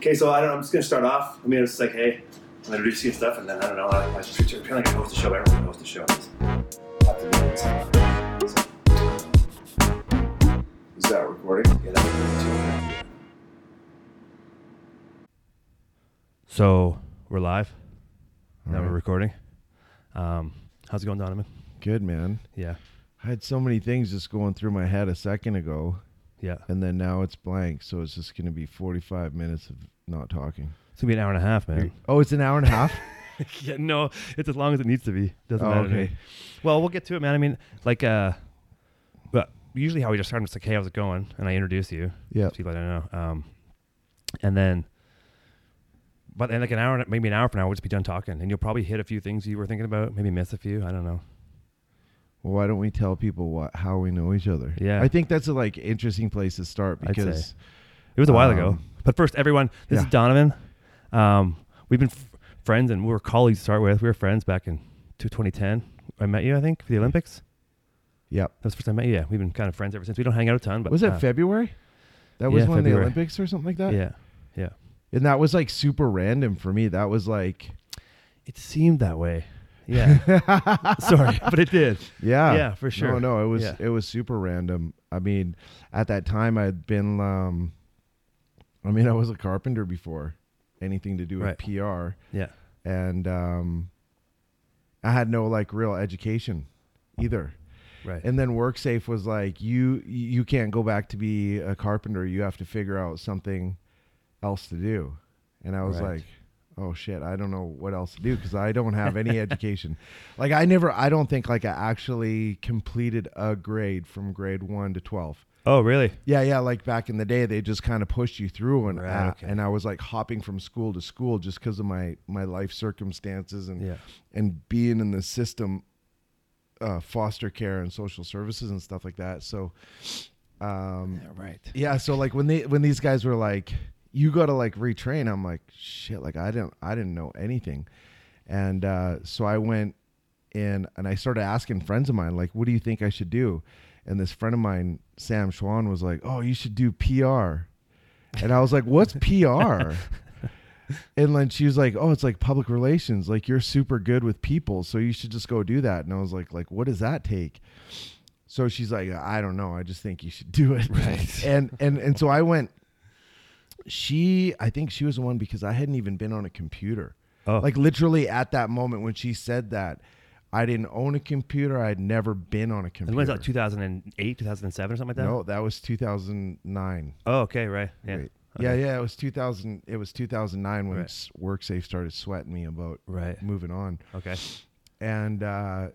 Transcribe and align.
Okay, 0.00 0.14
so 0.14 0.30
I 0.30 0.40
don't. 0.40 0.48
I'm 0.48 0.62
just 0.62 0.72
gonna 0.72 0.82
start 0.82 1.04
off. 1.04 1.38
I 1.44 1.46
mean, 1.46 1.62
it's 1.62 1.78
like, 1.78 1.92
hey, 1.92 2.22
I'm 2.66 2.72
introduce 2.72 3.04
you 3.04 3.10
and 3.10 3.18
stuff, 3.18 3.36
and 3.36 3.46
then 3.46 3.62
I 3.62 3.66
don't 3.66 3.76
know. 3.76 3.88
I, 3.88 4.06
I 4.16 4.22
just 4.22 4.34
pretend 4.34 4.70
like 4.70 4.88
I 4.88 4.92
host 4.92 5.14
the 5.14 5.20
show. 5.20 5.34
Everyone 5.34 5.64
hosts 5.64 5.82
the 5.82 5.86
show. 5.86 6.06
To 6.06 6.16
do 7.20 7.38
it. 7.38 7.58
So, 7.58 7.68
Is 10.96 11.04
that 11.04 11.28
recording? 11.28 11.78
yeah, 11.84 11.92
that's 11.92 12.06
what 12.06 12.96
it 12.96 13.06
So 16.46 16.98
we're 17.28 17.40
live. 17.40 17.70
Now 18.64 18.78
All 18.78 18.84
we're 18.84 18.92
recording. 18.92 19.34
Um, 20.14 20.54
how's 20.88 21.02
it 21.02 21.06
going, 21.06 21.18
Donovan? 21.18 21.44
Good 21.82 22.00
man. 22.00 22.40
Yeah, 22.56 22.76
I 23.22 23.26
had 23.26 23.42
so 23.42 23.60
many 23.60 23.80
things 23.80 24.12
just 24.12 24.30
going 24.30 24.54
through 24.54 24.70
my 24.70 24.86
head 24.86 25.10
a 25.10 25.14
second 25.14 25.56
ago, 25.56 25.98
yeah. 26.40 26.56
and 26.68 26.82
then 26.82 26.96
now 26.98 27.22
it's 27.22 27.36
blank. 27.36 27.82
So 27.82 28.00
it's 28.00 28.14
just 28.14 28.36
going 28.36 28.46
to 28.46 28.52
be 28.52 28.66
45 28.66 29.34
minutes 29.34 29.70
of 29.70 29.76
not 30.08 30.28
talking. 30.28 30.72
It's 30.92 31.02
gonna 31.02 31.08
be 31.12 31.14
an 31.14 31.20
hour 31.20 31.32
and 31.32 31.38
a 31.42 31.46
half, 31.46 31.66
man. 31.68 31.92
Oh, 32.08 32.20
it's 32.20 32.32
an 32.32 32.40
hour 32.40 32.58
and 32.58 32.66
a 32.66 32.70
half. 32.70 32.92
yeah, 33.62 33.76
no, 33.78 34.10
it's 34.36 34.48
as 34.50 34.56
long 34.56 34.74
as 34.74 34.80
it 34.80 34.86
needs 34.86 35.04
to 35.04 35.12
be. 35.12 35.32
Doesn't 35.48 35.66
Oh, 35.66 35.70
matter. 35.70 35.86
okay. 35.86 36.10
Well, 36.62 36.80
we'll 36.80 36.90
get 36.90 37.06
to 37.06 37.14
it, 37.14 37.22
man. 37.22 37.34
I 37.34 37.38
mean, 37.38 37.56
like, 37.86 38.04
uh, 38.04 38.32
but 39.32 39.50
usually 39.72 40.02
how 40.02 40.10
we 40.10 40.16
just 40.18 40.28
start, 40.28 40.40
I'm 40.40 40.44
just 40.46 40.54
like, 40.56 40.64
hey, 40.64 40.74
how's 40.74 40.86
it 40.86 40.92
going? 40.92 41.32
And 41.38 41.48
I 41.48 41.54
introduce 41.54 41.90
you. 41.90 42.12
Yeah. 42.32 42.48
to 42.50 42.54
People 42.54 42.72
I 42.72 42.74
don't 42.74 42.88
know. 42.88 43.18
Um, 43.18 43.44
and 44.42 44.54
then, 44.56 44.84
but 46.36 46.50
then 46.50 46.60
like 46.60 46.70
an 46.70 46.78
hour, 46.78 47.02
maybe 47.08 47.28
an 47.28 47.34
hour 47.34 47.48
from 47.48 47.60
now, 47.60 47.66
we'll 47.66 47.74
just 47.74 47.82
be 47.82 47.88
done 47.88 48.02
talking, 48.02 48.40
and 48.40 48.50
you'll 48.50 48.58
probably 48.58 48.82
hit 48.82 49.00
a 49.00 49.04
few 49.04 49.20
things 49.20 49.46
you 49.46 49.56
were 49.56 49.66
thinking 49.66 49.84
about, 49.86 50.14
maybe 50.14 50.30
miss 50.30 50.52
a 50.52 50.58
few. 50.58 50.84
I 50.84 50.90
don't 50.90 51.04
know. 51.04 51.20
Well, 52.42 52.54
why 52.54 52.66
don't 52.66 52.78
we 52.78 52.90
tell 52.90 53.16
people 53.16 53.50
what 53.50 53.74
how 53.76 53.98
we 53.98 54.10
know 54.10 54.32
each 54.34 54.48
other? 54.48 54.74
Yeah. 54.80 55.02
I 55.02 55.08
think 55.08 55.28
that's 55.28 55.48
a 55.48 55.52
like 55.52 55.76
interesting 55.78 56.30
place 56.30 56.56
to 56.56 56.64
start 56.64 57.00
because 57.00 57.54
It 58.16 58.20
was 58.20 58.28
a 58.28 58.32
while 58.32 58.50
ago. 58.50 58.68
Um, 58.68 58.84
But 59.04 59.16
first, 59.16 59.34
everyone, 59.36 59.70
this 59.88 59.98
yeah. 59.98 60.04
is 60.06 60.10
Donovan. 60.10 60.52
Um, 61.12 61.56
we've 61.88 62.00
been 62.00 62.10
f- 62.10 62.30
friends 62.64 62.90
and 62.90 63.04
we 63.04 63.12
were 63.12 63.20
colleagues 63.20 63.58
to 63.58 63.62
start 63.64 63.82
with. 63.82 64.00
We 64.02 64.08
were 64.08 64.14
friends 64.14 64.44
back 64.44 64.66
in 64.66 64.78
2010. 65.18 65.82
I 66.18 66.26
met 66.26 66.44
you, 66.44 66.56
I 66.56 66.60
think, 66.60 66.82
for 66.82 66.92
the 66.92 66.98
Olympics. 66.98 67.42
yeah. 68.30 68.42
That 68.44 68.64
was 68.64 68.72
the 68.74 68.76
first 68.78 68.86
time 68.86 68.98
I 68.98 69.02
met 69.02 69.06
you. 69.08 69.14
Yeah, 69.14 69.24
we've 69.30 69.40
been 69.40 69.50
kind 69.52 69.68
of 69.68 69.74
friends 69.76 69.94
ever 69.94 70.04
since. 70.04 70.18
We 70.18 70.24
don't 70.24 70.34
hang 70.34 70.48
out 70.48 70.56
a 70.56 70.60
ton, 70.60 70.82
but 70.82 70.92
Was 70.92 71.02
it 71.02 71.12
uh, 71.12 71.18
February? 71.18 71.72
That 72.38 72.50
was 72.52 72.62
yeah, 72.64 72.68
when 72.68 72.78
February. 72.78 72.96
the 72.96 73.00
Olympics 73.02 73.38
or 73.40 73.46
something 73.46 73.66
like 73.66 73.76
that. 73.78 73.92
Yeah, 73.94 74.12
yeah. 74.56 74.70
And 75.12 75.24
that 75.26 75.38
was 75.38 75.52
like 75.54 75.68
super 75.70 76.10
random 76.10 76.56
for 76.56 76.72
me. 76.72 76.88
That 76.88 77.08
was 77.10 77.26
like 77.28 77.70
It 78.46 78.56
seemed 78.58 78.98
that 79.00 79.18
way. 79.18 79.44
Yeah. 79.90 80.94
Sorry, 81.00 81.38
but 81.42 81.58
it 81.58 81.70
did. 81.70 81.98
Yeah. 82.22 82.54
Yeah, 82.54 82.74
for 82.74 82.90
sure. 82.90 83.12
No, 83.12 83.18
no, 83.18 83.44
it 83.44 83.48
was 83.48 83.62
Yeah. 83.62 83.76
it 83.78 83.88
was 83.88 84.06
super 84.06 84.38
random. 84.38 84.94
I 85.10 85.18
mean, 85.18 85.56
at 85.92 86.06
that 86.08 86.24
time 86.26 86.56
I'd 86.56 86.86
been 86.86 87.20
um 87.20 87.72
I 88.84 88.90
mean, 88.92 89.06
I 89.08 89.12
was 89.12 89.28
a 89.30 89.34
carpenter 89.34 89.84
before 89.84 90.36
anything 90.80 91.18
to 91.18 91.26
do 91.26 91.38
with 91.40 91.46
Right. 91.46 91.58
PR 91.58 92.16
Yeah. 92.36 92.48
and 92.84 93.26
um 93.26 93.90
I 95.02 95.12
had 95.12 95.28
no 95.28 95.46
like 95.46 95.72
real 95.72 95.94
education 95.94 96.66
either. 97.20 97.54
Right. 98.04 98.22
And 98.24 98.38
then 98.38 98.50
WorkSafe 98.50 99.08
was 99.08 99.26
like 99.26 99.60
you 99.60 100.02
you 100.06 100.44
can't 100.44 100.70
go 100.70 100.82
back 100.82 101.08
to 101.10 101.16
be 101.16 101.58
a 101.58 101.74
carpenter. 101.74 102.24
You 102.24 102.42
have 102.42 102.56
to 102.58 102.64
figure 102.64 102.96
out 102.96 103.18
something 103.18 103.76
else 104.42 104.68
to 104.68 104.76
do. 104.76 105.16
And 105.64 105.74
I 105.76 105.82
was 105.82 106.00
Right. 106.00 106.12
like, 106.16 106.24
"Oh 106.80 106.94
shit, 106.94 107.22
I 107.22 107.36
don't 107.36 107.50
know 107.50 107.64
what 107.64 107.92
else 107.94 108.14
to 108.14 108.22
do 108.22 108.34
because 108.36 108.54
I 108.54 108.72
don't 108.72 108.94
have 108.94 109.16
any 109.16 109.38
education." 109.38 109.96
Like 110.38 110.52
I 110.52 110.64
never 110.64 110.90
I 110.90 111.08
don't 111.10 111.28
think 111.28 111.48
like 111.48 111.64
I 111.64 111.70
actually 111.90 112.56
completed 112.62 113.28
a 113.36 113.54
grade 113.56 114.06
from 114.06 114.32
grade 114.32 114.62
1 114.62 114.94
to 114.94 115.00
12. 115.00 115.46
oh, 115.66 115.80
really? 115.82 116.10
Yeah, 116.24 116.40
yeah, 116.40 116.58
like 116.60 116.84
back 116.84 117.10
in 117.10 117.18
the 117.18 117.26
day 117.26 117.44
they 117.46 117.60
just 117.60 117.82
kind 117.82 118.02
of 118.02 118.08
pushed 118.08 118.40
you 118.40 118.48
through 118.48 118.88
and 118.88 118.98
Right, 119.00 119.26
uh, 119.26 119.30
okay. 119.32 119.46
and 119.46 119.60
I 119.60 119.68
was 119.68 119.84
like 119.84 120.00
hopping 120.00 120.40
from 120.40 120.58
school 120.58 120.92
to 120.94 121.00
school 121.02 121.38
just 121.38 121.60
cuz 121.60 121.78
of 121.78 121.84
my 121.86 122.16
my 122.26 122.44
life 122.44 122.72
circumstances 122.72 123.68
and 123.68 123.82
Yeah. 123.82 123.96
and 124.32 124.66
being 124.70 125.00
in 125.00 125.10
the 125.10 125.20
system 125.22 125.82
uh, 126.80 126.98
foster 127.00 127.50
care 127.50 127.82
and 127.82 127.92
social 127.92 128.24
services 128.24 128.70
and 128.70 128.80
stuff 128.82 129.04
like 129.04 129.16
that 129.16 129.42
so 129.42 129.72
um 130.62 131.20
yeah, 131.22 131.42
right. 131.44 131.60
yeah 131.74 131.96
so 131.98 132.14
like 132.14 132.34
when 132.34 132.46
they 132.46 132.66
when 132.66 132.82
these 132.82 133.00
guys 133.00 133.24
were 133.24 133.34
like 133.36 133.74
you 134.12 134.30
got 134.30 134.46
to 134.46 134.52
like 134.52 134.74
retrain 134.76 135.30
i'm 135.30 135.44
like 135.44 135.60
shit 135.74 136.22
like 136.22 136.36
i 136.36 136.50
didn't 136.50 136.74
i 136.82 136.94
didn't 136.94 137.14
know 137.14 137.30
anything 137.38 137.86
and 138.46 138.84
uh 138.84 139.16
so 139.22 139.44
i 139.44 139.56
went 139.58 139.94
in 140.52 140.86
and 140.96 141.06
i 141.06 141.14
started 141.14 141.42
asking 141.42 141.80
friends 141.80 142.08
of 142.08 142.14
mine 142.14 142.36
like 142.36 142.50
what 142.54 142.66
do 142.66 142.72
you 142.72 142.80
think 142.80 143.02
i 143.02 143.08
should 143.08 143.30
do 143.30 143.62
and 144.06 144.18
this 144.18 144.32
friend 144.32 144.54
of 144.54 144.58
mine 144.58 144.98
sam 145.16 145.50
schwann 145.50 145.88
was 145.88 146.02
like 146.02 146.20
oh 146.24 146.40
you 146.40 146.54
should 146.54 146.74
do 146.74 146.90
pr 146.90 147.66
and 148.42 148.52
i 148.52 148.60
was 148.60 148.72
like 148.72 148.84
what's 148.84 149.12
pr 149.14 149.92
and 151.16 151.34
then 151.34 151.48
she 151.48 151.64
was 151.64 151.76
like, 151.76 151.94
"Oh, 151.96 152.10
it's 152.10 152.22
like 152.22 152.40
public 152.40 152.68
relations. 152.68 153.28
Like 153.28 153.48
you're 153.48 153.60
super 153.60 153.98
good 153.98 154.24
with 154.24 154.42
people, 154.42 154.82
so 154.82 154.98
you 154.98 155.12
should 155.12 155.30
just 155.30 155.48
go 155.48 155.62
do 155.62 155.80
that." 155.80 156.04
And 156.04 156.12
I 156.14 156.18
was 156.20 156.32
like, 156.32 156.52
"Like 156.52 156.70
what 156.70 156.86
does 156.86 156.98
that 157.00 157.24
take?" 157.24 157.60
So 158.46 158.68
she's 158.68 158.90
like, 158.90 159.10
"I 159.10 159.40
don't 159.40 159.56
know. 159.56 159.74
I 159.74 159.82
just 159.82 160.02
think 160.02 160.22
you 160.24 160.30
should 160.30 160.52
do 160.52 160.74
it." 160.74 160.88
Right. 160.90 161.44
And 161.44 161.76
and 161.80 161.98
and 161.98 162.18
so 162.18 162.28
I 162.28 162.42
went. 162.42 162.70
She, 163.90 164.54
I 164.60 164.70
think 164.70 164.90
she 164.90 165.04
was 165.04 165.16
the 165.16 165.22
one 165.22 165.36
because 165.38 165.62
I 165.64 165.72
hadn't 165.72 165.94
even 165.96 166.16
been 166.16 166.32
on 166.32 166.44
a 166.44 166.50
computer. 166.50 167.14
Oh, 167.46 167.58
Like 167.58 167.76
literally 167.76 168.28
at 168.28 168.52
that 168.52 168.70
moment 168.70 169.02
when 169.02 169.14
she 169.14 169.34
said 169.34 169.70
that, 169.70 170.00
I 170.52 170.66
didn't 170.66 170.88
own 170.90 171.14
a 171.14 171.20
computer. 171.20 171.78
I'd 171.82 172.00
never 172.00 172.34
been 172.34 172.72
on 172.72 172.84
a 172.84 172.90
computer. 172.90 173.16
when 173.16 173.28
was 173.28 173.38
that? 173.38 173.44
2008, 173.44 174.38
2007, 174.38 174.92
or 174.92 174.96
something 174.96 175.08
like 175.08 175.16
that? 175.16 175.24
no, 175.24 175.42
that 175.44 175.58
was 175.58 175.80
2009. 175.80 177.14
Oh, 177.26 177.40
okay, 177.42 177.66
right. 177.66 177.90
Yeah. 178.06 178.14
Okay. 178.14 178.28
Yeah, 178.58 178.74
yeah, 178.74 178.96
it 178.98 179.00
was 179.00 179.14
2000. 179.14 179.84
It 179.86 179.96
was 179.96 180.12
2009 180.12 180.88
when 180.88 180.98
Right. 180.98 181.28
WorkSafe 181.40 181.84
started 181.84 182.12
sweating 182.12 182.52
me 182.52 182.64
about 182.64 183.00
Right. 183.06 183.40
moving 183.42 183.70
on, 183.70 184.00
Okay. 184.14 184.34
and 185.00 185.42
uh, 185.44 185.88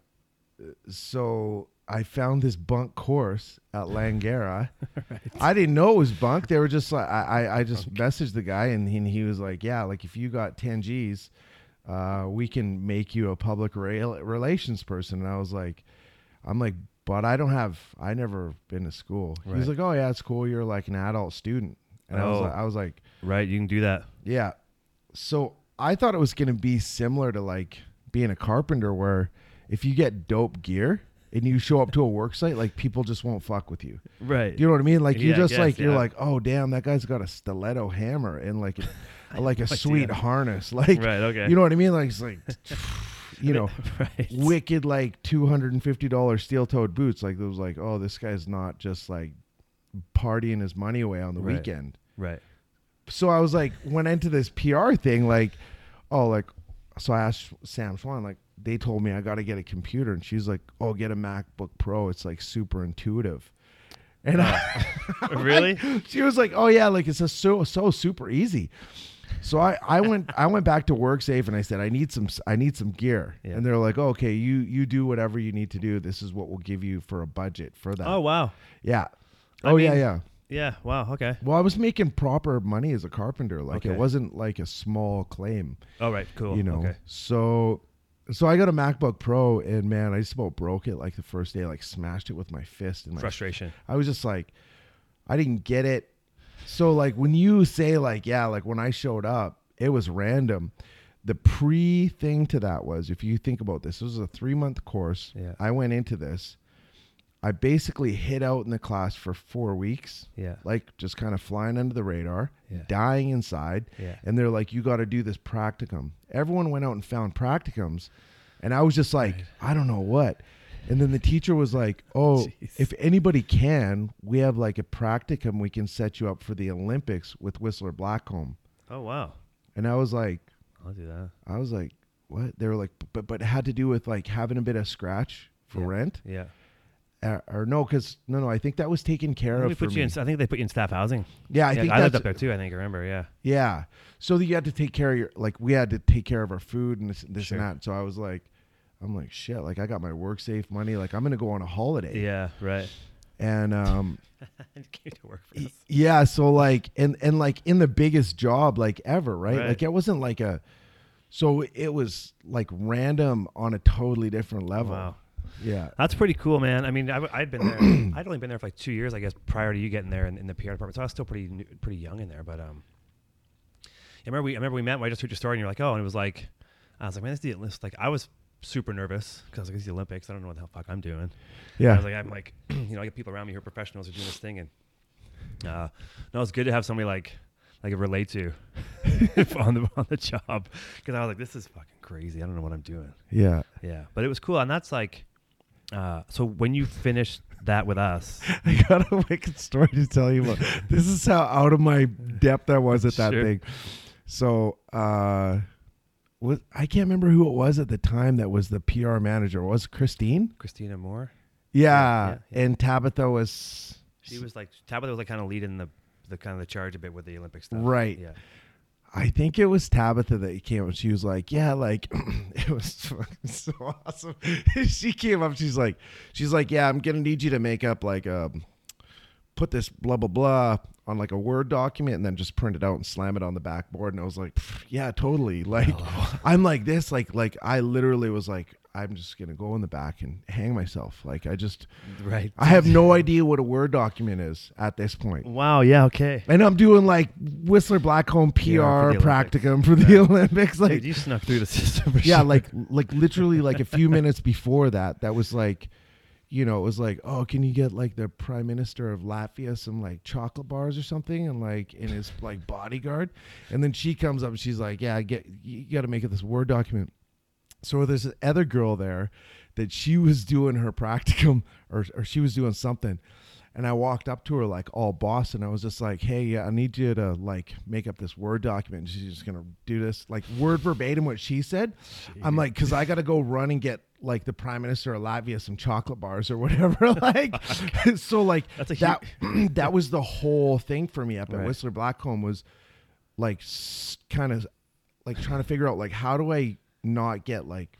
so 0.87 1.67
I 1.87 2.03
found 2.03 2.41
this 2.41 2.55
bunk 2.55 2.95
course 2.95 3.59
at 3.73 3.85
Langara. 3.85 4.69
I 5.39 5.53
didn't 5.53 5.75
know 5.75 5.91
it 5.91 5.97
was 5.97 6.11
bunk. 6.11 6.47
They 6.47 6.57
were 6.57 6.67
just 6.67 6.91
like 6.91 7.07
I, 7.07 7.45
I, 7.45 7.57
I 7.59 7.63
just 7.63 7.93
messaged 7.93 8.33
the 8.33 8.41
guy, 8.41 8.67
and 8.67 8.87
he, 8.89 8.97
and 8.97 9.07
he 9.07 9.23
was 9.23 9.39
like, 9.39 9.63
"Yeah, 9.63 9.83
like 9.83 10.03
if 10.03 10.17
you 10.17 10.29
got 10.29 10.57
10 10.57 10.81
G's, 10.81 11.29
uh, 11.87 12.25
we 12.27 12.47
can 12.47 12.85
make 12.87 13.13
you 13.13 13.29
a 13.31 13.35
public 13.35 13.75
rail 13.75 14.19
relations 14.19 14.81
person." 14.83 15.19
And 15.21 15.27
I 15.29 15.37
was 15.37 15.53
like, 15.53 15.83
"I'm 16.43 16.59
like." 16.59 16.73
But 17.05 17.23
I 17.23 17.37
don't 17.37 17.51
have. 17.51 17.79
I 18.01 18.15
never 18.15 18.55
been 18.67 18.85
to 18.85 18.91
school. 18.91 19.37
Right. 19.45 19.57
He's 19.59 19.67
like, 19.67 19.77
"Oh 19.77 19.91
yeah, 19.91 20.09
it's 20.09 20.23
cool. 20.23 20.47
You're 20.47 20.63
like 20.63 20.87
an 20.87 20.95
adult 20.95 21.33
student." 21.33 21.77
And 22.09 22.19
I 22.19 22.25
was 22.25 22.37
Oh. 22.39 22.41
like, 22.45 22.53
I 22.55 22.63
was 22.63 22.73
like, 22.75 22.99
Right. 23.21 23.47
You 23.47 23.59
can 23.59 23.67
do 23.67 23.81
that. 23.81 24.05
yeah. 24.23 24.53
So 25.13 25.55
I 25.77 25.93
thought 25.93 26.15
it 26.15 26.17
was 26.19 26.33
going 26.33 26.47
to 26.47 26.53
be 26.53 26.79
similar 26.79 27.31
to 27.31 27.41
like 27.41 27.77
being 28.11 28.31
a 28.31 28.35
carpenter, 28.35 28.91
where 28.91 29.29
if 29.69 29.85
you 29.85 29.93
get 29.93 30.27
dope 30.27 30.63
gear 30.63 31.03
and 31.35 31.43
you 31.45 31.59
show 31.59 31.81
up 31.81 31.91
to 31.91 32.01
a 32.01 32.07
work 32.07 32.33
site, 32.33 32.55
like 32.57 32.75
people 32.75 33.03
just 33.03 33.23
won't 33.23 33.43
fuck 33.43 33.69
with 33.69 33.83
you. 33.83 33.99
Right. 34.19 34.57
You 34.57 34.65
know 34.65 34.71
what 34.71 34.81
I 34.81 34.83
mean? 34.83 35.01
Like 35.01 35.17
Yeah, 35.17 35.23
you're 35.27 35.35
just 35.35 35.51
guess, 35.51 35.59
like 35.59 35.77
you're 35.77 35.91
yeah. 35.91 35.97
like, 35.97 36.13
oh 36.17 36.39
damn, 36.39 36.71
that 36.71 36.83
guy's 36.83 37.05
got 37.05 37.21
a 37.21 37.27
stiletto 37.27 37.89
hammer 37.89 38.37
and 38.37 38.59
like 38.61 38.79
like 39.37 39.59
a 39.59 39.67
sweet 39.67 40.09
harness. 40.09 40.71
Like 40.73 41.01
Right. 41.01 41.19
Okay. 41.21 41.47
you 41.49 41.55
know 41.55 41.61
what 41.61 41.71
I 41.71 41.75
mean? 41.75 41.91
Like 41.91 42.09
it's 42.09 42.21
like 42.21 42.39
you 43.41 43.53
know 43.53 43.69
right. 43.99 44.27
wicked 44.31 44.85
like 44.85 45.21
two 45.21 45.45
hundred 45.45 45.73
and 45.73 45.83
fifty 45.83 46.07
dollars 46.07 46.43
steel 46.43 46.65
toed 46.65 46.95
boots. 46.95 47.21
Like 47.21 47.37
those 47.37 47.59
like 47.59 47.77
oh 47.77 47.99
this 47.99 48.17
guy's 48.17 48.47
not 48.47 48.79
just 48.79 49.09
like 49.09 49.33
partying 50.17 50.61
his 50.61 50.75
money 50.75 51.01
away 51.01 51.21
on 51.21 51.35
the 51.35 51.41
Right. 51.41 51.55
weekend 51.57 51.97
Right. 52.17 52.39
so 53.09 53.29
I 53.29 53.39
was 53.39 53.53
like, 53.53 53.73
went 53.85 54.07
into 54.07 54.29
this 54.29 54.49
PR 54.49 54.93
thing, 54.95 55.27
like, 55.27 55.51
oh, 56.11 56.27
like, 56.27 56.45
so 56.97 57.13
I 57.13 57.21
asked 57.21 57.53
Sam 57.63 57.97
Swan, 57.97 58.23
like, 58.23 58.37
they 58.61 58.77
told 58.77 59.03
me 59.03 59.11
I 59.11 59.21
got 59.21 59.35
to 59.35 59.43
get 59.43 59.57
a 59.57 59.63
computer, 59.63 60.13
and 60.13 60.23
she's 60.23 60.47
like, 60.47 60.61
oh, 60.81 60.93
get 60.93 61.11
a 61.11 61.15
MacBook 61.15 61.69
Pro. 61.77 62.09
It's 62.09 62.25
like 62.25 62.41
super 62.41 62.83
intuitive. 62.83 63.51
And 64.23 64.41
I, 64.41 64.85
Really? 65.35 65.77
she 66.07 66.21
was 66.21 66.37
like, 66.37 66.51
oh 66.55 66.67
yeah, 66.67 66.87
like 66.87 67.07
it's 67.07 67.31
so 67.31 67.63
so 67.63 67.91
super 67.91 68.29
easy. 68.29 68.69
So 69.41 69.59
I, 69.59 69.77
I 69.87 70.01
went 70.01 70.31
I 70.37 70.47
went 70.47 70.65
back 70.65 70.87
to 70.87 70.95
WorkSafe 70.95 71.47
and 71.47 71.55
I 71.55 71.61
said 71.61 71.79
I 71.79 71.89
need 71.89 72.11
some 72.11 72.27
I 72.47 72.55
need 72.55 72.75
some 72.75 72.89
gear, 72.91 73.35
Yeah. 73.43 73.51
and 73.53 73.65
they're 73.65 73.77
like, 73.77 73.97
okay, 73.99 74.33
you 74.33 74.55
you 74.57 74.85
do 74.87 75.05
whatever 75.05 75.37
you 75.37 75.51
need 75.51 75.69
to 75.71 75.79
do. 75.79 75.99
This 75.99 76.21
is 76.23 76.33
what 76.33 76.49
we'll 76.49 76.57
give 76.59 76.83
you 76.83 77.01
for 77.01 77.21
a 77.21 77.27
budget 77.27 77.73
for 77.75 77.93
that. 77.93 78.07
Oh 78.07 78.21
wow. 78.21 78.51
yeah. 78.81 79.07
I 79.63 79.69
Oh 79.71 79.77
yeah, 79.77 79.93
yeah. 79.93 80.19
Yeah. 80.49 80.75
Wow. 80.83 81.11
Okay. 81.13 81.37
Well, 81.43 81.57
I 81.57 81.61
was 81.61 81.77
making 81.77 82.11
proper 82.11 82.59
money 82.59 82.93
as 82.93 83.03
a 83.03 83.09
carpenter. 83.09 83.61
Like 83.63 83.77
Okay. 83.77 83.89
it 83.89 83.97
wasn't 83.97 84.35
like 84.35 84.59
a 84.59 84.65
small 84.65 85.23
claim, 85.23 85.77
All 86.01 86.11
right. 86.11 86.27
Cool. 86.35 86.55
you 86.57 86.63
know. 86.63 86.77
Okay. 86.79 86.95
So, 87.05 87.81
so 88.31 88.47
I 88.47 88.57
got 88.57 88.69
a 88.69 88.73
MacBook 88.73 89.19
Pro, 89.19 89.59
and 89.59 89.89
man, 89.89 90.13
I 90.13 90.19
just 90.19 90.33
about 90.33 90.55
broke 90.55 90.87
it 90.87 90.95
like 90.97 91.15
the 91.15 91.23
first 91.23 91.53
day. 91.53 91.65
Like 91.65 91.83
smashed 91.83 92.29
it 92.29 92.33
with 92.33 92.51
my 92.51 92.63
fist, 92.63 93.05
and 93.05 93.15
my, 93.15 93.21
Frustration. 93.21 93.71
I 93.87 93.95
was 93.95 94.07
just 94.07 94.25
like, 94.25 94.53
I 95.27 95.37
didn't 95.37 95.63
get 95.63 95.85
it. 95.85 96.09
So 96.65 96.91
like 96.91 97.15
when 97.15 97.33
you 97.33 97.65
say 97.65 97.97
like 97.97 98.25
yeah, 98.25 98.45
like 98.47 98.65
when 98.65 98.79
I 98.79 98.89
showed 98.89 99.25
up, 99.25 99.61
it 99.77 99.89
was 99.89 100.09
random. 100.09 100.71
The 101.23 101.35
pre 101.35 102.07
thing 102.07 102.45
to 102.47 102.59
that 102.59 102.85
was 102.85 103.09
if 103.09 103.23
you 103.23 103.37
think 103.37 103.61
about 103.61 103.83
this, 103.83 103.99
this 103.99 104.03
was 104.03 104.19
a 104.19 104.27
three 104.27 104.55
month 104.55 104.83
course. 104.85 105.33
Yeah. 105.35 105.53
I 105.59 105.71
went 105.71 105.93
into 105.93 106.15
this. 106.15 106.57
I 107.47 107.51
basically 107.51 108.13
hid 108.15 108.41
out 108.41 108.65
in 108.65 108.71
the 108.71 108.79
class 108.79 109.13
for 109.15 109.33
four 109.35 109.75
weeks, 109.75 110.27
Yeah. 110.35 110.55
like 110.63 110.95
just 110.97 111.15
kind 111.15 111.33
of 111.35 111.41
flying 111.41 111.77
under 111.77 111.93
the 111.93 112.03
radar, 112.03 112.49
Yeah. 112.71 112.79
dying 112.87 113.29
inside. 113.29 113.85
Yeah. 113.99 114.15
And 114.23 114.35
they're 114.37 114.49
like, 114.49 114.73
you 114.73 114.81
got 114.81 114.97
to 114.97 115.05
do 115.05 115.21
this 115.21 115.37
practicum. 115.37 116.11
Everyone 116.31 116.71
went 116.71 116.85
out 116.85 116.93
and 116.93 117.05
found 117.05 117.35
practicums. 117.35 118.09
And 118.61 118.73
I 118.73 118.81
was 118.81 118.95
just 118.95 119.13
like, 119.13 119.35
Right. 119.35 119.45
I 119.61 119.73
don't 119.75 119.85
know 119.85 119.99
what. 119.99 120.41
And 120.89 120.99
then 120.99 121.11
the 121.11 121.19
teacher 121.19 121.53
was 121.53 121.71
like, 121.73 122.03
Oh, 122.15 122.47
Jeez. 122.61 122.71
if 122.79 122.93
anybody 122.97 123.43
can, 123.43 124.11
we 124.23 124.39
have 124.39 124.57
like 124.57 124.79
a 124.79 124.83
practicum 124.83 125.59
we 125.59 125.69
can 125.69 125.85
set 125.87 126.19
you 126.19 126.27
up 126.29 126.41
for 126.41 126.55
the 126.55 126.71
Olympics 126.71 127.35
with 127.39 127.61
Whistler 127.61 127.91
Blackcomb. 127.93 128.55
Oh 128.89 129.01
wow. 129.01 129.33
And 129.75 129.87
I 129.87 129.93
was 129.95 130.13
like, 130.13 130.39
I'll 130.85 130.93
do 130.93 131.05
that. 131.07 131.29
I 131.45 131.57
was 131.59 131.71
like, 131.71 131.91
what? 132.27 132.57
They 132.57 132.67
were 132.67 132.75
like, 132.75 132.91
but 133.13 133.27
but 133.27 133.41
it 133.41 133.45
had 133.45 133.65
to 133.65 133.73
do 133.73 133.87
with 133.87 134.07
like 134.07 134.25
having 134.25 134.57
a 134.57 134.61
bit 134.63 134.75
of 134.75 134.87
scratch 134.87 135.51
for 135.67 135.81
Yeah. 135.81 135.87
rent, 135.87 136.21
Yeah. 136.25 136.45
Uh, 137.23 137.39
or 137.47 137.65
no? 137.65 137.83
Because 137.83 138.17
no, 138.27 138.39
no, 138.39 138.49
I 138.49 138.57
think 138.57 138.75
that 138.77 138.89
was 138.89 139.03
taken 139.03 139.33
care 139.33 139.63
of. 139.63 139.71
For 139.77 139.85
put 139.85 139.91
you 139.93 139.97
me. 140.05 140.11
in, 140.13 140.19
I 140.19 140.25
think 140.25 140.37
they 140.37 140.47
put 140.47 140.59
you 140.59 140.63
in 140.63 140.69
staff 140.69 140.91
housing. 140.91 141.25
yeah, 141.49 141.67
I 141.67 141.71
yeah, 141.71 141.81
think 141.81 141.93
I 141.93 141.99
lived 142.01 142.15
up 142.15 142.23
there 142.23 142.33
too. 142.33 142.51
I 142.53 142.57
think 142.57 142.71
I 142.73 142.75
remember. 142.77 143.03
Yeah. 143.03 143.25
yeah. 143.41 143.85
So 144.19 144.37
that 144.37 144.45
you 144.45 144.55
had 144.55 144.65
to 144.65 144.71
take 144.71 144.93
care 144.93 145.11
of 145.13 145.17
your 145.17 145.31
like 145.35 145.59
we 145.59 145.73
had 145.73 145.89
to 145.91 145.99
take 145.99 146.25
care 146.25 146.43
of 146.43 146.51
our 146.51 146.59
food 146.59 146.99
and 146.99 147.09
this, 147.09 147.25
this 147.27 147.45
Sure. 147.45 147.57
and 147.57 147.77
that. 147.77 147.83
So 147.83 147.91
I 147.91 148.01
was 148.01 148.17
like, 148.17 148.43
I'm 149.01 149.15
like 149.15 149.31
shit. 149.31 149.61
Like 149.61 149.79
I 149.79 149.87
got 149.87 150.01
my 150.01 150.13
work 150.13 150.39
safe 150.39 150.69
money. 150.69 150.95
Like 150.95 151.13
I'm 151.13 151.23
gonna 151.23 151.37
go 151.37 151.51
on 151.51 151.61
a 151.61 151.65
holiday. 151.65 152.21
Yeah. 152.21 152.49
Right. 152.61 152.89
And 153.39 153.73
um, 153.73 154.17
came 154.91 155.11
to 155.11 155.27
work 155.27 155.41
for 155.53 155.59
us. 155.59 155.67
yeah. 155.87 156.23
So 156.23 156.51
like 156.51 156.89
and 156.95 157.17
and 157.21 157.37
like 157.39 157.61
in 157.65 157.79
the 157.79 157.87
biggest 157.87 158.37
job 158.37 158.77
like 158.77 159.01
ever, 159.03 159.37
right? 159.37 159.57
Right. 159.57 159.67
Like 159.69 159.83
it 159.83 159.91
wasn't 159.91 160.19
like 160.19 160.39
a. 160.39 160.61
So 161.29 161.63
it 161.73 161.93
was 161.93 162.31
like 162.45 162.69
random 162.71 163.47
on 163.55 163.73
a 163.73 163.79
totally 163.79 164.29
different 164.29 164.67
level. 164.67 164.93
Wow. 164.93 165.15
Yeah. 165.63 165.89
That's 165.97 166.13
pretty 166.13 166.33
cool, 166.33 166.59
man. 166.59 166.85
I 166.85 166.91
mean, 166.91 167.09
I, 167.09 167.39
had 167.39 167.51
been 167.51 167.65
there. 167.65 167.77
I'd 168.15 168.27
only 168.27 168.37
been 168.37 168.49
there 168.49 168.59
for 168.59 168.67
like 168.67 168.75
two 168.75 168.91
years, 168.91 169.13
I 169.13 169.19
guess, 169.19 169.33
prior 169.45 169.73
to 169.73 169.79
you 169.79 169.89
getting 169.89 170.09
there 170.09 170.27
in, 170.27 170.37
in 170.37 170.47
the 170.47 170.55
PR 170.55 170.71
department. 170.71 170.95
So 170.95 171.01
I 171.01 171.05
was 171.05 171.11
still 171.11 171.25
pretty 171.25 171.47
new, 171.47 171.65
pretty 171.81 171.97
young 171.97 172.19
in 172.19 172.29
there. 172.29 172.43
But 172.43 172.59
um, 172.59 172.83
I 173.85 173.89
remember 174.27 174.43
we 174.43 174.53
I 174.53 174.55
remember 174.55 174.75
we 174.75 174.81
met. 174.81 174.95
And 174.95 175.05
I 175.05 175.09
just 175.09 175.21
heard 175.21 175.31
your 175.31 175.37
story, 175.37 175.55
and 175.55 175.59
you're 175.59 175.69
like, 175.69 175.79
oh, 175.79 175.91
and 175.93 176.01
it 176.01 176.03
was 176.03 176.15
like, 176.15 176.47
I 176.99 177.05
was 177.05 177.15
like, 177.15 177.23
man, 177.23 177.31
this 177.31 177.39
is 177.39 177.53
the 177.53 177.53
this 177.53 177.83
like 177.83 177.95
I 177.97 178.09
was 178.09 178.29
super 178.61 178.93
nervous 178.93 179.43
because 179.45 179.59
I 179.59 179.61
was 179.61 179.69
like, 179.69 179.75
it's 179.77 179.85
the 179.85 179.91
Olympics. 179.91 180.29
I 180.29 180.33
don't 180.33 180.41
know 180.41 180.47
what 180.47 180.55
the 180.55 180.61
hell 180.61 180.69
fuck 180.73 180.85
I'm 180.89 181.01
doing. 181.01 181.31
Yeah. 181.77 181.93
I 181.93 181.95
was 181.95 182.05
like, 182.05 182.15
I'm 182.15 182.29
like, 182.29 182.53
you 182.69 182.95
know, 182.95 183.01
I 183.01 183.05
get 183.05 183.15
people 183.15 183.33
around 183.33 183.47
me 183.47 183.53
who 183.53 183.59
are 183.59 183.61
professionals 183.61 184.07
who 184.07 184.11
are 184.11 184.15
doing 184.15 184.27
this 184.27 184.37
thing, 184.37 184.59
and 184.59 184.69
uh, 185.65 185.87
no, 186.33 186.41
it's 186.41 186.51
good 186.51 186.65
to 186.65 186.71
have 186.71 186.85
somebody 186.85 187.05
like 187.05 187.37
like 187.83 187.93
relate 187.95 188.29
to 188.29 188.51
on 189.57 189.75
the 189.75 189.89
on 189.95 190.05
the 190.09 190.17
job 190.17 190.67
because 190.97 191.15
I 191.15 191.19
was 191.19 191.27
like, 191.27 191.37
this 191.37 191.55
is 191.55 191.67
fucking 191.67 191.99
crazy. 192.01 192.41
I 192.41 192.45
don't 192.45 192.55
know 192.55 192.61
what 192.61 192.73
I'm 192.73 192.81
doing. 192.81 193.13
yeah. 193.31 193.61
Yeah, 193.81 194.05
but 194.13 194.23
it 194.23 194.27
was 194.27 194.39
cool, 194.39 194.59
and 194.59 194.69
that's 194.69 194.91
like, 194.91 195.25
uh, 195.91 196.23
so 196.29 196.45
when 196.45 196.73
you 196.73 196.85
finished 196.85 197.41
that 197.63 197.85
with 197.87 197.97
us, 197.97 198.41
I 198.65 198.83
got 198.87 199.11
a 199.11 199.23
wicked 199.29 199.59
story 199.59 199.87
to 199.89 200.07
tell 200.07 200.31
you 200.31 200.43
about. 200.43 200.59
this 200.89 201.07
is 201.07 201.25
how 201.25 201.41
out 201.43 201.73
of 201.73 201.79
my 201.79 202.05
depth 202.05 202.69
I 202.69 202.77
was 202.77 203.05
at 203.05 203.15
that 203.15 203.33
Sure. 203.33 203.43
thing. 203.43 203.61
So, 204.27 204.77
uh, 204.93 205.59
was 206.39 206.59
I 206.73 206.85
can't 206.85 207.05
remember 207.05 207.29
who 207.29 207.47
it 207.47 207.53
was 207.53 207.79
at 207.79 207.87
the 207.87 207.97
time 207.97 208.37
that 208.37 208.49
was 208.49 208.69
the 208.69 208.79
PR 208.79 209.17
manager. 209.19 209.63
Was 209.63 209.85
it 209.85 209.91
Christine? 209.91 210.53
Christina 210.57 210.97
Moore, 210.97 211.31
Yeah, 211.73 211.89
yeah, 211.91 212.37
yeah. 212.51 212.59
and 212.63 212.79
Tabitha 212.79 213.29
was. 213.29 213.97
she 214.21 214.39
was 214.39 214.55
like 214.55 214.69
Tabitha 214.87 215.09
was 215.11 215.17
like 215.17 215.27
kind 215.27 215.41
of 215.41 215.47
leading 215.47 215.77
the 215.77 215.89
the 216.27 216.37
kind 216.37 216.53
of 216.55 216.59
the 216.59 216.65
charge 216.65 216.95
a 216.95 216.99
bit 216.99 217.13
with 217.13 217.25
the 217.25 217.37
Olympic 217.37 217.63
stuff. 217.63 217.79
Right. 217.81 218.17
Yeah. 218.19 218.31
I 219.17 219.29
think 219.29 219.57
it 219.57 219.67
was 219.67 219.87
Tabitha 219.87 220.37
that 220.39 220.63
came 220.65 220.89
up. 220.89 220.93
She 220.93 221.07
was 221.07 221.23
like, 221.23 221.49
"Yeah, 221.49 221.71
like 221.71 222.09
it 222.55 222.69
was 222.69 223.13
so 223.45 223.95
awesome." 224.05 224.35
she 224.87 225.13
came 225.13 225.41
up. 225.41 225.55
She's 225.55 225.77
like, 225.77 225.95
"She's 226.33 226.51
like, 226.51 226.69
yeah, 226.69 226.89
I'm 226.89 226.99
gonna 226.99 227.21
need 227.21 227.41
you 227.41 227.49
to 227.51 227.59
make 227.59 227.85
up 227.85 228.03
like 228.03 228.27
um, 228.27 228.65
put 229.55 229.71
this 229.71 229.87
blah 229.87 230.17
blah 230.17 230.27
blah 230.27 230.77
on 231.07 231.17
like 231.17 231.31
a 231.31 231.37
Word 231.37 231.69
document 231.69 232.15
and 232.15 232.25
then 232.25 232.35
just 232.35 232.57
print 232.57 232.75
it 232.75 232.83
out 232.83 232.95
and 232.95 233.05
slam 233.05 233.37
it 233.37 233.43
on 233.43 233.53
the 233.53 233.61
backboard." 233.61 234.13
And 234.13 234.21
I 234.21 234.25
was 234.25 234.37
like, 234.37 234.59
"Yeah, 234.89 235.11
totally." 235.11 235.63
Like, 235.63 235.95
I'm 236.43 236.61
like 236.61 236.83
this. 236.83 237.09
Like, 237.09 237.33
like 237.33 237.55
I 237.61 237.79
literally 237.79 238.29
was 238.29 238.49
like, 238.49 238.75
"I'm 238.95 239.15
just 239.15 239.37
gonna 239.37 239.53
go 239.53 239.75
in 239.75 239.81
the 239.81 239.87
back 239.87 240.21
and 240.21 240.41
hang 240.47 240.73
myself." 240.73 241.19
Like, 241.25 241.45
I 241.45 241.55
just, 241.55 241.87
Right. 242.23 242.51
I 242.57 242.65
have 242.65 242.85
no 242.87 243.11
idea 243.11 243.43
what 243.45 243.59
a 243.59 243.63
Word 243.63 243.91
document 243.91 244.41
is 244.41 244.71
at 244.77 244.97
this 244.97 245.15
point. 245.15 245.45
Wow. 245.45 245.81
Yeah. 245.81 246.05
Okay. 246.05 246.43
And 246.47 246.63
I'm 246.63 246.75
doing 246.75 247.05
like 247.05 247.29
Whistler 247.37 247.99
Blackcomb 247.99 248.55
PR 248.55 248.61
Yeah, 248.71 249.11
for 249.11 249.17
the 249.17 249.25
practicum 249.25 249.83
for 249.85 249.95
the 249.95 250.17
Olympics. 250.19 250.79
Like, 250.79 250.91
Dude, 250.93 251.05
you 251.05 251.13
snuck 251.13 251.43
through 251.43 251.59
the 251.59 251.65
system. 251.81 252.13
For 252.13 252.19
yeah, 252.19 252.37
sure. 252.37 252.45
like 252.45 252.65
like 252.89 253.11
literally 253.13 253.61
like 253.61 253.79
a 253.79 253.85
few 253.85 254.09
minutes 254.09 254.39
before 254.39 254.89
that, 254.91 255.21
that 255.21 255.35
was 255.35 255.53
like, 255.53 255.89
you 256.47 256.63
know, 256.63 256.77
it 256.77 256.83
was 256.83 256.99
like, 256.99 257.19
oh, 257.23 257.43
can 257.43 257.63
you 257.63 257.73
get 257.73 257.91
like 257.91 258.15
the 258.15 258.29
prime 258.29 258.67
minister 258.67 259.11
of 259.11 259.21
Latvia 259.21 259.77
some 259.77 260.01
like 260.01 260.23
chocolate 260.23 260.67
bars 260.67 260.97
or 260.97 261.03
something, 261.03 261.47
and 261.47 261.59
like 261.59 261.93
in 261.95 262.07
his 262.07 262.31
like 262.41 262.65
bodyguard, 262.67 263.31
and 263.71 263.83
then 263.83 263.91
she 263.93 264.13
comes 264.15 264.43
up 264.43 264.49
and 264.49 264.59
she's 264.59 264.79
like, 264.79 265.01
yeah, 265.01 265.19
get 265.21 265.45
you 265.63 265.83
got 265.85 266.01
to 266.01 266.07
make 266.07 266.23
it 266.23 266.29
this 266.29 266.43
word 266.43 266.67
document. 266.67 267.11
So 267.85 268.05
there's 268.05 268.23
this 268.23 268.33
other 268.41 268.65
girl 268.65 268.95
there 268.95 269.31
that 269.75 269.91
she 269.91 270.17
was 270.17 270.45
doing 270.45 270.75
her 270.75 270.91
practicum 270.91 271.63
or 271.89 272.05
or 272.15 272.23
she 272.23 272.39
was 272.39 272.53
doing 272.55 272.73
something. 272.73 273.19
And 273.77 273.85
I 273.85 273.91
walked 273.91 274.29
up 274.29 274.45
to 274.45 274.55
her 274.55 274.65
like 274.65 274.87
all 274.93 275.11
boss, 275.11 275.53
and 275.53 275.61
I 275.61 275.67
was 275.67 275.81
just 275.81 275.99
like, 275.99 276.21
"Hey, 276.21 276.43
yeah, 276.43 276.65
I 276.65 276.69
need 276.69 276.97
you 276.97 277.13
to 277.13 277.33
like 277.33 277.73
make 277.85 278.07
up 278.07 278.17
this 278.17 278.37
word 278.37 278.61
document." 278.61 279.01
And 279.01 279.09
she's 279.09 279.33
just 279.33 279.45
gonna 279.45 279.65
do 279.85 279.99
this 279.99 280.25
like 280.29 280.45
word 280.57 280.79
verbatim 280.79 281.25
what 281.25 281.41
she 281.41 281.61
said. 281.61 281.91
I'm 282.41 282.55
like, 282.55 282.73
because 282.73 282.93
I 282.93 283.03
got 283.03 283.15
to 283.15 283.23
go 283.23 283.41
run 283.41 283.71
and 283.71 283.81
get 283.81 283.99
like 284.21 284.45
the 284.45 284.53
prime 284.53 284.81
minister 284.81 285.13
of 285.13 285.21
Latvia 285.21 285.59
some 285.59 285.75
chocolate 285.75 286.21
bars 286.21 286.49
or 286.49 286.57
whatever. 286.57 287.11
like, 287.21 287.53
so 288.15 288.43
like 288.43 288.63
That's 288.77 288.91
a 288.91 288.95
that 288.95 289.23
that 289.73 289.91
was 289.91 290.09
the 290.09 290.21
whole 290.21 290.79
thing 290.79 291.09
for 291.09 291.25
me 291.25 291.37
up 291.37 291.49
at 291.49 291.57
Right. 291.57 291.67
Whistler 291.67 291.91
Blackcomb 291.91 292.43
was 292.43 292.63
like 293.37 293.61
kind 294.29 294.53
of 294.53 294.65
like 295.25 295.41
trying 295.41 295.59
to 295.59 295.63
figure 295.63 295.87
out 295.87 295.97
like 295.97 296.11
how 296.11 296.37
do 296.37 296.53
I 296.53 296.77
not 297.05 297.45
get 297.45 297.67
like 297.67 297.99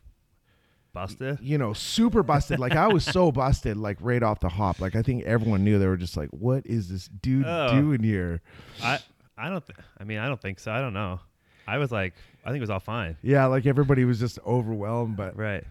busted. 0.94 1.40
you 1.42 1.58
know 1.58 1.74
super 1.74 2.24
busted 2.24 2.58
like 2.60 2.74
I 2.74 2.88
was 2.88 3.04
so 3.04 3.32
busted 3.32 3.76
like 3.78 3.98
right 4.00 4.24
off 4.24 4.40
the 4.40 4.48
hop 4.50 4.80
like 4.80 4.96
I 4.96 5.02
think 5.02 5.26
everyone 5.26 5.64
knew 5.66 5.78
they 5.78 5.88
were 5.88 5.98
just 5.98 6.16
like 6.16 6.30
what 6.30 6.66
is 6.66 6.88
this 6.90 7.08
dude 7.08 7.46
Oh. 7.46 7.80
doing 7.80 8.02
here 8.04 8.42
I 8.82 9.00
I 9.38 9.50
don't. 9.50 9.66
Th- 9.68 9.78
I 10.00 10.06
mean, 10.06 10.18
I 10.20 10.28
don't 10.28 10.42
think 10.42 10.60
so. 10.62 10.72
I 10.72 10.80
don't 10.80 10.94
know. 10.94 11.20
I 11.68 11.78
was 11.78 11.92
like, 11.92 12.14
I 12.46 12.48
think 12.48 12.60
it 12.60 12.62
was 12.62 12.70
all 12.70 12.80
fine. 12.80 13.18
yeah 13.22 13.46
like 13.48 13.66
everybody 13.66 14.06
was 14.06 14.20
just 14.20 14.40
overwhelmed 14.46 15.18
but 15.18 15.36
Right. 15.38 15.64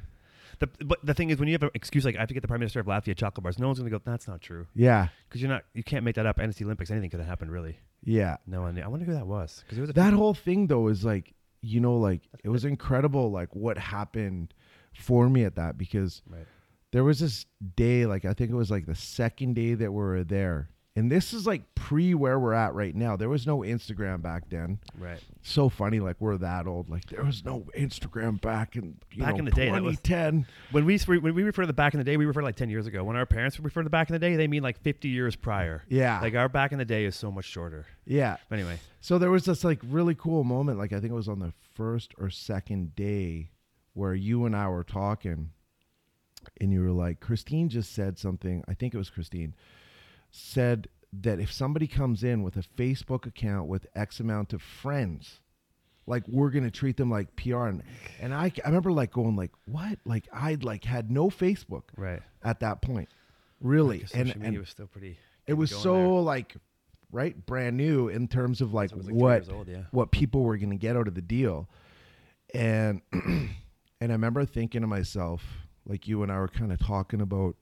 The, 0.61 0.69
but 0.85 0.99
the 1.05 1.15
thing 1.15 1.31
is, 1.31 1.39
when 1.39 1.49
you 1.49 1.55
have 1.55 1.63
an 1.65 1.71
excuse 1.75 2.05
like 2.05 2.15
I 2.15 2.21
have 2.21 2.29
to 2.29 2.35
get 2.35 2.43
the 2.43 2.47
prime 2.49 2.61
minister 2.61 2.79
of 2.81 2.87
Latvia 2.87 3.17
chocolate 3.17 3.43
bars, 3.43 3.59
no 3.59 3.67
one's 3.67 3.79
gonna 3.79 3.91
go. 3.91 4.01
That's 4.05 4.29
not 4.29 4.41
true 4.43 4.67
yeah 4.75 5.09
because 5.29 5.41
you're 5.41 5.51
not. 5.51 5.65
You 5.73 5.83
can't 5.83 6.05
make 6.05 6.15
that 6.17 6.27
up. 6.27 6.39
And 6.39 6.51
it's 6.51 6.59
the 6.59 6.67
Olympics. 6.67 6.91
Anything 6.91 7.09
could 7.11 7.21
have 7.21 7.29
happened. 7.29 7.51
Really. 7.51 7.79
yeah 8.05 8.37
No 8.47 8.61
one. 8.61 8.75
knew. 8.75 8.83
I 8.83 8.87
wonder 8.89 9.07
who 9.07 9.15
that 9.15 9.27
was 9.27 9.63
because 9.65 9.79
it 9.79 9.81
was 9.81 9.91
a 9.91 9.95
that 9.95 10.13
whole 10.13 10.35
thing 10.35 10.67
though 10.67 10.89
is 10.89 11.05
like 11.05 11.32
you 11.65 11.81
know 11.81 11.97
like 11.97 12.21
it 12.43 12.49
was 12.51 12.65
incredible 12.65 13.31
like 13.31 13.55
what 13.55 13.79
happened 13.79 14.53
for 14.94 15.29
me 15.29 15.44
at 15.44 15.56
that 15.56 15.77
because 15.79 16.23
Right. 16.29 16.47
there 16.93 17.05
was 17.05 17.21
this 17.21 17.47
day 17.77 18.06
like 18.06 18.25
i 18.25 18.33
think 18.35 18.51
it 18.51 18.55
was 18.55 18.71
like 18.71 18.87
the 18.87 18.94
second 18.94 19.55
day 19.55 19.75
that 19.75 19.91
we 19.91 19.97
were 19.97 20.25
there 20.25 20.69
and 20.96 21.10
this 21.10 21.32
is 21.32 21.46
like 21.46 21.74
pre 21.74 22.15
where 22.15 22.39
we're 22.39 22.53
at 22.53 22.72
right 22.74 22.94
now. 22.94 23.17
There 23.17 23.29
was 23.29 23.46
no 23.46 23.58
instagram 23.58 24.22
back 24.22 24.48
then. 24.48 24.79
Right. 24.98 25.19
so 25.43 25.69
funny 25.69 25.98
like 26.01 26.17
we're 26.20 26.36
that 26.39 26.67
old. 26.67 26.89
Like 26.89 27.06
there 27.06 27.24
was 27.24 27.44
no 27.44 27.67
instagram 27.77 28.41
back 28.41 28.77
in 28.77 28.96
you 29.13 29.22
Back 29.24 29.32
know, 29.34 29.39
in 29.41 29.44
the 29.46 29.51
day, 29.51 29.70
that 29.70 29.82
was- 29.82 29.96
2010 30.01 30.46
When 30.70 30.84
we 30.84 30.96
when 31.19 31.34
we 31.34 31.43
refer 31.43 31.63
to 31.63 31.67
the 31.67 31.72
back 31.72 31.94
in 31.94 31.98
the 31.98 32.05
day, 32.05 32.17
we 32.17 32.27
refer 32.27 32.41
to 32.41 32.46
like 32.46 32.56
ten 32.56 32.70
years 32.70 32.86
ago. 32.86 33.03
When 33.05 33.17
our 33.17 33.27
parents 33.27 33.58
refer 33.58 33.81
to 33.81 33.84
the 33.84 33.91
back 33.91 34.08
in 34.08 34.13
the 34.15 34.19
day, 34.20 34.36
they 34.36 34.46
mean 34.46 34.63
like 34.63 34.81
fifty 34.81 35.08
years 35.08 35.34
prior. 35.36 35.84
yeah. 35.89 36.20
Like 36.20 36.34
our 36.34 36.48
back 36.48 36.72
in 36.72 36.79
the 36.79 36.84
day 36.84 37.05
is 37.05 37.17
so 37.17 37.31
much 37.31 37.44
shorter. 37.46 37.86
yeah. 38.06 38.36
But 38.48 38.58
anyway, 38.60 38.79
So 39.01 39.19
there 39.19 39.31
was 39.31 39.44
this 39.44 39.65
like 39.65 39.81
really 39.84 40.15
cool 40.15 40.44
moment, 40.44 40.79
like 40.79 40.93
I 40.93 41.01
think 41.01 41.10
it 41.13 41.17
was 41.17 41.29
on 41.29 41.41
the 41.41 41.53
first 41.74 42.15
or 42.19 42.31
second 42.31 42.94
day 42.94 43.51
where 43.94 44.15
you 44.15 44.44
and 44.46 44.55
I 44.56 44.69
were 44.69 44.84
talking 44.84 45.51
and 46.60 46.72
you 46.72 46.81
were 46.82 46.91
like, 46.91 47.20
Christine 47.20 47.69
just 47.69 47.93
said 47.94 48.19
something, 48.19 48.63
I 48.69 48.74
think 48.74 48.93
it 48.94 48.98
was 48.98 49.08
Christine, 49.08 49.55
said 50.34 50.88
that 51.12 51.38
if 51.38 51.53
somebody 51.53 51.86
comes 51.86 52.24
in 52.24 52.43
with 52.43 52.56
a 52.56 52.62
Facebook 52.62 53.24
account 53.24 53.69
with 53.69 53.86
X 53.94 54.19
amount 54.19 54.53
of 54.53 54.60
friends, 54.60 55.41
like 56.06 56.24
we're 56.26 56.50
gonna 56.50 56.72
treat 56.72 56.96
them 56.96 57.08
like 57.08 57.34
PR 57.36 57.67
and, 57.67 57.82
and 58.20 58.34
I, 58.34 58.53
I 58.64 58.67
remember 58.69 58.91
like 58.91 59.12
going 59.12 59.36
like 59.36 59.53
what 59.67 59.98
like 60.05 60.26
I'd 60.32 60.64
like 60.64 60.84
had 60.84 61.10
no 61.10 61.31
Facebook 61.31 61.84
right. 61.96 62.20
at 62.43 62.60
that 62.60 62.82
point 62.82 63.08
really 63.60 63.98
Because 63.98 64.12
and, 64.12 64.31
and 64.32 64.43
media 64.43 64.58
was 64.58 64.69
still 64.69 64.86
pretty. 64.88 65.17
it 65.46 65.55
was 65.55 65.70
so 65.70 65.94
there. 65.94 66.08
like 66.08 66.56
right 67.12 67.46
brand 67.46 67.76
new 67.76 68.08
in 68.08 68.26
terms 68.26 68.60
of 68.60 68.74
like 68.74 68.91
it 68.91 69.05
like, 69.05 69.14
what 69.14 69.50
old, 69.50 69.69
yeah. 69.69 69.84
what 69.93 70.10
people 70.10 70.43
were 70.43 70.58
going 70.58 70.70
to 70.70 70.76
get 70.76 70.96
out 70.96 71.08
of 71.08 71.14
the 71.14 71.22
deal 71.22 71.69
and 72.53 73.00
and 73.12 73.48
i 74.00 74.06
remember 74.06 74.44
thinking 74.44 74.81
to 74.82 74.86
myself 74.86 75.43
like 75.86 76.08
you 76.08 76.22
and 76.22 76.31
i 76.31 76.38
were 76.38 76.48
kind 76.48 76.72
of 76.72 76.79
talking 76.81 77.20
about 77.20 77.55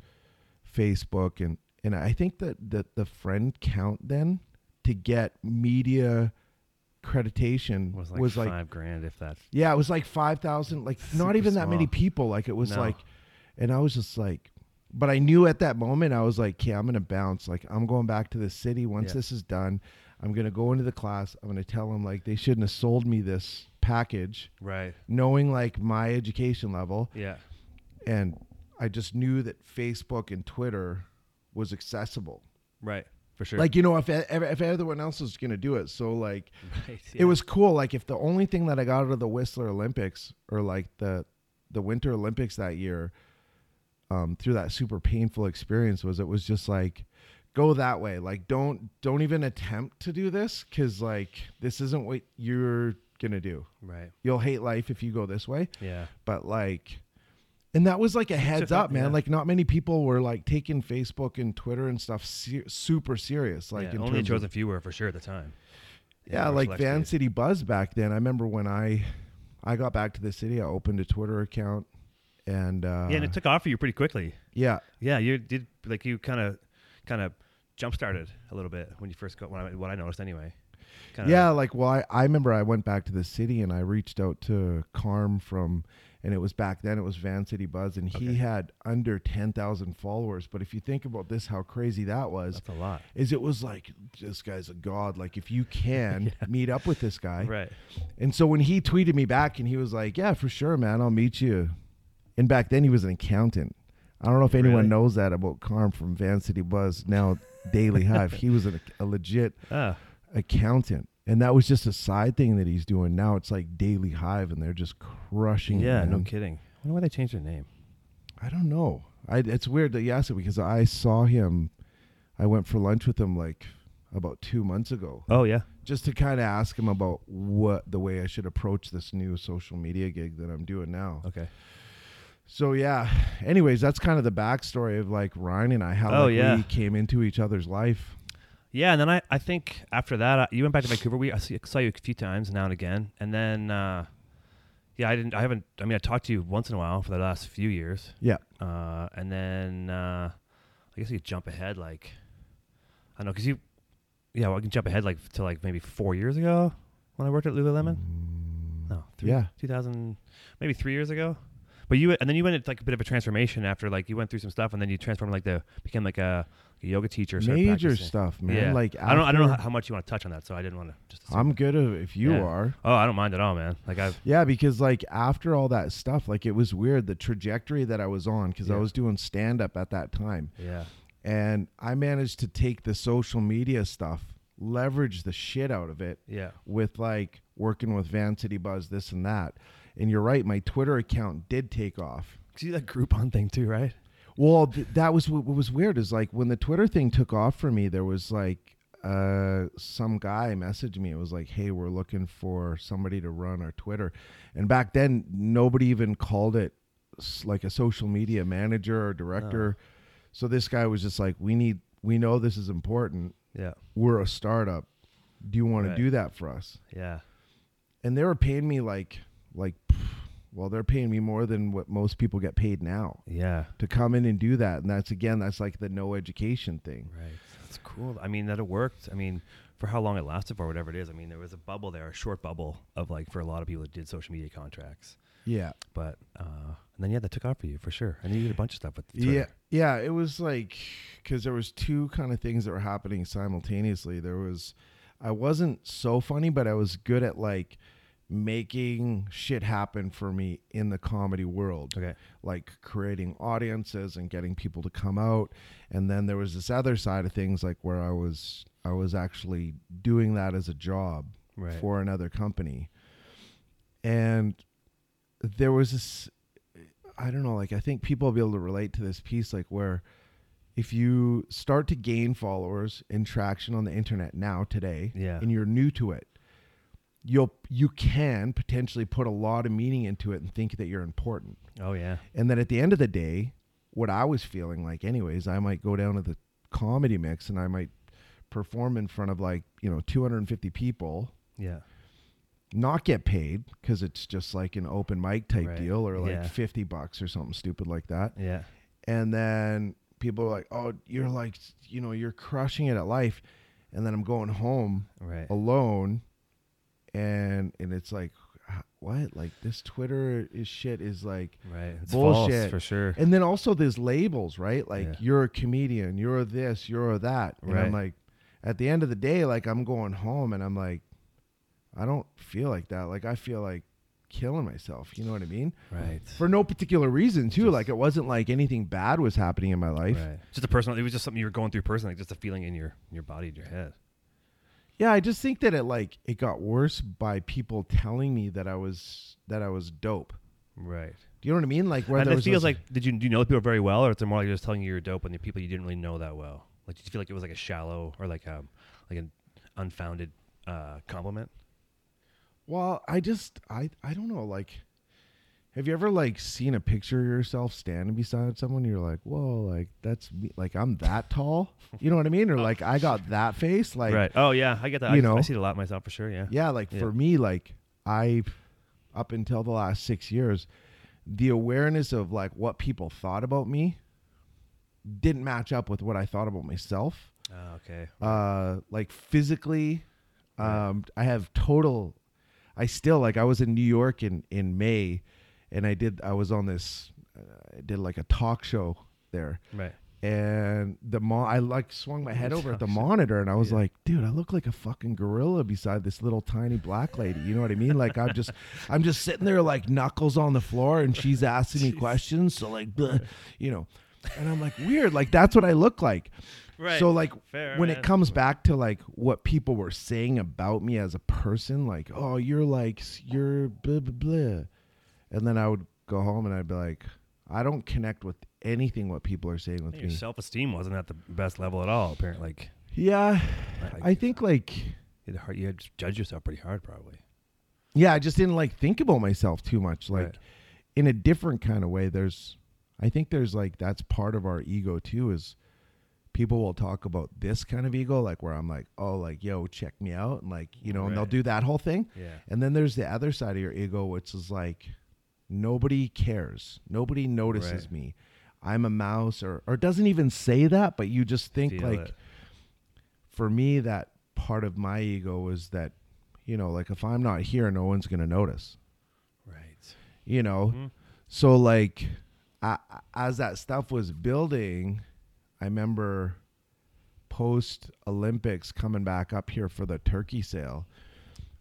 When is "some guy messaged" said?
199.77-200.97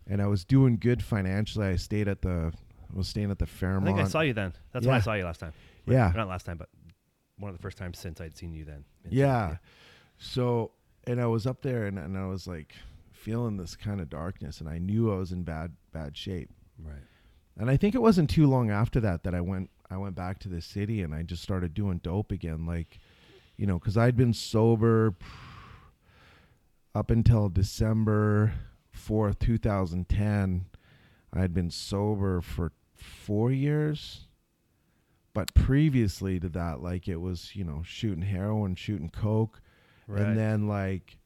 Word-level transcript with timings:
and 0.07 0.21
i 0.21 0.27
was 0.27 0.43
doing 0.43 0.77
good 0.77 1.03
financially 1.03 1.67
i 1.67 1.75
stayed 1.75 2.07
at 2.07 2.21
the 2.23 2.51
was 2.93 3.07
staying 3.07 3.31
at 3.31 3.39
the 3.39 3.45
Fairmont. 3.45 3.83
I 3.83 3.87
think 3.87 3.99
I 3.99 4.09
saw 4.09 4.21
you 4.21 4.33
then. 4.33 4.53
That's 4.71 4.85
when 4.85 4.95
I 4.95 4.99
saw 4.99 5.13
you 5.13 5.23
last 5.23 5.39
time. 5.39 5.53
Yeah. 5.85 6.11
Not 6.15 6.27
last 6.27 6.45
time, 6.45 6.57
but 6.57 6.69
one 7.37 7.49
of 7.49 7.57
the 7.57 7.61
first 7.61 7.77
times 7.77 7.99
since 7.99 8.21
I'd 8.21 8.37
seen 8.37 8.53
you 8.53 8.65
then. 8.65 8.85
Yeah. 9.09 9.57
So, 10.17 10.71
and 11.05 11.19
I 11.19 11.25
was 11.25 11.47
up 11.47 11.61
there 11.61 11.85
and, 11.85 11.97
and 11.97 12.17
I 12.17 12.25
was 12.27 12.47
like 12.47 12.75
feeling 13.11 13.57
this 13.57 13.75
kind 13.75 13.99
of 13.99 14.09
darkness 14.09 14.59
and 14.59 14.69
I 14.69 14.77
knew 14.77 15.11
I 15.11 15.17
was 15.17 15.31
in 15.31 15.43
bad, 15.43 15.73
bad 15.91 16.15
shape. 16.15 16.49
Right. 16.79 17.03
And 17.57 17.69
I 17.69 17.77
think 17.77 17.95
it 17.95 18.01
wasn't 18.01 18.29
too 18.29 18.47
long 18.47 18.69
after 18.69 18.99
that 19.01 19.23
that 19.23 19.35
I 19.35 19.41
went, 19.41 19.69
I 19.89 19.97
went 19.97 20.15
back 20.15 20.39
to 20.39 20.49
the 20.49 20.61
city 20.61 21.01
and 21.01 21.13
I 21.13 21.23
just 21.23 21.43
started 21.43 21.73
doing 21.73 21.97
dope 21.97 22.31
again. 22.31 22.65
Like, 22.65 22.99
you 23.57 23.65
know, 23.65 23.79
cause 23.79 23.97
I'd 23.97 24.15
been 24.15 24.33
sober 24.33 25.15
up 26.95 27.09
until 27.09 27.49
December 27.49 28.53
4th, 28.95 29.39
2010. 29.39 30.65
I 31.33 31.39
had 31.39 31.53
been 31.53 31.69
sober 31.69 32.41
for 32.41 32.73
four 33.01 33.51
years. 33.51 34.21
But 35.33 35.53
previously 35.53 36.39
to 36.41 36.49
that, 36.49 36.81
like 36.83 37.07
it 37.07 37.15
was, 37.17 37.55
you 37.55 37.63
know, 37.63 37.83
shooting 37.85 38.23
heroin, 38.23 38.75
shooting 38.75 39.09
coke, 39.09 39.61
Right. 40.07 40.21
and 40.23 40.37
then 40.37 40.67
like 40.67 41.17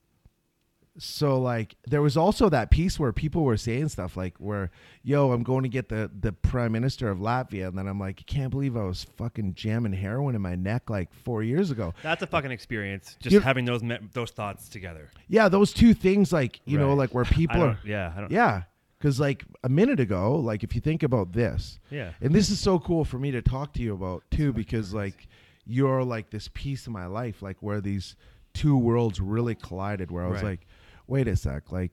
so 0.98 1.42
like 1.42 1.76
there 1.88 2.02
was 2.02 2.16
also 2.16 2.48
that 2.48 2.72
piece 2.72 2.98
where 2.98 3.12
people 3.12 3.44
were 3.44 3.58
saying 3.58 3.90
stuff 3.90 4.16
like 4.16 4.34
where 4.38 4.72
yo 5.04 5.34
i'm 5.34 5.44
going 5.44 5.64
to 5.64 5.68
get 5.70 5.90
the 5.90 6.10
the 6.22 6.32
prime 6.32 6.72
minister 6.72 7.10
of 7.10 7.18
latvia 7.18 7.68
and 7.68 7.78
then 7.78 7.86
i'm 7.86 8.00
like 8.00 8.18
i 8.22 8.24
can't 8.32 8.50
believe 8.50 8.78
i 8.78 8.84
was 8.84 9.04
fucking 9.18 9.54
jamming 9.56 9.92
heroin 9.92 10.36
in 10.36 10.42
my 10.42 10.56
neck 10.56 10.90
like 10.90 11.14
four 11.14 11.44
years 11.44 11.70
ago 11.70 11.94
That's 12.02 12.24
a 12.24 12.28
fucking 12.28 12.52
experience. 12.52 13.18
Just 13.20 13.34
You- 13.34 13.40
having 13.42 13.66
those 13.66 13.84
me- 13.84 14.00
those 14.14 14.32
thoughts 14.32 14.70
together. 14.70 15.10
yeah 15.28 15.50
those 15.50 15.74
two 15.74 15.94
things 15.94 16.32
like 16.32 16.62
you 16.64 16.78
know 16.78 16.94
like 16.94 17.14
where 17.14 17.26
people 17.40 17.62
are 17.62 17.78
yeah. 17.84 18.14
I 18.16 18.22
don't. 18.22 18.32
yeah 18.32 18.64
because 19.06 19.20
like 19.20 19.46
a 19.64 19.70
minute 19.70 20.00
ago 20.00 20.36
like 20.36 20.64
if 20.64 20.74
you 20.74 20.82
think 20.82 21.04
about 21.04 21.32
this 21.34 21.80
Yeah. 21.92 22.14
and 22.22 22.34
this 22.34 22.50
is 22.50 22.60
so 22.60 22.80
cool 22.80 23.06
for 23.06 23.20
me 23.20 23.30
to 23.32 23.42
talk 23.44 23.72
to 23.74 23.82
you 23.84 23.94
about 23.94 24.24
too 24.32 24.52
because 24.52 24.96
like 24.96 25.28
you're 25.68 26.04
like 26.04 26.32
this 26.32 26.50
piece 26.56 26.88
of 26.88 26.94
my 26.94 27.06
life 27.06 27.44
like 27.44 27.58
where 27.62 27.82
these 27.82 28.16
two 28.56 28.76
worlds 28.76 29.22
really 29.22 29.54
collided 29.54 30.10
where 30.10 30.24
i 30.24 30.28
was 30.28 30.42
Right. 30.42 30.50
like 30.52 30.68
wait 31.06 31.28
a 31.28 31.36
sec 31.36 31.72
like 31.72 31.92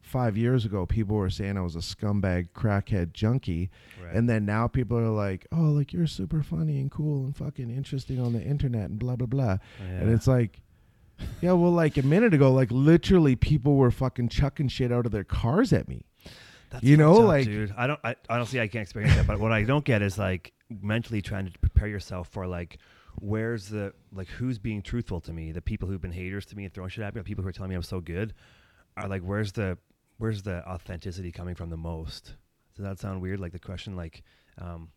five 0.00 0.38
years 0.38 0.64
ago 0.64 0.86
people 0.86 1.16
were 1.16 1.28
saying 1.28 1.58
i 1.58 1.60
was 1.60 1.76
a 1.76 1.80
scumbag 1.80 2.48
crackhead 2.54 3.12
junkie 3.12 3.68
Right. 4.02 4.14
and 4.14 4.26
then 4.26 4.46
now 4.46 4.66
people 4.66 4.96
are 4.98 5.08
like 5.10 5.46
oh 5.52 5.70
like 5.78 5.92
you're 5.92 6.06
super 6.06 6.42
funny 6.42 6.80
and 6.80 6.90
cool 6.90 7.24
and 7.26 7.36
fucking 7.36 7.68
interesting 7.68 8.18
on 8.20 8.32
the 8.32 8.42
internet 8.42 8.88
and 8.88 8.98
blah 8.98 9.16
blah 9.16 9.26
blah 9.26 9.58
and 9.80 10.08
Yeah. 10.08 10.14
it's 10.14 10.26
like 10.26 10.60
yeah 11.42 11.52
well 11.52 11.72
like 11.72 11.98
a 11.98 12.02
minute 12.02 12.32
ago 12.32 12.50
like 12.52 12.70
literally 12.70 13.36
people 13.36 13.76
were 13.76 13.90
fucking 13.90 14.28
chucking 14.30 14.68
shit 14.68 14.90
out 14.90 15.04
of 15.04 15.12
their 15.12 15.24
cars 15.24 15.70
at 15.72 15.88
me 15.88 16.06
That's 16.70 16.84
you 16.84 16.96
know, 16.96 17.22
up, 17.22 17.28
like- 17.28 17.44
dude. 17.44 17.74
I 17.76 17.86
don't. 17.86 18.00
I 18.04 18.16
honestly, 18.28 18.60
I 18.60 18.68
can't 18.68 18.82
experience 18.82 19.14
that. 19.16 19.26
But 19.26 19.38
what 19.40 19.52
I 19.52 19.62
don't 19.64 19.84
get 19.84 20.02
is 20.02 20.18
like 20.18 20.52
mentally 20.68 21.22
trying 21.22 21.50
to 21.50 21.58
prepare 21.58 21.88
yourself 21.88 22.28
for 22.28 22.46
like, 22.46 22.78
where's 23.16 23.68
the 23.68 23.92
like 24.12 24.28
who's 24.28 24.58
being 24.58 24.82
truthful 24.82 25.20
to 25.22 25.32
me? 25.32 25.52
The 25.52 25.62
people 25.62 25.88
who've 25.88 26.00
been 26.00 26.12
haters 26.12 26.46
to 26.46 26.56
me 26.56 26.64
and 26.64 26.72
throwing 26.72 26.90
shit 26.90 27.04
at 27.04 27.14
me, 27.14 27.20
or 27.20 27.24
people 27.24 27.42
who 27.42 27.48
are 27.48 27.52
telling 27.52 27.70
me 27.70 27.76
I'm 27.76 27.82
so 27.82 28.00
good, 28.00 28.34
are 28.96 29.08
like, 29.08 29.22
where's 29.22 29.52
the 29.52 29.78
where's 30.18 30.42
the 30.42 30.66
authenticity 30.68 31.32
coming 31.32 31.54
from 31.54 31.70
the 31.70 31.76
most? 31.76 32.34
Does 32.76 32.84
that 32.84 32.98
sound 32.98 33.20
weird? 33.20 33.40
Like 33.40 33.52
the 33.52 33.58
question, 33.58 33.96
like, 33.96 34.22
um, 34.58 34.88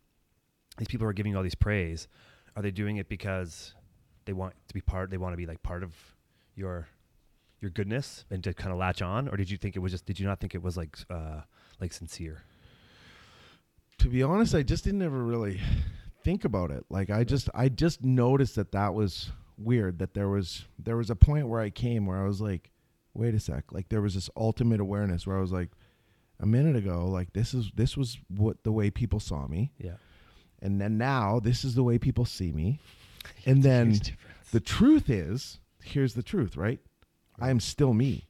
these 0.78 0.88
people 0.88 1.06
who 1.06 1.10
are 1.10 1.14
giving 1.14 1.32
you 1.32 1.38
all 1.38 1.44
these 1.44 1.56
praise, 1.56 2.08
are 2.56 2.62
they 2.64 2.72
doing 2.72 2.98
it 2.98 3.08
because 3.08 3.76
they 4.26 4.34
want 4.34 4.54
to 4.68 4.74
be 4.74 4.82
part? 4.82 5.10
They 5.12 5.18
want 5.18 5.34
to 5.34 5.38
be 5.38 5.46
like 5.46 5.62
part 5.64 5.84
of 5.84 5.94
your 6.56 6.88
your 7.62 7.72
goodness 7.72 8.26
and 8.30 8.44
to 8.44 8.54
kind 8.54 8.72
of 8.72 8.78
latch 8.78 9.02
on, 9.02 9.28
or 9.28 9.38
did 9.38 9.50
you 9.50 9.58
think 9.58 9.76
it 9.76 9.80
was 9.80 9.92
just? 9.92 10.06
Did 10.06 10.20
you 10.20 10.26
not 10.26 10.40
think 10.40 10.56
it 10.56 10.62
was 10.64 10.78
like 10.78 10.98
uh 11.10 11.42
like 11.80 11.94
sincere? 11.94 12.44
to 14.00 14.10
be 14.10 14.22
honest, 14.22 14.54
I 14.54 14.62
just 14.62 14.84
didn't 14.84 15.02
ever 15.02 15.24
really 15.24 15.60
think 16.24 16.46
about 16.46 16.70
it. 16.72 16.86
Like 16.90 17.10
I 17.10 17.24
just 17.24 17.50
I 17.56 17.68
just 17.70 18.04
noticed 18.04 18.56
that 18.56 18.72
that 18.74 18.94
was 18.94 19.32
weird 19.58 19.98
that 20.00 20.14
there 20.14 20.30
was 20.30 20.66
there 20.78 20.98
was 20.98 21.10
a 21.10 21.16
point 21.16 21.48
where 21.48 21.60
I 21.62 21.72
came 21.72 22.06
where 22.06 22.22
I 22.22 22.28
was 22.28 22.40
like, 22.40 22.70
wait 23.16 23.34
a 23.34 23.40
sec, 23.40 23.72
like 23.72 23.90
there 23.90 24.02
was 24.02 24.14
this 24.14 24.30
ultimate 24.38 24.80
awareness 24.80 25.26
where 25.26 25.38
I 25.38 25.42
was 25.42 25.52
like 25.52 25.70
a 26.40 26.46
minute 26.46 26.76
ago 26.76 27.08
like 27.08 27.34
this 27.34 27.56
is 27.56 27.72
this 27.74 27.98
was 27.98 28.20
what 28.28 28.64
the 28.64 28.72
way 28.72 28.92
people 28.92 29.20
saw 29.20 29.48
me 29.48 29.72
Yeah. 29.80 29.96
and 30.62 30.80
then 30.80 30.96
now 31.00 31.40
this 31.40 31.66
is 31.66 31.74
the 31.74 31.82
way 31.82 31.98
people 31.98 32.26
see 32.26 32.52
me 32.52 32.80
and 33.48 33.64
then 33.64 34.00
the 34.52 34.60
truth 34.60 35.10
is 35.10 35.58
here's 35.82 36.14
the 36.14 36.22
truth 36.22 36.56
right 36.56 36.80
i'm 37.40 37.60
still 37.60 37.92
me 37.96 38.28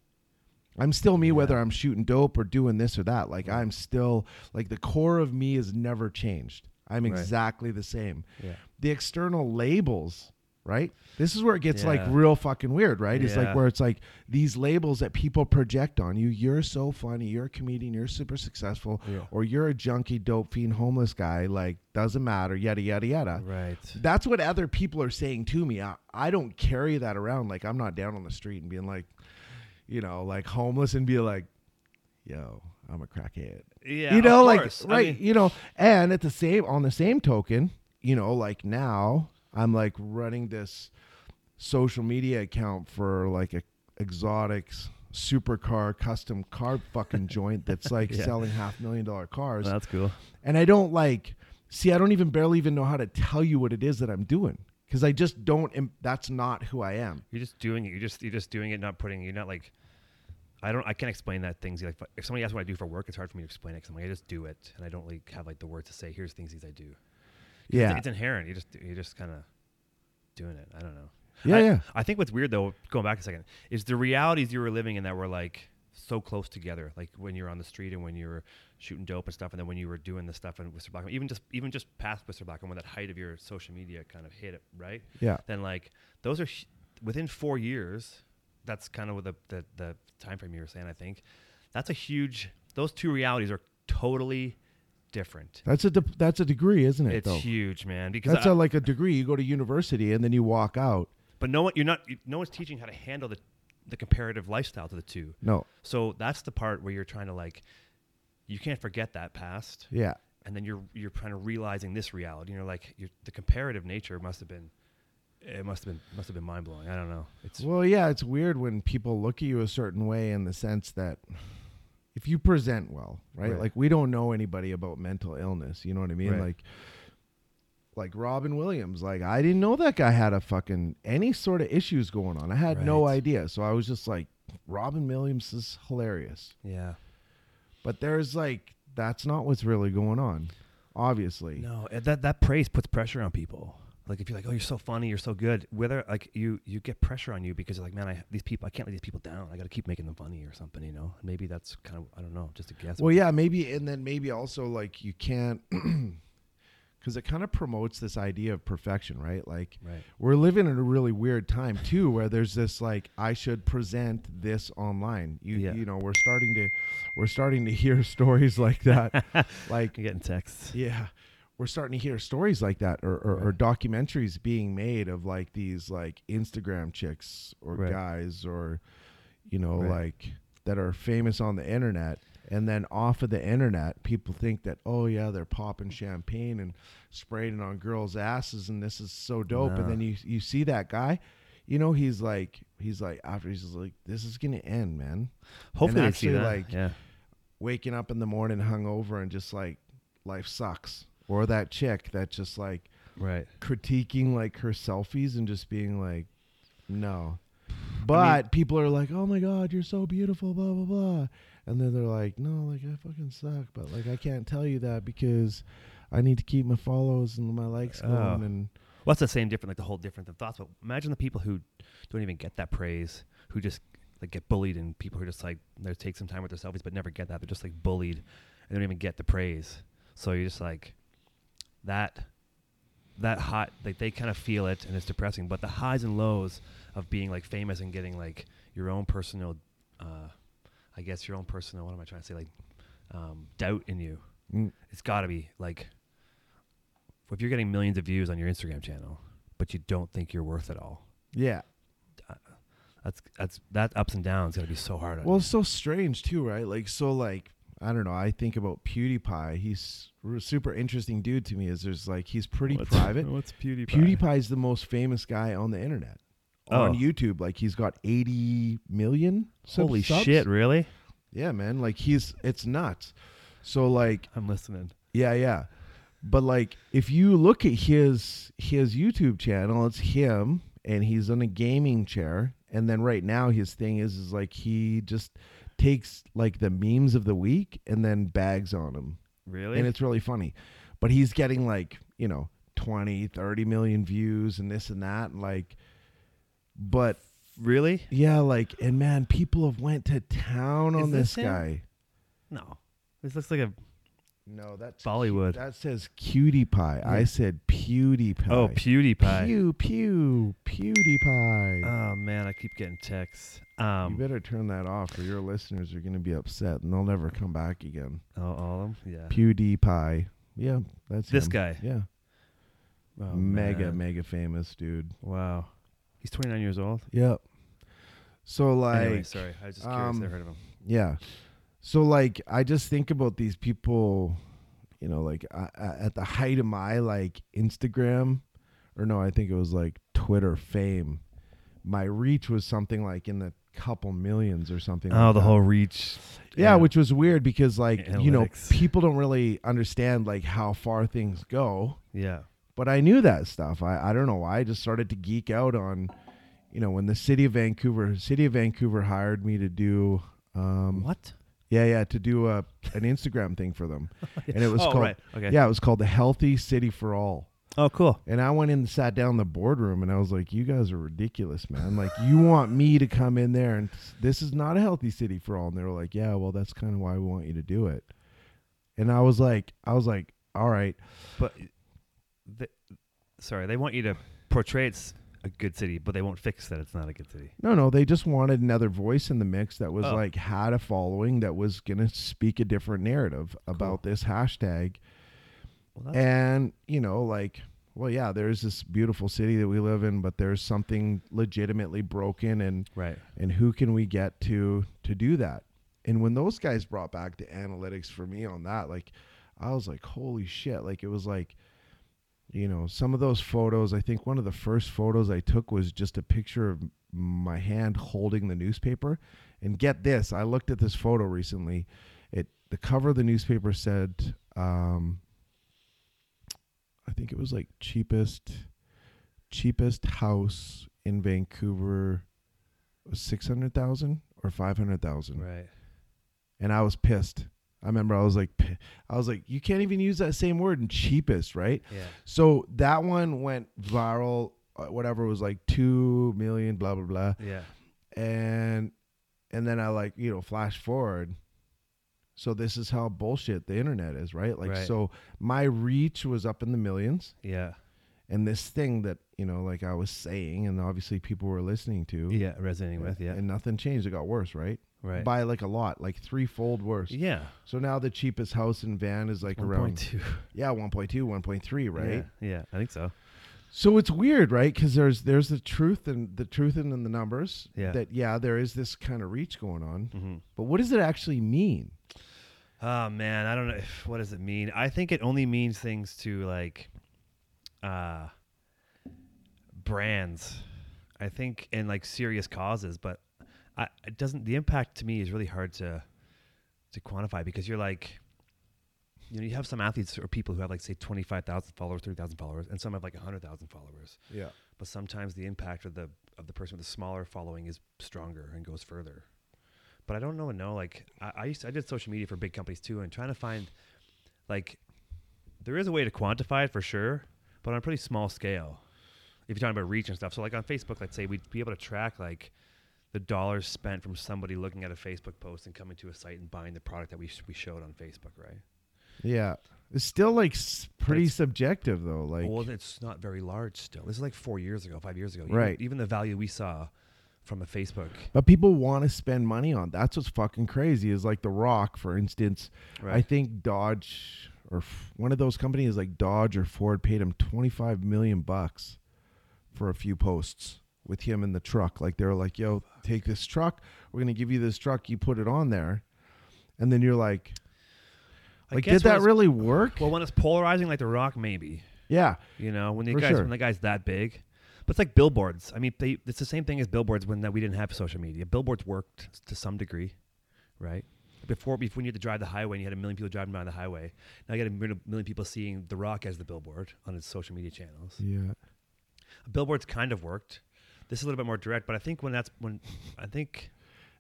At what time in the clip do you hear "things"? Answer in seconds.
61.62-61.84, 66.34-66.52, 66.52-66.66, 351.08-351.46, 485.80-486.16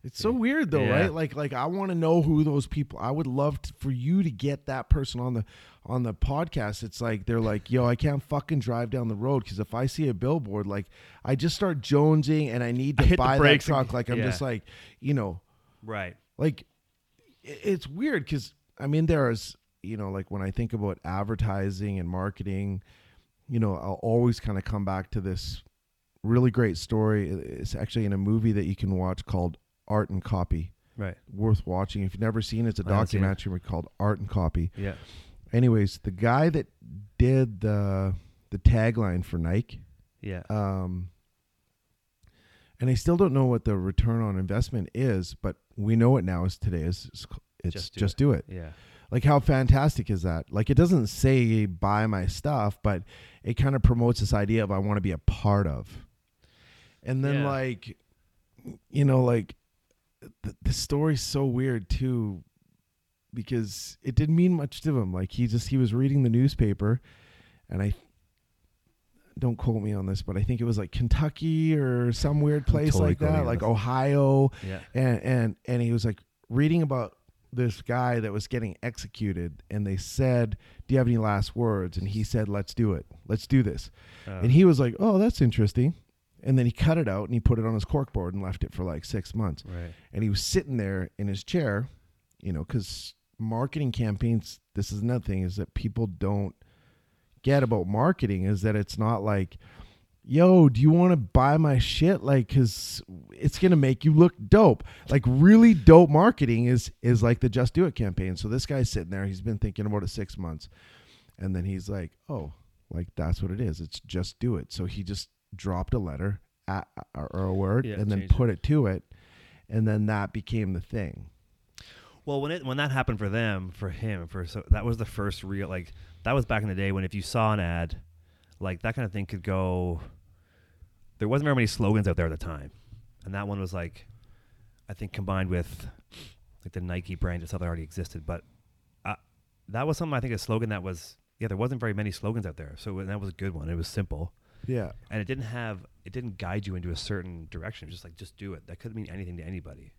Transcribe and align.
It's 0.03 0.19
so 0.19 0.31
weird 0.31 0.71
though, 0.71 0.83
Yeah. 0.83 1.01
right? 1.01 1.13
Like 1.13 1.35
like 1.35 1.53
I 1.53 1.65
want 1.65 1.89
to 1.89 1.95
know 1.95 2.21
who 2.21 2.43
those 2.43 2.67
people. 2.67 2.97
I 3.01 3.11
would 3.11 3.27
love 3.27 3.61
to, 3.63 3.73
for 3.73 3.91
you 3.91 4.23
to 4.23 4.31
get 4.31 4.65
that 4.67 4.89
person 4.89 5.19
on 5.19 5.33
the 5.33 5.43
on 5.85 6.03
the 6.03 6.13
podcast. 6.13 6.83
It's 6.83 7.01
like 7.01 7.25
they're 7.25 7.39
like, 7.41 7.71
"Yo, 7.71 7.85
I 7.85 7.95
can't 7.95 8.21
fucking 8.23 8.59
drive 8.59 8.89
down 8.89 9.07
the 9.09 9.15
road 9.15 9.43
because 9.43 9.59
if 9.59 9.73
I 9.73 9.85
see 9.85 10.07
a 10.07 10.13
billboard, 10.13 10.65
like 10.67 10.85
I 11.25 11.35
just 11.35 11.55
start 11.55 11.81
jonesing 11.81 12.53
and 12.53 12.63
I 12.63 12.71
need 12.71 12.97
to 12.99 13.03
hit 13.03 13.11
the 13.11 13.17
buy 13.17 13.33
that 13.35 13.39
brakes 13.39 13.65
truck. 13.65 13.87
and- 13.87 13.93
Like 13.93 14.09
I'm 14.09 14.19
yeah. 14.19 14.25
just 14.25 14.39
like, 14.41 14.63
you 15.01 15.13
know, 15.13 15.41
Right. 15.83 16.15
like 16.37 16.65
i- 17.45 17.59
it's 17.63 17.87
weird 17.87 18.23
because 18.25 18.53
I 18.79 18.87
mean 18.87 19.07
there's 19.07 19.57
you 19.83 19.97
know 19.97 20.11
like 20.11 20.29
when 20.31 20.41
I 20.41 20.51
think 20.51 20.73
about 20.73 20.99
advertising 21.03 21.99
and 21.99 22.07
marketing, 22.07 22.81
you 23.49 23.59
know 23.59 23.75
I'll 23.75 23.99
always 24.03 24.39
kind 24.39 24.57
of 24.57 24.63
come 24.63 24.85
back 24.85 25.09
to 25.11 25.21
this 25.21 25.63
really 26.27 26.51
great 26.51 26.77
story. 26.77 27.29
It's 27.29 27.75
actually 27.75 28.05
in 28.05 28.13
a 28.13 28.17
movie 28.17 28.51
that 28.53 28.65
you 28.65 28.75
can 28.75 28.95
watch 28.97 29.25
called 29.25 29.57
Art 29.87 30.09
and 30.09 30.23
Copy. 30.23 30.73
Right. 30.95 31.15
Worth 31.33 31.65
watching. 31.65 32.03
If 32.03 32.13
you've 32.13 32.21
never 32.21 32.41
seen 32.41 32.65
it, 32.65 32.69
it's 32.69 32.79
a 32.79 32.83
I 32.87 32.91
haven't 32.91 33.07
seen 33.07 33.23
it. 33.23 33.27
documentary 33.27 33.59
called 33.59 33.87
Art 33.99 34.19
and 34.19 34.29
Copy. 34.29 34.71
Yeah. 34.75 34.93
Anyways, 35.53 35.99
the 36.03 36.11
guy 36.11 36.49
that 36.49 36.67
did 37.17 37.61
the 37.61 38.13
the 38.49 38.57
tagline 38.57 39.23
for 39.25 39.37
Nike, 39.37 39.81
Yeah. 40.21 40.41
um, 40.49 41.09
and 42.79 42.89
I 42.89 42.93
still 42.93 43.17
don't 43.17 43.33
know 43.33 43.45
what 43.45 43.65
the 43.65 43.75
return 43.75 44.21
on 44.21 44.37
investment 44.37 44.89
is, 44.93 45.35
but 45.35 45.55
we 45.75 45.95
know 45.95 46.17
it 46.17 46.25
now 46.25 46.45
is 46.45 46.57
today. 46.57 46.81
Is 46.81 47.09
it's, 47.13 47.25
it's 47.63 47.73
Just 47.73 47.93
just, 47.95 48.17
do 48.17 48.25
do, 48.25 48.31
it. 48.33 48.45
yeah. 48.47 48.69
Like 49.09 49.23
how 49.23 49.39
fantastic 49.39 50.09
is 50.09 50.23
that? 50.23 50.51
Like 50.51 50.69
it 50.69 50.75
doesn't 50.75 51.07
say 51.07 51.65
buy 51.65 52.07
my 52.07 52.25
stuff, 52.27 52.77
but 52.83 53.03
it 53.43 53.53
kind 53.55 53.75
of 53.75 53.81
promotes 53.81 54.19
this 54.19 54.33
idea 54.33 54.63
of 54.63 54.71
I 54.71 54.79
want 54.79 54.97
to 54.97 55.01
be 55.01 55.11
a 55.11 55.17
part 55.17 55.65
of. 55.67 56.05
And 57.07 57.23
then 57.25 57.35
Yeah. 57.35 57.49
like 57.49 57.97
you 58.89 59.05
know 59.05 59.23
like 59.23 59.55
the, 60.43 60.55
the 60.61 60.73
story's 60.73 61.21
so 61.21 61.45
weird 61.45 61.89
too 61.89 62.43
because 63.33 63.97
it 64.03 64.13
didn't 64.15 64.35
mean 64.35 64.53
much 64.53 64.81
to 64.81 64.97
him. 64.97 65.11
Like 65.13 65.31
he 65.31 65.47
just 65.47 65.69
he 65.69 65.77
was 65.77 65.93
reading 65.93 66.23
the 66.23 66.29
newspaper 66.29 67.01
and 67.69 67.81
I 67.81 67.93
don't 69.39 69.55
quote 69.57 69.83
me 69.83 69.93
on 69.93 70.07
this, 70.07 70.21
but 70.23 70.35
I 70.35 70.41
think 70.41 70.61
it 70.61 70.63
was 70.63 70.77
like 70.79 70.91
Kentucky 70.91 71.77
or 71.77 72.11
some 72.11 72.41
weird 72.41 72.65
place 72.65 72.93
totally 72.93 73.09
like 73.11 73.19
that, 73.19 73.45
like. 73.45 73.61
Ohio 73.61 74.51
Yeah. 74.67 74.79
and 74.93 75.21
and 75.21 75.55
and 75.65 75.81
he 75.81 75.91
was 75.91 76.05
like 76.05 76.21
reading 76.49 76.81
about 76.81 77.15
this 77.53 77.81
guy 77.81 78.19
that 78.19 78.33
was 78.33 78.47
getting 78.47 78.75
executed 78.83 79.63
and 79.71 79.87
they 79.87 79.95
said 79.95 80.57
do 80.87 80.93
you 80.93 80.97
have 80.97 81.07
any 81.07 81.17
last 81.17 81.55
words 81.55 81.97
and 81.97 82.09
he 82.09 82.21
said 82.23 82.49
let's 82.49 82.73
do 82.73 82.91
it 82.93 83.05
let's 83.27 83.47
do 83.47 83.63
this 83.63 83.89
Uh, 84.27 84.31
and 84.43 84.51
he 84.51 84.65
was 84.65 84.79
like 84.81 84.93
oh 84.99 85.17
that's 85.17 85.39
interesting 85.41 85.93
and 86.43 86.57
then 86.57 86.65
he 86.65 86.71
cut 86.71 86.97
it 86.97 87.07
out 87.07 87.25
and 87.25 87.33
he 87.33 87.39
put 87.39 87.59
it 87.59 87.65
on 87.65 87.73
his 87.73 87.85
corkboard 87.85 88.33
and 88.33 88.41
left 88.41 88.63
it 88.63 88.73
for 88.73 88.83
like 88.83 89.05
six 89.05 89.33
months. 89.33 89.63
Right. 89.65 89.93
and 90.13 90.23
he 90.23 90.29
was 90.29 90.43
sitting 90.43 90.77
there 90.77 91.09
in 91.17 91.27
his 91.27 91.43
chair 91.43 91.89
you 92.41 92.53
know 92.53 92.63
because 92.63 93.13
marketing 93.39 93.91
campaigns 93.91 94.59
this 94.75 94.91
is 94.91 95.01
another 95.01 95.23
thing 95.23 95.43
is 95.43 95.55
that 95.57 95.73
people 95.73 96.07
don't 96.07 96.55
get 97.43 97.63
about 97.63 97.87
marketing 97.87 98.43
is 98.43 98.61
that 98.61 98.75
it's 98.75 98.97
not 98.97 99.23
like 99.23 99.57
yo 100.27 100.67
do 100.67 100.81
you 100.81 100.91
want 100.91 101.11
to 101.11 101.17
buy 101.17 101.57
my 101.57 101.79
shit? 101.79 102.21
Like 102.21 102.49
because 102.49 103.01
it's 103.31 103.57
gonna 103.57 103.77
make 103.77 104.03
you 104.03 104.13
look 104.13 104.33
dope. 104.49 104.83
Like 105.09 105.23
really 105.25 105.73
dope 105.73 106.09
marketing 106.09 106.65
is 106.65 106.91
is 107.01 107.23
like 107.23 107.39
the 107.39 107.49
just 107.49 107.73
do 107.73 107.85
it 107.85 107.95
campaign. 107.95 108.35
So 108.35 108.47
this 108.47 108.65
guy's 108.65 108.89
sitting 108.89 109.09
there 109.09 109.25
he's 109.25 109.41
been 109.41 109.57
thinking 109.57 109.85
about 109.85 110.03
it 110.03 110.09
six 110.09 110.37
months. 110.37 110.69
And 111.39 111.55
then 111.55 111.63
he's 111.63 111.89
like 111.89 112.11
oh 112.29 112.53
like 112.89 113.07
that's 113.15 113.41
what 113.41 113.51
it 113.51 113.61
is. 113.61 113.79
It's 113.79 113.99
just 114.01 114.39
do 114.39 114.57
it. 114.57 114.71
So 114.71 114.85
he 114.85 115.03
just 115.03 115.29
dropped 115.55 115.93
a 115.93 115.99
letter 115.99 116.39
at, 116.67 116.87
or 117.15 117.45
a 117.45 117.53
word 117.53 117.85
Yeah, 117.85 117.95
and 117.95 118.11
then 118.11 118.19
changed 118.19 118.33
it. 118.33 118.37
put 118.37 118.49
it 118.49 118.63
to 118.63 118.87
it 118.87 119.03
and 119.69 119.87
then 119.87 120.05
that 120.07 120.33
became 120.33 120.73
the 120.73 120.81
thing 120.81 121.29
Well, 122.25 122.41
when 122.41 122.51
it 122.51 122.65
when 122.65 122.77
that 122.77 122.91
happened 122.91 123.19
for 123.19 123.29
them, 123.29 123.71
for 123.71 123.89
him, 123.89 124.27
for 124.27 124.45
so 124.45 124.63
that 124.71 124.83
was 124.85 124.97
the 124.97 125.05
first 125.05 125.43
real 125.43 125.69
like 125.69 125.91
that 126.23 126.33
was 126.33 126.45
back 126.45 126.61
in 126.61 126.67
the 126.69 126.75
day 126.75 126.91
when 126.91 127.03
if 127.05 127.13
you 127.13 127.21
saw 127.21 127.53
an 127.53 127.59
ad, 127.61 128.01
like 128.59 128.81
that 128.81 128.95
kind 128.95 129.05
of 129.05 129.11
thing 129.13 129.25
could 129.25 129.43
go. 129.43 130.01
There 131.19 131.27
wasn't 131.27 131.45
very 131.45 131.55
many 131.55 131.67
slogans 131.67 132.07
out 132.07 132.15
there 132.17 132.25
at 132.27 132.37
the 132.37 132.45
time, 132.45 132.71
and 133.25 133.33
that 133.33 133.47
one 133.47 133.59
was 133.59 133.73
like, 133.73 134.07
I 134.89 134.93
think 134.93 135.13
combined 135.13 135.49
with 135.49 135.89
like 136.63 136.73
the 136.73 136.81
Nike 136.81 137.15
brand 137.15 137.43
itself 137.43 137.61
that 137.61 137.65
already 137.65 137.83
existed, 137.83 138.25
but 138.25 138.41
uh, 139.05 139.15
that 139.69 139.87
was 139.87 139.97
something 139.97 140.13
I 140.15 140.19
think 140.19 140.33
a 140.33 140.37
slogan 140.37 140.69
that 140.69 140.83
was 140.83 141.15
yeah 141.39 141.47
there 141.47 141.57
wasn't 141.57 141.79
very 141.79 141.93
many 141.93 142.11
slogans 142.11 142.45
out 142.45 142.57
there, 142.57 142.75
so 142.77 143.01
that 143.03 143.19
was 143.21 143.29
a 143.29 143.33
good 143.33 143.53
one. 143.53 143.69
It 143.69 143.75
was 143.75 143.87
simple 143.87 144.33
yeah 144.67 144.91
and 145.09 145.19
it 145.21 145.25
didn't 145.25 145.45
have 145.45 145.85
it 146.05 146.13
didn't 146.13 146.37
guide 146.37 146.65
you 146.65 146.75
into 146.75 146.89
a 146.89 146.95
certain 146.95 147.47
direction. 147.51 147.89
Just 147.89 148.03
like 148.05 148.15
just 148.15 148.37
do 148.37 148.53
it. 148.53 148.65
That 148.67 148.79
could 148.79 148.95
mean 148.95 149.09
anything 149.11 149.35
to 149.37 149.43
anybody. 149.43 149.91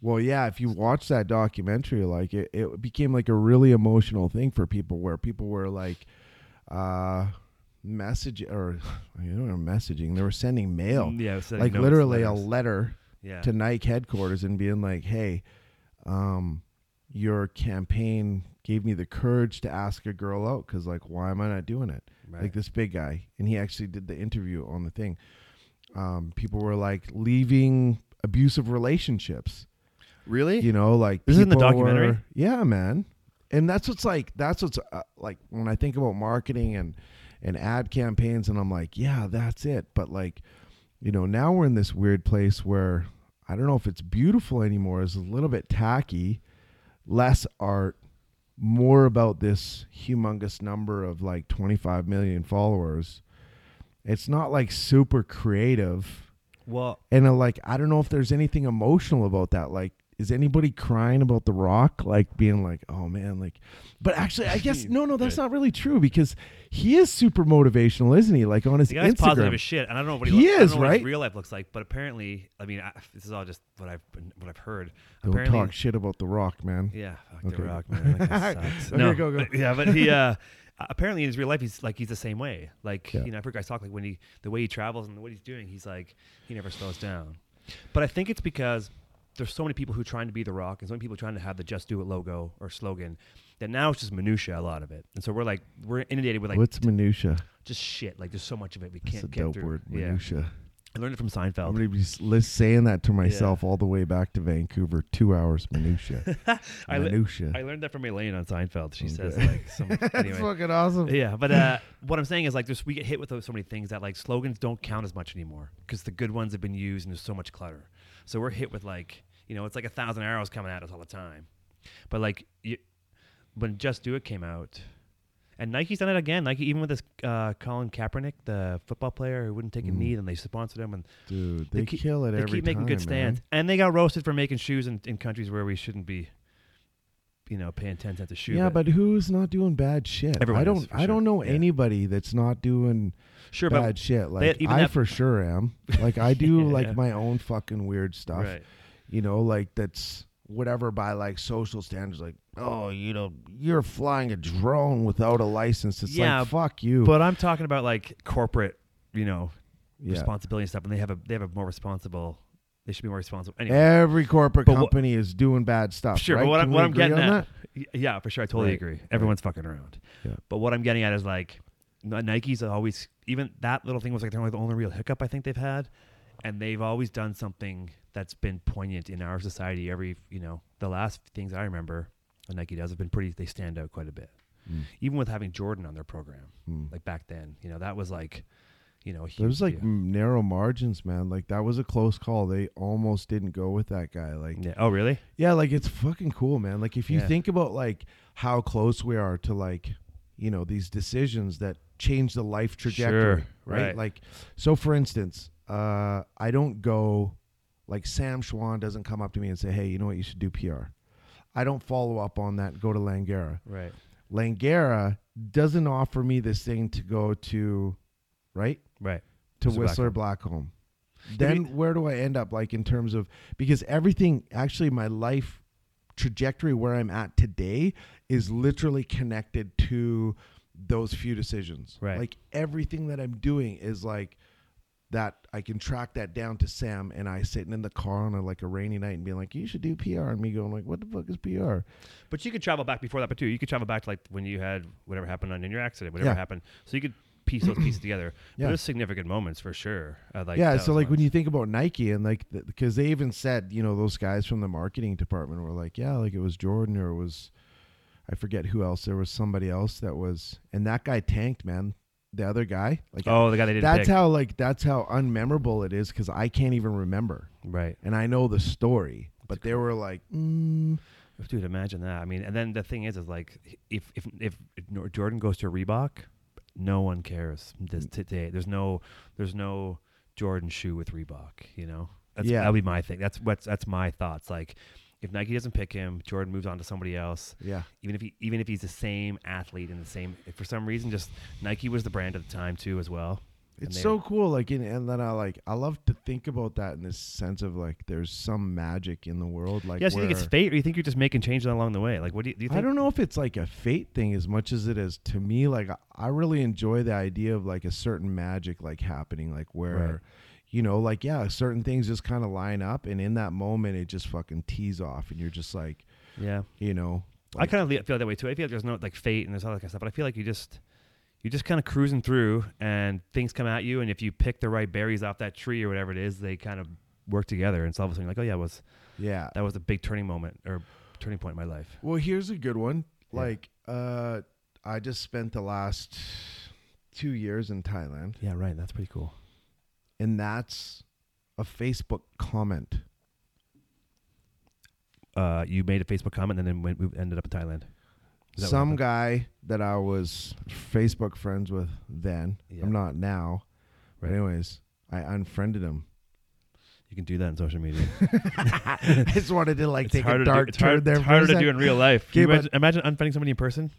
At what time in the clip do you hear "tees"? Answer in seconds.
314.66-315.00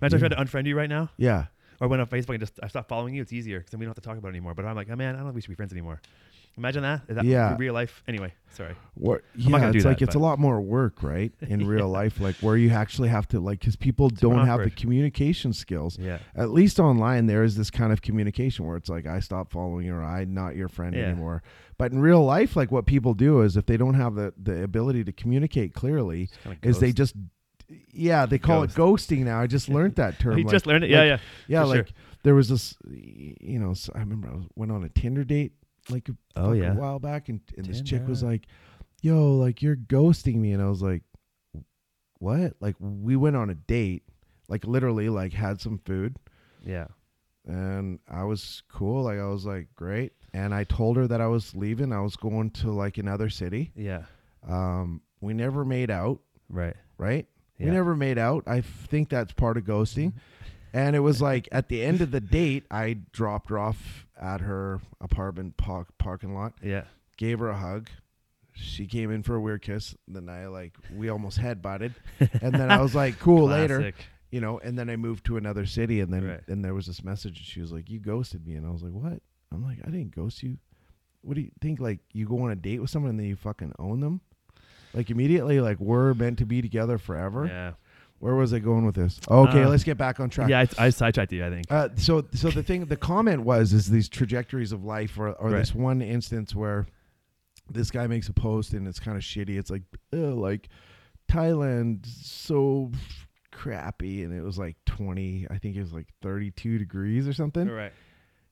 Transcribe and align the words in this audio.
Imagine 0.00 0.16
I 0.16 0.28
tried 0.28 0.36
to 0.36 0.44
unfriend 0.44 0.66
you 0.66 0.76
right 0.76 0.88
now, 0.88 1.10
Yeah. 1.16 1.46
or 1.80 1.88
went 1.88 2.00
on 2.00 2.06
Facebook 2.06 2.30
and 2.30 2.40
just 2.40 2.60
I 2.62 2.68
stopped 2.68 2.88
following 2.88 3.14
you. 3.16 3.22
It's 3.22 3.32
easier 3.32 3.58
because 3.58 3.72
then 3.72 3.80
we 3.80 3.86
don't 3.86 3.90
have 3.96 4.02
to 4.02 4.08
talk 4.08 4.16
about 4.16 4.28
it 4.28 4.32
anymore. 4.32 4.54
But 4.54 4.64
I'm 4.64 4.76
like, 4.76 4.88
oh 4.90 4.94
man, 4.96 5.14
I 5.14 5.18
don't 5.18 5.26
think 5.26 5.34
we 5.36 5.40
should 5.40 5.48
be 5.50 5.54
friends 5.56 5.72
anymore. 5.72 6.00
Imagine 6.58 6.82
that. 6.82 7.02
Is 7.08 7.16
that 7.16 7.24
Yeah. 7.24 7.56
real 7.58 7.72
life? 7.72 8.02
Anyway, 8.08 8.34
sorry. 8.50 8.74
What, 8.94 9.22
yeah, 9.36 9.70
it's 9.70 9.84
like 9.84 9.98
that, 9.98 10.08
it's 10.08 10.14
a 10.16 10.18
lot 10.18 10.38
more 10.38 10.60
work, 10.60 11.02
right? 11.02 11.32
In 11.40 11.66
real 11.66 11.88
life, 11.88 12.20
like 12.20 12.34
where 12.36 12.56
you 12.56 12.70
actually 12.70 13.08
have 13.08 13.26
to 13.28 13.40
like 13.40 13.60
because 13.60 13.76
people 13.76 14.10
Super 14.10 14.20
don't 14.34 14.46
have 14.46 14.62
the 14.64 14.70
communication 14.70 15.52
skills. 15.52 15.96
Yeah. 15.98 16.18
At 16.34 16.50
least 16.50 16.80
online, 16.80 17.26
there 17.26 17.44
is 17.44 17.56
this 17.56 17.70
kind 17.70 17.92
of 17.92 18.02
communication 18.02 18.66
where 18.66 18.76
it's 18.76 18.88
like 18.88 19.06
I 19.06 19.20
stop 19.20 19.52
following 19.52 19.86
you 19.86 19.94
or 19.94 20.02
I'm 20.02 20.34
not 20.34 20.56
your 20.56 20.68
friend 20.68 20.94
Yeah. 20.94 21.04
anymore. 21.04 21.42
But 21.78 21.92
in 21.92 22.00
real 22.00 22.24
life, 22.24 22.56
like 22.56 22.72
what 22.72 22.86
people 22.86 23.14
do 23.14 23.40
is 23.42 23.56
if 23.56 23.66
they 23.66 23.76
don't 23.76 23.94
have 23.94 24.16
the 24.16 24.34
the 24.36 24.62
ability 24.64 25.04
to 25.04 25.12
communicate 25.12 25.74
clearly, 25.74 26.28
is 26.62 26.80
they 26.80 26.92
just 26.92 27.14
yeah 27.92 28.26
they 28.26 28.38
call 28.38 28.62
it 28.64 28.70
ghosting 28.70 29.20
now. 29.24 29.40
I 29.40 29.46
just 29.46 29.68
learned 29.76 29.94
that 29.96 30.18
term. 30.18 30.38
You 30.38 30.44
like- 30.44 30.52
just 30.52 30.66
learned 30.66 30.84
it. 30.84 30.90
Yeah, 30.90 30.98
like- 31.00 31.06
yeah. 31.46 31.60
yeah. 31.60 31.64
Like 31.64 31.86
sure. 31.86 31.96
there 32.24 32.34
was 32.34 32.48
this, 32.48 32.74
you 32.90 33.58
know, 33.60 33.74
I 33.94 34.00
remember 34.00 34.28
I 34.28 34.40
went 34.56 34.72
on 34.72 34.82
a 34.82 34.88
Tinder 34.88 35.22
date 35.22 35.52
like 35.90 36.08
a, 36.08 36.16
Oh, 36.36 36.48
fucking 36.48 36.62
yeah. 36.62 36.74
while 36.74 36.98
back, 36.98 37.28
and, 37.28 37.40
and 37.56 37.66
this 37.66 37.80
chick 37.82 38.06
was 38.06 38.22
like, 38.22 38.46
"Yo, 39.02 39.36
like 39.36 39.62
you're 39.62 39.76
ghosting 39.76 40.36
me," 40.36 40.52
and 40.52 40.62
I 40.62 40.68
was 40.68 40.82
like, 40.82 41.02
"What?" 42.18 42.54
Like 42.60 42.76
we 42.78 43.16
went 43.16 43.36
on 43.36 43.50
a 43.50 43.54
date, 43.54 44.02
like 44.48 44.66
literally, 44.66 45.08
like 45.08 45.32
had 45.32 45.60
some 45.60 45.78
food, 45.78 46.16
Yeah. 46.64 46.86
and 47.46 47.98
I 48.08 48.24
was 48.24 48.62
cool. 48.70 49.04
Like 49.04 49.18
I 49.18 49.26
was 49.26 49.44
like, 49.46 49.68
"Great," 49.76 50.12
and 50.32 50.54
I 50.54 50.64
told 50.64 50.96
her 50.96 51.06
that 51.06 51.20
I 51.20 51.26
was 51.28 51.54
leaving. 51.54 51.92
I 51.92 52.00
was 52.00 52.16
going 52.16 52.50
to 52.52 52.70
like 52.72 52.98
another 52.98 53.28
city. 53.30 53.72
Yeah. 53.76 54.04
Um, 54.46 55.02
we 55.20 55.34
never 55.34 55.64
made 55.64 55.90
out, 55.90 56.20
Right. 56.48 56.76
right? 56.96 57.26
Yeah. 57.58 57.66
We 57.66 57.72
never 57.72 57.96
made 57.96 58.18
out. 58.18 58.44
I 58.46 58.60
think 58.60 59.08
that's 59.08 59.32
part 59.32 59.56
of 59.56 59.64
ghosting. 59.64 60.12
And 60.74 60.94
it 60.94 60.98
was 61.00 61.22
like 61.22 61.48
at 61.50 61.68
the 61.70 61.82
end 61.82 62.02
of 62.02 62.10
the 62.10 62.20
date, 62.20 62.66
I 62.70 62.98
dropped 63.10 63.48
her 63.48 63.58
off 63.58 64.06
at 64.18 64.40
her 64.40 64.80
apartment 65.00 65.56
par- 65.56 65.86
parking 65.98 66.34
lot, 66.34 66.54
Yeah. 66.62 66.84
gave 67.16 67.38
her 67.38 67.48
a 67.48 67.56
hug. 67.56 67.88
She 68.54 68.86
came 68.86 69.10
in 69.12 69.22
for 69.22 69.36
a 69.36 69.40
weird 69.40 69.62
kiss. 69.62 69.94
Then 70.08 70.28
I 70.28 70.46
like 70.48 70.74
we 70.94 71.08
almost 71.08 71.38
head 71.38 71.62
butted, 71.62 71.94
and 72.42 72.52
then 72.54 72.70
I 72.72 72.80
was 72.80 72.94
like, 72.94 73.18
"Cool, 73.20 73.46
later," 73.46 73.92
you 74.32 74.40
know. 74.40 74.58
And 74.58 74.76
then 74.76 74.90
I 74.90 74.96
moved 74.96 75.24
to 75.26 75.36
another 75.36 75.64
city, 75.64 76.00
and 76.00 76.12
then 76.12 76.24
Right. 76.26 76.40
and 76.48 76.64
there 76.64 76.74
was 76.74 76.86
this 76.86 77.04
message. 77.04 77.38
And 77.38 77.46
she 77.46 77.60
was 77.60 77.70
like, 77.70 77.88
"You 77.88 78.00
ghosted 78.00 78.44
me," 78.46 78.54
and 78.56 78.66
I 78.66 78.70
was 78.70 78.82
like, 78.82 78.92
"What?" 78.92 79.22
I'm 79.52 79.62
like, 79.62 79.78
"I 79.84 79.90
didn't 79.90 80.14
ghost 80.14 80.42
you. 80.42 80.58
what 81.22 81.34
do 81.34 81.40
you 81.40 81.50
think? 81.60 81.78
Like 81.80 82.00
you 82.12 82.26
go 82.26 82.40
on 82.42 82.50
a 82.50 82.56
date 82.56 82.80
with 82.80 82.90
someone 82.90 83.10
and 83.10 83.18
then 83.20 83.26
you 83.26 83.36
fucking 83.36 83.72
own 83.78 84.00
them, 84.00 84.20
like 84.94 85.10
immediately. 85.10 85.60
Like 85.60 85.78
we're 85.78 86.14
meant 86.14 86.38
to 86.38 86.46
be 86.46 86.60
together 86.62 86.96
forever. 86.98 87.46
Yeah. 87.46 87.72
Where 88.20 88.34
was 88.34 88.52
I 88.52 88.58
going 88.58 88.84
with 88.84 88.96
this? 88.96 89.20
Okay, 89.28 89.62
Uh, 89.62 89.68
let's 89.68 89.84
get 89.84 89.96
back 89.96 90.18
on 90.18 90.28
track. 90.28 90.48
Yeah, 90.48 90.66
I, 90.78 90.86
I 90.86 90.90
sidetracked 90.90 91.32
you. 91.32 91.44
I 91.46 91.50
think. 91.50 91.66
Uh, 91.70 91.88
so 91.96 92.24
so 92.34 92.50
the 92.50 92.62
thing 92.62 92.84
the 92.86 92.96
comment 92.96 93.42
was 93.44 93.72
is 93.72 93.88
these 93.88 94.08
trajectories 94.08 94.72
of 94.72 94.84
life 94.84 95.18
or, 95.18 95.28
or 95.32 95.50
Right. 95.50 95.58
this 95.58 95.74
one 95.74 96.02
instance 96.02 96.54
where 96.54 96.86
this 97.70 97.90
guy 97.90 98.06
makes 98.06 98.28
a 98.28 98.32
post 98.32 98.72
and 98.72 98.88
it's 98.88 98.98
kind 98.98 99.16
of 99.16 99.22
shitty 99.22 99.58
it's 99.58 99.70
like 99.70 99.82
"Ugh, 100.14 100.18
like 100.38 100.68
thailand 101.28 102.06
so 102.06 102.90
crappy 103.52 104.22
and 104.24 104.32
it 104.32 104.42
was 104.42 104.58
like 104.58 104.76
20 104.86 105.46
i 105.50 105.58
think 105.58 105.76
it 105.76 105.80
was 105.80 105.92
like 105.92 106.06
32 106.22 106.78
degrees 106.78 107.28
or 107.28 107.32
something 107.34 107.68
right. 107.68 107.92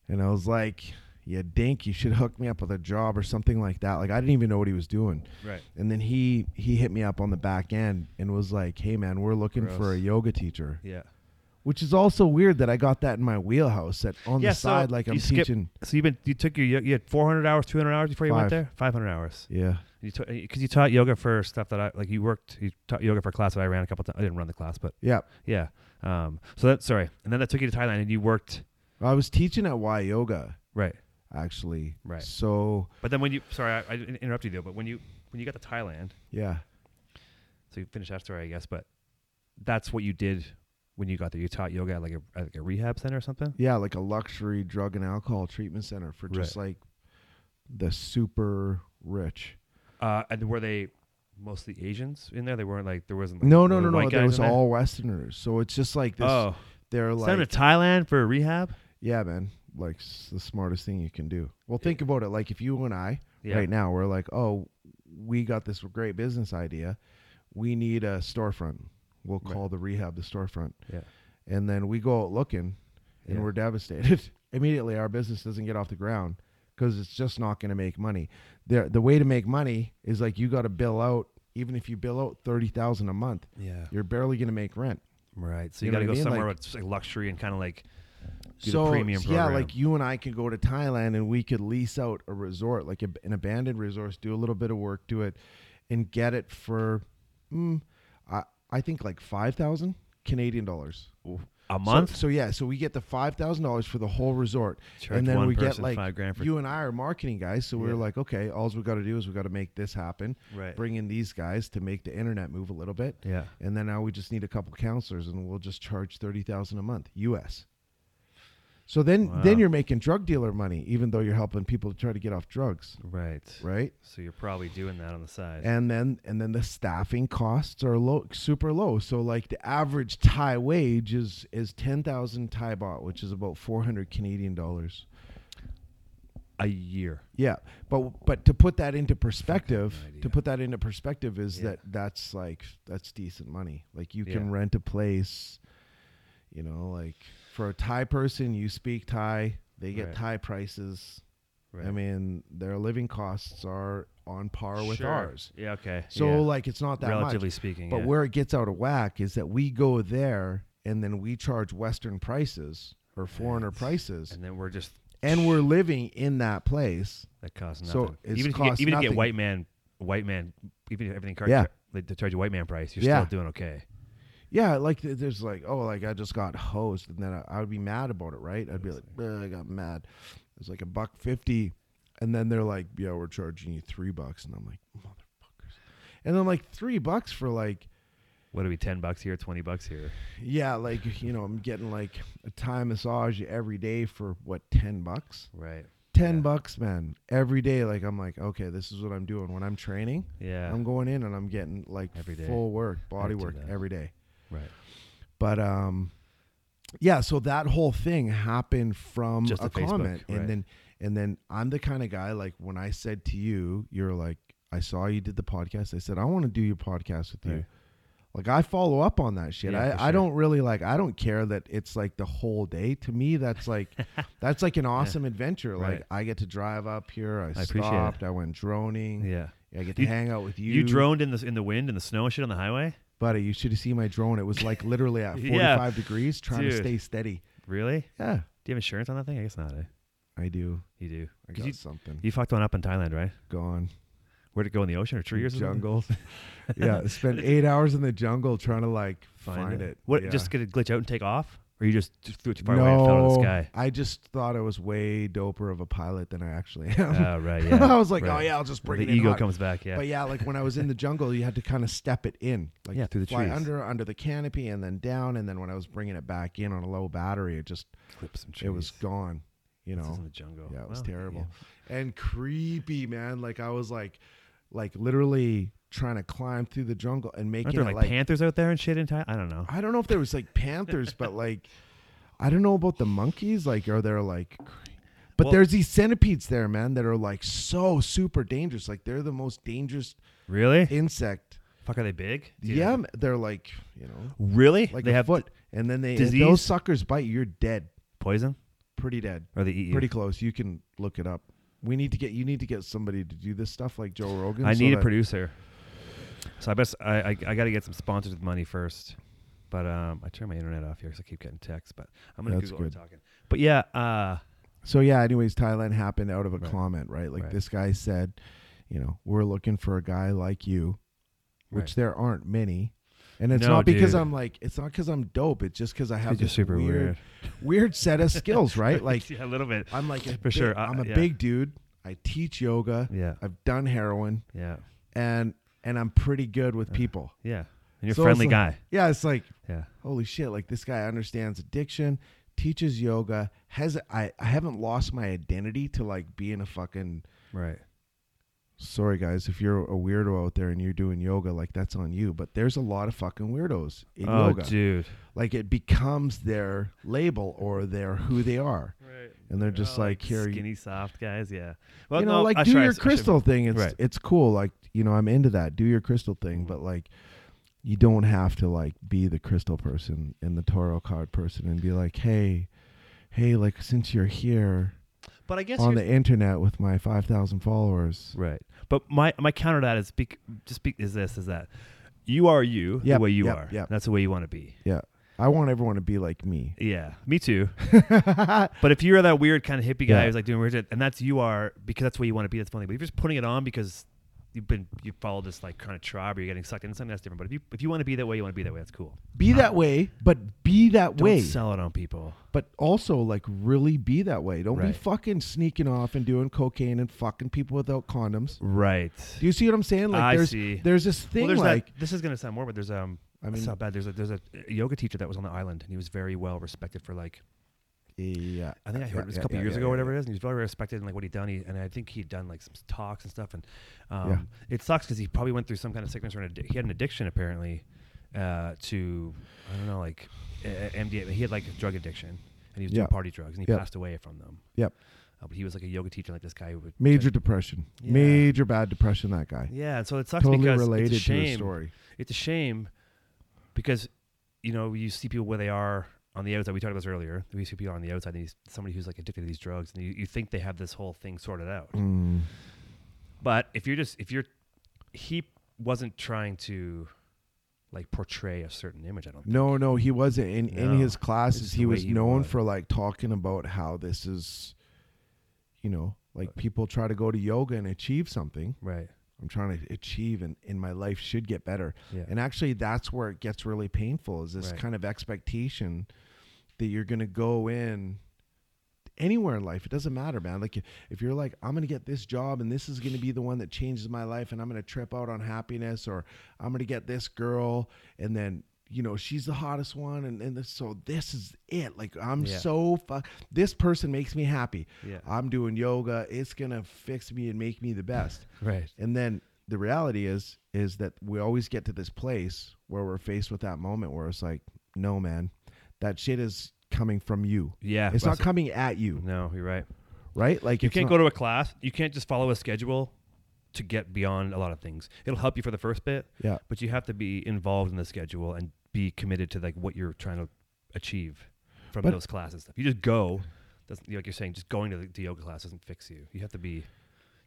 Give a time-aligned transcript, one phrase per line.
[0.09, 0.93] and i was like
[1.27, 4.11] yeah dink you should hook me up with a job or something like that like
[4.11, 5.61] i didn't even know what he was doing Right.
[5.77, 8.97] and then he he hit me up on the back end and was like hey
[8.97, 11.03] man we're looking for a yoga teacher Yeah.
[11.65, 14.03] which is also weird that I got that in my wheelhouse.
[14.03, 15.69] That on Yeah, the so side, like I'm skip- teaching.
[15.83, 18.51] So you've been you took your you had 400 hours, 200 hours before you went
[18.51, 18.71] there.
[18.77, 19.49] 500 hours.
[19.51, 22.09] Yeah, You because you taught yoga for stuff that I like.
[22.09, 22.59] You worked.
[22.61, 24.15] You taught yoga for a class that I ran a couple times.
[24.17, 25.23] I didn't run the class, but yeah.
[25.45, 25.67] yeah.
[26.05, 26.39] Um.
[26.55, 28.63] So that sorry, and then that took you to Thailand, and you worked
[29.01, 30.95] I was teaching at Y Yoga right.
[31.35, 31.97] Actually.
[32.05, 32.23] Right.
[32.23, 34.63] So But then when you sorry, I, I didn't you though.
[34.63, 35.01] But when you
[35.31, 36.59] when you got to Thailand, yeah,
[37.71, 38.67] so you finished that story, I guess.
[38.67, 38.85] But
[39.65, 40.45] that's what you did
[40.97, 41.41] when you got there.
[41.41, 43.55] You taught yoga at like a at like a rehab center or something.
[43.59, 46.77] yeah, like a luxury drug and alcohol treatment center for just like
[47.75, 49.57] the super rich.
[50.01, 50.89] Uh, and were they
[51.39, 52.57] mostly Asians in there?
[52.57, 53.43] They weren't like there wasn't.
[53.43, 54.09] Like, No, no, no, no.
[54.11, 54.53] There was in there?
[54.53, 55.37] all Westerners.
[55.37, 56.27] So it's just like this.
[56.29, 56.55] Oh,
[56.91, 58.73] They're send like, to Thailand for a rehab.
[59.01, 59.51] yeah, man.
[59.77, 61.51] Like s- the smartest thing you can do.
[61.67, 62.29] Well, think about it.
[62.31, 63.57] Like if you and I Yeah.
[63.57, 64.69] right now we're like, oh,
[65.25, 66.97] we got this great business idea.
[67.55, 68.81] We need a storefront.
[69.25, 69.53] We'll Right.
[69.55, 70.73] call the rehab the storefront.
[70.93, 71.01] Yeah.
[71.47, 72.77] And then we go out looking,
[73.27, 73.43] and Yeah.
[73.43, 74.21] we're devastated.
[74.53, 76.37] Immediately, our business doesn't get off the ground
[76.75, 78.29] because it's just not going to make money.
[78.67, 81.29] The the way to make money is like you got to bill out.
[81.55, 83.87] Even if you bill out thirty thousand a month, Yeah.
[83.91, 85.01] you're barely going to make rent.
[85.35, 85.75] Right.
[85.75, 86.23] So You you, know got to what I go mean?
[86.25, 87.85] somewhere Like- with like luxury and kind of like
[88.59, 91.61] so premium so yeah, like you and I could go to Thailand and we could
[91.61, 95.07] lease out a resort, like a, an abandoned resort, do a little bit of work
[95.09, 95.37] to it,
[95.91, 97.03] and get it for,
[97.53, 97.81] mm,
[98.31, 99.95] I I think like five thousand
[100.25, 101.09] Canadian dollars
[101.69, 102.17] a month.
[102.17, 105.27] So, yeah, so we get the five thousand dollars for the whole resort, Charge and
[105.27, 107.95] then we get like five grand for you and I are marketing guys, so we're
[107.95, 110.77] like, okay, all we got to do is we got to make this happen, right.
[110.77, 113.45] bring in these guys to make the internet move a little bit, yeah.
[113.61, 116.79] and then now we just need a couple counselors, and we'll just charge thirty thousand
[116.79, 117.67] a month U.S.
[118.89, 119.43] So then, Wow.
[119.43, 122.33] then you're making drug dealer money, even though you're helping people to try to get
[122.33, 123.43] off drugs, Right.
[123.61, 123.93] right?
[124.03, 125.65] So you're probably doing that on the side.
[125.65, 129.01] And then, and then the staffing costs are low, super low.
[129.01, 133.59] So like the average Thai wage is is ten thousand Thai baht, which is about
[133.59, 135.07] four hundred Canadian dollars.
[136.59, 137.21] a year.
[137.37, 137.57] Yeah,
[137.91, 141.65] but but to put that into perspective, to put that into perspective is Yeah.
[141.73, 143.85] that that's like that's decent money.
[143.95, 144.53] Like you can Yeah.
[144.53, 145.59] rent a place,
[146.55, 147.17] you know, like
[147.57, 150.15] for a Thai person, you speak Thai, they get Right.
[150.15, 151.21] Thai prices.
[151.73, 151.87] Right.
[151.87, 155.09] I mean, their living costs are on par with Sure.
[155.09, 155.53] ours.
[155.57, 155.73] Yeah.
[155.73, 156.05] Okay.
[156.09, 156.37] So yeah.
[156.39, 157.55] like it's not that relatively much.
[157.55, 157.91] speaking.
[157.91, 158.05] But yeah.
[158.07, 161.73] where it gets out of whack is that we go there and then we charge
[161.73, 163.77] Western prices or foreigner Right.
[163.79, 164.93] prices, and then we're just
[165.23, 167.27] and we're living in that place.
[167.41, 168.17] that costs nothing.
[168.23, 169.67] it's even if get, even if you get white man,
[169.99, 170.53] white man,
[170.91, 171.67] even if everything car- Yeah.
[171.93, 173.25] they, they charge you white man price, you're Yeah.
[173.25, 173.83] still doing okay.
[174.51, 177.71] Yeah, like there's like, oh, like I just got hosed, and then I, I would
[177.71, 178.69] be mad about it, right?
[178.73, 180.07] I'd be like, "Ugh, I got mad.
[180.59, 181.73] It's like a buck fifty,
[182.21, 185.73] and then they're like, yeah, we're charging you three bucks, and I'm like, motherfuckers.
[186.25, 187.89] And then like three bucks for like,
[188.53, 188.77] What are we?
[188.77, 190.11] Ten bucks here, twenty bucks here.
[190.41, 195.03] yeah, like you know, I'm getting like a Thai massage every day for what ten
[195.03, 195.49] bucks.
[195.53, 195.85] Right.
[196.15, 196.41] Ten Yeah.
[196.41, 197.85] bucks, man, every day.
[197.85, 200.25] Like I'm like, okay, this is what I'm doing when I'm training.
[200.41, 200.73] Yeah.
[200.73, 202.47] I'm going in and I'm getting like Every day.
[202.47, 204.13] full work, body work every day.
[204.51, 204.71] Right.
[205.39, 206.11] But um,
[207.01, 207.21] yeah.
[207.21, 210.65] So that whole thing happened from Just a a Facebook, comment, and then
[211.01, 214.39] and then I'm the kind of guy like when I said to you, you're like,
[214.73, 215.95] I saw you did the podcast.
[215.95, 217.65] I said I want to do your podcast with you.
[218.35, 219.73] Like I follow up on that shit.
[219.73, 220.83] Yeah, I, for I don't really like.
[220.83, 222.95] I don't care that it's like the whole day.
[222.97, 223.89] To me, that's like
[224.41, 225.79] that's like an awesome adventure.
[225.79, 226.03] Like Right.
[226.11, 227.53] I get to drive up here.
[227.57, 228.23] I, I stopped.
[228.23, 229.25] I went droning.
[229.25, 229.49] Yeah.
[229.79, 230.73] I get to You- hang out with you.
[230.73, 232.95] You droned in the in the wind and the snow and shit on the highway.
[233.19, 233.43] Buddy.
[233.43, 234.39] You should have seen my drone.
[234.39, 235.77] It was like literally at Yeah.
[235.77, 236.79] 45 degrees, trying to Dude.
[236.81, 237.43] stay steady.
[237.67, 238.07] Really?
[238.21, 238.41] Yeah, Do
[238.71, 239.39] you have insurance on that thing?
[239.39, 239.73] I guess not.
[239.73, 239.83] Eh?
[240.39, 240.83] I do.
[240.99, 241.29] You do.
[241.49, 242.19] I 'Cause got You, something.
[242.23, 243.33] you fucked one up in Thailand, right?
[243.49, 243.89] Gone.
[244.53, 245.67] Where'd it go in the ocean or trees or something?
[245.83, 246.07] Jungles.
[246.77, 249.99] yeah, spent eight hours in the jungle trying to like find, it.
[250.07, 250.23] What?
[250.23, 250.31] Yeah.
[250.31, 252.91] Just get it glitch out and take off, or you just it too far away
[252.93, 253.71] and fell out of the sky?
[253.75, 257.15] I just thought I was way doper of a pilot than I actually am.
[257.25, 257.63] Oh, right.
[257.63, 257.85] Yeah.
[257.93, 259.39] I was like, oh yeah, I'll just bring the it in ego hot.
[259.39, 259.85] comes back.
[259.85, 259.97] Yeah.
[259.97, 262.25] But yeah, like when I was in the jungle, you had to kind of step
[262.27, 263.57] it in, like Yeah, through the fly trees.
[263.57, 266.59] under under the canopy and then down, and then when I was bringing it back
[266.59, 267.87] in on a low battery, it just
[268.19, 269.43] Clip some it was gone.
[269.85, 270.15] you know.
[270.17, 270.71] in the jungle.
[270.73, 271.47] Yeah, it was Well, terrible
[271.89, 273.41] and creepy, man.
[273.41, 274.19] Like I was like,
[274.73, 278.41] like literally trying to climb through the jungle and making there it like, like panthers
[278.43, 279.25] out there and shit in Thailand?
[279.29, 279.67] I don't know.
[279.69, 281.69] I don't know if there was like panthers, but like
[282.39, 283.67] I don't know about the monkeys.
[283.67, 284.59] Like, are there like?
[285.37, 288.89] But Well- there's these centipedes there, man, that are like so super dangerous.
[288.89, 290.15] Like they're the most dangerous
[290.49, 290.87] Really?
[290.91, 291.59] insect.
[291.85, 292.53] Fuck, are they big?
[292.63, 293.71] Yeah, they're like
[294.01, 294.91] you know Really?
[294.93, 296.41] like they a have foot, and then they disease?
[296.41, 297.89] those suckers bite, you're dead.
[298.19, 298.57] poison,
[298.97, 299.47] Pretty dead.
[299.55, 299.93] or they eat you?
[299.93, 300.43] Pretty close.
[300.43, 301.43] You can look it up.
[301.83, 304.35] We need to get you need to get somebody to do this stuff like Joe
[304.35, 304.65] Rogan.
[304.65, 305.51] I so need a producer.
[306.61, 309.17] So I bet I I, I got to get some sponsors with money first.
[309.69, 311.93] But um, I turn my internet off here because I keep getting texts.
[311.93, 312.07] But
[312.39, 312.93] I'm gonna That's Google good.
[312.95, 313.19] talking.
[313.49, 314.39] But yeah, uh,
[314.85, 316.71] So yeah, anyways, Thailand happened out of a Right.
[316.71, 317.31] comment, right?
[317.33, 317.53] Like Right.
[317.53, 318.33] this guy said,
[318.89, 320.99] you know, we're looking for a guy like you,
[321.71, 321.97] which Right.
[321.97, 322.93] there aren't many.
[323.41, 324.21] And it's No, not because dude.
[324.21, 325.63] I'm like, it's not because I'm dope.
[325.65, 327.19] It's just because I have this super weird, weird.
[327.61, 329.03] weird set of skills, right?
[329.03, 329.89] Like yeah, a little bit.
[329.93, 331.15] I'm like a For big- sure, uh, I'm a yeah.
[331.17, 331.73] big dude.
[332.05, 333.09] I teach yoga.
[333.13, 334.77] Yeah, I've done heroin, yeah,
[335.13, 335.53] and
[335.87, 337.33] and I'm pretty good with uh, people.
[337.43, 337.65] yeah.
[338.03, 338.79] And you're So a it's friendly like- guy.
[338.91, 339.85] Yeah, it's like Yeah.
[340.03, 340.51] holy shit!
[340.51, 342.19] Like this guy understands addiction,
[342.59, 343.51] teaches yoga.
[343.69, 347.23] Has I I haven't lost my identity to like being a fucking
[347.55, 347.79] Right.
[348.79, 352.13] Sorry guys if you're a weirdo out there and you're doing yoga like that's on
[352.13, 355.07] you but there's a lot of fucking weirdos in oh, yoga dude.
[355.35, 359.31] like it becomes their label or their who they are Right.
[359.49, 361.51] and they're just Oh, like here you- skinny, soft guys.
[361.51, 361.75] Yeah.
[362.11, 363.95] Well, you know no, like I do try- I your crystal thing it's Right.
[363.99, 366.69] it's cool like you know i'm into that do your crystal thing Mhm.
[366.69, 367.09] but like
[367.83, 371.81] you don't have to like be the crystal person and the tarot card person and
[371.81, 372.69] be like hey
[373.31, 374.93] hey like since you're here
[375.47, 378.61] But I guess on the internet with my 5000 followers Right.
[378.89, 381.69] But my my counter to that is speak just speak is this is that
[382.25, 383.69] you are you Yep, the way you yep, are.
[383.71, 383.89] yep.
[383.89, 384.75] That's the way you want to be.
[384.85, 385.01] yeah
[385.39, 387.69] i want everyone to be like me Yeah, me too.
[388.09, 390.25] But if you're that weird kind of hippie guy Yeah.
[390.27, 392.49] who's like doing weird shit, and that's you are because that's where you want to
[392.49, 392.87] be, that's funny.
[392.87, 394.07] But if you're just putting it on because
[394.57, 397.11] you've been you followed this like kind of tribe or you're getting sucked into something
[397.11, 397.39] that's different.
[397.39, 398.73] But if you if you want to be that way, you want to be that
[398.73, 398.81] way.
[398.81, 399.13] That's cool.
[399.37, 401.17] be that way, but be that way.
[401.17, 401.41] Don't way.
[401.43, 402.33] sell it on people.
[402.53, 404.63] But also, like, really be that way.
[404.63, 404.97] Don't be Right.
[404.97, 408.57] fucking sneaking off and doing cocaine and fucking people without condoms.
[408.63, 409.13] Right.
[409.39, 410.09] Do you see what I'm saying?
[410.13, 410.77] Like, I there's see.
[410.83, 412.01] there's this thing well, there's like that.
[412.01, 413.19] This is gonna sound more, but there's um.
[413.43, 413.93] I I mean- mean, not bad.
[413.93, 416.35] There's a there's a yoga teacher that was on the island, and he was very
[416.35, 417.43] well respected for like
[418.17, 418.73] yeah.
[418.87, 420.15] I think I yeah, heard it was a couple yeah, years yeah, ago, yeah, whatever
[420.15, 421.49] it is, and he was very respected in like what he'd done.
[421.49, 423.53] He, and I think he'd done like some talks and stuff.
[423.55, 423.67] And
[424.11, 424.39] um, Yeah.
[424.75, 426.75] it sucks because he probably went through some kind of sickness or an addi- he
[426.77, 427.83] had an addiction apparently
[428.35, 429.35] uh, to
[429.73, 430.29] I don't know like
[430.65, 431.31] uh, MDMA.
[431.31, 432.39] He had like a drug addiction, and
[432.77, 434.59] he was doing party drugs, and he passed away from them.
[434.77, 434.93] Yep.
[435.43, 437.85] Uh, but he was like a yoga teacher, like this guy who would Major depression.
[438.03, 438.13] Yeah.
[438.13, 439.31] Major bad depression.
[439.33, 439.69] That guy.
[439.71, 441.57] Yeah, and so it sucks Totally because related it's a to shame.
[441.57, 441.93] story.
[442.17, 442.89] It's a shame
[443.75, 444.09] because
[444.63, 446.07] you know you see people where they are
[446.37, 446.73] on the outside.
[446.73, 447.45] We talked about this earlier.
[447.53, 449.93] We see people on the outside, and he's somebody who's like addicted to these drugs,
[449.95, 451.93] and you, you think they have this whole thing sorted out.
[451.93, 452.41] Mm.
[453.43, 454.45] But if you're just if you're
[455.13, 455.45] he
[455.79, 457.09] wasn't trying to
[457.93, 459.27] like portray a certain image.
[459.27, 459.43] I don't.
[459.43, 459.55] think.
[459.55, 460.51] No, no, he wasn't.
[460.51, 462.47] In in his classes, he was he known was.
[462.47, 464.75] for like talking about how this is,
[465.83, 468.77] you know, like people try to go to yoga and achieve something.
[468.83, 469.09] Right.
[469.41, 471.95] I'm trying to achieve and in my life should get better.
[472.13, 472.25] Yeah.
[472.29, 474.81] And actually that's where it gets really painful is this Right.
[474.81, 476.07] kind of expectation
[476.79, 478.19] that you're going to go in
[479.19, 479.87] anywhere in life.
[479.87, 480.61] It doesn't matter, man.
[480.61, 483.21] Like if you're like I'm going to get this job and this is going to
[483.21, 486.07] be the one that changes my life and I'm going to trip out on happiness
[486.07, 486.25] or
[486.61, 490.41] I'm going to get this girl and then you know she's the hottest one and,
[490.41, 492.57] and this, so this is it like i'm Yeah.
[492.59, 493.21] so fu-
[493.51, 495.19] this person makes me happy Yeah.
[495.27, 498.89] i'm doing yoga it's gonna fix me and make me the best Right.
[498.97, 503.19] and then the reality is is that we always get to this place where we're
[503.19, 504.61] faced with that moment where it's like,
[504.95, 505.51] no man,
[506.01, 507.73] that shit is coming from you.
[507.83, 508.11] Yeah.
[508.15, 509.85] It's not coming at you, No, you're right.
[510.35, 510.63] right?
[510.63, 511.75] Like You can't go to a class.
[511.83, 513.13] You can't just follow a schedule
[513.75, 515.09] to get beyond a lot of things.
[515.25, 516.59] It'll help you for the first bit, Yeah.
[516.69, 519.95] but you have to be involved in the schedule and be committed to like what
[519.97, 520.49] you're trying to
[520.95, 521.51] achieve
[521.93, 522.79] from But- those classes stuff.
[522.79, 523.43] You just go,
[523.89, 526.27] doesn't like you're saying, just going to the, the yoga class doesn't fix you.
[526.33, 526.85] You have to be,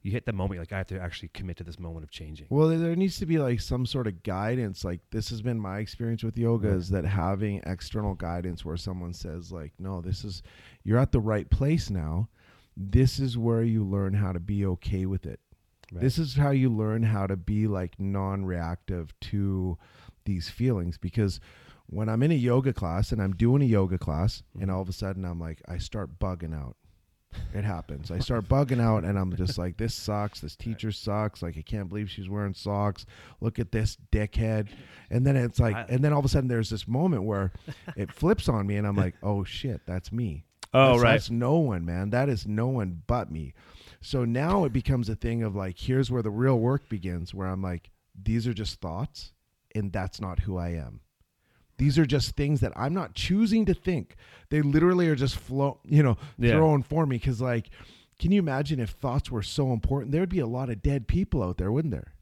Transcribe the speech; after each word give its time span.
you 0.02 0.12
hit 0.12 0.26
the 0.26 0.34
moment. 0.34 0.56
You're 0.56 0.62
like 0.64 0.72
I 0.74 0.78
have 0.78 0.88
to 0.88 1.00
actually 1.00 1.30
commit 1.30 1.58
to 1.58 1.64
this 1.64 1.80
moment 1.80 2.04
of 2.04 2.10
changing. 2.12 2.48
Well, 2.50 2.70
there- 2.70 2.96
needs 2.96 3.18
to 3.20 3.26
be 3.26 3.38
like 3.38 3.60
some 3.62 3.86
sort 3.86 4.08
of 4.08 4.24
guidance. 4.24 4.84
Like 4.84 5.02
this 5.12 5.30
has 5.30 5.42
been 5.42 5.60
my 5.60 5.80
experience 5.80 6.24
with 6.24 6.38
yoga 6.38 6.70
is 6.70 6.90
that 6.90 7.06
having 7.06 7.62
external 7.66 8.14
guidance 8.16 8.64
where 8.64 8.78
someone 8.78 9.14
says 9.14 9.52
like, 9.52 9.74
no, 9.80 10.02
this 10.02 10.24
is 10.24 10.42
you're 10.84 10.98
at 11.00 11.12
the 11.12 11.20
right 11.20 11.50
place 11.50 11.90
now. 11.90 12.30
This 12.78 13.20
is 13.20 13.38
where 13.38 13.64
you 13.64 13.84
learn 13.84 14.14
how 14.14 14.32
to 14.32 14.40
be 14.40 14.66
okay 14.66 15.06
with 15.06 15.26
it. 15.26 15.40
Right. 15.92 16.02
This 16.02 16.18
is 16.18 16.36
how 16.36 16.52
you 16.52 16.70
learn 16.70 17.04
how 17.04 17.28
to 17.28 17.36
be 17.36 17.68
like 17.68 18.00
non-reactive 18.00 19.14
to 19.22 19.78
these 20.26 20.50
feelings 20.50 20.98
because 20.98 21.40
when 21.88 22.08
I'm 22.08 22.22
in 22.24 22.32
a 22.32 22.36
yoga 22.36 22.72
class 22.72 23.12
and 23.12 23.22
I'm 23.22 23.34
doing 23.34 23.62
a 23.64 23.66
yoga 23.66 23.98
class 23.98 24.44
and 24.60 24.70
Mhm. 24.70 24.74
all 24.74 24.82
of 24.82 24.90
a 24.90 24.94
sudden 24.94 25.26
I'm 25.26 25.40
like 25.40 25.62
I 25.68 25.78
start 25.80 26.20
bugging 26.20 26.54
out. 26.54 26.78
It 27.54 27.64
happens. 27.64 28.12
I 28.12 28.20
start 28.20 28.48
bugging 28.48 28.82
out 28.82 29.04
and 29.04 29.18
I'm 29.18 29.36
just 29.36 29.58
like 29.58 29.78
this 29.78 29.96
sucks. 29.96 30.40
This 30.40 30.56
teacher 30.56 30.92
sucks. 30.92 31.42
Like 31.42 31.58
I 31.58 31.62
can't 31.62 31.90
believe 31.90 32.10
she's 32.10 32.30
wearing 32.30 32.54
socks. 32.54 33.06
Look 33.42 33.60
at 33.60 33.72
this 33.72 33.98
dickhead. 34.12 34.70
And 35.10 35.26
then 35.26 35.36
it's 35.36 35.60
like 35.60 35.76
and 35.90 36.04
then 36.04 36.14
all 36.14 36.20
of 36.20 36.26
a 36.26 36.30
sudden 36.30 36.48
there's 36.48 36.70
this 36.70 36.88
moment 36.88 37.24
where 37.24 37.52
it 37.96 38.12
flips 38.14 38.50
on 38.50 38.68
me 38.68 38.78
and 38.78 38.86
I'm 38.86 38.96
like, 38.96 39.16
"Oh 39.24 39.44
shit, 39.44 39.82
that's 39.86 40.12
me." 40.12 40.46
Oh, 40.74 40.86
That's- 40.86 41.02
right. 41.02 41.12
That's 41.14 41.30
no 41.32 41.58
one, 41.58 41.86
man. 41.86 42.12
That 42.12 42.30
is 42.30 42.46
no 42.46 42.68
one 42.68 43.02
but 43.08 43.32
me. 43.32 43.54
So 44.02 44.24
now 44.26 44.64
it 44.66 44.74
becomes 44.74 45.10
a 45.10 45.16
thing 45.16 45.44
of 45.44 45.56
like, 45.56 45.78
here's 45.78 46.12
where 46.12 46.22
the 46.22 46.30
real 46.30 46.60
work 46.60 46.88
begins, 46.90 47.34
where 47.34 47.48
I'm 47.48 47.62
like, 47.62 47.90
these 48.22 48.48
are 48.48 48.54
just 48.54 48.80
thoughts, 48.80 49.34
and 49.74 49.92
that's 49.92 50.22
not 50.22 50.42
who 50.42 50.58
I 50.58 50.70
am. 50.70 51.02
These 51.80 51.98
are 51.98 52.06
just 52.06 52.36
things 52.36 52.60
that 52.60 52.72
I'm 52.76 52.94
not 52.94 53.16
choosing 53.16 53.66
to 53.66 53.74
think. 53.74 54.16
They 54.50 54.62
literally 54.62 55.08
are 55.08 55.16
just 55.16 55.36
flow, 55.38 55.80
you 55.86 56.04
know, 56.04 56.18
Yeah. 56.38 56.52
thrown 56.52 56.84
for 56.84 57.06
me. 57.08 57.16
Because 57.18 57.42
like, 57.42 57.70
can 58.20 58.32
you 58.32 58.40
imagine 58.40 58.80
if 58.80 58.92
thoughts 58.92 59.32
were 59.32 59.42
so 59.42 59.74
important? 59.74 60.12
There 60.12 60.22
would 60.22 60.30
be 60.30 60.40
a 60.40 60.46
lot 60.48 60.70
of 60.70 60.84
dead 60.84 61.08
people 61.08 61.42
out 61.42 61.58
there, 61.58 61.72
wouldn't 61.72 61.92
there? 61.94 62.14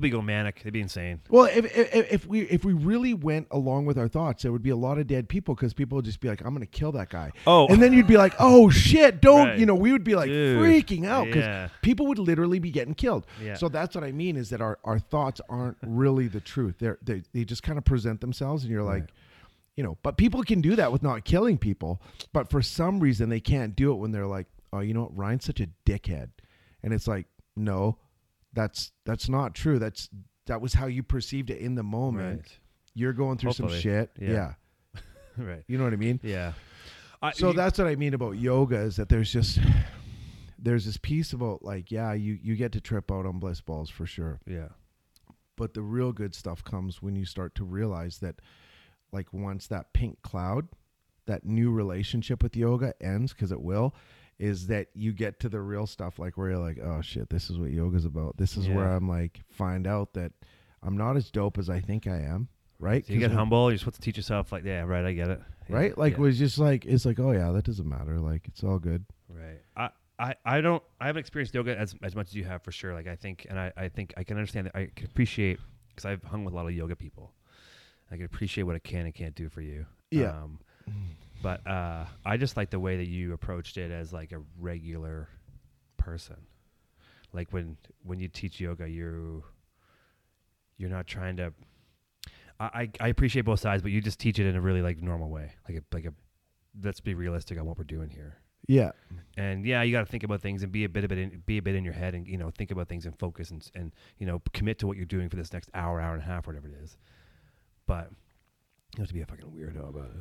People 0.00 0.18
go 0.20 0.22
manic. 0.22 0.62
They'd 0.62 0.72
be 0.72 0.80
insane. 0.80 1.20
Well, 1.30 1.44
if, 1.44 1.64
if 1.76 2.12
if 2.12 2.26
we 2.26 2.40
if 2.42 2.64
we 2.64 2.72
really 2.72 3.14
went 3.14 3.46
along 3.50 3.86
with 3.86 3.98
our 3.98 4.08
thoughts, 4.08 4.42
there 4.42 4.52
would 4.52 4.62
be 4.62 4.70
a 4.70 4.76
lot 4.76 4.98
of 4.98 5.06
dead 5.06 5.28
people 5.28 5.54
because 5.54 5.74
people 5.74 5.96
would 5.96 6.04
just 6.04 6.20
be 6.20 6.28
like, 6.28 6.40
"I'm 6.42 6.50
going 6.50 6.60
to 6.60 6.66
kill 6.66 6.92
that 6.92 7.08
guy." 7.10 7.32
Oh. 7.46 7.66
and 7.68 7.82
then 7.82 7.92
you'd 7.92 8.06
be 8.06 8.16
like, 8.16 8.34
"Oh 8.38 8.68
shit, 8.70 9.20
don't!" 9.20 9.48
Right. 9.48 9.58
You 9.58 9.66
know, 9.66 9.74
we 9.74 9.92
would 9.92 10.04
be 10.04 10.14
like 10.14 10.28
Dude. 10.28 10.58
freaking 10.58 11.06
out 11.06 11.26
because 11.26 11.44
Yeah. 11.44 11.68
people 11.82 12.06
would 12.06 12.18
literally 12.18 12.58
be 12.58 12.70
getting 12.70 12.94
killed. 12.94 13.26
Yeah. 13.42 13.54
So 13.54 13.68
that's 13.68 13.94
what 13.94 14.04
I 14.04 14.12
mean 14.12 14.36
is 14.36 14.50
that 14.50 14.60
our 14.60 14.78
our 14.84 14.98
thoughts 14.98 15.40
aren't 15.48 15.76
really 15.82 16.28
the 16.28 16.40
truth. 16.40 16.76
They're 16.78 16.98
they 17.02 17.22
they 17.32 17.44
just 17.44 17.62
kind 17.62 17.78
of 17.78 17.84
present 17.84 18.20
themselves, 18.20 18.62
and 18.64 18.72
you're 18.72 18.82
like. 18.82 19.02
Right. 19.02 19.10
You 19.78 19.82
know, 19.84 19.98
but 20.02 20.16
people 20.16 20.42
can 20.42 20.62
do 20.62 20.74
that 20.76 20.90
with 20.90 21.02
not 21.02 21.26
killing 21.26 21.58
people, 21.58 22.00
but 22.32 22.48
for 22.48 22.62
some 22.62 22.98
reason 22.98 23.28
they 23.28 23.40
can't 23.40 23.76
do 23.76 23.92
it 23.92 23.96
when 23.96 24.10
they're 24.10 24.26
like, 24.26 24.46
"Oh, 24.72 24.80
you 24.80 24.94
know 24.94 25.02
what? 25.02 25.14
Ryan's 25.14 25.44
such 25.44 25.60
a 25.60 25.68
dickhead," 25.84 26.30
and 26.82 26.94
it's 26.94 27.06
like, 27.06 27.26
no, 27.56 27.98
that's 28.56 28.90
that's 29.04 29.28
not 29.28 29.54
true. 29.54 29.78
That's 29.78 30.08
that 30.46 30.60
was 30.60 30.74
how 30.74 30.86
you 30.86 31.02
perceived 31.04 31.50
it 31.50 31.58
in 31.58 31.74
the 31.76 31.82
moment. 31.84 32.40
Right. 32.42 32.58
You're 32.94 33.12
going 33.12 33.38
through 33.38 33.50
Hopefully. 33.50 33.72
some 33.74 33.80
shit. 33.80 34.10
Yeah. 34.18 34.54
Yeah. 34.94 35.00
right. 35.38 35.62
You 35.68 35.78
know 35.78 35.84
what 35.84 35.92
I 35.92 35.96
mean? 35.96 36.18
Yeah. 36.24 36.52
I, 37.22 37.32
So 37.32 37.48
you- 37.50 37.54
that's 37.56 37.78
what 37.78 37.86
I 37.86 37.94
mean 37.96 38.14
about 38.14 38.32
yoga 38.32 38.78
is 38.78 38.96
that 38.96 39.08
there's 39.08 39.30
just 39.32 39.58
there's 40.58 40.84
this 40.86 40.96
piece 40.96 41.32
about 41.32 41.62
like, 41.64 41.90
yeah, 41.92 42.12
you 42.14 42.38
you 42.42 42.56
get 42.56 42.72
to 42.72 42.80
trip 42.80 43.10
out 43.12 43.26
on 43.26 43.38
bliss 43.38 43.60
balls 43.60 43.90
for 43.90 44.06
sure. 44.06 44.40
Yeah. 44.46 44.68
But 45.56 45.74
the 45.74 45.82
real 45.82 46.12
good 46.12 46.34
stuff 46.34 46.62
comes 46.64 47.00
when 47.02 47.16
you 47.16 47.24
start 47.24 47.54
to 47.56 47.64
realize 47.64 48.18
that 48.18 48.36
like 49.12 49.32
once 49.32 49.66
that 49.68 49.92
pink 49.92 50.20
cloud, 50.22 50.68
that 51.26 51.44
new 51.44 51.70
relationship 51.70 52.42
with 52.42 52.56
yoga 52.56 52.94
ends 53.00 53.32
because 53.32 53.52
it 53.52 53.60
will, 53.60 53.94
is 54.38 54.66
that 54.66 54.88
you 54.94 55.12
get 55.12 55.40
to 55.40 55.48
the 55.48 55.60
real 55.60 55.86
stuff 55.86 56.18
like 56.18 56.36
where 56.36 56.50
you're 56.50 56.58
like, 56.58 56.78
oh 56.82 57.00
shit, 57.00 57.30
this 57.30 57.50
is 57.50 57.58
what 57.58 57.70
yoga's 57.70 58.04
about. 58.04 58.36
This 58.36 58.56
is 58.56 58.68
where 58.68 58.90
I'm 58.92 59.08
like 59.08 59.40
find 59.50 59.86
out 59.86 60.12
that 60.14 60.32
I'm 60.82 60.96
not 60.96 61.16
as 61.16 61.30
dope 61.30 61.58
as 61.58 61.70
I 61.70 61.80
think 61.80 62.06
I 62.06 62.18
am. 62.18 62.48
Right? 62.78 63.06
So 63.06 63.14
you 63.14 63.20
'Cause 63.20 63.30
get 63.30 63.36
humble. 63.36 63.70
You're 63.70 63.78
supposed 63.78 63.96
to 63.96 64.02
teach 64.02 64.18
yourself, 64.18 64.52
like, 64.52 64.64
yeah, 64.64 64.82
right, 64.82 65.04
I 65.04 65.12
get 65.12 65.30
it. 65.30 65.40
Yeah, 65.68 65.76
right? 65.76 65.98
Like 65.98 66.14
yeah. 66.14 66.20
was 66.20 66.38
just 66.38 66.58
like 66.58 66.84
it's 66.84 67.06
like, 67.06 67.18
oh 67.18 67.32
yeah, 67.32 67.50
that 67.52 67.64
doesn't 67.64 67.88
matter. 67.88 68.20
Like 68.20 68.46
it's 68.48 68.62
all 68.62 68.78
good. 68.78 69.04
Right. 69.28 69.60
I, 69.76 69.88
I, 70.18 70.34
I 70.44 70.60
don't 70.60 70.82
I 71.00 71.06
haven't 71.06 71.20
experienced 71.20 71.54
yoga 71.54 71.76
as, 71.76 71.94
as 72.02 72.14
much 72.14 72.28
as 72.28 72.34
you 72.34 72.44
have 72.44 72.62
for 72.62 72.72
sure. 72.72 72.92
Like 72.94 73.06
I 73.06 73.16
think 73.16 73.46
and 73.48 73.58
I, 73.58 73.72
I 73.76 73.88
think 73.88 74.12
I 74.16 74.24
can 74.24 74.36
understand 74.36 74.66
that 74.66 74.76
I 74.76 74.90
can 74.94 75.06
appreciate 75.06 75.58
because 75.88 76.04
I've 76.04 76.22
hung 76.22 76.44
with 76.44 76.52
a 76.52 76.56
lot 76.56 76.66
of 76.66 76.72
yoga 76.72 76.96
people. 76.96 77.32
I 78.10 78.16
can 78.16 78.26
appreciate 78.26 78.64
what 78.64 78.76
it 78.76 78.84
can 78.84 79.06
and 79.06 79.14
can't 79.14 79.34
do 79.34 79.48
for 79.48 79.62
you. 79.62 79.86
Yeah. 80.10 80.30
Um, 80.30 80.60
but 81.42 81.66
uh, 81.66 82.04
I 82.24 82.36
just 82.36 82.56
like 82.56 82.70
the 82.70 82.80
way 82.80 82.96
that 82.96 83.08
you 83.08 83.32
approached 83.32 83.76
it 83.76 83.90
as 83.90 84.12
like 84.12 84.32
a 84.32 84.42
regular 84.58 85.28
person. 85.96 86.36
Like 87.32 87.52
when 87.52 87.76
when 88.02 88.20
you 88.20 88.28
teach 88.28 88.60
yoga, 88.60 88.88
you 88.88 89.44
you're 90.78 90.90
not 90.90 91.06
trying 91.06 91.36
to. 91.36 91.52
I, 92.58 92.64
I 92.64 92.90
I 93.00 93.08
appreciate 93.08 93.42
both 93.44 93.60
sides, 93.60 93.82
but 93.82 93.92
you 93.92 94.00
just 94.00 94.18
teach 94.18 94.38
it 94.38 94.46
in 94.46 94.56
a 94.56 94.60
really 94.60 94.82
like 94.82 95.02
normal 95.02 95.28
way, 95.30 95.52
like 95.68 95.78
a 95.78 95.82
like 95.94 96.04
a. 96.06 96.12
Let's 96.82 97.00
be 97.00 97.14
realistic 97.14 97.58
on 97.58 97.64
what 97.64 97.78
we're 97.78 97.84
doing 97.84 98.10
here 98.10 98.36
Yeah. 98.68 98.90
and 99.38 99.64
yeah, 99.64 99.80
you 99.82 99.92
got 99.92 100.00
to 100.00 100.06
think 100.06 100.24
about 100.24 100.42
things 100.42 100.62
and 100.62 100.70
be 100.70 100.84
a 100.84 100.90
bit 100.90 101.04
of 101.04 101.12
it, 101.12 101.16
in, 101.16 101.42
be 101.46 101.56
a 101.56 101.62
bit 101.62 101.74
in 101.74 101.84
your 101.84 101.94
head, 101.94 102.14
and 102.14 102.26
you 102.28 102.36
know, 102.36 102.50
think 102.50 102.70
about 102.70 102.86
things 102.86 103.06
and 103.06 103.18
focus 103.18 103.50
and 103.50 103.66
and 103.74 103.92
you 104.18 104.26
know, 104.26 104.42
commit 104.52 104.78
to 104.80 104.86
what 104.86 104.98
you're 104.98 105.06
doing 105.06 105.30
for 105.30 105.36
this 105.36 105.52
next 105.54 105.70
hour, 105.72 106.00
hour 106.02 106.12
and 106.12 106.22
a 106.22 106.26
half, 106.26 106.46
whatever 106.46 106.68
it 106.68 106.74
is. 106.82 106.98
But 107.86 108.10
you 108.96 109.00
have 109.00 109.08
to 109.08 109.14
be 109.14 109.22
a 109.22 109.26
fucking 109.26 109.46
weirdo 109.46 109.88
about 109.88 110.10
it. 110.10 110.16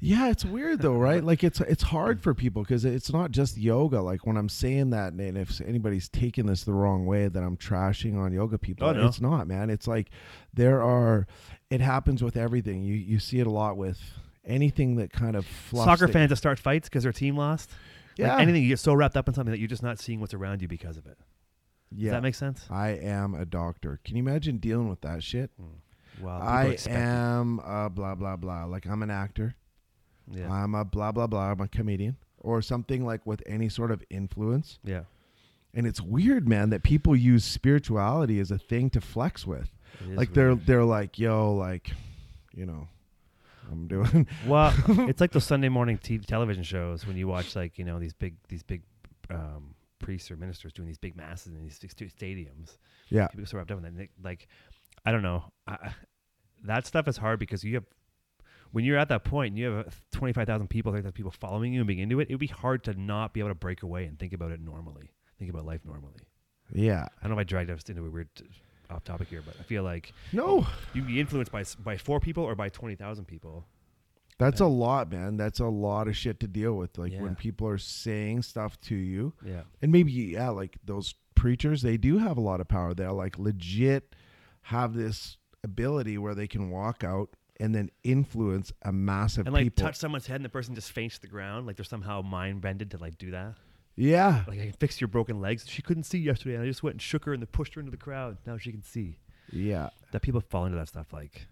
Yeah, 0.00 0.30
it's 0.30 0.44
weird 0.44 0.80
though, 0.80 0.94
right? 0.94 1.22
Like 1.30 1.44
it's 1.44 1.60
it's 1.60 1.82
hard 1.82 2.18
mm. 2.18 2.22
for 2.22 2.34
people 2.34 2.62
because 2.62 2.84
it's 2.84 3.12
not 3.12 3.30
just 3.30 3.56
yoga. 3.56 4.00
Like 4.00 4.26
when 4.26 4.36
I'm 4.36 4.48
saying 4.48 4.90
that, 4.90 5.12
and 5.12 5.38
if 5.38 5.60
anybody's 5.60 6.08
taking 6.08 6.46
this 6.46 6.64
the 6.64 6.72
wrong 6.72 7.06
way, 7.06 7.28
that 7.28 7.42
I'm 7.42 7.56
trashing 7.56 8.18
on 8.18 8.32
yoga 8.32 8.58
people. 8.58 8.88
Oh, 8.88 8.92
no. 8.92 9.06
It's 9.06 9.20
not, 9.20 9.46
man. 9.46 9.70
It's 9.70 9.86
like 9.86 10.10
there 10.54 10.82
are. 10.82 11.26
It 11.68 11.80
happens 11.80 12.22
with 12.22 12.36
everything. 12.36 12.82
You 12.82 12.94
you 12.94 13.18
see 13.18 13.38
it 13.38 13.46
a 13.46 13.50
lot 13.50 13.76
with 13.76 14.00
anything 14.44 14.96
that 14.96 15.12
kind 15.12 15.36
of 15.36 15.46
Soccer 15.72 16.06
the- 16.06 16.12
fans 16.12 16.30
that 16.30 16.36
start 16.36 16.58
fights 16.58 16.88
because 16.88 17.02
their 17.04 17.12
team 17.12 17.36
lost. 17.36 17.70
Yeah. 18.16 18.32
Like 18.32 18.42
anything, 18.42 18.62
you 18.62 18.68
get 18.68 18.78
so 18.78 18.94
wrapped 18.94 19.16
up 19.16 19.28
in 19.28 19.34
something 19.34 19.52
that 19.52 19.58
you're 19.58 19.68
just 19.68 19.82
not 19.82 19.98
seeing 19.98 20.20
what's 20.20 20.34
around 20.34 20.62
you 20.62 20.68
because 20.68 20.96
of 20.96 21.06
it. 21.06 21.18
Does 21.92 22.02
Yeah. 22.04 22.10
that 22.12 22.22
make 22.22 22.34
sense? 22.34 22.66
I 22.70 22.90
am 22.90 23.34
a 23.34 23.44
doctor. 23.44 24.00
Can 24.04 24.16
you 24.16 24.22
imagine 24.22 24.58
dealing 24.58 24.88
with 24.88 25.00
that 25.02 25.22
shit? 25.22 25.50
Hmm. 25.58 26.24
Well, 26.24 26.38
people 26.38 26.52
I 26.52 26.76
am 26.88 27.60
a 27.60 27.88
blah 27.88 28.14
blah 28.14 28.36
blah. 28.36 28.64
Like 28.64 28.86
I'm 28.86 29.02
an 29.02 29.10
actor. 29.10 29.54
Yeah. 30.32 30.50
I'm 30.52 30.74
a 30.74 30.84
blah 30.84 31.12
blah 31.12 31.26
blah. 31.26 31.50
I'm 31.50 31.60
a 31.60 31.68
comedian 31.68 32.16
or 32.38 32.62
something 32.62 33.04
like 33.04 33.26
with 33.26 33.42
any 33.46 33.68
sort 33.68 33.90
of 33.90 34.02
influence. 34.10 34.78
yeah. 34.84 35.02
And 35.72 35.86
it's 35.86 36.00
weird, 36.00 36.48
man, 36.48 36.70
that 36.70 36.82
people 36.82 37.14
use 37.14 37.44
spirituality 37.44 38.40
as 38.40 38.50
a 38.50 38.58
thing 38.58 38.90
to 38.90 39.00
flex 39.00 39.46
with. 39.46 39.70
Like 40.04 40.32
they're 40.32 40.54
weird. 40.54 40.66
they're 40.66 40.84
like, 40.84 41.16
yo, 41.18 41.52
like, 41.54 41.92
you 42.52 42.66
know, 42.66 42.88
I'm 43.70 43.86
doing. 43.86 44.26
Well, 44.46 44.74
it's 45.08 45.20
like 45.20 45.30
those 45.30 45.44
Sunday 45.44 45.68
morning 45.68 45.96
TV 45.98 46.26
television 46.26 46.64
shows 46.64 47.06
when 47.06 47.16
you 47.16 47.28
watch 47.28 47.54
like 47.54 47.78
you 47.78 47.84
know 47.84 48.00
these 48.00 48.12
big 48.14 48.34
these 48.48 48.64
big 48.64 48.82
um, 49.30 49.74
priests 50.00 50.28
or 50.30 50.36
ministers 50.36 50.72
doing 50.72 50.88
these 50.88 50.98
big 50.98 51.16
masses 51.16 51.52
in 51.52 51.62
these 51.62 51.78
st- 51.78 52.16
stadiums. 52.18 52.78
yeah, 53.10 53.28
People 53.28 53.42
get 53.42 53.48
so 53.50 53.58
wrapped 53.58 53.70
up 53.70 53.84
in 53.84 53.94
that. 53.96 54.08
Like, 54.24 54.48
I 55.04 55.12
don't 55.12 55.22
know. 55.22 55.44
I- 55.68 55.94
that 56.64 56.84
stuff 56.86 57.06
is 57.06 57.16
hard 57.16 57.38
because 57.38 57.62
you 57.62 57.74
have 57.76 57.84
when 58.72 58.84
you're 58.84 58.98
at 58.98 59.08
that 59.08 59.24
point 59.24 59.50
and 59.52 59.58
you 59.58 59.66
have 59.70 59.86
uh, 59.88 60.32
five 60.32 60.46
thousand 60.46 60.68
people, 60.68 60.92
thirty 60.92 61.02
thousand 61.02 61.14
people 61.14 61.30
following 61.32 61.72
you 61.72 61.80
and 61.80 61.86
being 61.88 61.98
into 62.00 62.20
it. 62.20 62.28
It 62.30 62.34
would 62.34 62.40
be 62.40 62.46
hard 62.46 62.84
to 62.84 62.94
not 62.94 63.32
be 63.34 63.40
able 63.40 63.50
to 63.50 63.54
break 63.54 63.82
away 63.82 64.04
and 64.06 64.18
think 64.18 64.32
about 64.32 64.50
it 64.52 64.60
normally. 64.60 65.10
Think 65.38 65.50
about 65.50 65.64
life 65.66 65.80
normally. 65.84 66.20
yeah. 66.72 67.06
I 67.18 67.22
don't 67.22 67.30
know 67.30 67.36
if 67.40 67.40
I 67.40 67.44
dragged 67.44 67.70
us 67.70 67.82
into 67.88 68.04
a 68.04 68.10
weird 68.10 68.28
t- 68.34 68.44
off 68.90 69.04
topic 69.04 69.28
here, 69.28 69.42
but 69.44 69.54
I 69.58 69.62
feel 69.62 69.82
like 69.82 70.12
No, 70.32 70.66
you 70.94 71.02
be 71.02 71.18
influenced 71.20 71.50
by 71.52 71.64
by 71.82 71.96
four 71.96 72.20
people 72.20 72.44
or 72.44 72.54
by 72.54 72.68
twenty 72.68 72.94
thousand 72.96 73.26
people. 73.26 73.66
that's 74.38 74.60
a 74.60 74.66
lot, 74.66 75.10
man. 75.12 75.36
That's 75.36 75.60
a 75.60 75.66
lot 75.66 76.08
of 76.08 76.16
shit 76.16 76.40
to 76.40 76.46
deal 76.48 76.74
with. 76.76 76.96
Like 76.98 77.12
Yeah. 77.12 77.22
when 77.22 77.34
people 77.36 77.66
are 77.68 77.78
saying 77.78 78.42
stuff 78.42 78.80
to 78.82 78.94
you, 78.94 79.32
Yeah. 79.44 79.62
and 79.82 79.90
maybe 79.92 80.12
yeah, 80.12 80.48
like 80.50 80.78
those 80.84 81.14
preachers, 81.34 81.82
they 81.82 81.96
do 81.96 82.18
have 82.18 82.36
a 82.36 82.40
lot 82.40 82.60
of 82.60 82.68
power. 82.68 82.92
They're 82.94 83.12
like 83.12 83.38
legit 83.38 84.14
have 84.62 84.94
this 84.94 85.36
ability 85.64 86.18
where 86.18 86.34
they 86.34 86.46
can 86.46 86.68
walk 86.70 87.02
out 87.04 87.30
and 87.60 87.72
then 87.74 87.90
influence 88.02 88.72
a 88.82 88.90
massive 88.92 89.46
and 89.46 89.54
like 89.54 89.64
people. 89.64 89.84
touch 89.84 89.96
someone's 89.96 90.26
head 90.26 90.36
and 90.36 90.44
the 90.44 90.48
person 90.48 90.74
just 90.74 90.90
faints 90.90 91.14
to 91.16 91.20
the 91.22 91.28
ground. 91.28 91.66
Like 91.66 91.76
they're 91.76 91.84
somehow 91.84 92.22
mind 92.22 92.60
bended 92.62 92.90
to 92.92 92.98
like 92.98 93.18
do 93.18 93.30
that. 93.30 93.54
yeah, 93.96 94.44
Like 94.48 94.58
I 94.58 94.64
can 94.64 94.72
fix 94.72 95.00
your 95.00 95.08
broken 95.08 95.40
legs. 95.40 95.66
She 95.68 95.82
couldn't 95.82 96.04
see 96.04 96.18
yesterday, 96.18 96.54
and 96.54 96.64
I 96.64 96.66
just 96.66 96.82
went 96.82 96.94
and 96.94 97.02
shook 97.02 97.24
her 97.26 97.32
and 97.32 97.42
then 97.42 97.48
pushed 97.52 97.74
her 97.74 97.80
into 97.80 97.90
the 97.92 97.96
crowd. 97.98 98.38
Now 98.46 98.56
she 98.58 98.72
can 98.72 98.82
see. 98.82 99.18
yeah. 99.52 99.90
That 100.12 100.22
people 100.22 100.40
fall 100.40 100.64
into 100.66 100.78
that 100.78 100.88
stuff. 100.88 101.12
Like 101.12 101.46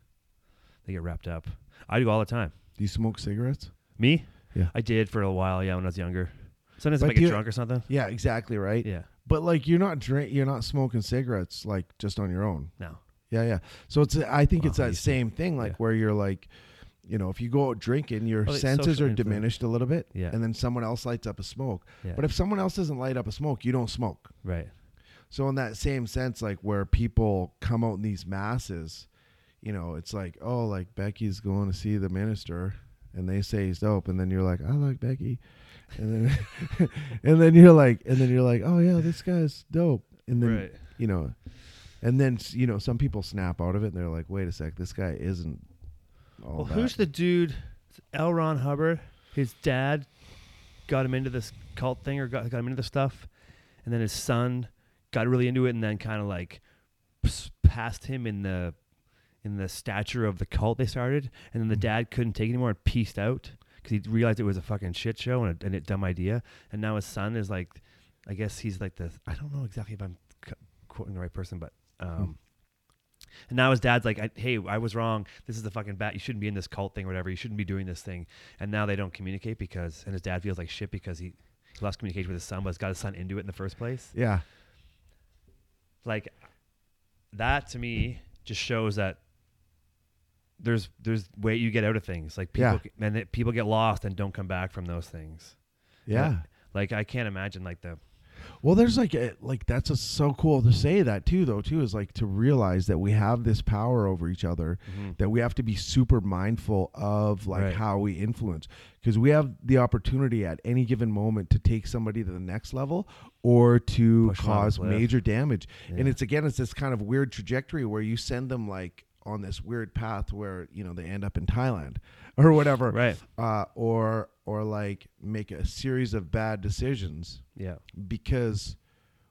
they 0.87 0.95
get 0.95 1.03
wrapped 1.03 1.29
up. 1.29 1.47
I 1.89 2.01
do 2.01 2.09
all 2.11 2.19
the 2.19 2.25
time. 2.27 2.53
Do 2.77 2.83
you 2.85 2.89
smoke 2.89 3.19
cigarettes? 3.19 3.71
Me? 3.99 4.25
Yeah. 4.55 4.69
I 4.75 4.81
did 4.81 5.09
for 5.11 5.23
a 5.23 5.31
while. 5.33 5.63
Yeah, 5.63 5.75
when 5.77 5.85
I 5.85 5.89
was 5.89 5.99
younger. 5.99 6.31
Sometimes 6.79 7.01
But 7.03 7.07
if 7.07 7.11
I 7.11 7.15
get 7.15 7.23
you- 7.23 7.29
drunk 7.29 7.47
or 7.47 7.53
something. 7.53 7.83
Yeah, 7.89 8.07
exactly 8.07 8.57
right. 8.57 8.85
Yeah. 8.87 9.03
But 9.27 9.43
like 9.43 9.67
you're 9.69 9.79
not 9.79 9.99
drink, 9.99 10.33
you're 10.33 10.47
not 10.47 10.65
smoking 10.65 11.03
cigarettes 11.03 11.67
like 11.67 11.85
just 11.99 12.19
on 12.19 12.31
your 12.31 12.45
own. 12.45 12.71
No. 12.81 12.97
Yeah, 13.31 13.43
yeah. 13.45 13.59
So 13.89 14.01
it's 14.03 14.17
I 14.17 14.47
think 14.47 14.63
Well, 14.65 14.71
it's 14.71 14.79
that 14.79 14.97
same 14.97 15.31
thing, 15.31 15.57
like 15.57 15.73
Yeah. 15.73 15.77
where 15.79 15.93
you're 15.93 16.15
like, 16.15 16.49
you 17.07 17.19
know, 17.19 17.31
if 17.31 17.41
you 17.41 17.49
go 17.49 17.71
out 17.71 17.79
drinking, 17.79 18.27
your 18.27 18.45
Oh, 18.49 18.53
it's 18.53 18.61
senses 18.61 19.01
are 19.01 19.09
diminished 19.09 19.63
a 19.63 19.69
little 19.69 19.87
bit, 19.87 20.09
Yeah. 20.15 20.31
and 20.33 20.43
then 20.43 20.55
someone 20.55 20.85
else 20.85 21.05
lights 21.07 21.27
up 21.27 21.39
a 21.41 21.43
smoke. 21.43 21.87
Yeah. 22.05 22.13
But 22.17 22.25
if 22.25 22.33
someone 22.33 22.59
else 22.59 22.77
doesn't 22.77 22.99
light 22.99 23.17
up 23.17 23.27
a 23.27 23.33
smoke, 23.33 23.65
you 23.65 23.73
don't 23.73 23.91
smoke. 23.91 24.31
right. 24.45 24.69
So 25.31 25.47
in 25.51 25.57
that 25.57 25.77
same 25.77 26.07
sense, 26.07 26.41
like 26.41 26.59
where 26.63 26.87
people 26.87 27.53
come 27.61 27.85
out 27.85 27.97
in 27.97 28.03
these 28.03 28.25
masses, 28.25 29.09
you 29.61 29.73
know, 29.75 29.95
it's 29.95 30.15
like, 30.15 30.39
oh, 30.41 30.65
like 30.67 30.95
Becky's 30.95 31.41
going 31.41 31.71
to 31.71 31.77
see 31.77 31.99
the 31.99 32.09
minister, 32.09 32.75
and 33.13 33.29
they 33.29 33.43
say 33.43 33.67
he's 33.67 33.81
dope, 33.81 34.09
and 34.09 34.19
then 34.19 34.31
you're 34.31 34.43
like, 34.43 34.63
I 34.63 34.71
like 34.73 35.01
Becky, 35.01 35.39
and 35.99 36.29
then 36.31 36.39
and 37.25 37.41
then 37.43 37.55
you're 37.55 37.73
like, 37.75 38.01
and 38.07 38.17
then 38.17 38.31
you're 38.31 38.41
like, 38.43 38.63
oh 38.65 38.79
yeah, 38.79 39.01
this 39.03 39.21
guy's 39.21 39.67
dope, 39.71 40.03
and 40.27 40.43
then 40.43 40.57
right. 40.57 40.73
you 40.97 41.07
know, 41.07 41.35
and 42.03 42.21
then 42.21 42.39
you 42.51 42.67
know, 42.67 42.79
some 42.79 42.99
people 42.99 43.23
snap 43.23 43.61
out 43.61 43.75
of 43.75 43.85
it, 43.85 43.89
and 43.89 43.97
they're 43.97 44.09
like, 44.09 44.27
wait 44.29 44.49
a 44.49 44.53
sec, 44.53 44.77
this 44.77 44.93
guy 44.93 45.17
isn't. 45.19 45.61
All 46.45 46.57
Well, 46.57 46.65
that. 46.65 46.75
who's 46.75 46.97
the 46.97 47.07
dude? 47.07 47.55
L. 48.13 48.33
Ron 48.33 48.59
Hubbard. 48.59 49.01
His 49.35 49.55
dad 49.63 50.07
got 50.87 51.05
him 51.05 51.15
into 51.15 51.31
this 51.31 51.53
cult 51.75 52.05
thing, 52.05 52.21
or 52.21 52.29
got, 52.29 52.49
got 52.51 52.59
him 52.59 52.67
into 52.67 52.77
the 52.77 52.83
stuff, 52.83 53.29
and 53.85 53.93
then 53.93 54.01
his 54.01 54.13
son 54.13 54.69
got 55.11 55.27
really 55.27 55.49
into 55.49 55.67
it, 55.67 55.71
and 55.71 55.83
then 55.83 55.99
kind 55.99 56.21
of 56.21 56.27
like 56.27 56.61
passed 57.63 58.07
him 58.07 58.27
in 58.27 58.43
the 58.43 58.75
in 59.45 59.57
the 59.57 59.69
stature 59.69 60.27
of 60.27 60.39
the 60.39 60.47
cult 60.47 60.79
they 60.79 60.87
started, 60.87 61.31
and 61.53 61.63
then 61.63 61.69
the 61.69 61.75
mm-hmm. 61.75 61.81
dad 61.81 62.11
couldn't 62.11 62.33
take 62.33 62.49
it 62.49 62.53
anymore 62.53 62.71
and 62.71 62.85
pieced 62.85 63.19
out 63.19 63.53
because 63.77 63.91
he 63.91 64.11
realized 64.11 64.41
it 64.41 64.45
was 64.45 64.57
a 64.57 64.63
fucking 64.63 64.93
shit 64.93 65.19
show 65.19 65.45
and 65.45 65.63
a, 65.63 65.67
and 65.67 65.75
a 65.75 65.81
dumb 65.81 66.05
idea. 66.05 66.43
And 66.73 66.81
now 66.81 66.97
his 66.97 67.05
son 67.05 67.37
is 67.37 67.49
like, 67.49 67.69
I 68.27 68.35
guess 68.35 68.59
he's 68.59 68.81
like 68.81 68.97
the 68.97 69.11
I 69.27 69.35
don't 69.35 69.53
know 69.53 69.65
exactly 69.65 69.95
if 69.95 70.03
I'm 70.03 70.17
quoting 70.89 71.15
the 71.15 71.21
right 71.21 71.33
person, 71.33 71.59
but 71.59 71.73
um, 72.01 72.39
and 73.49 73.57
now 73.57 73.71
his 73.71 73.81
dad's 73.81 74.05
like, 74.05 74.19
I, 74.19 74.31
"Hey, 74.35 74.59
I 74.67 74.79
was 74.79 74.95
wrong. 74.95 75.27
This 75.47 75.57
is 75.57 75.63
the 75.63 75.71
fucking 75.71 75.97
bat. 75.97 76.15
You 76.15 76.21
shouldn't 76.21 76.41
be 76.41 76.49
in 76.49 76.55
this 76.55 76.67
cult 76.67 76.95
thing 76.95 77.05
or 77.05 77.09
whatever. 77.09 77.31
You 77.31 77.37
shouldn't 77.37 77.59
be 77.59 77.65
doing 77.65 77.87
this 77.87 78.03
thing." 78.03 78.27
And 78.61 78.71
now 78.71 78.87
they 78.87 78.97
don't 78.97 79.13
communicate 79.13 79.59
because, 79.59 80.03
and 80.05 80.13
his 80.13 80.23
dad 80.23 80.43
feels 80.43 80.59
like 80.59 80.69
shit 80.71 80.91
because 80.91 81.19
he, 81.19 81.27
he 81.27 81.85
lost 81.85 81.99
communication 81.99 82.29
with 82.29 82.37
his 82.37 82.45
son, 82.45 82.63
but 82.65 82.69
has 82.71 82.79
got 82.79 82.89
his 82.89 82.99
son 82.99 83.15
into 83.15 83.37
it 83.39 83.41
in 83.41 83.47
the 83.47 83.53
first 83.53 83.77
place. 83.79 84.11
Yeah. 84.15 84.41
Like 86.05 86.33
that 87.35 87.69
to 87.71 87.79
me 87.79 88.21
just 88.45 88.61
shows 88.61 88.97
that 88.97 89.19
there's 90.61 90.89
there's 91.01 91.29
way 91.39 91.55
you 91.57 91.71
get 91.71 91.85
out 91.85 91.97
of 91.97 92.05
things. 92.05 92.37
Like 92.39 92.53
people 92.53 92.81
Yeah. 92.85 93.07
and 93.07 93.17
that 93.17 93.33
people 93.33 93.53
get 93.53 93.67
lost 93.67 94.05
and 94.05 94.17
don't 94.17 94.33
come 94.35 94.47
back 94.49 94.73
from 94.73 94.87
those 94.87 95.09
things. 95.09 95.55
Yeah. 96.07 96.39
Like 96.75 96.93
I 96.93 97.05
can't 97.05 97.29
imagine 97.29 97.63
like 97.65 97.81
the 97.83 97.99
Well, 98.63 98.75
there's 98.75 98.97
like 98.99 99.15
a, 99.15 99.35
like 99.41 99.67
that's 99.67 99.89
just 99.89 100.13
so 100.13 100.33
cool 100.35 100.63
to 100.63 100.73
say 100.73 101.03
that 101.03 101.27
too, 101.27 101.45
though. 101.45 101.61
Too 101.61 101.81
is 101.81 101.95
like 101.95 102.13
to 102.15 102.27
realize 102.27 102.87
that 102.87 102.99
we 102.99 103.13
have 103.13 103.45
this 103.45 103.63
power 103.63 104.07
over 104.07 104.29
each 104.29 104.45
other, 104.45 104.79
mm-hmm. 104.91 105.13
that 105.19 105.29
we 105.31 105.41
have 105.41 105.55
to 105.57 105.63
be 105.63 105.75
super 105.75 106.21
mindful 106.21 106.91
of 106.95 107.47
like 107.47 107.63
Right. 107.63 107.75
how 107.75 107.99
we 107.99 108.13
influence, 108.15 108.69
because 109.01 109.19
we 109.19 109.31
have 109.31 109.51
the 109.65 109.79
opportunity 109.79 110.45
at 110.45 110.61
any 110.65 110.85
given 110.85 111.11
moment 111.11 111.51
to 111.51 111.59
take 111.59 111.87
somebody 111.87 112.25
to 112.25 112.31
the 112.31 112.41
next 112.41 112.73
level 112.73 113.09
or 113.43 113.79
to 113.79 114.29
Push 114.29 114.39
a 114.41 114.43
cause 114.43 114.81
major 114.81 115.21
damage. 115.21 115.69
And 115.89 116.07
it's 116.09 116.23
again, 116.23 116.45
it's 116.45 116.57
this 116.57 116.75
kind 116.75 116.93
of 116.95 117.03
weird 117.03 117.33
trajectory 117.33 117.85
where 117.85 118.03
you 118.03 118.17
send 118.17 118.51
them 118.51 118.69
like 118.69 119.05
on 119.25 119.43
this 119.43 119.61
weird 119.61 119.95
path 119.95 120.33
where 120.33 120.69
you 120.73 120.83
know 120.83 120.95
they 120.95 121.05
end 121.05 121.23
up 121.25 121.37
in 121.37 121.45
Thailand 121.45 121.97
or 122.45 122.53
whatever, 122.53 122.91
right. 122.91 123.17
uh, 123.37 123.65
or 123.75 124.29
or 124.47 124.65
like 124.65 125.09
make 125.21 125.51
a 125.51 125.67
series 125.67 126.15
of 126.15 126.31
bad 126.31 126.61
decisions 126.63 127.43
Yeah. 127.57 127.77
because 128.07 128.77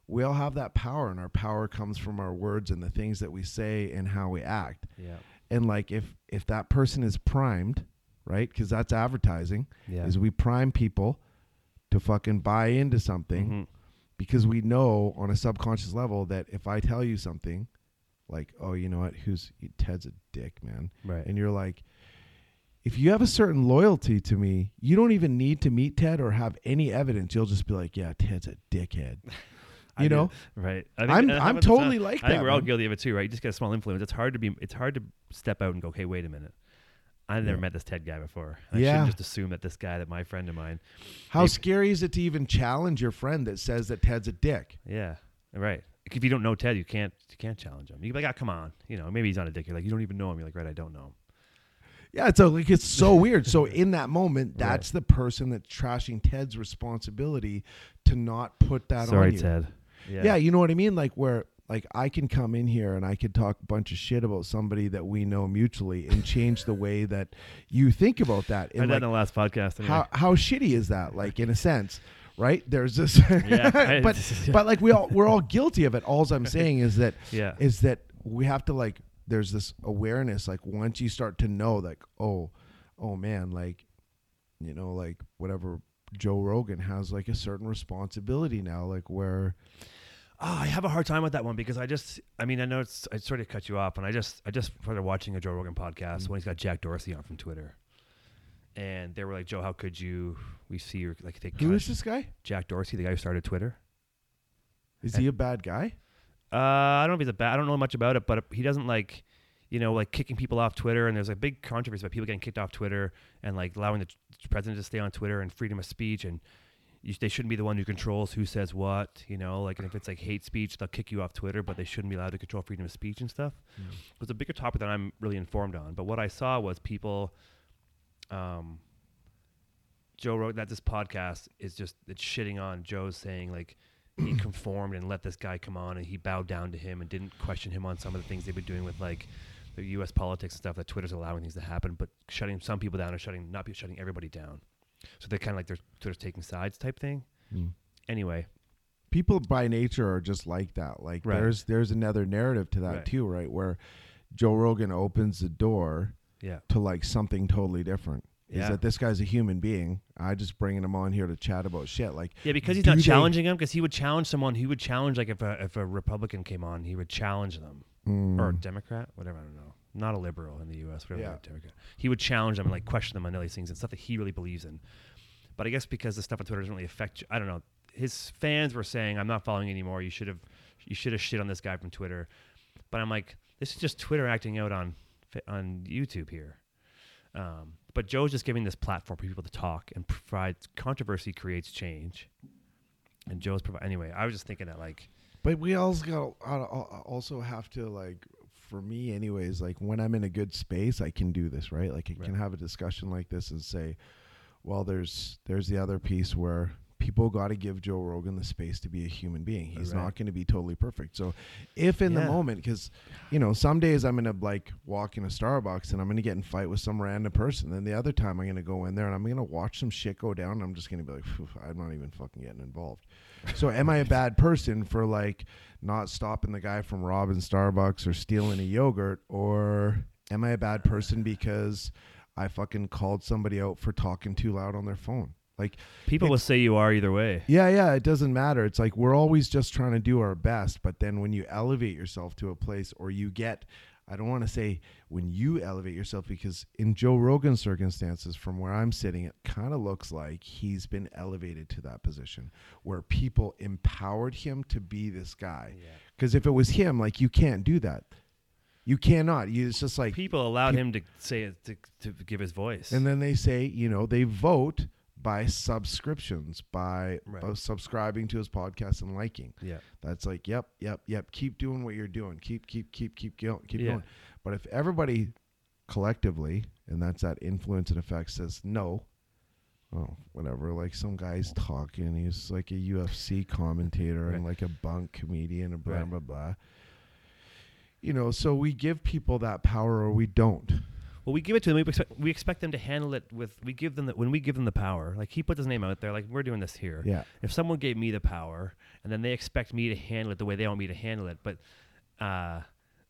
we 0.07 0.21
all 0.23 0.33
have 0.33 0.53
that 0.55 0.73
power 0.75 1.09
and 1.09 1.19
our 1.19 1.29
power 1.29 1.67
comes 1.67 1.97
from 1.97 2.19
our 2.19 2.33
words 2.33 2.69
and 2.71 2.81
the 2.83 2.89
things 2.91 3.19
that 3.19 3.31
we 3.31 3.41
say 3.43 3.91
and 3.91 4.07
how 4.09 4.29
we 4.29 4.41
act 4.43 4.85
Yeah. 4.97 5.15
and 5.49 5.65
like 5.65 5.91
if 5.91 6.13
if 6.27 6.45
that 6.47 6.69
person 6.69 7.01
is 7.03 7.17
primed 7.17 7.83
right 8.25 8.47
because 8.47 8.69
that's 8.69 8.93
advertising 8.93 9.65
Yeah. 9.87 10.05
is 10.05 10.17
we 10.19 10.29
prime 10.29 10.71
people 10.71 11.19
to 11.91 11.99
fucking 11.99 12.41
buy 12.41 12.67
into 12.67 12.99
something 12.99 13.49
Mhm. 13.49 13.67
because 14.17 14.45
we 14.45 14.61
know 14.61 15.13
on 15.17 15.31
a 15.31 15.35
subconscious 15.35 15.93
level 15.93 16.25
that 16.27 16.45
if 16.49 16.67
i 16.67 16.79
tell 16.79 17.03
you 17.03 17.17
something 17.17 17.67
like 18.29 18.53
oh 18.59 18.73
you 18.73 18.87
know 18.87 18.99
what 18.99 19.15
who's 19.15 19.51
ted's 19.77 20.05
a 20.05 20.11
dick 20.31 20.61
man 20.63 20.91
Right. 21.03 21.25
and 21.25 21.37
you're 21.37 21.51
like 21.51 21.83
if 22.87 22.97
you 22.97 23.11
have 23.11 23.21
a 23.21 23.27
certain 23.27 23.63
loyalty 23.67 24.19
to 24.19 24.35
me 24.35 24.71
you 24.79 24.95
don't 24.95 25.11
even 25.11 25.37
need 25.37 25.61
to 25.61 25.69
meet 25.69 25.97
ted 25.97 26.19
or 26.21 26.31
have 26.31 26.57
any 26.65 26.91
evidence 26.93 27.35
you'll 27.35 27.45
just 27.45 27.65
be 27.67 27.73
like 27.73 27.95
yeah 27.97 28.13
ted's 28.17 28.47
a 28.47 28.55
dickhead 28.71 29.17
I 29.97 30.03
you 30.03 30.09
do- 30.09 30.15
know 30.15 30.31
Right. 30.55 30.85
I 30.97 31.03
I'm- 31.05 31.29
I'm 31.31 31.59
totally 31.59 31.97
all- 31.97 32.03
like 32.03 32.23
I 32.23 32.27
think 32.27 32.39
that, 32.39 32.43
we're 32.43 32.51
all 32.51 32.61
guilty 32.61 32.85
of 32.85 32.91
it 32.91 32.99
too, 32.99 33.15
right? 33.15 33.23
You 33.23 33.29
just 33.29 33.41
get 33.41 33.49
a 33.49 33.53
small 33.53 33.73
influence. 33.73 34.03
It's 34.03 34.11
hard 34.11 34.33
to 34.33 34.39
be. 34.39 34.55
It's 34.61 34.73
hard 34.73 34.93
to 34.93 35.01
step 35.31 35.59
out 35.59 35.73
and 35.73 35.81
go, 35.81 35.87
"Okay, 35.87 36.05
wait 36.05 36.23
a 36.23 36.29
minute. 36.29 36.53
I've 37.27 37.43
never 37.43 37.57
Yeah. 37.57 37.61
met 37.61 37.73
this 37.73 37.83
Ted 37.83 38.05
guy 38.05 38.19
before. 38.19 38.59
I 38.71 38.77
Yeah. 38.77 38.91
shouldn't 38.93 39.07
just 39.17 39.19
assume 39.21 39.49
that 39.49 39.61
this 39.63 39.75
guy, 39.75 39.97
that 39.97 40.07
my 40.07 40.23
friend 40.23 40.47
of 40.49 40.55
mine, 40.55 40.79
How 41.29 41.39
Maybe- 41.41 41.47
scary 41.49 41.89
is 41.89 42.03
it 42.03 42.11
to 42.13 42.21
even 42.21 42.45
challenge 42.45 43.01
your 43.01 43.09
friend 43.11 43.47
that 43.47 43.57
says 43.57 43.87
that 43.87 44.03
Ted's 44.03 44.27
a 44.27 44.31
dick? 44.33 44.77
yeah, 44.87 45.15
right. 45.51 45.83
If 46.11 46.23
you 46.23 46.29
don't 46.29 46.43
know 46.43 46.53
Ted, 46.53 46.77
you 46.77 46.85
can't 46.85 47.11
you 47.31 47.37
can't 47.37 47.57
challenge 47.57 47.89
him. 47.89 47.97
You 48.03 48.11
can 48.13 48.19
be 48.19 48.23
like, 48.23 48.35
"Ah, 48.35 48.37
come 48.37 48.49
on, 48.51 48.73
you 48.87 48.97
know, 48.97 49.09
maybe 49.09 49.27
he's 49.29 49.37
not 49.37 49.47
a 49.47 49.51
dick." 49.51 49.65
You're 49.65 49.75
like, 49.75 49.83
you 49.83 49.89
don't 49.89 50.03
even 50.03 50.17
know 50.17 50.31
him. 50.31 50.37
You're 50.37 50.47
like, 50.47 50.55
right, 50.55 50.67
I 50.67 50.73
don't 50.73 50.93
know 50.93 51.05
him. 51.07 51.13
Yeah, 52.17 52.29
it's 52.29 52.39
a, 52.39 52.47
like 52.47 52.69
it's 52.69 52.83
so 52.83 53.13
weird. 53.25 53.45
So 53.45 53.65
in 53.65 53.91
that 53.91 54.09
moment, 54.09 54.57
that's 54.57 54.89
the 54.89 55.03
person 55.03 55.51
that's 55.51 55.67
trashing 55.67 56.19
Ted's 56.27 56.57
responsibility 56.57 57.63
to 58.05 58.15
not 58.15 58.57
put 58.57 58.89
that 58.89 59.09
Sorry, 59.09 59.27
on 59.27 59.33
you. 59.33 59.39
Ted. 59.39 59.67
Yeah. 60.09 60.23
yeah, 60.23 60.35
you 60.35 60.49
know 60.51 60.57
what 60.57 60.71
I 60.71 60.73
mean? 60.73 60.95
Like 60.95 61.13
where 61.13 61.45
like 61.69 61.85
I 61.93 62.09
can 62.09 62.27
come 62.27 62.55
in 62.55 62.65
here 62.65 62.95
and 62.95 63.05
I 63.05 63.13
could 63.15 63.35
talk 63.35 63.57
a 63.61 63.65
bunch 63.65 63.91
of 63.91 63.99
shit 63.99 64.23
about 64.23 64.45
somebody 64.47 64.87
that 64.87 65.05
we 65.05 65.25
know 65.25 65.47
mutually 65.47 66.07
and 66.07 66.23
change 66.23 66.65
the 66.65 66.73
way 66.73 67.05
that 67.05 67.35
you 67.69 67.91
think 67.91 68.19
about 68.19 68.47
that. 68.47 68.71
I 68.73 68.79
did 68.79 68.89
like, 68.89 68.95
in 68.95 69.01
the 69.03 69.09
last 69.09 69.35
podcast. 69.35 69.79
Anyway. 69.79 69.93
how 69.93 70.07
how 70.11 70.35
shitty 70.35 70.71
is 70.71 70.87
that? 70.87 71.15
Like 71.15 71.39
in 71.39 71.51
a 71.51 71.55
sense, 71.55 71.99
right? 72.35 72.63
There's 72.67 72.95
this, 72.95 73.19
Yeah, 73.29 73.99
but 74.01 74.17
but 74.51 74.65
like 74.65 74.81
we 74.81 74.91
all 74.91 75.07
we're 75.11 75.27
all 75.27 75.41
guilty 75.41 75.83
of 75.85 75.93
it. 75.93 76.03
All 76.03 76.25
I'm 76.31 76.47
saying 76.47 76.79
is 76.79 76.97
that 76.97 77.13
yeah. 77.31 77.53
is 77.59 77.81
that 77.81 77.99
we 78.23 78.45
have 78.45 78.65
to 78.65 78.73
like 78.73 79.01
there's 79.27 79.51
this 79.51 79.73
awareness 79.83 80.47
like 80.47 80.65
once 80.65 81.01
you 81.01 81.09
start 81.09 81.37
to 81.37 81.47
know 81.47 81.75
like 81.75 82.01
oh 82.19 82.49
oh 82.99 83.15
man 83.15 83.51
like 83.51 83.85
you 84.59 84.73
know 84.73 84.93
like 84.93 85.17
whatever 85.37 85.79
Joe 86.17 86.39
Rogan 86.39 86.79
has 86.79 87.11
like 87.11 87.27
a 87.27 87.35
certain 87.35 87.67
responsibility 87.67 88.61
now 88.61 88.85
like 88.85 89.09
where 89.09 89.55
Oh, 90.39 90.45
I 90.61 90.67
have 90.67 90.85
a 90.85 90.89
hard 90.89 91.07
time 91.07 91.23
with 91.23 91.33
that 91.33 91.43
one 91.43 91.55
because 91.55 91.79
I 91.79 91.87
just, 91.87 92.19
I 92.37 92.45
mean, 92.45 92.61
I 92.61 92.65
know 92.65 92.79
it's, 92.79 93.07
I 93.11 93.17
sort 93.17 93.39
of 93.39 93.47
cut 93.47 93.67
you 93.69 93.79
off, 93.79 93.97
and 93.97 94.05
I 94.05 94.11
just, 94.11 94.39
I 94.45 94.51
just 94.51 94.71
started 94.83 95.01
watching 95.01 95.35
a 95.35 95.39
Joe 95.39 95.53
Rogan 95.53 95.73
podcast 95.73 96.25
Mm. 96.25 96.29
when 96.29 96.37
he's 96.39 96.45
got 96.45 96.57
Jack 96.57 96.81
Dorsey 96.81 97.11
on 97.15 97.23
from 97.23 97.37
Twitter, 97.37 97.75
and 98.75 99.15
they 99.15 99.23
were 99.23 99.33
like, 99.33 99.47
Joe, 99.47 99.63
how 99.63 99.73
could 99.73 99.99
you? 99.99 100.37
We 100.69 100.77
see 100.77 100.99
your 100.99 101.15
like 101.23 101.39
they 101.39 101.51
who 101.59 101.73
is 101.73 101.87
this 101.87 102.03
guy? 102.03 102.27
Jack 102.43 102.67
Dorsey, 102.67 102.97
the 102.97 103.03
guy 103.05 103.09
who 103.09 103.15
started 103.15 103.45
Twitter. 103.45 103.77
Is 105.01 105.15
he 105.15 105.25
a 105.25 105.31
bad 105.31 105.63
guy? 105.63 105.95
Uh, 106.51 106.55
I 106.55 107.03
don't 107.03 107.09
know 107.09 107.15
if 107.15 107.19
he's 107.19 107.27
a 107.29 107.33
bad. 107.33 107.53
I 107.53 107.57
don't 107.57 107.67
know 107.67 107.77
much 107.77 107.93
about 107.93 108.15
it, 108.15 108.25
but 108.25 108.43
he 108.51 108.61
doesn't 108.61 108.87
like, 108.87 109.23
you 109.69 109.79
know, 109.79 109.93
like 109.93 110.11
kicking 110.11 110.35
people 110.35 110.59
off 110.59 110.75
Twitter. 110.75 111.07
And 111.07 111.15
there's 111.17 111.29
a 111.29 111.35
big 111.35 111.61
controversy 111.61 112.01
about 112.05 112.11
people 112.11 112.25
getting 112.25 112.39
kicked 112.39 112.57
off 112.57 112.71
Twitter 112.71 113.13
and 113.43 113.55
like 113.55 113.75
allowing 113.75 113.99
the 113.99 114.07
president 114.49 114.77
to 114.79 114.83
stay 114.83 114.99
on 114.99 115.11
Twitter 115.11 115.41
and 115.41 115.51
freedom 115.51 115.77
of 115.79 115.85
speech. 115.85 116.23
And 116.23 116.39
you, 117.01 117.13
they 117.19 117.27
shouldn't 117.27 117.49
be 117.49 117.55
the 117.55 117.63
one 117.63 117.77
who 117.77 117.83
controls 117.85 118.33
who 118.33 118.45
says 118.45 118.73
what. 118.73 119.23
You 119.27 119.37
know, 119.37 119.61
like 119.63 119.77
and 119.79 119.85
if 119.85 119.93
it's 119.93 120.07
like 120.07 120.19
hate 120.19 120.45
speech, 120.45 120.77
they'll 120.77 120.87
kick 120.87 121.11
you 121.11 121.21
off 121.21 121.33
Twitter, 121.33 121.61
but 121.61 121.75
they 121.75 121.83
shouldn't 121.83 122.09
be 122.09 122.15
allowed 122.15 122.31
to 122.31 122.37
control 122.37 122.63
freedom 122.63 122.85
of 122.85 122.91
speech 122.91 123.19
and 123.19 123.29
stuff. 123.29 123.53
It 123.77 124.19
was 124.19 124.29
a 124.29 124.33
bigger 124.33 124.53
topic 124.53 124.79
that 124.79 124.89
I'm 124.89 125.11
really 125.19 125.37
informed 125.37 125.75
on. 125.75 125.93
But 125.95 126.05
what 126.05 126.19
I 126.19 126.27
saw 126.27 126.59
was 126.59 126.79
people, 126.79 127.33
um, 128.31 128.79
Joe 130.17 130.35
wrote 130.35 130.55
that 130.55 130.69
this 130.69 130.79
podcast 130.79 131.47
is 131.59 131.75
just 131.75 131.95
it's 132.07 132.23
shitting 132.23 132.61
on 132.61 132.83
Joe's 132.83 133.17
saying 133.17 133.51
like 133.51 133.77
he 134.17 134.35
conformed 134.35 134.95
and 134.95 135.07
let 135.07 135.21
this 135.23 135.35
guy 135.35 135.57
come 135.57 135.77
on 135.77 135.97
and 135.97 136.05
he 136.05 136.17
bowed 136.17 136.47
down 136.47 136.71
to 136.71 136.77
him 136.77 137.01
and 137.01 137.09
didn't 137.09 137.37
question 137.39 137.71
him 137.71 137.85
on 137.85 137.97
some 137.97 138.15
of 138.15 138.21
the 138.21 138.27
things 138.27 138.45
they've 138.45 138.55
been 138.55 138.63
doing 138.63 138.83
with 138.83 138.99
like 138.99 139.27
the 139.75 139.83
U.S. 139.83 140.11
politics 140.11 140.55
and 140.55 140.59
stuff 140.59 140.75
that 140.75 140.87
Twitter's 140.87 141.11
allowing 141.11 141.41
things 141.41 141.53
to 141.53 141.61
happen, 141.61 141.93
but 141.93 142.09
shutting 142.29 142.59
some 142.59 142.79
people 142.79 142.97
down 142.97 143.13
or 143.13 143.19
shutting 143.19 143.51
not 143.51 143.63
be 143.65 143.73
shutting 143.73 143.99
everybody 143.99 144.27
down. 144.27 144.61
So 145.19 145.27
they're 145.27 145.37
kind 145.37 145.51
of 145.51 145.57
like 145.57 145.67
they're 145.67 145.77
Twitter's 145.99 146.17
taking 146.17 146.41
sides 146.41 146.77
type 146.79 146.99
thing. 146.99 147.23
Mm. 147.53 147.71
Anyway, 148.09 148.47
People 149.09 149.39
by 149.39 149.67
nature 149.69 150.11
are 150.11 150.19
just 150.19 150.45
like 150.47 150.73
that. 150.73 151.01
Like 151.01 151.25
Right. 151.25 151.37
there's 151.39 151.63
there's 151.63 151.91
another 151.91 152.25
narrative 152.25 152.69
to 152.71 152.79
that 152.81 152.95
Right. 152.95 153.05
too, 153.05 153.25
right? 153.25 153.49
Where 153.49 153.77
Joe 154.35 154.53
Rogan 154.55 154.91
opens 154.91 155.39
the 155.39 155.47
door 155.49 156.15
yeah, 156.41 156.59
to 156.69 156.79
like 156.79 157.03
something 157.05 157.47
totally 157.47 157.83
different. 157.83 158.25
Is 158.49 158.59
Yeah. 158.59 158.69
that 158.69 158.81
this 158.81 158.97
guy's 158.97 159.19
a 159.19 159.25
human 159.25 159.59
being? 159.59 159.99
I 160.15 160.33
just 160.35 160.57
bringing 160.57 160.83
him 160.83 160.95
on 160.95 161.11
here 161.11 161.27
to 161.27 161.35
chat 161.35 161.65
about 161.65 161.87
shit. 161.89 162.13
Like 162.13 162.31
yeah, 162.43 162.53
because 162.53 162.77
he's 162.77 162.85
not 162.85 162.95
they- 162.97 163.01
challenging 163.03 163.45
him 163.45 163.57
because 163.57 163.71
he 163.73 163.81
would 163.81 163.91
challenge 163.91 164.27
someone. 164.27 164.55
He 164.55 164.65
would 164.65 164.79
challenge 164.79 165.17
like 165.17 165.29
if 165.29 165.41
a 165.41 165.63
if 165.63 165.75
a 165.75 165.85
Republican 165.85 166.43
came 166.45 166.63
on, 166.63 166.83
he 166.83 166.95
would 166.95 167.09
challenge 167.09 167.59
them. 167.59 167.83
mm, 168.07 168.39
or 168.39 168.49
a 168.49 168.53
Democrat, 168.55 169.09
whatever 169.15 169.37
I 169.37 169.41
don't 169.41 169.55
know, 169.55 169.73
not 169.93 170.15
a 170.15 170.17
liberal 170.17 170.61
in 170.61 170.69
the 170.69 170.77
U.S. 170.77 171.09
Whatever, 171.09 171.29
Yeah. 171.29 171.37
Democrat. 171.43 171.73
He 171.97 172.07
would 172.07 172.19
challenge 172.19 172.55
them 172.55 172.67
and 172.67 172.71
like 172.71 172.85
question 172.85 173.15
them 173.15 173.25
on 173.25 173.35
all 173.35 173.41
these 173.41 173.53
things 173.53 173.69
and 173.69 173.77
stuff 173.77 173.89
that 173.89 173.99
he 173.99 174.17
really 174.17 174.31
believes 174.31 174.63
in. 174.63 174.79
But 175.57 175.67
I 175.67 175.71
guess 175.71 175.85
because 175.85 176.15
the 176.15 176.21
stuff 176.21 176.39
on 176.39 176.45
Twitter 176.45 176.61
doesn't 176.61 176.73
really 176.73 176.85
affect 176.85 177.19
you, 177.19 177.27
I 177.29 177.37
don't 177.39 177.47
know. 177.49 177.61
His 177.91 178.29
fans 178.39 178.73
were 178.75 178.83
saying, 178.85 179.17
"I'm 179.17 179.27
not 179.27 179.43
following 179.43 179.69
anymore. 179.69 180.01
You 180.01 180.09
should 180.09 180.27
have, 180.29 180.39
you 180.85 180.95
should 180.95 181.11
have 181.11 181.21
shit 181.21 181.41
on 181.41 181.47
this 181.47 181.59
guy 181.59 181.75
from 181.75 181.89
Twitter." 181.89 182.29
But 182.91 183.01
I'm 183.01 183.09
like, 183.09 183.35
this 183.59 183.71
is 183.71 183.77
just 183.81 183.99
Twitter 183.99 184.25
acting 184.25 184.57
out 184.57 184.71
on 184.71 184.95
on 185.49 185.83
YouTube 185.85 186.29
here. 186.29 186.59
Um, 187.35 187.73
but 187.97 188.05
Joe's 188.05 188.29
just 188.29 188.45
giving 188.45 188.63
this 188.63 188.75
platform 188.75 189.17
for 189.17 189.25
people 189.25 189.41
to 189.41 189.49
talk 189.49 189.91
and 189.95 190.07
provide 190.07 190.55
controversy 190.75 191.33
creates 191.33 191.71
change. 191.71 192.29
And 193.27 193.39
Joe's 193.39 193.63
provide 193.63 193.81
anyway. 193.81 194.13
I 194.15 194.23
was 194.23 194.35
just 194.35 194.45
thinking 194.45 194.67
that 194.67 194.77
like, 194.77 195.09
But 195.41 195.57
we 195.57 195.73
also 195.73 196.05
got 196.05 196.51
also 197.07 197.41
have 197.41 197.71
to 197.71 197.89
like 197.89 198.23
for 198.53 198.83
me 198.83 199.13
anyways 199.13 199.63
like 199.63 199.77
when 199.79 199.99
I'm 199.99 200.13
in 200.13 200.25
a 200.25 200.29
good 200.29 200.53
space 200.53 201.01
I 201.01 201.09
can 201.09 201.31
do 201.31 201.49
this 201.49 201.71
right 201.71 201.91
like 201.91 202.11
I 202.11 202.23
can 202.23 202.35
have 202.35 202.53
a 202.53 202.57
discussion 202.57 203.09
like 203.09 203.29
this 203.29 203.49
and 203.49 203.61
say 203.61 203.97
well 204.63 204.83
there's 204.83 205.39
there's 205.45 205.67
the 205.67 205.77
other 205.77 205.97
piece 205.97 206.35
where 206.35 206.73
people 207.07 207.29
got 207.29 207.47
to 207.47 207.55
give 207.55 207.79
Joe 207.79 208.01
Rogan 208.01 208.35
the 208.35 208.43
space 208.43 208.81
to 208.81 208.89
be 208.89 209.05
a 209.05 209.07
human 209.07 209.43
being 209.43 209.67
he's 209.67 209.93
Right. 209.93 210.03
not 210.03 210.15
going 210.15 210.25
to 210.25 210.33
be 210.33 210.43
totally 210.43 210.75
perfect 210.75 211.15
so 211.15 211.33
if 211.77 212.01
in 212.01 212.13
the 212.13 212.25
moment 212.25 212.65
cuz 212.65 212.91
you 213.31 213.39
know 213.39 213.53
some 213.53 213.79
days 213.79 214.03
I'm 214.03 214.15
going 214.21 214.25
to 214.25 214.35
like 214.45 214.73
walk 214.85 215.15
in 215.17 215.23
a 215.23 215.27
Starbucks 215.27 215.93
and 215.93 216.01
I'm 216.01 216.07
going 216.07 216.17
to 216.17 216.21
get 216.21 216.35
in 216.35 216.41
fight 216.43 216.69
with 216.69 216.81
some 216.81 217.01
random 217.01 217.31
person 217.31 217.69
then 217.69 217.85
the 217.85 217.93
other 217.93 218.11
time 218.11 218.41
I'm 218.41 218.45
going 218.45 218.57
to 218.57 218.61
go 218.61 218.83
in 218.83 218.95
there 218.95 219.05
and 219.05 219.15
I'm 219.15 219.23
going 219.23 219.37
to 219.37 219.43
watch 219.43 219.79
some 219.79 219.89
shit 219.89 220.17
go 220.19 220.33
down 220.33 220.51
and 220.53 220.63
I'm 220.63 220.75
just 220.75 220.89
going 220.89 220.99
to 221.05 221.09
be 221.09 221.13
like 221.13 221.23
I'm 221.65 221.77
not 221.77 221.93
even 221.93 222.11
fucking 222.11 222.43
getting 222.43 222.59
involved 222.59 223.05
so 223.55 223.69
am 223.69 223.89
I 223.89 223.97
a 223.97 224.05
bad 224.05 224.35
person 224.37 224.83
for 224.83 225.05
like 225.05 225.45
not 225.81 226.09
stopping 226.09 226.51
the 226.51 226.59
guy 226.59 226.81
from 226.81 227.01
robbing 227.03 227.37
Starbucks 227.37 228.05
or 228.05 228.13
stealing 228.13 228.59
a 228.59 228.63
yogurt 228.63 229.21
or 229.29 230.03
am 230.29 230.43
I 230.43 230.49
a 230.49 230.57
bad 230.57 230.83
person 230.83 231.23
because 231.23 231.89
I 232.35 232.49
fucking 232.49 232.89
called 232.89 233.23
somebody 233.23 233.61
out 233.61 233.79
for 233.79 233.93
talking 233.93 234.35
too 234.35 234.51
loud 234.51 234.75
on 234.75 234.85
their 234.85 234.95
phone. 234.97 235.33
Like 235.57 235.77
People 236.05 236.29
will 236.29 236.37
say 236.37 236.59
you 236.59 236.75
are 236.75 236.93
either 236.93 237.11
way. 237.11 237.41
yeah, 237.47 237.67
yeah, 237.69 237.93
it 237.93 238.03
doesn't 238.03 238.31
matter. 238.31 238.63
It's 238.63 238.77
like 238.79 238.95
we're 238.95 239.15
always 239.15 239.49
just 239.49 239.73
trying 239.73 239.93
to 239.93 239.99
do 239.99 240.19
our 240.19 240.35
best, 240.35 240.81
but 240.83 240.99
then 240.99 241.19
when 241.19 241.33
you 241.33 241.45
elevate 241.49 241.95
yourself 241.95 242.35
to 242.37 242.49
a 242.51 242.55
place 242.55 242.93
or 242.97 243.09
you 243.11 243.31
get 243.31 243.65
I 244.09 244.15
don't 244.15 244.29
want 244.29 244.43
to 244.43 244.47
say 244.47 244.79
when 245.09 245.29
you 245.33 245.59
elevate 245.61 245.93
yourself 245.93 246.27
because 246.29 246.65
in 246.79 246.93
Joe 246.95 247.17
Rogan's 247.17 247.59
circumstances 247.59 248.37
from 248.37 248.57
where 248.57 248.71
I'm 248.71 248.91
sitting 248.93 249.25
it 249.25 249.35
kind 249.43 249.73
of 249.73 249.81
looks 249.81 250.13
like 250.13 250.43
he's 250.43 250.85
been 250.85 251.09
elevated 251.13 251.67
to 251.69 251.81
that 251.81 252.03
position 252.03 252.51
where 252.83 253.01
people 253.01 253.53
empowered 253.59 254.33
him 254.35 254.63
to 254.69 254.79
be 254.79 255.09
this 255.09 255.33
guy. 255.33 255.73
Yeah. 255.77 255.89
Cuz 256.19 256.35
if 256.35 256.45
it 256.45 256.51
was 256.51 256.69
him 256.69 256.99
like 256.99 257.19
you 257.19 257.27
can't 257.29 257.63
do 257.65 257.79
that. 257.79 258.03
You 258.85 258.97
cannot. 258.97 259.49
You, 259.49 259.67
it's 259.67 259.81
just 259.81 259.97
like 259.97 260.13
People 260.13 260.47
allowed 260.47 260.71
peop- 260.71 260.79
him 260.79 260.91
to 260.93 261.01
say 261.17 261.43
it 261.43 261.61
to, 261.65 261.75
to 262.13 262.23
give 262.23 262.39
his 262.39 262.53
voice. 262.53 262.93
and 262.93 263.05
then 263.05 263.19
they 263.19 263.33
say, 263.33 263.65
you 263.65 263.89
know, 263.89 264.05
they 264.05 264.23
vote 264.23 264.87
by 265.21 265.45
subscriptions, 265.45 266.61
by 266.71 267.19
Right. 267.25 267.43
uh, 267.43 267.55
subscribing 267.55 268.27
to 268.29 268.37
his 268.37 268.47
podcast 268.49 269.01
and 269.01 269.15
liking. 269.15 269.53
yeah, 269.61 269.79
That's 270.01 270.25
like, 270.25 270.47
yep, 270.47 270.67
yep, 270.79 271.01
yep. 271.07 271.31
Keep 271.31 271.57
doing 271.57 271.83
what 271.83 271.95
you're 271.95 272.07
doing. 272.07 272.39
Keep, 272.39 272.67
keep, 272.67 272.91
keep, 272.91 273.15
keep 273.15 273.37
going. 273.37 273.65
Keep 273.67 273.81
Yeah. 273.81 273.87
going. 273.91 274.03
But 274.43 274.53
if 274.53 274.65
everybody 274.67 275.33
collectively, 275.87 276.65
and 276.87 277.01
that's 277.01 277.21
that 277.21 277.37
influence 277.41 277.89
and 277.89 277.99
effect, 277.99 278.31
says 278.31 278.61
no, 278.63 279.03
oh, 279.93 280.15
whatever. 280.33 280.71
Like 280.73 280.93
some 280.93 281.15
guy's 281.17 281.51
talking. 281.53 282.15
He's 282.23 282.51
like 282.51 282.71
a 282.71 282.75
UFC 282.75 283.43
commentator 283.47 284.29
and 284.31 284.43
like 284.45 284.61
a 284.61 284.67
bunk 284.69 285.13
comedian 285.13 285.73
and 285.73 285.83
blah 285.83 285.95
Right. 285.97 286.09
blah 286.09 286.19
blah. 286.19 286.53
You 288.01 288.13
know, 288.13 288.31
so 288.31 288.53
we 288.53 288.73
give 288.73 289.03
people 289.03 289.39
that 289.39 289.63
power 289.63 289.97
or 290.01 290.11
we 290.11 290.27
don't. 290.27 290.71
Well, 291.27 291.33
we 291.33 291.41
give 291.41 291.57
it 291.57 291.63
to 291.63 291.71
them. 291.71 291.75
We 291.75 291.81
expect, 291.81 292.17
we 292.17 292.31
expect 292.31 292.61
them 292.61 292.71
to 292.71 292.77
handle 292.77 293.13
it 293.13 293.25
with. 293.33 293.51
We 293.61 293.73
give 293.73 293.95
them 293.95 294.05
the, 294.05 294.13
when 294.13 294.31
we 294.31 294.39
give 294.39 294.55
them 294.55 294.63
the 294.63 294.71
power. 294.71 295.13
Like 295.17 295.29
he 295.29 295.43
put 295.43 295.57
his 295.57 295.67
name 295.67 295.83
out 295.83 295.99
there. 295.99 296.13
Like 296.13 296.23
we're 296.29 296.41
doing 296.41 296.61
this 296.61 296.77
here. 296.77 297.03
Yeah. 297.05 297.23
If 297.41 297.51
someone 297.51 297.79
gave 297.79 297.97
me 297.97 298.11
the 298.11 298.21
power, 298.21 298.75
and 299.03 299.11
then 299.11 299.21
they 299.21 299.33
expect 299.33 299.73
me 299.73 299.89
to 299.89 299.95
handle 299.97 300.31
it 300.31 300.37
the 300.37 300.45
way 300.45 300.55
they 300.55 300.65
want 300.65 300.79
me 300.79 300.87
to 300.87 300.93
handle 300.93 301.27
it, 301.27 301.39
but 301.43 301.57
uh, 302.21 302.61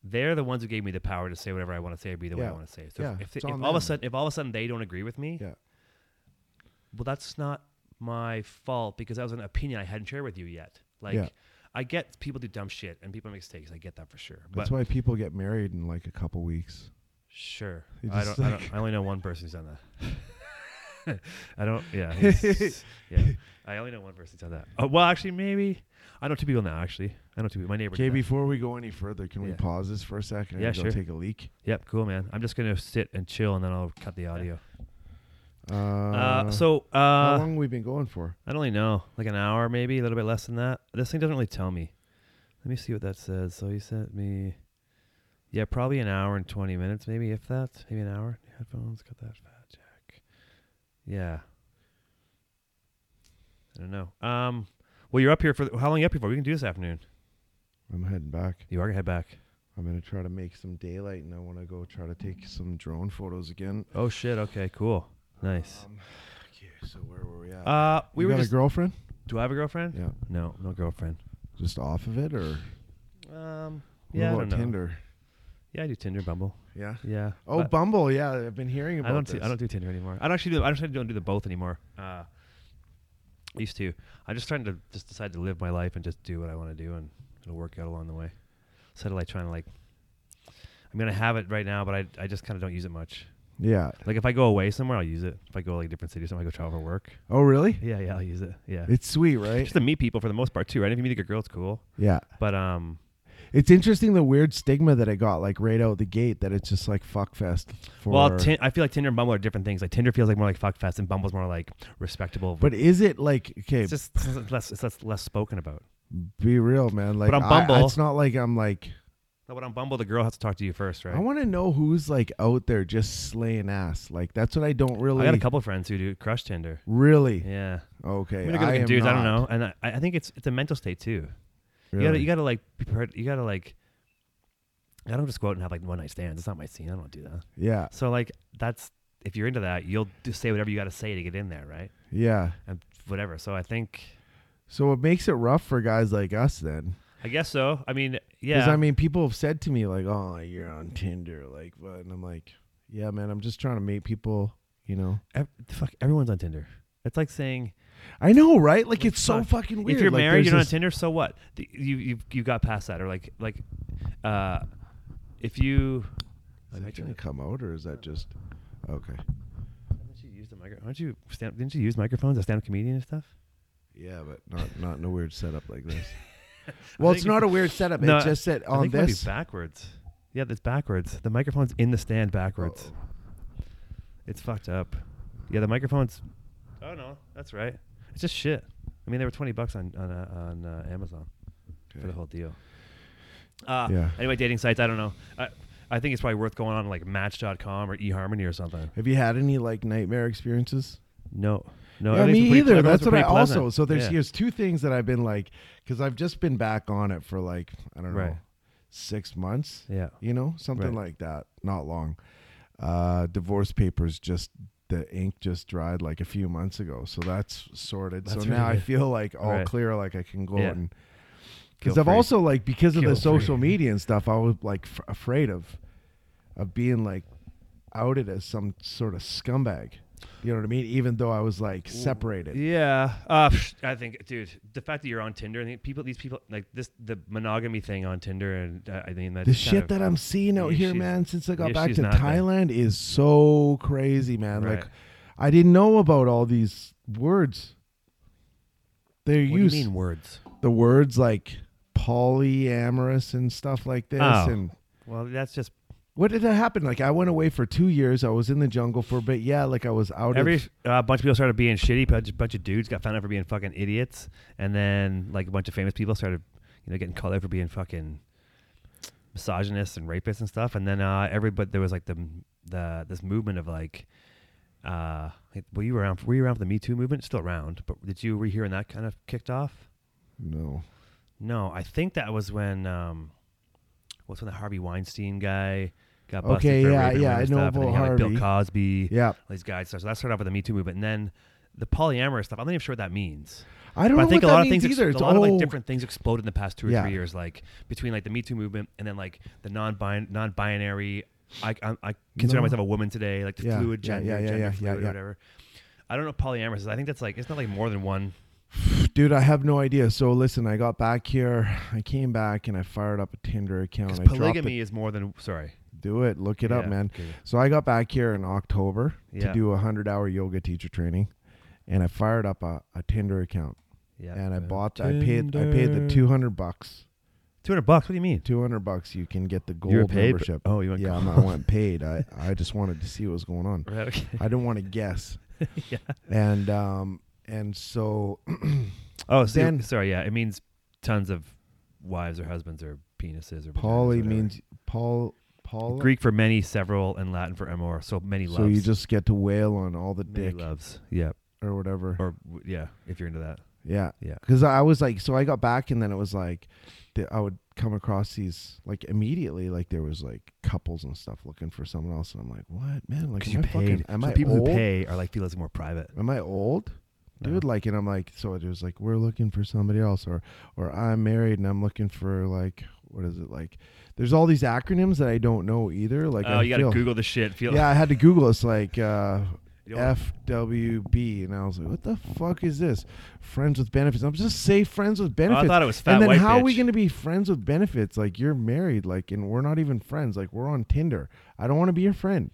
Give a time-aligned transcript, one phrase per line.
[0.02, 2.10] they're the ones who gave me the power to say whatever I want to say
[2.10, 2.82] or be the way I want to say.
[2.82, 2.96] it.
[2.96, 4.66] So Yeah, if, if, if all of a sudden, if all of a sudden they
[4.66, 5.54] don't agree with me, Yeah.
[6.96, 7.62] well, that's not
[8.00, 10.80] my fault because that was an opinion I hadn't shared with you yet.
[11.00, 11.14] Like.
[11.14, 11.28] Yeah.
[11.74, 13.70] I get people do dumb shit and people make mistakes.
[13.72, 14.38] I get that for sure.
[14.52, 16.90] That's why people get married in like a couple weeks.
[17.28, 17.84] Sure.
[18.10, 18.74] I don't, I don't.
[18.74, 20.08] I only know one person who's done that.
[21.58, 21.84] I don't.
[21.92, 22.14] Yeah.
[23.10, 23.32] yeah.
[23.66, 24.66] I only know one person who's done that.
[24.78, 25.82] Oh, well, actually, maybe
[26.20, 26.80] I know two people now.
[26.80, 27.60] Actually, I know two.
[27.60, 27.68] people.
[27.70, 27.94] My neighbor.
[27.94, 30.60] Okay, before we go any further, can we pause this for a second?
[30.60, 30.90] Yeah, and go sure.
[30.90, 31.50] Take a leak.
[31.64, 31.84] Yep.
[31.86, 32.28] Cool, man.
[32.32, 34.58] I'm just gonna sit and chill, and then I'll cut the audio.
[35.70, 38.36] Uh, Uh, so how uh, long have we been going for?
[38.46, 39.04] I don't really know.
[39.16, 40.80] Like an hour, maybe a little bit less than that.
[40.94, 41.92] This thing doesn't really tell me.
[42.64, 43.54] Let me see what that says.
[43.54, 44.54] So you sent me.
[45.50, 47.70] Yeah, probably an hour and twenty minutes, maybe if that.
[47.90, 48.38] Maybe an hour.
[48.58, 50.20] Headphones, got that fat jack.
[51.06, 51.38] Yeah.
[53.76, 54.08] I don't know.
[54.26, 54.66] Um.
[55.10, 56.28] Well, you're up here for the, how long are you up here for?
[56.28, 57.00] We can do this afternoon.
[57.92, 58.66] I'm heading back.
[58.68, 59.38] You are gonna head back.
[59.76, 62.46] I'm gonna try to make some daylight, and I want to go try to take
[62.46, 63.84] some drone photos again.
[63.94, 64.36] Oh shit.
[64.38, 64.68] Okay.
[64.68, 65.06] Cool.
[65.40, 65.84] Nice.
[65.86, 65.96] Um,
[66.52, 67.66] okay, so where were we at?
[67.66, 68.92] Uh, we you were got a girlfriend?
[69.28, 69.94] do I have a girlfriend?
[69.96, 71.16] Yeah, No, no girlfriend.
[71.56, 72.58] just off of it, or
[73.32, 73.82] Um.
[74.10, 74.30] what Yeah.
[74.30, 74.56] I about don't know.
[74.56, 74.98] Tinder?
[75.72, 76.54] Yeah, I do Tinder, Bumble.
[76.74, 76.94] Yeah.
[77.04, 77.32] Yeah.
[77.46, 78.10] Oh, but- Bumble.
[78.10, 79.38] Yeah, I've been hearing about I don't this.
[79.38, 80.16] do, I don't do Tinder anymore.
[80.20, 81.78] I don't actually do I actually don't do the both anymore.
[81.98, 82.22] Uh,
[83.56, 83.92] I used to.
[84.26, 86.54] I'm just trying to just decide to live my life and just do what I
[86.54, 87.10] want to do, and
[87.44, 88.30] it'll work out along the way.
[88.94, 89.64] Instead of like trying to like,
[90.92, 92.90] I'm gonna have it right now, but I I just kind of don't use it
[92.90, 93.26] much.
[93.58, 93.90] Yeah.
[94.06, 95.36] Like if I go away somewhere, I'll use it.
[95.48, 97.10] If I go like a different city or something, I go travel for work.
[97.28, 97.76] Oh, really?
[97.82, 98.52] Yeah, yeah, I'll use it.
[98.68, 99.62] Yeah, It's sweet, right?
[99.64, 100.92] just to meet people for the most part too, right?
[100.92, 101.80] If you meet a good girl, it's cool.
[101.96, 102.20] Yeah.
[102.38, 102.98] But um,
[103.52, 106.68] It's interesting the weird stigma that I got like right out the gate that it's
[106.68, 107.70] just like fuck fest
[108.00, 109.80] for well, tin- I feel like Tinder and Bumble are different things.
[109.82, 112.56] Like Tinder feels like more like fuck fest, and Bumble's more like respectable.
[112.60, 115.82] But is it like okay, it's just it's less it's less, less spoken about.
[116.38, 117.18] be real, man.
[117.18, 118.90] Like on I- Bumble- it's not like I'm like
[119.50, 121.14] but on Bumble, the girl has to talk to you first, right?
[121.14, 124.10] I want to know who's like out there just slaying ass.
[124.10, 126.82] Like that's what I don't really I got a couple friends who do crush Tinder.
[126.86, 127.42] really.
[127.46, 128.36] Yeah, Okay.
[128.36, 129.06] I mean, they're good-looking am dudes.
[129.06, 129.40] I don't not.
[129.40, 131.28] know, and I, I think it's it's a mental state too.
[131.92, 132.86] You gotta you gotta like be.
[133.14, 133.74] You gotta like.
[135.06, 136.38] I don't just go out and have like one night stands.
[136.40, 136.90] It's not my scene.
[136.90, 137.40] I don't do that.
[137.56, 137.88] yeah.
[137.92, 138.90] So like that's
[139.24, 141.48] if you're into that, you'll just say whatever you got to say to get in
[141.48, 141.90] there, right?
[142.12, 142.52] Yeah.
[142.66, 143.38] And whatever.
[143.38, 144.02] So I think
[144.68, 146.94] So it makes it rough for guys like us then.
[147.24, 147.82] I guess so.
[147.88, 148.58] I mean, yeah.
[148.58, 148.68] Because.
[148.68, 151.96] I mean, people have said to me like, "Oh, you're on Tinder," like, what?
[152.00, 152.52] And I'm like,
[152.90, 153.30] "Yeah, man.
[153.30, 154.54] I'm just trying to meet people."
[154.86, 155.20] You know.
[155.34, 156.68] Ev- fuck, everyone's on Tinder.
[157.04, 157.72] It's like saying
[158.20, 158.86] I know, right?
[158.86, 159.96] Like it's so fucking weird.
[159.98, 160.90] if you're Like, married, you're not on this- Tinder.
[160.90, 161.36] So what?
[161.56, 163.62] The- You you you got past that, or like like,
[164.24, 164.60] uh,
[165.40, 166.04] if you.
[166.74, 168.26] Is that gonna come out, or is that just
[168.90, 169.14] okay?
[169.88, 170.78] Haven't you used the micro?
[170.84, 173.24] Aren't you stand, didn't you use microphones as stand-up comedian and stuff?
[173.94, 176.06] Yeah, but not not in a weird setup like this.
[176.98, 178.02] Well, it's think not a weird setup.
[178.02, 179.24] No, it's just that I on think it might be this.
[179.24, 179.88] backwards.
[180.34, 181.18] Yeah, that's backwards.
[181.22, 182.92] The microphone's in the stand backwards.
[184.26, 184.94] It's fucked up.
[185.50, 186.20] Yeah, the microphone's.
[186.82, 187.76] Oh no, that's right.
[188.18, 188.64] It's just shit.
[189.06, 191.26] I mean, they were twenty bucks on on uh, on uh, Amazon
[192.00, 192.52] for the whole deal.
[193.66, 194.10] Uh, Yeah.
[194.18, 194.80] Anyway, dating sites.
[194.80, 195.12] I don't know.
[195.38, 195.48] I
[195.88, 198.90] I think it's probably worth going on like Match.com or eHarmony or something.
[198.96, 200.98] Have you had any like nightmare experiences?
[201.32, 201.64] No,
[202.00, 202.16] no.
[202.16, 202.82] yeah, me either.
[202.82, 203.60] That's what I pleasant.
[203.60, 203.70] also.
[203.70, 204.10] So there's Yeah.
[204.10, 205.50] here's two things that I've been like,
[205.84, 208.36] because I've just been back on it for like I don't know, Right.
[208.90, 209.84] six months.
[209.88, 210.08] Yeah.
[210.20, 211.06] You know, something Right.
[211.06, 211.46] like that.
[211.62, 212.16] Not long.
[212.80, 214.50] Uh, divorce papers just
[214.88, 218.24] the ink just dried like a few months ago, so that's sorted.
[218.24, 219.66] That's so now I feel like all Right.
[219.66, 220.70] clear, like I can go Yeah.
[220.70, 220.94] and
[221.78, 222.14] because I've free.
[222.14, 223.22] also like because of the Guilt free.
[223.22, 225.76] social media and stuff, I was like f- afraid of
[226.56, 227.24] of being like
[227.94, 229.92] outed as some sort of scumbag.
[230.42, 230.84] You know what I mean?
[230.84, 232.56] Even though I was like separated.
[232.56, 233.50] Yeah, uh,
[233.82, 236.64] I think, dude, the fact that you're on Tinder, I think people, these people, like
[236.74, 240.16] this, the monogamy thing on Tinder, and uh, I mean that The shit that I'm
[240.16, 242.02] seeing out here, man, since I got back to.
[242.02, 244.62] Thailand is so crazy, man.
[244.62, 244.76] Right.
[244.76, 244.86] Like,
[245.38, 247.74] I didn't know about all these words.
[249.24, 250.40] They're What used mean words?
[250.62, 251.58] the words like
[251.94, 254.20] polyamorous and stuff like this.
[254.22, 254.46] Oh.
[254.48, 254.70] And
[255.06, 255.70] Well, that's just
[256.18, 256.82] what did that happen?
[256.82, 258.24] Like, I went away for two years.
[258.24, 259.38] I was in the jungle for a bit.
[259.38, 260.36] Yeah, like I was out.
[260.36, 262.08] every of, uh, bunch of people started being shitty.
[262.08, 265.52] Bunch, bunch of dudes got found out for being fucking idiots, and then like a
[265.52, 266.42] bunch of famous people started,
[266.86, 268.18] you know, getting called out for being fucking
[269.32, 270.74] misogynists and rapists and stuff.
[270.74, 272.16] And then uh, everybody there was like the
[272.64, 274.06] the this movement of like.
[274.84, 276.20] Uh, like, were you around?
[276.22, 277.22] Were you around for the Me Too movement?
[277.22, 279.88] Still around, but did you were you hearing that kind of kicked off?
[280.38, 280.82] no.
[281.40, 283.30] No, I think that was when um,
[284.26, 285.92] what's when the Harvey Weinstein guy
[286.28, 288.08] got busted Okay, for yeah, raping yeah, women and stuff, and then about you had,
[288.10, 288.64] like, Bill Harvey.
[288.64, 289.28] Cosby, Yeah.
[289.28, 289.88] all these guys.
[289.88, 291.30] So that started off with the Me Too movement, and then
[291.76, 292.58] the polyamorous stuff.
[292.58, 293.64] I'm not even sure what that means.
[293.96, 295.08] I don't But know I think what a lot that of means things, ex- either.
[295.08, 297.02] a It's lot of like all- different things exploded in the past two or Yeah.
[297.02, 299.96] three years, like between like the Me Too movement and then like the non
[300.30, 301.24] non-binary.
[301.62, 302.62] I I, I consider No.
[302.62, 304.82] myself a woman today, like the Yeah, fluid yeah, gender, yeah, yeah, gender yeah, fluid,
[304.82, 305.06] yeah, or yeah.
[305.08, 305.38] whatever.
[306.10, 306.88] I don't know what polyamorous is.
[306.88, 308.32] I think that's like it's not like more than one.
[309.14, 310.10] Dude, I have no idea.
[310.10, 311.68] So listen, I got back here.
[311.92, 314.08] I came back and I fired up a Tinder account.
[314.10, 315.72] Because I dropped polygamy is more than sorry.
[316.00, 316.38] Do it.
[316.38, 317.10] Look it up, man.
[317.14, 317.24] okay.
[317.44, 319.48] So I got back here in October Yeah.
[319.48, 321.28] to do a hundred hour yoga teacher training,
[321.86, 323.76] and I fired up a, a Tinder account.
[324.18, 325.00] Yeah, and I bought.
[325.00, 325.54] I paid.
[325.54, 327.04] I paid the two hundred bucks.
[327.62, 328.06] two hundred bucks.
[328.08, 328.40] What do you mean?
[328.40, 329.14] Two hundred bucks.
[329.14, 330.62] You can get the gold membership.
[330.64, 331.14] Oh, you went yeah.
[331.16, 331.36] I'm gold.
[331.36, 332.02] not, I went paid.
[332.02, 333.84] I I just wanted to see what was going on.
[333.88, 334.26] Right, okay.
[334.40, 335.38] I didn't want to guess.
[335.88, 335.98] yeah.
[336.28, 338.40] And um and so
[339.28, 340.10] Oh, so Then- sorry.
[340.10, 340.60] Yeah, it means
[341.02, 341.54] tons of
[342.02, 343.72] wives or husbands or penises or.
[343.86, 345.34] or means Paul
[345.98, 348.00] Greek for many, several, and Latin for amor.
[348.02, 348.56] So many loves.
[348.62, 351.00] So you just get to wail on all the many dick loves.
[351.10, 352.16] Yeah, or whatever.
[352.18, 353.60] or w- yeah, if you're into that.
[353.84, 354.10] Yeah.
[354.20, 354.34] Yeah.
[354.40, 356.68] Because I was like, so I got back, and then it was like,
[357.14, 361.38] th- I would come across these like immediately, like there was like couples and stuff
[361.44, 363.32] looking for someone else, and I'm like, what, man?
[363.32, 364.04] Like, am you I fucking, paid.
[364.08, 364.68] am so I people old?
[364.68, 366.10] who pay are like feel it's more private.
[366.18, 366.92] Am I old?
[367.40, 367.68] Dude, No.
[367.68, 370.42] like, and I'm like, so it was like, we're looking for somebody else, or,
[370.76, 373.78] or I'm married and I'm looking for like, what is it like?
[374.16, 376.28] There's all these acronyms that I don't know either.
[376.28, 377.54] Like, oh, I you gotta feel- Google the shit.
[377.54, 378.48] Feel Yeah, I had to Google.
[378.48, 379.40] It's like uh,
[379.88, 383.04] FWB, and I was like, "What the fuck is this?
[383.40, 385.68] Friends with benefits?" I'm just say friends with Oh, I benefits.
[385.68, 386.76] thought it was fat and then white how are we bitch.
[386.76, 388.16] going to be friends with benefits?
[388.16, 390.36] Like you're married, like, and we're not even friends.
[390.36, 391.28] Like we're on Tinder.
[391.58, 392.50] I don't want to be your friend.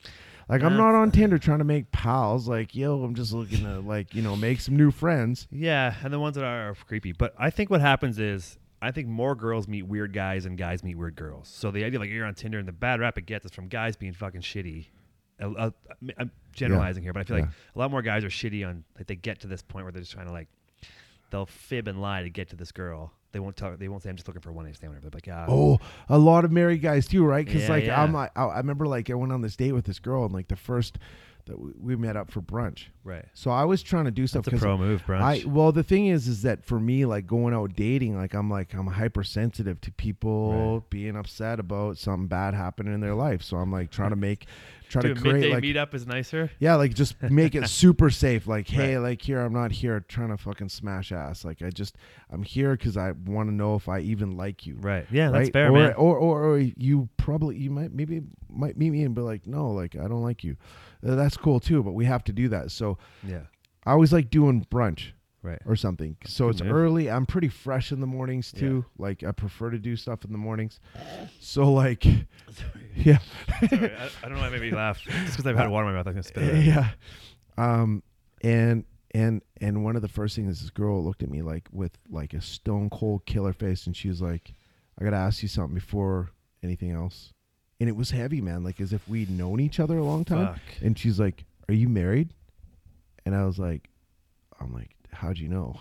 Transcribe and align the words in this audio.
Like 0.48 0.62
I'm 0.62 0.76
not 0.76 0.94
on 0.94 1.10
Tinder 1.10 1.38
trying 1.38 1.60
to 1.60 1.64
make 1.64 1.90
pals. 1.90 2.46
Like 2.46 2.74
yo, 2.74 3.02
I'm 3.02 3.14
just 3.14 3.32
looking 3.32 3.60
to 3.64 3.80
like 3.80 4.14
you 4.14 4.20
know 4.22 4.36
make 4.36 4.60
some 4.60 4.76
new 4.76 4.90
friends. 4.90 5.48
Yeah, 5.50 5.94
and 6.02 6.12
the 6.12 6.20
ones 6.20 6.36
that 6.36 6.44
are, 6.44 6.70
are 6.70 6.74
creepy. 6.74 7.12
But 7.12 7.34
I 7.38 7.48
think 7.50 7.70
what 7.70 7.80
happens 7.80 8.18
is 8.18 8.58
I 8.84 8.92
think 8.92 9.08
more 9.08 9.34
girls 9.34 9.66
meet 9.66 9.82
weird 9.82 10.12
guys 10.12 10.46
and 10.46 10.58
guys 10.58 10.82
meet 10.82 10.96
weird 10.96 11.16
girls. 11.16 11.48
So 11.48 11.70
the 11.70 11.84
idea 11.84 11.98
like 11.98 12.10
you're 12.10 12.26
on 12.26 12.34
Tinder 12.34 12.58
and 12.58 12.68
the 12.68 12.72
bad 12.72 13.00
rap 13.00 13.18
it 13.18 13.26
gets 13.26 13.46
is 13.46 13.52
from 13.52 13.68
guys 13.68 13.96
being 13.96 14.12
fucking 14.12 14.42
shitty. 14.42 14.86
Uh, 15.40 15.70
I'm 16.16 16.30
generalizing 16.52 17.02
here, 17.02 17.12
but 17.12 17.20
I 17.20 17.24
feel 17.24 17.38
like 17.38 17.48
a 17.74 17.78
lot 17.78 17.90
more 17.90 18.02
guys 18.02 18.24
are 18.24 18.28
shitty 18.28 18.66
on 18.66 18.84
like 18.96 19.06
they 19.06 19.16
get 19.16 19.40
to 19.40 19.46
this 19.46 19.62
point 19.62 19.84
where 19.84 19.92
they're 19.92 20.02
just 20.02 20.12
trying 20.12 20.26
to 20.26 20.32
like 20.32 20.48
they'll 21.30 21.46
fib 21.46 21.88
and 21.88 22.00
lie 22.00 22.22
to 22.22 22.30
get 22.30 22.50
to 22.50 22.56
this 22.56 22.70
girl. 22.72 23.12
They 23.32 23.40
won't 23.40 23.56
tell. 23.56 23.76
They 23.76 23.88
won't 23.88 24.04
say 24.04 24.10
I'm 24.10 24.16
just 24.16 24.28
looking 24.28 24.42
for 24.42 24.52
one 24.52 24.64
night 24.64 24.76
stand. 24.76 24.92
Whatever. 24.92 25.10
They're 25.10 25.16
like, 25.16 25.26
yeah. 25.26 25.46
Oh, 25.48 25.80
a 26.08 26.16
lot 26.16 26.44
of 26.44 26.52
married 26.52 26.82
guys 26.82 27.08
too, 27.08 27.24
right? 27.24 27.44
Because 27.44 27.62
Yeah, 27.62 27.68
like 27.68 27.84
yeah. 27.84 28.00
I'm 28.00 28.12
like, 28.12 28.30
I, 28.36 28.44
I 28.44 28.58
remember 28.58 28.86
like 28.86 29.10
I 29.10 29.14
went 29.14 29.32
on 29.32 29.40
this 29.40 29.56
date 29.56 29.72
with 29.72 29.86
this 29.86 29.98
girl, 29.98 30.24
and 30.24 30.32
like 30.32 30.46
the 30.46 30.56
first 30.56 30.98
that 31.46 31.58
we, 31.58 31.72
we 31.78 31.96
met 31.96 32.16
up 32.16 32.30
for 32.30 32.40
brunch. 32.40 32.84
right. 33.04 33.24
So 33.34 33.50
I 33.50 33.64
was 33.64 33.82
trying 33.82 34.06
to 34.06 34.10
do 34.10 34.26
stuff 34.26 34.44
That's 34.46 34.56
a 34.56 34.60
pro 34.60 34.76
move, 34.78 35.02
brunch. 35.06 35.20
I 35.20 35.46
well 35.46 35.72
the 35.72 35.82
thing 35.82 36.06
is 36.06 36.26
is 36.28 36.42
that 36.42 36.64
for 36.64 36.80
me 36.80 37.04
like 37.04 37.26
going 37.26 37.52
out 37.54 37.74
dating 37.76 38.16
like 38.16 38.34
I'm 38.34 38.48
like 38.50 38.72
I'm 38.74 38.86
hypersensitive 38.86 39.80
to 39.82 39.92
people 39.92 40.80
Right. 40.80 40.90
being 40.90 41.16
upset 41.16 41.60
about 41.60 41.98
something 41.98 42.26
bad 42.28 42.54
happening 42.54 42.94
in 42.94 43.00
their 43.00 43.14
life 43.14 43.42
so 43.42 43.56
I'm 43.56 43.70
like 43.72 43.90
trying 43.90 44.10
to 44.10 44.16
make 44.16 44.46
try 44.88 45.02
Dude, 45.02 45.16
to 45.16 45.20
create 45.22 45.50
like 45.50 45.62
meetup 45.64 45.92
is 45.94 46.06
nicer. 46.06 46.50
yeah 46.58 46.76
like 46.76 46.94
just 46.94 47.20
make 47.22 47.54
it 47.54 47.68
super 47.68 48.10
safe 48.10 48.46
like 48.46 48.68
hey 48.68 48.96
Right. 48.96 49.02
like 49.10 49.22
here 49.22 49.40
I'm 49.40 49.52
not 49.52 49.72
here 49.72 50.00
trying 50.08 50.28
to 50.30 50.36
fucking 50.36 50.68
smash 50.68 51.12
ass 51.12 51.44
like 51.44 51.62
I 51.62 51.70
just 51.70 51.96
I'm 52.30 52.42
here 52.42 52.72
because 52.76 52.96
I 52.96 53.12
want 53.12 53.48
to 53.48 53.54
know 53.54 53.74
if 53.76 53.88
I 53.88 54.00
even 54.00 54.36
like 54.36 54.66
you 54.66 54.76
Right. 54.80 55.06
Yeah, 55.10 55.30
that's 55.30 55.44
right? 55.46 55.52
fair, 55.52 55.68
or, 55.70 55.72
man. 55.72 55.94
Or, 55.94 56.16
or 56.16 56.42
or 56.44 56.58
you 56.58 57.08
probably 57.16 57.56
you 57.58 57.70
might 57.70 57.92
maybe 57.92 58.22
might 58.48 58.76
meet 58.76 58.90
me 58.90 59.02
and 59.04 59.14
be 59.14 59.20
like 59.20 59.46
no 59.46 59.70
like 59.72 59.94
I 59.96 60.06
don't 60.08 60.22
like 60.22 60.44
you 60.44 60.56
that's 61.14 61.36
cool 61.36 61.60
too 61.60 61.82
but 61.82 61.92
we 61.92 62.04
have 62.06 62.24
to 62.24 62.32
do 62.32 62.48
that 62.48 62.70
so 62.70 62.98
yeah. 63.26 63.42
I 63.86 63.92
always 63.92 64.12
like 64.12 64.30
doing 64.30 64.66
brunch 64.70 65.12
Right. 65.42 65.60
or 65.66 65.76
something. 65.76 66.16
So 66.24 66.48
it's 66.48 66.62
move. 66.62 66.72
early. 66.72 67.10
I'm 67.10 67.26
pretty 67.26 67.50
fresh 67.50 67.92
in 67.92 68.00
the 68.00 68.06
mornings 68.06 68.50
Yeah. 68.54 68.60
too. 68.60 68.84
Like 68.96 69.22
I 69.24 69.32
prefer 69.32 69.68
to 69.68 69.78
do 69.78 69.94
stuff 69.94 70.24
in 70.24 70.32
the 70.32 70.38
mornings. 70.38 70.80
So 71.38 71.70
like, 71.70 72.02
yeah, 72.96 73.18
Sorry, 73.68 73.92
I, 73.94 74.06
I 74.22 74.28
don't 74.28 74.36
know 74.36 74.40
why 74.40 74.46
it 74.46 74.52
made 74.52 74.62
me 74.62 74.70
laugh. 74.70 75.02
Just 75.02 75.32
because 75.36 75.46
I've 75.46 75.54
had 75.58 75.68
water 75.68 75.86
in 75.86 75.92
my 75.92 75.98
mouth, 75.98 76.06
I'm 76.06 76.14
gonna 76.14 76.22
spit 76.22 76.64
yeah. 76.64 76.88
Um, 77.58 78.02
and 78.42 78.86
and 79.14 79.42
and 79.60 79.84
one 79.84 79.96
of 79.96 80.00
the 80.02 80.08
first 80.08 80.34
things 80.34 80.62
this 80.62 80.70
girl 80.70 81.04
looked 81.04 81.22
at 81.22 81.28
me 81.28 81.42
like 81.42 81.68
with 81.70 81.92
like 82.10 82.32
a 82.32 82.40
stone 82.40 82.88
cold 82.88 83.26
killer 83.26 83.52
face, 83.52 83.84
and 83.86 83.94
she 83.94 84.08
was 84.08 84.22
like, 84.22 84.54
"I 84.98 85.04
gotta 85.04 85.18
ask 85.18 85.42
you 85.42 85.48
something 85.50 85.74
before 85.74 86.30
anything 86.62 86.90
else." 86.90 87.33
And 87.80 87.88
it 87.88 87.96
was 87.96 88.10
heavy, 88.10 88.40
man. 88.40 88.62
Like 88.62 88.80
as 88.80 88.92
if 88.92 89.06
we'd 89.08 89.30
known 89.30 89.60
each 89.60 89.80
other 89.80 89.98
a 89.98 90.04
long 90.04 90.24
time. 90.24 90.54
Fuck. 90.54 90.60
And 90.80 90.98
she's 90.98 91.18
like, 91.18 91.44
"Are 91.68 91.74
you 91.74 91.88
married?" 91.88 92.32
And 93.26 93.34
I 93.34 93.44
was 93.44 93.58
like, 93.58 93.88
"I'm 94.60 94.72
like, 94.72 94.90
how'd 95.12 95.38
you 95.38 95.48
know?" 95.48 95.80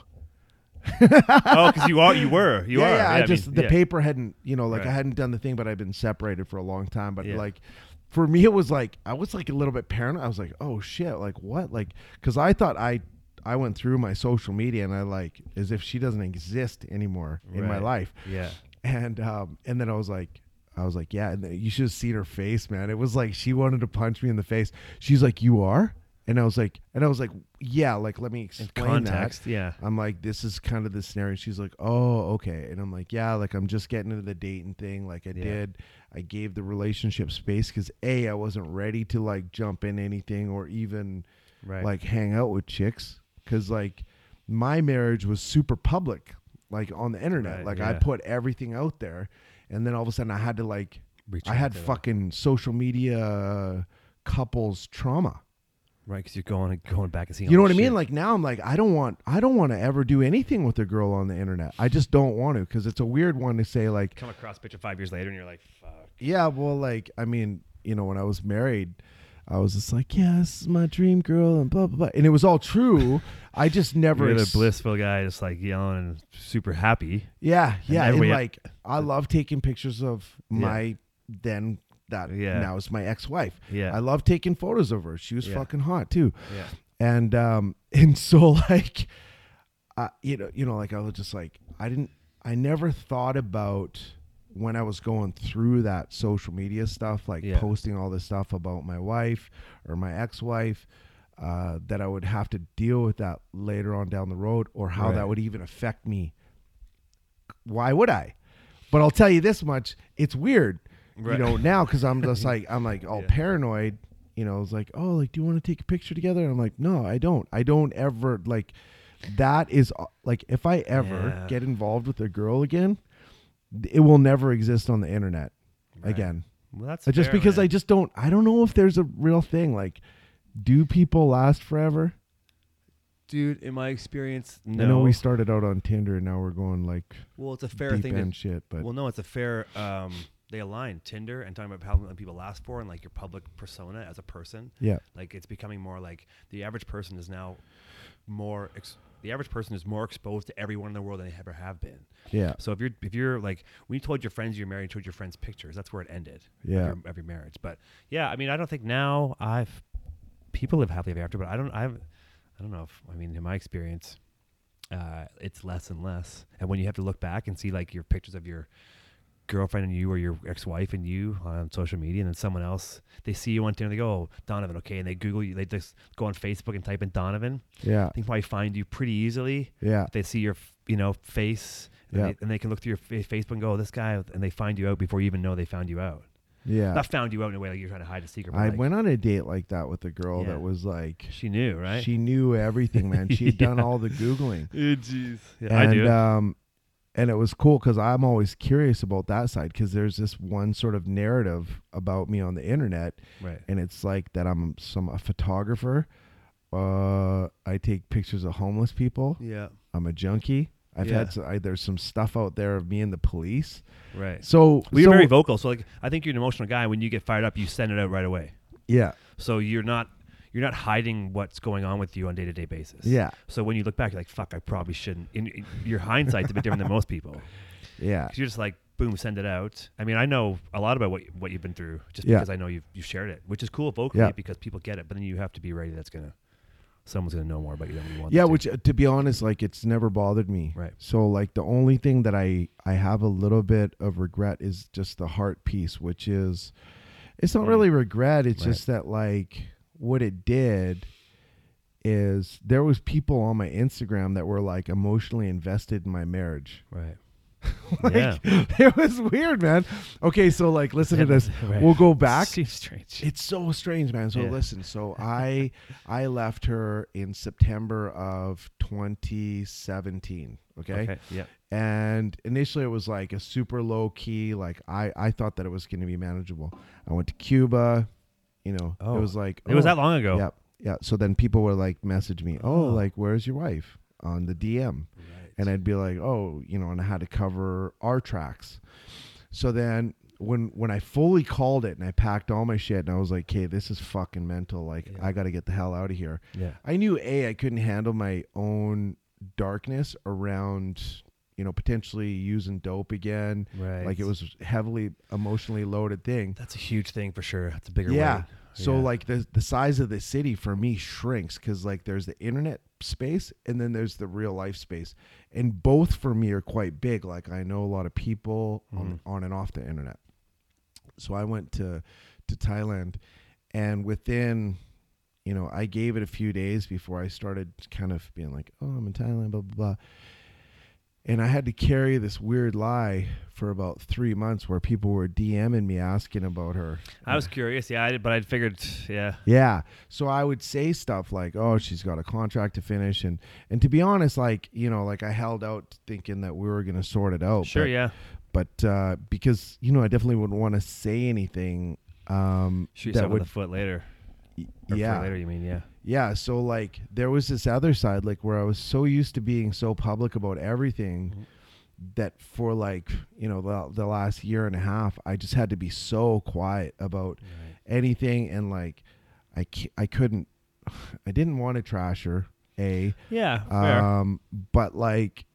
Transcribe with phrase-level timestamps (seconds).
[1.02, 2.98] oh, because you are, you were, you yeah, are.
[2.98, 3.70] Yeah, I mean, just the yeah.
[3.70, 6.57] paper hadn't, you know, like I hadn't done the thing, but I'd been separated for
[6.57, 7.15] a long time.
[7.15, 7.38] But Yeah.
[7.38, 7.61] like,
[8.10, 10.24] for me, it was like I was like a little bit paranoid.
[10.24, 11.72] I was like, oh shit, like what?
[11.72, 13.02] Like, because I thought I
[13.45, 17.41] I went through my social media and I like as if she doesn't exist anymore
[17.53, 18.14] in my life.
[18.30, 18.49] Yeah.
[18.84, 20.41] And um and then I was like.
[20.76, 22.90] I was like, yeah, and you should have seen her face, man.
[22.90, 24.72] It was like she wanted to punch me in the face.
[25.00, 25.94] She's like, "You are,"
[26.26, 29.12] And I was like, and I was like, yeah, like let me In explain that.
[29.12, 29.74] context, yeah.
[29.82, 31.36] I'm like, this is kind of the scenario.
[31.36, 32.70] She's like, oh, okay.
[32.72, 35.06] And I'm like, yeah, like I'm just getting into the dating thing.
[35.06, 35.44] Like I Yeah.
[35.44, 35.78] did.
[36.16, 40.50] I gave the relationship space because A, I wasn't ready to like jump in anything
[40.50, 41.26] or even
[41.66, 41.84] Right.
[41.84, 43.20] like hang out with chicks.
[43.45, 44.06] Cause like
[44.48, 46.36] my marriage was super public,
[46.70, 47.58] like on the internet.
[47.58, 49.28] Right, like I put everything out there.
[49.69, 52.73] And then all of a sudden I had to like, Reach I had fucking social
[52.73, 53.84] media uh,
[54.26, 55.40] couples trauma.
[56.06, 57.49] right because you're going going back and seeing.
[57.49, 57.94] You know what I mean?
[57.94, 60.77] Like now, I'm like, I don't want, I don't want to ever do anything with
[60.80, 61.73] a girl on the internet.
[61.80, 63.90] I just don't want to because it's a weird one to say.
[63.90, 66.10] Like, come across picture five years later and you're like, fuck.
[66.19, 68.94] yeah, well, like, I mean, you know, when I was married,
[69.48, 72.26] I was just like, yeah, this is my dream girl, and blah blah blah, and
[72.26, 73.22] it was all true.
[73.54, 77.28] I just never, You're the blissful guy, just like yelling and super happy.
[77.40, 80.60] yeah, yeah, and like, I love taking pictures of Yeah.
[80.60, 80.98] my
[81.30, 81.78] then
[82.10, 82.60] that Yeah.
[82.60, 83.60] now is my ex-wife.
[83.72, 83.96] Yeah.
[83.96, 85.18] I love taking photos of her.
[85.18, 85.56] She was Yeah.
[85.56, 86.34] fucking hot too.
[86.56, 86.68] Yeah.
[87.00, 89.08] and um and so like
[89.98, 92.10] uh, you know you know like i was just like i didn't
[92.44, 94.00] i never thought about
[94.54, 97.60] when i was going through that social media stuff like Yeah.
[97.60, 99.50] posting all this stuff about my wife
[99.88, 100.88] or my ex-wife
[101.42, 104.90] uh, that i would have to deal with that later on down the road or
[104.90, 105.16] how Right.
[105.16, 106.34] that would even affect me
[107.66, 108.36] why would i
[108.92, 110.80] but i'll tell you this much it's weird
[111.16, 111.38] Right.
[111.40, 113.28] you know now because i'm just like i'm like all Yeah.
[113.28, 113.98] paranoid
[114.36, 116.52] you know it's like oh like do you want to take a picture together and
[116.52, 118.74] i'm like no i don't i don't ever like
[119.38, 121.48] that is uh, like if i ever Yeah.
[121.48, 122.98] get involved with a girl again
[123.90, 125.52] it will never exist on the internet
[126.04, 126.10] Right.
[126.12, 126.44] again
[126.74, 127.64] Well, that's just fair, because man.
[127.64, 130.02] i just don't i don't know if there's a real thing like
[130.62, 132.14] do people last forever
[133.28, 134.84] dude, in my experience, no.
[134.84, 137.70] i know we started out on tinder and now we're going like well, it's a
[137.70, 138.16] fair deep thing.
[138.16, 139.66] end To, shit but well, no, it's a fair.
[139.76, 140.14] Um,
[140.52, 143.44] they align Tinder and talking about how long people last for and like your public
[143.58, 144.70] persona as a person.
[144.80, 147.58] yeah Like it's becoming more like the average person is now
[148.28, 148.70] more.
[148.76, 151.54] Ex- the average person is more exposed to everyone in the world than they ever
[151.54, 152.02] have been.
[152.30, 154.88] yeah So if you're if you're like when you told your friends you're married, you
[154.90, 156.44] told your friends pictures, that's where it ended.
[156.64, 156.94] Yeah.
[157.08, 157.56] every marriage.
[157.60, 157.80] But
[158.12, 159.82] yeah, I mean, I don't think now I've
[160.54, 161.72] people live happily ever after, but I don't.
[161.72, 161.96] I've
[162.58, 164.18] I don't know if I mean in my experience,
[164.92, 166.46] uh, it's less and less.
[166.60, 168.68] And when you have to look back and see like your pictures of your
[169.48, 173.02] girlfriend and you or your ex-wife and you on social media and then someone else
[173.26, 175.66] they see you on Tinder they go oh, Donovan okay and they google you they
[175.66, 179.12] just go on Facebook and type in Donovan yeah they can probably find you pretty
[179.12, 180.56] easily yeah they see your
[180.88, 182.28] you know face and, Yeah.
[182.28, 184.42] they, and they can look through your fa- Facebook and go, oh, this guy, and
[184.42, 186.24] they find you out before you even know they found you out.
[186.65, 188.56] Yeah Not found you out in a way like you're trying to hide a secret.
[188.56, 190.53] I like, went on a date like that with a girl Yeah.
[190.53, 192.03] that was like She knew, right?
[192.03, 193.30] she knew everything, man.
[193.30, 195.40] She had done all the googling, jeez.
[195.60, 196.07] Yeah, and I do.
[196.10, 196.56] um,
[197.15, 200.73] and it was cool because I'm always curious about that side because there's this one
[200.73, 203.60] sort of narrative about me on the internet, right.
[203.68, 206.07] and it's like that I'm some a photographer.
[206.72, 209.38] Uh, I take pictures of homeless people.
[209.40, 209.68] Yeah.
[209.94, 210.72] I'm a junkie.
[210.95, 211.18] I've Yeah.
[211.20, 213.82] had s I there's some stuff out there of me and the police.
[214.15, 214.44] Right.
[214.44, 215.57] So Well, you're so- very vocal.
[215.57, 216.86] So like, I think you're an emotional guy.
[216.88, 218.52] When you get fired up, you send it out right away.
[218.88, 220.10] yeah, So you're not
[220.52, 223.06] you're not hiding what's going on with you on day to day basis.
[223.06, 225.30] yeah, So when you look back, you're like, fuck, I probably shouldn't.
[225.34, 227.41] In, in- your hindsight's a bit different than most people.
[227.99, 228.28] Yeah.
[228.36, 229.88] you're just like, boom, send it out.
[229.98, 232.36] I mean, I know a lot about what what you've been through just Yeah.
[232.38, 234.32] because I know you've you shared it, which is cool vocally Yeah.
[234.32, 235.07] because people get it.
[235.07, 235.91] But then you have to be ready.
[235.91, 236.34] That's gonna
[237.06, 238.34] someone's gonna know more about you than you want.
[238.34, 238.44] yeah.
[238.44, 238.48] to.
[238.48, 240.74] Which, uh, to be honest, like it's never bothered me.
[240.76, 240.94] Right.
[240.98, 244.86] So like the only thing that I I have a little bit of regret is
[244.94, 246.72] just the heart piece, which is
[247.40, 247.70] it's not Mm.
[247.70, 248.46] really regret.
[248.46, 248.72] It's Right.
[248.74, 249.68] just that like
[249.98, 251.06] what it did
[252.06, 256.84] is there was people on my Instagram that were like emotionally invested in my marriage.
[256.92, 257.16] right.
[258.03, 258.38] like, Yeah.
[258.44, 259.85] it was weird, man.
[260.22, 261.49] Okay, so like listen to this.
[261.64, 261.81] Right.
[261.81, 262.48] We'll go back.
[262.48, 263.22] Seems strange.
[263.23, 264.30] It's so strange, man.
[264.30, 264.49] So Yeah.
[264.49, 265.72] listen, so I
[266.06, 270.57] I left her in September of 2017.
[270.80, 270.94] Okay?
[270.94, 271.18] Okay.
[271.30, 271.44] Yeah.
[271.72, 275.69] And initially it was like a super low key, like I I thought that it
[275.69, 276.73] was going to be manageable.
[277.07, 278.07] I went to Cuba,
[278.64, 278.95] you know.
[279.02, 279.18] Oh.
[279.18, 280.38] It was like It was oh, that long ago.
[280.38, 280.49] Yeah,
[280.80, 280.95] yeah.
[281.02, 282.90] So then people were like message me, "Oh, Oh.
[282.90, 285.43] like where's your wife?" on the DM Right.
[285.58, 288.80] And I'd be like, "Oh, you know," and I had to cover our tracks.
[289.52, 293.10] So then when when I fully called it and I packed all my shit and
[293.10, 294.86] I was like, "Okay, this is fucking mental.
[294.86, 295.26] Like Yeah.
[295.26, 296.72] I got to get the hell out of here." yeah.
[296.84, 299.16] I knew a I couldn't handle my own
[299.58, 301.02] darkness around,
[301.58, 303.68] you know, potentially using dope again.
[303.78, 304.06] Right.
[304.06, 306.56] Like it was heavily emotionally loaded thing.
[306.58, 307.70] That's a huge thing for sure.
[307.72, 308.38] That's a bigger Yeah.
[308.38, 308.46] weight.
[308.76, 309.02] So Yeah.
[309.04, 312.82] like the the size of the city for me shrinks because like there's the internet
[313.02, 315.14] space and then there's the real life space,
[315.52, 317.24] and both for me are quite big.
[317.26, 319.20] Like I know a lot of people on Mhm.
[319.26, 320.20] on and off the internet.
[321.18, 322.02] So I went to
[322.48, 323.16] to Thailand,
[323.72, 324.78] and within
[325.45, 328.72] you know, I gave it a few days before I started kind of being like,
[328.82, 329.95] oh, I'm in Thailand, blah blah blah.
[331.26, 335.28] And I had to carry this weird lie for about three months, where people were
[335.30, 337.00] DMing me asking about her.
[337.26, 338.78] I was curious, yeah, I did, but I figured,
[339.08, 339.84] yeah, Yeah.
[340.10, 343.40] So I would say stuff like, "Oh, she's got a contract to finish," and
[343.70, 346.84] and to be honest, like you know, like I held out thinking that we were
[346.84, 347.68] gonna sort it out.
[347.68, 348.10] sure, but, yeah,
[348.52, 351.98] But uh, because you know, I definitely wouldn't want to say anything.
[352.28, 354.04] Um, shoot that would, the foot later.
[354.58, 356.34] y- yeah, foot later, you mean, yeah, yeah.
[356.34, 359.74] So like, there was this other side, like where I was so used to being
[359.74, 361.34] so public about everything.
[361.36, 361.46] Mhm.
[362.16, 365.70] That for like you know the, the last year and a half, I just had
[365.70, 367.78] to be so quiet about right.
[367.86, 369.04] anything and like
[369.56, 369.66] i
[369.98, 370.48] i couldn't
[371.28, 372.48] I didn't want to trash her
[372.80, 374.04] a yeah, fair.
[374.04, 374.40] um
[374.74, 375.46] but like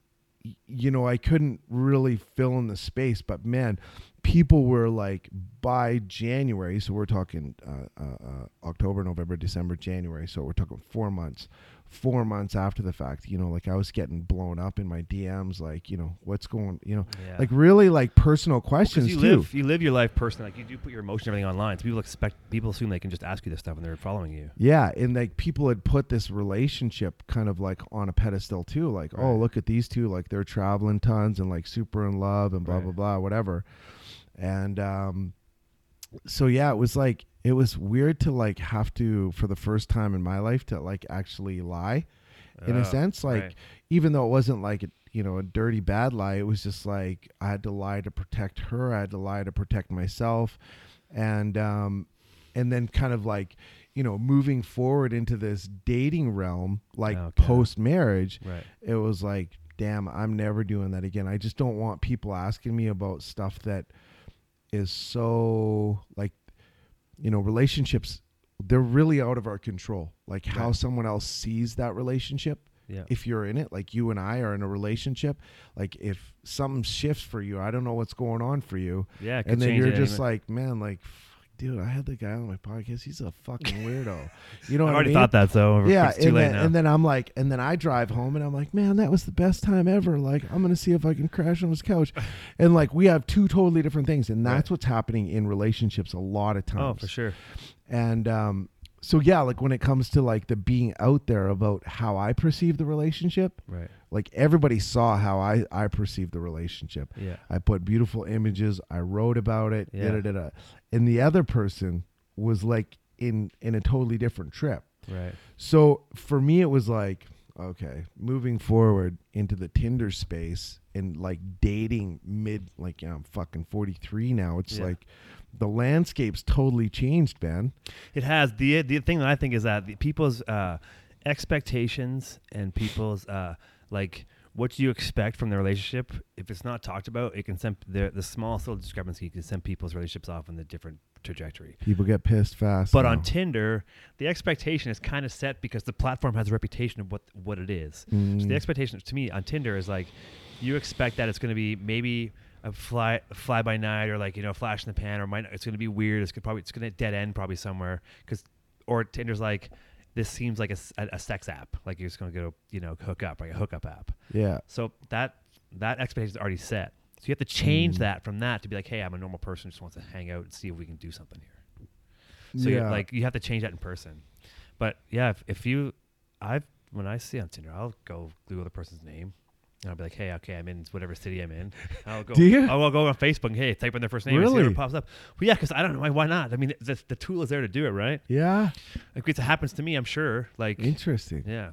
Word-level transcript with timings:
you 0.66 0.90
know 0.90 1.06
I 1.06 1.16
couldn't 1.16 1.60
really 1.68 2.16
fill 2.16 2.58
in 2.58 2.68
the 2.68 2.76
space 2.76 3.22
but 3.22 3.44
man 3.44 3.78
people 4.22 4.64
were 4.64 4.88
like 4.88 5.28
by 5.60 5.98
January 6.06 6.80
so 6.80 6.92
we're 6.92 7.06
talking 7.06 7.54
uh, 7.66 8.02
uh, 8.02 8.04
uh, 8.04 8.68
October 8.68 9.04
November 9.04 9.36
December 9.36 9.76
January 9.76 10.26
so 10.28 10.42
we're 10.42 10.52
talking 10.52 10.80
4 10.90 11.10
months 11.10 11.48
4 11.90 12.24
months 12.24 12.54
after 12.54 12.82
the 12.82 12.92
fact 12.92 13.26
you 13.26 13.38
know 13.38 13.48
like 13.48 13.66
I 13.66 13.74
was 13.74 13.90
getting 13.90 14.20
blown 14.22 14.58
up 14.58 14.78
in 14.78 14.86
my 14.86 15.02
DMs 15.02 15.58
like 15.60 15.88
you 15.90 15.96
know 15.96 16.16
what's 16.20 16.46
going 16.46 16.78
you 16.84 16.96
know 16.96 17.06
yeah. 17.26 17.36
like 17.38 17.48
really 17.50 17.88
like 17.88 18.14
personal 18.14 18.60
questions 18.60 19.08
you 19.08 19.14
too 19.20 19.36
live, 19.36 19.54
you 19.54 19.64
live 19.64 19.80
your 19.82 19.92
life 19.92 20.14
personally. 20.14 20.50
Like 20.50 20.58
you 20.58 20.64
do 20.64 20.76
put 20.78 20.92
your 20.92 21.00
emotion 21.00 21.28
everything 21.28 21.46
online. 21.46 21.78
So 21.78 21.84
people 21.84 21.98
expect, 21.98 22.36
people 22.50 22.70
assume 22.70 22.90
they 22.90 22.98
can 23.00 23.10
just 23.10 23.22
ask 23.24 23.44
you 23.46 23.50
this 23.50 23.60
stuff 23.60 23.76
when 23.76 23.84
they're 23.84 23.96
following 23.96 24.32
you. 24.32 24.50
Yeah, 24.56 24.90
and 24.96 25.14
like 25.14 25.36
people 25.36 25.68
had 25.68 25.84
put 25.84 26.08
this 26.08 26.30
relationship 26.30 27.22
kind 27.26 27.48
of 27.48 27.58
like 27.60 27.80
on 27.90 28.08
a 28.08 28.12
pedestal 28.12 28.64
too. 28.64 28.90
Like, 28.90 29.12
oh, 29.16 29.36
look 29.36 29.56
at 29.56 29.66
these 29.66 29.88
two, 29.88 30.08
like 30.08 30.28
they're 30.28 30.44
traveling 30.44 31.00
tons 31.00 31.40
and 31.40 31.48
like 31.48 31.66
super 31.66 32.06
in 32.06 32.18
love 32.20 32.52
and 32.52 32.64
blah 32.64 32.76
Right. 32.76 32.84
blah 32.84 32.92
blah, 32.92 33.18
whatever. 33.18 33.64
And 34.36 34.78
um 34.78 35.32
so 36.26 36.46
yeah, 36.46 36.70
it 36.70 36.76
was 36.76 36.96
like 36.96 37.24
it 37.44 37.52
was 37.52 37.78
weird 37.78 38.18
to 38.20 38.30
like 38.30 38.58
have 38.58 38.92
to 38.94 39.32
for 39.32 39.46
the 39.46 39.56
first 39.56 39.88
time 39.88 40.14
in 40.14 40.22
my 40.22 40.38
life 40.38 40.64
to 40.66 40.80
like 40.80 41.06
actually 41.08 41.60
lie 41.60 42.04
in 42.66 42.76
Oh, 42.76 42.80
a 42.80 42.84
sense. 42.84 43.22
Like 43.22 43.42
right. 43.42 43.54
even 43.90 44.12
though 44.12 44.26
it 44.26 44.30
wasn't 44.30 44.62
like 44.62 44.82
a, 44.82 44.90
you 45.12 45.22
know 45.22 45.38
a 45.38 45.42
dirty 45.42 45.80
bad 45.80 46.12
lie, 46.12 46.34
it 46.36 46.46
was 46.46 46.62
just 46.62 46.84
like 46.84 47.30
I 47.40 47.48
had 47.50 47.62
to 47.62 47.70
lie 47.70 48.00
to 48.00 48.10
protect 48.10 48.58
her. 48.60 48.92
I 48.92 49.00
had 49.00 49.10
to 49.12 49.18
lie 49.18 49.44
to 49.44 49.52
protect 49.52 49.90
myself, 49.90 50.58
and 51.10 51.56
um, 51.56 52.06
and 52.54 52.72
then 52.72 52.88
kind 52.88 53.12
of 53.12 53.24
like 53.24 53.56
you 53.94 54.02
know 54.02 54.18
moving 54.18 54.62
forward 54.62 55.12
into 55.12 55.36
this 55.36 55.68
dating 55.84 56.30
realm, 56.30 56.80
like 56.96 57.16
Okay. 57.16 57.42
post 57.44 57.78
marriage, 57.78 58.40
right. 58.44 58.64
it 58.82 58.96
was 58.96 59.22
like, 59.22 59.56
damn, 59.76 60.08
I'm 60.08 60.34
never 60.36 60.62
doing 60.64 60.90
that 60.90 61.04
again. 61.04 61.26
I 61.28 61.38
just 61.38 61.56
don't 61.56 61.78
want 61.78 62.00
people 62.00 62.34
asking 62.34 62.74
me 62.76 62.88
about 62.88 63.22
stuff 63.22 63.58
that 63.60 63.86
is 64.72 64.90
so 64.90 66.00
like, 66.16 66.32
you 67.20 67.30
know, 67.30 67.40
relationships. 67.40 68.22
They're 68.62 68.80
really 68.80 69.20
out 69.20 69.38
of 69.38 69.46
our 69.46 69.58
control. 69.58 70.12
Like 70.26 70.44
how 70.46 70.66
Right. 70.66 70.76
someone 70.76 71.06
else 71.06 71.24
sees 71.24 71.76
that 71.76 71.94
relationship 71.94 72.58
Yeah. 72.88 73.04
if 73.08 73.26
you're 73.26 73.44
in 73.44 73.56
it 73.58 73.70
like 73.70 73.92
you 73.94 74.10
and 74.10 74.18
i 74.18 74.38
are 74.40 74.54
in 74.54 74.62
a 74.62 74.66
relationship 74.66 75.36
like 75.76 75.94
if 76.00 76.32
something 76.42 76.82
shifts 76.82 77.22
for 77.22 77.42
you 77.42 77.60
i 77.60 77.70
don't 77.70 77.84
know 77.84 77.92
what's 77.92 78.14
going 78.14 78.40
on 78.40 78.62
for 78.62 78.78
you 78.78 79.06
yeah. 79.20 79.42
and 79.44 79.60
then 79.60 79.74
you're 79.74 79.92
just 79.92 80.18
like 80.18 80.48
man 80.48 80.80
like 80.80 80.98
dude 81.58 81.78
i 81.80 81.84
had 81.86 82.06
the 82.06 82.16
guy 82.16 82.30
on 82.30 82.46
my 82.46 82.56
podcast 82.56 83.02
he's 83.02 83.20
a 83.20 83.32
fucking 83.44 83.76
weirdo 83.84 84.30
you 84.68 84.78
know 84.78 84.84
I 84.86 84.86
what 84.86 84.94
already 84.94 85.10
I 85.10 85.12
mean? 85.12 85.14
thought 85.14 85.32
that, 85.32 85.50
so 85.50 85.84
yeah 85.86 86.08
it's 86.10 86.18
too 86.18 86.28
and 86.28 86.34
late 86.36 86.42
then, 86.44 86.52
now. 86.52 86.62
and 86.64 86.74
then 86.74 86.86
i'm 86.86 87.04
like 87.04 87.32
and 87.36 87.50
then 87.52 87.60
i 87.60 87.76
drive 87.76 88.10
home 88.10 88.36
and 88.36 88.44
i'm 88.44 88.54
like 88.54 88.72
man 88.72 88.96
that 88.96 89.10
was 89.10 89.24
the 89.24 89.32
best 89.32 89.62
time 89.62 89.86
ever 89.88 90.18
like 90.18 90.42
i'm 90.52 90.62
gonna 90.62 90.76
see 90.76 90.92
if 90.92 91.04
i 91.04 91.12
can 91.14 91.28
crash 91.28 91.62
on 91.62 91.70
his 91.70 91.82
couch 91.82 92.12
and 92.58 92.74
like 92.74 92.94
we 92.94 93.06
have 93.06 93.26
two 93.26 93.48
totally 93.48 93.82
different 93.82 94.06
things 94.06 94.30
and 94.30 94.46
that's 94.46 94.70
Right. 94.70 94.70
what's 94.70 94.84
happening 94.86 95.28
in 95.28 95.46
relationships 95.46 96.12
a 96.12 96.18
lot 96.18 96.56
of 96.56 96.64
times 96.64 96.82
oh, 96.82 96.94
for 97.00 97.06
sure. 97.08 97.34
and 97.88 98.26
um 98.28 98.68
so 99.00 99.20
yeah 99.20 99.40
like 99.40 99.60
when 99.60 99.72
it 99.72 99.80
comes 99.80 100.08
to 100.10 100.22
like 100.22 100.46
the 100.48 100.56
being 100.56 100.94
out 101.00 101.26
there 101.26 101.48
about 101.48 101.86
how 101.86 102.16
i 102.16 102.32
perceive 102.32 102.76
the 102.78 102.84
relationship 102.84 103.60
Right. 103.66 103.90
Like 104.10 104.30
everybody 104.32 104.78
saw 104.78 105.16
how 105.16 105.38
I 105.38 105.64
I 105.70 105.88
perceived 105.88 106.32
the 106.32 106.40
relationship. 106.40 107.12
Yeah. 107.16 107.36
I 107.50 107.58
put 107.58 107.84
beautiful 107.84 108.24
images. 108.24 108.80
I 108.90 109.00
wrote 109.00 109.36
about 109.38 109.72
it. 109.72 109.88
Yeah. 109.92 110.10
Da, 110.12 110.20
da, 110.20 110.32
da. 110.32 110.50
And 110.92 111.06
the 111.06 111.20
other 111.20 111.44
person 111.44 112.04
was 112.36 112.64
like 112.64 112.98
in 113.18 113.50
in 113.60 113.74
a 113.74 113.80
totally 113.80 114.18
different 114.18 114.52
trip. 114.52 114.82
Right. 115.10 115.32
So 115.56 116.04
for 116.14 116.40
me, 116.40 116.60
it 116.60 116.70
was 116.70 116.88
like 116.88 117.26
okay, 117.60 118.04
moving 118.16 118.56
forward 118.56 119.18
into 119.32 119.56
the 119.56 119.66
Tinder 119.66 120.12
space 120.12 120.78
and 120.94 121.16
like 121.16 121.40
dating 121.60 122.20
mid 122.24 122.70
like 122.78 123.02
you 123.02 123.08
know, 123.08 123.16
I'm 123.16 123.24
fucking 123.24 123.66
43 123.70 124.32
now. 124.32 124.60
It's 124.60 124.78
Yeah. 124.78 124.84
like 124.84 125.06
the 125.52 125.66
landscape's 125.66 126.44
totally 126.44 126.88
changed, 126.88 127.42
man. 127.42 127.72
It 128.14 128.22
has 128.22 128.54
the 128.56 128.82
the 128.82 129.00
thing 129.00 129.18
that 129.18 129.26
I 129.28 129.34
think 129.34 129.54
is 129.54 129.64
that 129.64 129.86
the 129.86 129.96
people's 129.96 130.40
uh, 130.42 130.78
expectations 131.26 132.38
and 132.52 132.74
people's 132.74 133.26
uh, 133.26 133.54
like 133.90 134.26
what 134.54 134.72
do 134.72 134.82
you 134.82 134.90
expect 134.90 135.36
from 135.36 135.50
the 135.50 135.56
relationship 135.56 136.12
if 136.36 136.50
it's 136.50 136.64
not 136.64 136.82
talked 136.82 137.08
about 137.08 137.34
it 137.36 137.44
can 137.44 137.56
send 137.56 137.76
the 137.86 138.10
the 138.14 138.22
smallest 138.22 138.66
little 138.66 138.80
discrepancy 138.80 139.28
can 139.30 139.42
send 139.42 139.62
people's 139.64 139.94
relationships 139.94 140.28
off 140.28 140.48
in 140.48 140.58
a 140.58 140.64
different 140.64 140.98
trajectory 141.24 141.76
People 141.80 142.04
get 142.04 142.22
pissed 142.22 142.54
fast. 142.56 142.92
but 142.92 143.02
now. 143.02 143.10
on 143.10 143.22
tinder 143.22 143.84
the 144.18 144.26
expectation 144.28 144.90
is 144.90 144.98
kind 145.00 145.24
of 145.26 145.32
set 145.32 145.60
because 145.60 145.82
the 145.84 145.92
platform 145.92 146.34
has 146.34 146.48
a 146.48 146.52
reputation 146.52 147.00
of 147.00 147.10
what 147.12 147.22
what 147.44 147.58
it 147.58 147.70
is 147.70 148.06
so 148.10 148.16
Mm. 148.16 148.48
the 148.48 148.54
expectation 148.54 148.98
to 149.00 149.14
me 149.14 149.30
on 149.30 149.42
tinder 149.42 149.76
is 149.76 149.88
like 149.88 150.06
you 150.60 150.76
expect 150.76 151.16
that 151.16 151.28
it's 151.28 151.38
going 151.38 151.50
to 151.50 151.54
be 151.54 151.76
maybe 151.76 152.32
a 152.64 152.72
fly 152.72 153.20
fly 153.32 153.62
by 153.62 153.76
night 153.76 154.08
or 154.08 154.18
like 154.18 154.36
you 154.36 154.42
know 154.42 154.52
flash 154.52 154.84
in 154.84 154.92
the 154.92 155.00
pan 155.00 155.20
or 155.20 155.26
might 155.26 155.44
it's 155.52 155.64
going 155.64 155.72
to 155.74 155.78
be 155.78 155.88
weird 155.88 156.22
it's 156.22 156.32
gonna 156.32 156.42
probably 156.42 156.60
it's 156.60 156.72
going 156.72 156.82
to 156.82 156.90
dead 156.90 157.14
end 157.14 157.34
probably 157.34 157.54
somewhere 157.56 158.00
because 158.24 158.42
or 158.86 159.04
tinder's 159.04 159.40
like 159.40 159.70
this 160.18 160.28
seems 160.28 160.58
like 160.58 160.70
a 160.70 161.18
sex 161.18 161.48
app 161.48 161.76
like 161.86 162.00
you're 162.00 162.08
just 162.08 162.18
going 162.18 162.32
to 162.32 162.38
go 162.38 162.54
you 162.70 162.80
know 162.80 162.96
hook 163.04 163.22
up 163.22 163.40
like 163.40 163.50
a 163.50 163.54
hookup 163.54 163.86
app 163.86 164.10
yeah. 164.32 164.58
so 164.66 164.90
that 165.10 165.36
that 165.72 166.00
expectation 166.00 166.30
is 166.34 166.36
already 166.36 166.56
set 166.56 166.92
so 167.20 167.24
you 167.26 167.32
have 167.32 167.38
to 167.38 167.44
change 167.44 167.96
Mm. 167.96 168.00
that 168.00 168.24
from 168.24 168.40
that 168.40 168.62
to 168.62 168.68
be 168.68 168.74
like 168.74 168.88
hey 168.88 169.00
i'm 169.00 169.14
a 169.14 169.18
normal 169.18 169.38
person 169.38 169.70
just 169.70 169.80
wants 169.80 169.96
to 169.96 170.02
hang 170.02 170.30
out 170.30 170.42
and 170.44 170.52
see 170.52 170.68
if 170.68 170.74
we 170.74 170.84
can 170.84 170.96
do 170.96 171.10
something 171.12 171.40
here 171.40 171.58
so 172.56 172.68
yeah. 172.68 172.84
you 172.84 172.90
like 172.90 173.12
you 173.12 173.22
have 173.24 173.32
to 173.34 173.40
change 173.40 173.62
that 173.62 173.70
in 173.70 173.76
person. 173.76 174.22
But 174.78 174.96
yeah, 175.10 175.30
if, 175.30 175.44
if 175.46 175.66
you, 175.66 175.92
I've 176.40 176.64
when 176.92 177.06
I 177.06 177.18
see 177.18 177.40
on 177.40 177.48
Tinder, 177.48 177.70
I'll 177.74 177.94
go 178.04 178.30
Google 178.48 178.64
the 178.64 178.70
person's 178.70 179.02
name. 179.02 179.34
And 179.82 179.90
I'll 179.90 179.96
be 179.96 180.02
like, 180.02 180.14
hey, 180.14 180.32
okay, 180.32 180.56
I'm 180.56 180.66
in 180.66 180.84
whatever 180.90 181.14
city 181.14 181.40
I'm 181.40 181.52
in. 181.52 181.72
I'll 182.06 182.24
go. 182.24 182.34
Do 182.34 182.42
you? 182.44 182.66
I'll, 182.68 182.82
I'll 182.82 182.90
go 182.90 183.06
on 183.06 183.14
Facebook. 183.14 183.46
and, 183.46 183.56
Hey, 183.56 183.74
type 183.74 183.94
in 183.94 184.00
their 184.00 184.08
first 184.08 184.26
name. 184.26 184.36
And 184.40 184.48
see 184.48 184.54
Really? 184.54 184.68
what 184.68 184.76
pops 184.76 184.94
up. 184.94 185.06
Well, 185.40 185.46
yeah, 185.46 185.54
because 185.54 185.70
I 185.70 185.82
don't 185.82 185.92
know 185.92 186.00
why. 186.00 186.10
Why 186.10 186.26
not? 186.26 186.52
I 186.52 186.56
mean, 186.56 186.72
the, 186.80 187.00
the 187.06 187.14
tool 187.16 187.42
is 187.42 187.48
there 187.48 187.60
to 187.60 187.68
do 187.68 187.86
it, 187.86 187.90
right? 187.90 188.20
yeah. 188.28 188.70
Like 189.14 189.28
it 189.28 189.36
happens 189.38 189.72
to 189.74 189.82
me, 189.82 189.94
I'm 189.94 190.04
sure. 190.04 190.48
Like, 190.58 190.80
Interesting. 190.80 191.44
yeah, 191.46 191.70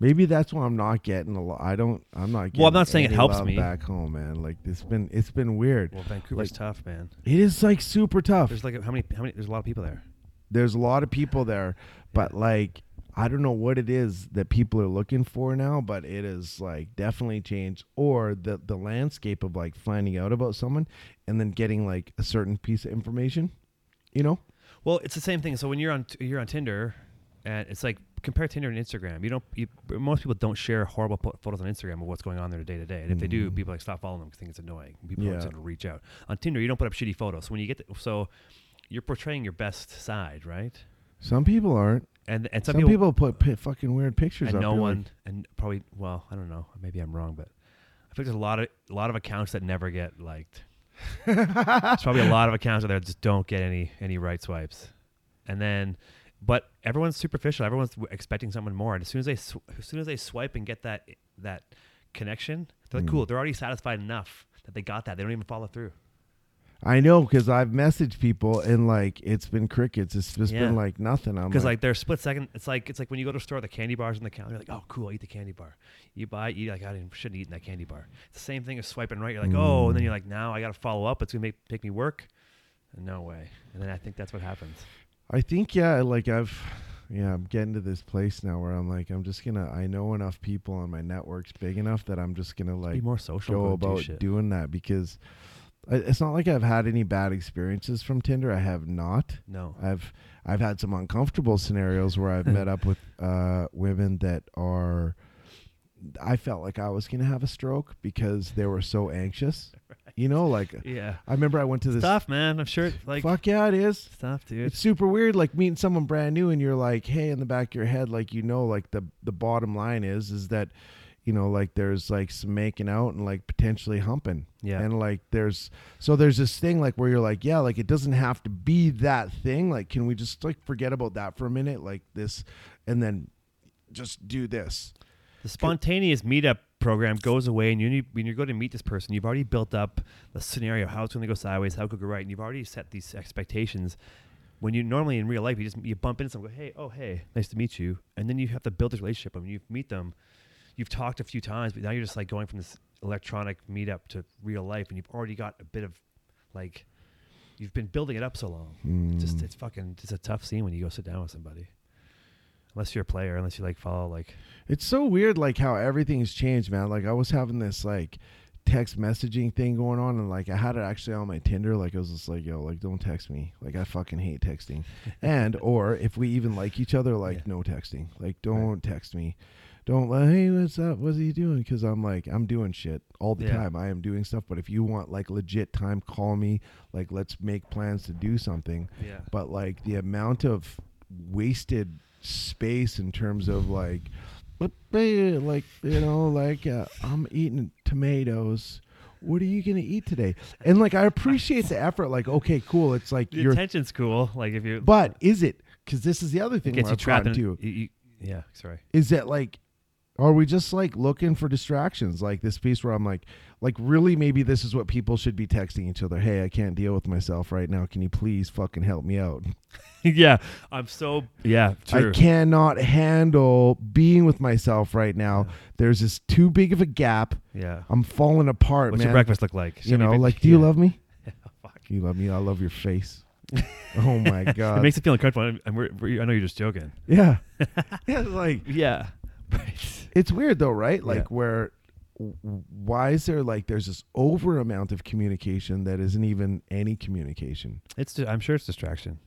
Maybe 0.00 0.26
that's 0.26 0.52
why 0.52 0.64
I'm 0.64 0.76
not 0.76 1.02
getting 1.02 1.34
a 1.36 1.42
lot. 1.42 1.60
I 1.60 1.74
don't. 1.76 2.02
I'm 2.14 2.30
not. 2.32 2.44
Getting 2.44 2.60
Well, 2.60 2.68
I'm 2.68 2.74
not 2.74 2.86
saying 2.88 3.06
it 3.06 3.10
helps 3.10 3.42
me. 3.42 3.56
back 3.56 3.82
home, 3.82 4.12
man. 4.12 4.36
Like 4.42 4.56
it's 4.64 4.82
been 4.82 5.10
it's 5.12 5.30
been 5.30 5.56
weird. 5.56 5.92
well, 5.92 6.04
Vancouver's 6.04 6.50
Like- 6.52 6.58
tough, 6.58 6.86
man. 6.86 7.10
It 7.24 7.32
is 7.40 7.62
like 7.62 7.80
super 7.80 8.22
tough. 8.22 8.48
There's 8.50 8.62
like 8.64 8.80
how 8.82 8.90
many? 8.92 9.04
How 9.14 9.22
many? 9.22 9.32
There's 9.34 9.48
a 9.48 9.50
lot 9.50 9.58
of 9.58 9.64
people 9.64 9.82
there. 9.82 10.02
There's 10.50 10.74
a 10.74 10.78
lot 10.78 11.02
of 11.02 11.10
people 11.10 11.44
there, 11.44 11.74
but 12.14 12.32
like 12.32 12.82
I 13.18 13.26
don't 13.28 13.42
know 13.42 13.50
what 13.50 13.78
it 13.78 13.90
is 13.90 14.28
that 14.28 14.48
people 14.48 14.80
are 14.80 14.86
looking 14.86 15.24
for 15.24 15.56
now, 15.56 15.80
but 15.80 16.04
it 16.04 16.24
is 16.24 16.60
like 16.60 16.94
definitely 16.94 17.40
changed. 17.40 17.84
Or 17.96 18.34
the 18.40 18.60
the 18.64 18.76
landscape 18.76 19.42
of 19.42 19.56
like 19.56 19.74
finding 19.74 20.16
out 20.16 20.32
about 20.32 20.54
someone 20.54 20.86
and 21.26 21.40
then 21.40 21.50
getting 21.50 21.84
like 21.84 22.12
a 22.16 22.22
certain 22.22 22.56
piece 22.58 22.84
of 22.84 22.92
information. 22.92 23.50
You 24.12 24.22
know? 24.22 24.38
Well, 24.84 25.00
it's 25.02 25.14
the 25.16 25.20
same 25.20 25.40
thing. 25.42 25.56
So 25.56 25.68
when 25.68 25.78
you're 25.80 25.92
on 25.92 26.06
you're 26.20 26.38
on 26.40 26.46
Tinder, 26.46 26.94
and 27.44 27.66
it's 27.68 27.82
like 27.82 27.98
compare 28.22 28.46
Tinder 28.48 28.68
and 28.68 28.78
Instagram. 28.78 29.22
You 29.24 29.30
don't. 29.30 29.44
You, 29.54 29.66
most 29.90 30.20
people 30.22 30.34
don't 30.34 30.54
share 30.56 30.84
horrible 30.84 31.16
po- 31.18 31.34
photos 31.40 31.60
on 31.60 31.66
Instagram 31.66 31.94
of 31.94 32.02
what's 32.02 32.22
going 32.22 32.38
on 32.38 32.50
there 32.50 32.62
day 32.64 32.76
to 32.78 32.86
day. 32.86 33.02
And 33.02 33.10
if 33.10 33.18
they 33.18 33.26
do, 33.28 33.50
Mm. 33.50 33.56
people 33.56 33.74
like 33.74 33.80
stop 33.80 34.00
following 34.00 34.20
them 34.20 34.28
because 34.28 34.38
think 34.38 34.50
it's 34.50 34.58
annoying. 34.60 34.96
People 35.08 35.24
Yeah. 35.24 35.38
of 35.44 35.64
reach 35.64 35.84
out 35.84 36.02
on 36.28 36.36
Tinder. 36.38 36.60
You 36.60 36.68
don't 36.68 36.76
put 36.78 36.86
up 36.86 36.92
shitty 36.94 37.16
photos. 37.16 37.46
So 37.46 37.50
when 37.52 37.60
you 37.60 37.66
get 37.66 37.78
the, 37.78 37.84
so 37.98 38.28
you're 38.88 39.02
portraying 39.02 39.42
your 39.44 39.52
best 39.52 39.90
side, 39.90 40.46
right? 40.46 40.76
Some 41.20 41.44
people 41.44 41.72
aren't. 41.76 42.08
And 42.26 42.48
and 42.52 42.64
Some, 42.64 42.76
people, 42.76 43.12
put 43.14 43.38
pi 43.38 43.54
fucking 43.54 43.94
weird 43.94 44.14
pictures 44.16 44.48
and 44.48 44.56
up. 44.58 44.62
no 44.62 44.72
You're 44.74 44.82
one 44.82 45.06
and 45.24 45.48
probably 45.56 45.82
well 45.96 46.26
I 46.30 46.34
don't 46.34 46.50
know 46.50 46.66
maybe 46.82 46.98
I'm 47.00 47.16
wrong 47.16 47.34
but 47.34 47.48
I 48.12 48.14
think 48.14 48.26
there's 48.26 48.34
a 48.34 48.38
lot 48.38 48.58
of 48.58 48.68
a 48.90 48.94
lot 48.94 49.08
of 49.08 49.16
accounts 49.16 49.52
that 49.52 49.62
never 49.62 49.90
get 49.90 50.20
liked. 50.20 50.64
like- 51.26 51.36
There's 51.54 52.02
probably 52.02 52.20
a 52.20 52.28
lot 52.30 52.48
of 52.48 52.54
accounts 52.54 52.84
out 52.84 52.88
there 52.88 53.00
that 53.00 53.06
just 53.06 53.20
don't 53.22 53.46
get 53.46 53.60
any 53.62 53.92
any 54.00 54.18
right 54.18 54.42
swipes. 54.42 54.88
And 55.46 55.58
then 55.60 55.96
but 56.42 56.70
everyone's 56.84 57.16
superficial. 57.16 57.64
Everyone's 57.64 57.90
w- 57.92 58.06
expecting 58.12 58.52
someone 58.52 58.74
more, 58.74 58.94
and 58.94 59.00
as 59.02 59.08
soon 59.08 59.18
as 59.20 59.26
they 59.26 59.34
sw- 59.34 59.56
as 59.78 59.86
soon 59.86 59.98
as 59.98 60.06
they 60.06 60.16
swipe 60.16 60.54
and 60.54 60.66
get 60.66 60.82
that 60.82 61.08
that 61.38 61.62
connection, 62.14 62.68
they're 62.90 63.00
like, 63.00 63.08
Mm. 63.08 63.12
cool. 63.12 63.26
They're 63.26 63.36
already 63.38 63.52
satisfied 63.54 64.00
enough 64.00 64.46
that 64.64 64.74
they 64.74 64.82
got 64.82 65.06
that. 65.06 65.16
They 65.16 65.22
don't 65.22 65.32
even 65.32 65.44
follow 65.44 65.66
through. 65.66 65.92
I 66.84 67.00
know 67.00 67.22
because 67.22 67.48
I've 67.48 67.70
messaged 67.70 68.20
people 68.20 68.60
and 68.60 68.86
like 68.86 69.20
it's 69.22 69.46
been 69.48 69.66
crickets. 69.66 70.14
It's 70.14 70.34
just 70.34 70.52
Yeah. 70.52 70.60
been 70.60 70.76
like 70.76 71.00
nothing. 71.00 71.36
I'm 71.36 71.48
Because 71.48 71.64
like, 71.64 71.72
like, 71.72 71.80
they're 71.80 71.94
split 71.94 72.20
second. 72.20 72.48
It's 72.54 72.68
like 72.68 72.88
it's 72.88 73.00
like 73.00 73.10
when 73.10 73.18
you 73.18 73.24
go 73.24 73.32
to 73.32 73.38
a 73.38 73.40
store, 73.40 73.60
the 73.60 73.66
candy 73.66 73.96
bars 73.96 74.16
in 74.18 74.22
the 74.24 74.30
counter. 74.30 74.52
You're 74.52 74.60
like, 74.60 74.70
oh, 74.70 74.84
cool, 74.86 75.08
I 75.08 75.12
eat 75.14 75.20
the 75.20 75.26
candy 75.26 75.50
bar. 75.52 75.76
You 76.14 76.28
buy, 76.28 76.50
it, 76.50 76.56
you 76.56 76.70
like, 76.70 76.84
I 76.84 76.92
didn't, 76.92 77.14
shouldn't 77.14 77.40
eaten 77.40 77.52
that 77.52 77.62
candy 77.64 77.84
bar. 77.84 78.06
It's 78.28 78.38
the 78.38 78.44
same 78.44 78.62
thing 78.62 78.78
as 78.78 78.86
swiping 78.86 79.18
right. 79.18 79.34
You're 79.34 79.42
like, 79.44 79.54
oh, 79.56 79.88
and 79.88 79.96
then 79.96 80.02
Mm. 80.02 80.04
you're 80.04 80.12
like, 80.12 80.26
now 80.26 80.54
I 80.54 80.60
got 80.60 80.72
to 80.72 80.78
follow 80.80 81.04
up. 81.04 81.20
It's 81.20 81.32
gonna 81.32 81.42
make 81.42 81.56
make 81.70 81.82
me 81.82 81.90
work. 81.90 82.28
No 82.96 83.22
way. 83.22 83.50
And 83.74 83.82
then 83.82 83.90
I 83.90 83.96
think 83.96 84.14
that's 84.16 84.32
what 84.32 84.42
happens. 84.42 84.76
I 85.30 85.40
think 85.40 85.74
yeah, 85.74 86.00
like 86.02 86.28
I've 86.28 86.56
yeah, 87.10 87.34
I'm 87.34 87.44
getting 87.44 87.74
to 87.74 87.80
this 87.80 88.02
place 88.02 88.42
now 88.44 88.60
where 88.60 88.70
I'm 88.70 88.88
like 88.88 89.10
I'm 89.10 89.24
just 89.24 89.44
gonna 89.44 89.68
I 89.70 89.86
know 89.88 90.14
enough 90.14 90.40
people 90.40 90.80
and 90.82 90.90
my 90.92 91.02
network's 91.02 91.52
big 91.58 91.76
enough 91.76 92.04
that 92.06 92.18
I'm 92.20 92.34
just 92.34 92.56
gonna 92.56 92.76
like 92.78 92.94
Be 92.94 93.00
more 93.00 93.18
social. 93.18 93.54
go 93.54 93.72
about 93.72 94.08
doing 94.20 94.48
that 94.50 94.70
because 94.70 95.18
it's 95.90 96.20
not 96.20 96.32
like 96.32 96.48
I've 96.48 96.62
had 96.62 96.86
any 96.86 97.02
bad 97.02 97.32
experiences 97.32 98.02
from 98.02 98.20
Tinder. 98.20 98.52
I 98.52 98.58
have 98.60 98.86
not. 98.86 99.38
No. 99.46 99.74
I've 99.82 100.12
I've 100.46 100.60
had 100.60 100.80
some 100.80 100.92
uncomfortable 100.94 101.58
scenarios 101.58 102.18
where 102.18 102.30
I've 102.30 102.46
met 102.46 102.68
up 102.68 102.84
with 102.84 102.98
uh, 103.18 103.66
women 103.72 104.18
that 104.18 104.44
are. 104.54 105.16
I 106.22 106.36
felt 106.36 106.62
like 106.62 106.78
I 106.78 106.90
was 106.90 107.08
gonna 107.08 107.24
have 107.24 107.42
a 107.42 107.48
stroke 107.48 107.96
because 108.02 108.52
they 108.52 108.66
were 108.66 108.82
so 108.82 109.10
anxious. 109.10 109.72
You 110.16 110.28
know, 110.28 110.48
like 110.48 110.74
Yeah. 110.84 111.14
I 111.28 111.32
remember 111.32 111.60
I 111.60 111.64
went 111.64 111.82
to 111.82 111.92
this. 111.92 112.00
Stuff, 112.00 112.28
man. 112.28 112.58
I'm 112.58 112.66
sure. 112.66 112.92
Like 113.06 113.22
Fuck 113.22 113.46
yeah, 113.46 113.68
it 113.68 113.74
is. 113.74 113.98
stuff, 113.98 114.44
dude. 114.46 114.66
It's 114.66 114.76
super 114.78 115.06
weird, 115.06 115.36
like 115.36 115.54
meeting 115.54 115.76
someone 115.76 116.06
brand 116.06 116.34
new, 116.34 116.50
and 116.50 116.60
you're 116.60 116.74
like, 116.74 117.06
hey, 117.06 117.30
in 117.30 117.38
the 117.38 117.46
back 117.46 117.68
of 117.68 117.74
your 117.76 117.84
head, 117.84 118.08
like 118.08 118.34
you 118.34 118.42
know, 118.42 118.66
like 118.66 118.90
the 118.90 119.04
the 119.22 119.30
bottom 119.30 119.76
line 119.76 120.02
is 120.02 120.32
is 120.32 120.48
that, 120.48 120.70
you 121.28 121.34
know, 121.34 121.50
like 121.50 121.74
there's 121.74 122.08
like 122.08 122.30
some 122.30 122.54
making 122.54 122.88
out 122.88 123.10
and 123.12 123.22
like 123.26 123.46
potentially 123.46 123.98
humping, 123.98 124.46
Yeah. 124.62 124.80
and 124.80 124.98
like 124.98 125.20
there's 125.30 125.70
so 125.98 126.16
there's 126.16 126.38
this 126.38 126.58
thing 126.58 126.80
like 126.80 126.94
where 126.94 127.10
you're 127.10 127.20
like, 127.20 127.44
yeah, 127.44 127.58
like 127.58 127.76
it 127.76 127.86
doesn't 127.86 128.14
have 128.14 128.42
to 128.44 128.48
be 128.50 128.88
that 128.88 129.30
thing. 129.30 129.68
Like, 129.70 129.90
can 129.90 130.06
we 130.06 130.14
just 130.14 130.42
like 130.42 130.56
forget 130.64 130.90
about 130.94 131.12
that 131.14 131.36
for 131.36 131.44
a 131.44 131.50
minute, 131.50 131.84
like 131.84 132.00
this, 132.14 132.44
and 132.86 133.02
then 133.02 133.28
just 133.92 134.26
do 134.26 134.46
this? 134.48 134.94
The 135.42 135.50
spontaneous 135.50 136.22
meetup 136.22 136.60
program 136.78 137.16
goes 137.16 137.46
away, 137.46 137.72
and 137.72 137.80
you 137.80 137.90
need, 137.90 138.06
when 138.12 138.24
you 138.24 138.32
go 138.32 138.46
to 138.46 138.54
meet 138.54 138.72
this 138.72 138.80
person, 138.82 139.12
you've 139.12 139.26
already 139.26 139.42
built 139.44 139.74
up 139.74 140.00
the 140.32 140.40
scenario 140.40 140.86
how 140.86 141.04
it's 141.04 141.12
going 141.12 141.20
to 141.20 141.28
go 141.28 141.34
sideways, 141.34 141.74
how 141.74 141.84
it 141.84 141.90
could 141.90 142.00
go 142.00 142.06
right, 142.06 142.22
and 142.22 142.30
you've 142.30 142.40
already 142.40 142.64
set 142.64 142.90
these 142.90 143.14
expectations. 143.14 143.98
When 144.60 144.72
you 144.72 144.82
normally 144.82 145.18
in 145.18 145.28
real 145.28 145.42
life, 145.42 145.58
you 145.58 145.64
just 145.64 145.76
you 145.84 145.94
bump 145.94 146.22
into 146.22 146.30
someone, 146.32 146.52
go, 146.52 146.56
hey, 146.56 146.72
oh 146.74 146.88
hey, 146.88 147.24
nice 147.36 147.48
to 147.48 147.58
meet 147.58 147.78
you, 147.78 147.98
and 148.16 148.30
then 148.30 148.38
you 148.38 148.48
have 148.48 148.62
to 148.62 148.70
build 148.70 148.92
this 148.92 149.00
relationship. 149.02 149.34
When 149.36 149.44
you 149.44 149.60
meet 149.68 149.90
them, 149.90 150.14
you've 150.78 150.88
talked 150.88 151.20
a 151.20 151.24
few 151.24 151.40
times, 151.42 151.74
but 151.74 151.82
now 151.82 151.90
you're 151.90 152.02
just 152.04 152.16
like 152.16 152.28
going 152.28 152.46
from 152.46 152.58
this 152.58 152.78
electronic 153.02 153.58
meetup 153.70 154.00
to 154.08 154.24
real 154.42 154.62
life, 154.64 154.88
and 154.88 154.96
you've 154.96 155.10
already 155.12 155.34
got 155.34 155.54
a 155.60 155.64
bit 155.64 155.84
of 155.84 155.92
like 156.54 156.86
you've 157.58 157.74
been 157.74 157.86
building 157.86 158.16
it 158.16 158.22
up 158.22 158.36
so 158.36 158.48
long. 158.48 158.76
It's 159.12 159.22
just 159.24 159.38
Mm. 159.38 159.42
it's 159.42 159.54
fucking 159.56 159.96
it's 160.02 160.12
a 160.12 160.18
tough 160.18 160.44
scene 160.44 160.64
when 160.64 160.72
you 160.72 160.82
go 160.82 160.88
sit 160.88 161.04
down 161.04 161.20
with 161.20 161.30
somebody. 161.32 161.66
Unless 162.74 162.94
you're 162.94 163.02
a 163.02 163.04
player, 163.04 163.36
unless 163.36 163.58
you 163.58 163.64
like 163.64 163.78
follow 163.78 164.06
like 164.08 164.34
It's 164.68 164.84
so 164.84 165.04
weird, 165.04 165.36
like 165.36 165.58
how 165.58 165.74
everything's 165.74 166.32
changed, 166.32 166.70
man. 166.70 166.88
Like 166.88 167.04
I 167.04 167.12
was 167.12 167.30
having 167.30 167.58
this 167.58 167.84
like 167.84 168.18
text 168.66 168.98
messaging 169.00 169.52
thing 169.52 169.76
going 169.76 169.98
on, 169.98 170.18
and 170.18 170.28
like 170.30 170.48
I 170.48 170.56
had 170.56 170.76
it 170.76 170.80
actually 170.80 171.14
on 171.14 171.26
my 171.26 171.38
Tinder. 171.38 171.76
Like 171.76 171.94
I 171.94 171.98
was 171.98 172.10
just 172.10 172.28
like, 172.28 172.44
yo, 172.44 172.60
like 172.60 172.78
don't 172.78 173.00
text 173.00 173.30
me. 173.30 173.54
Like 173.60 173.74
I 173.74 173.84
fucking 173.84 174.18
hate 174.20 174.40
texting. 174.42 174.84
and 175.22 175.56
or 175.60 175.96
if 175.96 176.16
we 176.16 176.28
even 176.28 176.54
like 176.54 176.78
each 176.78 176.94
other, 176.94 177.16
like 177.16 177.38
Yeah. 177.38 177.42
no 177.46 177.62
texting. 177.62 178.08
Like 178.20 178.36
don't 178.42 178.82
text 178.82 179.14
me. 179.14 179.36
Don't 179.88 180.10
like, 180.10 180.28
hey, 180.28 180.50
what's 180.50 180.78
up? 180.78 180.98
What's 180.98 181.16
he 181.16 181.32
doing? 181.32 181.60
Because 181.60 181.82
I'm 181.82 182.02
like, 182.02 182.26
I'm 182.26 182.44
doing 182.44 182.72
shit 182.72 183.00
all 183.20 183.34
the 183.34 183.46
Yeah. 183.46 183.56
time. 183.56 183.74
I 183.74 183.88
am 183.88 184.02
doing 184.02 184.22
stuff. 184.22 184.44
But 184.46 184.58
if 184.58 184.68
you 184.68 184.84
want 184.84 185.10
like 185.10 185.30
legit 185.30 185.72
time, 185.72 186.02
call 186.02 186.36
me. 186.36 186.60
Like 186.92 187.10
let's 187.10 187.38
make 187.40 187.70
plans 187.70 188.02
to 188.02 188.12
do 188.12 188.36
something 188.36 188.90
yeah. 189.02 189.20
but 189.30 189.48
like 189.48 189.82
the 189.84 189.94
amount 189.94 190.44
of 190.44 190.76
wasted 191.30 192.00
space 192.20 192.98
in 192.98 193.12
terms 193.12 193.48
of 193.48 193.70
like 193.70 194.10
but 194.58 194.72
like 194.92 195.64
you 195.82 196.00
know 196.00 196.28
like 196.28 196.66
uh, 196.66 196.84
i'm 197.02 197.26
eating 197.30 197.70
tomatoes 197.84 198.80
what 199.20 199.40
are 199.40 199.44
you 199.46 199.62
gonna 199.62 199.78
eat 199.78 200.04
today 200.04 200.34
and 200.64 200.78
like 200.78 200.92
i 200.94 201.04
appreciate 201.04 201.66
the 201.66 201.80
effort 201.80 202.08
like 202.08 202.26
okay 202.28 202.60
cool 202.60 202.92
it's 202.92 203.12
like 203.12 203.30
The 203.30 203.38
you're 203.42 203.52
attention's 203.52 203.92
cool. 203.92 204.30
Like 204.34 204.52
if 204.52 204.64
you 204.66 204.80
but 204.82 205.16
is 205.20 205.42
it 205.42 205.62
because 205.84 206.02
this 206.02 206.22
is 206.22 206.32
the 206.32 206.40
other 206.42 206.58
thing 206.58 206.74
gets 206.74 206.84
where 206.86 206.90
you 206.90 206.94
I've 206.94 206.98
trapped 206.98 207.26
in 207.28 207.34
to 207.34 207.40
you, 207.40 207.58
you- 207.60 207.88
yeah, 208.20 208.42
sorry. 208.52 208.80
is 208.92 209.10
that 209.10 209.28
like 209.28 209.58
are 210.18 210.32
we 210.32 210.44
just 210.44 210.72
like 210.72 210.96
looking 210.96 211.34
for 211.34 211.48
distractions 211.48 212.20
like 212.20 212.40
this 212.40 212.58
piece 212.58 212.82
where 212.82 212.92
i'm 212.92 213.04
like 213.04 213.24
like 213.60 213.74
really 213.78 214.16
maybe 214.16 214.42
this 214.42 214.64
is 214.64 214.74
what 214.74 214.86
people 214.86 215.16
should 215.16 215.36
be 215.36 215.46
texting 215.46 215.88
each 215.88 216.02
other 216.02 216.18
hey 216.18 216.42
i 216.42 216.48
can't 216.48 216.74
deal 216.74 216.92
with 216.94 217.06
myself 217.06 217.52
right 217.52 217.70
now 217.70 217.86
can 217.86 218.02
you 218.02 218.08
please 218.08 218.48
fucking 218.50 218.82
help 218.82 219.04
me 219.04 219.18
out 219.18 219.42
yeah, 220.04 220.38
I'm 220.70 220.86
so 220.86 221.24
yeah, 221.42 221.74
true. 221.86 222.10
I 222.10 222.12
cannot 222.12 222.78
handle 222.78 223.76
being 223.92 224.24
with 224.24 224.40
myself 224.40 224.94
right 224.94 225.14
now. 225.16 225.46
There's 225.76 226.00
this 226.00 226.20
too 226.20 226.50
big 226.50 226.72
of 226.72 226.80
a 226.80 226.86
gap. 226.86 227.34
Yeah. 227.52 227.82
I'm 227.90 228.02
falling 228.04 228.48
apart, 228.48 228.92
What's 228.92 229.00
man. 229.00 229.08
your 229.08 229.12
breakfast 229.12 229.42
look 229.42 229.54
like? 229.54 229.84
You 229.84 229.98
know, 229.98 230.12
like, 230.12 230.40
do 230.40 230.48
you 230.48 230.58
love 230.58 230.78
me? 230.78 231.00
Fuck. 231.62 231.80
You 231.88 232.00
love 232.00 232.16
me. 232.16 232.30
I 232.30 232.36
love 232.36 232.60
your 232.60 232.70
face. 232.70 233.24
oh 233.96 234.18
my 234.18 234.44
god. 234.44 234.78
It 234.78 234.82
makes 234.82 234.96
it 234.96 235.04
feel 235.04 235.14
uncomfortable. 235.14 235.58
We're, 235.72 235.90
we're, 235.98 236.22
I 236.22 236.24
know 236.24 236.32
you're 236.32 236.42
just 236.42 236.58
joking. 236.58 236.92
yeah. 237.06 237.38
yeah. 238.06 238.20
Like 238.20 238.62
Yeah. 238.66 239.08
Right. 239.50 239.97
It's 240.14 240.32
weird 240.32 240.58
though, 240.58 240.70
right? 240.70 241.02
Like 241.02 241.18
Yeah. 241.18 241.24
where 241.36 241.70
why 242.84 243.10
is 243.10 243.26
there 243.26 243.42
like 243.44 243.66
there's 243.68 243.86
this 243.86 244.02
over 244.14 244.58
amount 244.58 244.90
of 244.90 245.04
communication 245.04 245.84
that 245.84 246.00
isn't 246.00 246.24
even 246.24 246.62
any 246.70 246.96
communication? 246.96 247.80
It's. 247.96 248.18
I'm 248.18 248.40
sure 248.40 248.56
it's 248.56 248.66
distraction. 248.66 249.18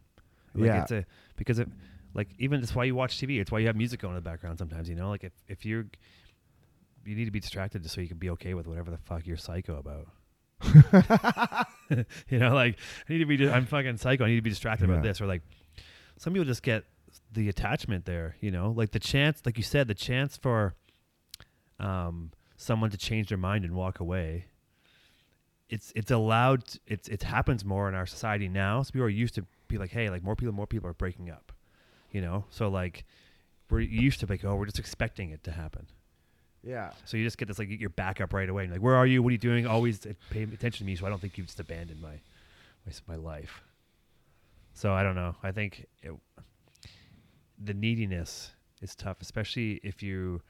Like 0.53 0.65
Yeah. 0.65 0.81
It's 0.81 0.91
a 0.91 1.05
because 1.37 1.59
it 1.59 1.69
like 2.13 2.27
even 2.37 2.59
that's 2.59 2.75
why 2.75 2.83
you 2.83 2.93
watch 2.95 3.17
TV. 3.17 3.39
It's 3.39 3.51
why 3.51 3.59
you 3.59 3.67
have 3.67 3.77
music 3.77 4.01
going 4.01 4.11
in 4.11 4.15
the 4.15 4.29
background 4.29 4.59
sometimes. 4.59 4.89
You 4.89 4.95
know, 4.95 5.09
like 5.09 5.23
if 5.23 5.31
if 5.47 5.65
you're 5.65 5.85
you 7.05 7.15
need 7.15 7.25
to 7.25 7.31
be 7.31 7.39
distracted 7.39 7.81
just 7.83 7.95
so 7.95 8.01
you 8.01 8.07
can 8.09 8.17
be 8.17 8.29
okay 8.31 8.53
with 8.53 8.67
whatever 8.67 8.91
the 8.91 8.97
fuck 8.97 9.25
you're 9.25 9.37
psycho 9.37 9.77
about. 9.77 10.07
you 12.29 12.39
know, 12.39 12.53
like 12.53 12.77
I 13.09 13.13
need 13.13 13.19
to 13.19 13.25
be. 13.25 13.49
I'm 13.49 13.65
fucking 13.65 13.97
psycho. 13.97 14.25
I 14.25 14.29
need 14.29 14.35
to 14.35 14.41
be 14.41 14.49
distracted 14.49 14.87
Yeah. 14.89 14.95
about 14.95 15.03
this, 15.03 15.21
or 15.21 15.25
like 15.27 15.41
some 16.17 16.33
people 16.33 16.45
just 16.45 16.61
get 16.63 16.83
the 17.31 17.49
attachment 17.49 18.05
there. 18.05 18.35
You 18.39 18.51
know, 18.51 18.71
like 18.71 18.91
the 18.91 18.99
chance, 18.99 19.41
like 19.45 19.57
you 19.57 19.63
said, 19.63 19.87
the 19.87 19.95
chance 19.95 20.37
for 20.37 20.75
um 21.79 22.31
someone 22.57 22.91
to 22.91 22.97
change 22.97 23.29
their 23.29 23.37
mind 23.37 23.65
and 23.65 23.73
walk 23.73 23.99
away. 23.99 24.45
It's 25.69 25.91
it's 25.95 26.11
allowed. 26.11 26.63
It's 26.85 27.07
it 27.07 27.23
happens 27.23 27.65
more 27.65 27.89
in 27.89 27.95
our 27.95 28.05
society 28.05 28.47
now. 28.47 28.83
So 28.83 28.91
people 28.91 29.05
are 29.05 29.09
used 29.09 29.35
to 29.35 29.45
be 29.67 29.77
like, 29.77 29.91
hey, 29.91 30.09
like 30.09 30.23
more 30.23 30.35
people, 30.35 30.53
more 30.53 30.67
people 30.67 30.89
are 30.89 30.93
breaking 30.93 31.29
up. 31.29 31.51
You 32.11 32.21
know, 32.21 32.45
so 32.49 32.67
like 32.67 33.05
we're 33.69 33.79
used 33.79 34.19
to 34.19 34.25
like, 34.25 34.43
oh, 34.43 34.55
we're 34.55 34.65
just 34.65 34.79
expecting 34.79 35.31
it 35.31 35.43
to 35.45 35.51
happen. 35.51 35.87
Yeah. 36.63 36.91
So 37.05 37.17
you 37.17 37.23
just 37.23 37.37
get 37.37 37.47
this 37.47 37.57
like 37.57 37.69
your 37.69 37.89
backup 37.89 38.33
right 38.33 38.47
away. 38.47 38.63
And 38.63 38.71
like, 38.71 38.81
where 38.81 38.95
are 38.95 39.07
you? 39.07 39.23
What 39.23 39.29
are 39.29 39.31
you 39.31 39.37
doing? 39.37 39.65
Always 39.65 40.05
pay 40.29 40.43
attention 40.43 40.79
to 40.79 40.83
me. 40.83 40.95
So 40.95 41.05
I 41.05 41.09
don't 41.09 41.19
think 41.19 41.37
you've 41.37 41.47
just 41.47 41.59
abandoned 41.59 42.01
my 42.01 42.19
my, 42.85 42.93
my 43.07 43.15
life. 43.15 43.61
So 44.73 44.93
I 44.93 45.03
don't 45.03 45.15
know. 45.15 45.35
I 45.41 45.51
think 45.51 45.87
it, 46.03 46.11
the 47.63 47.73
neediness 47.73 48.51
is 48.81 48.95
tough, 48.95 49.17
especially 49.21 49.79
if 49.83 50.01
you 50.01 50.41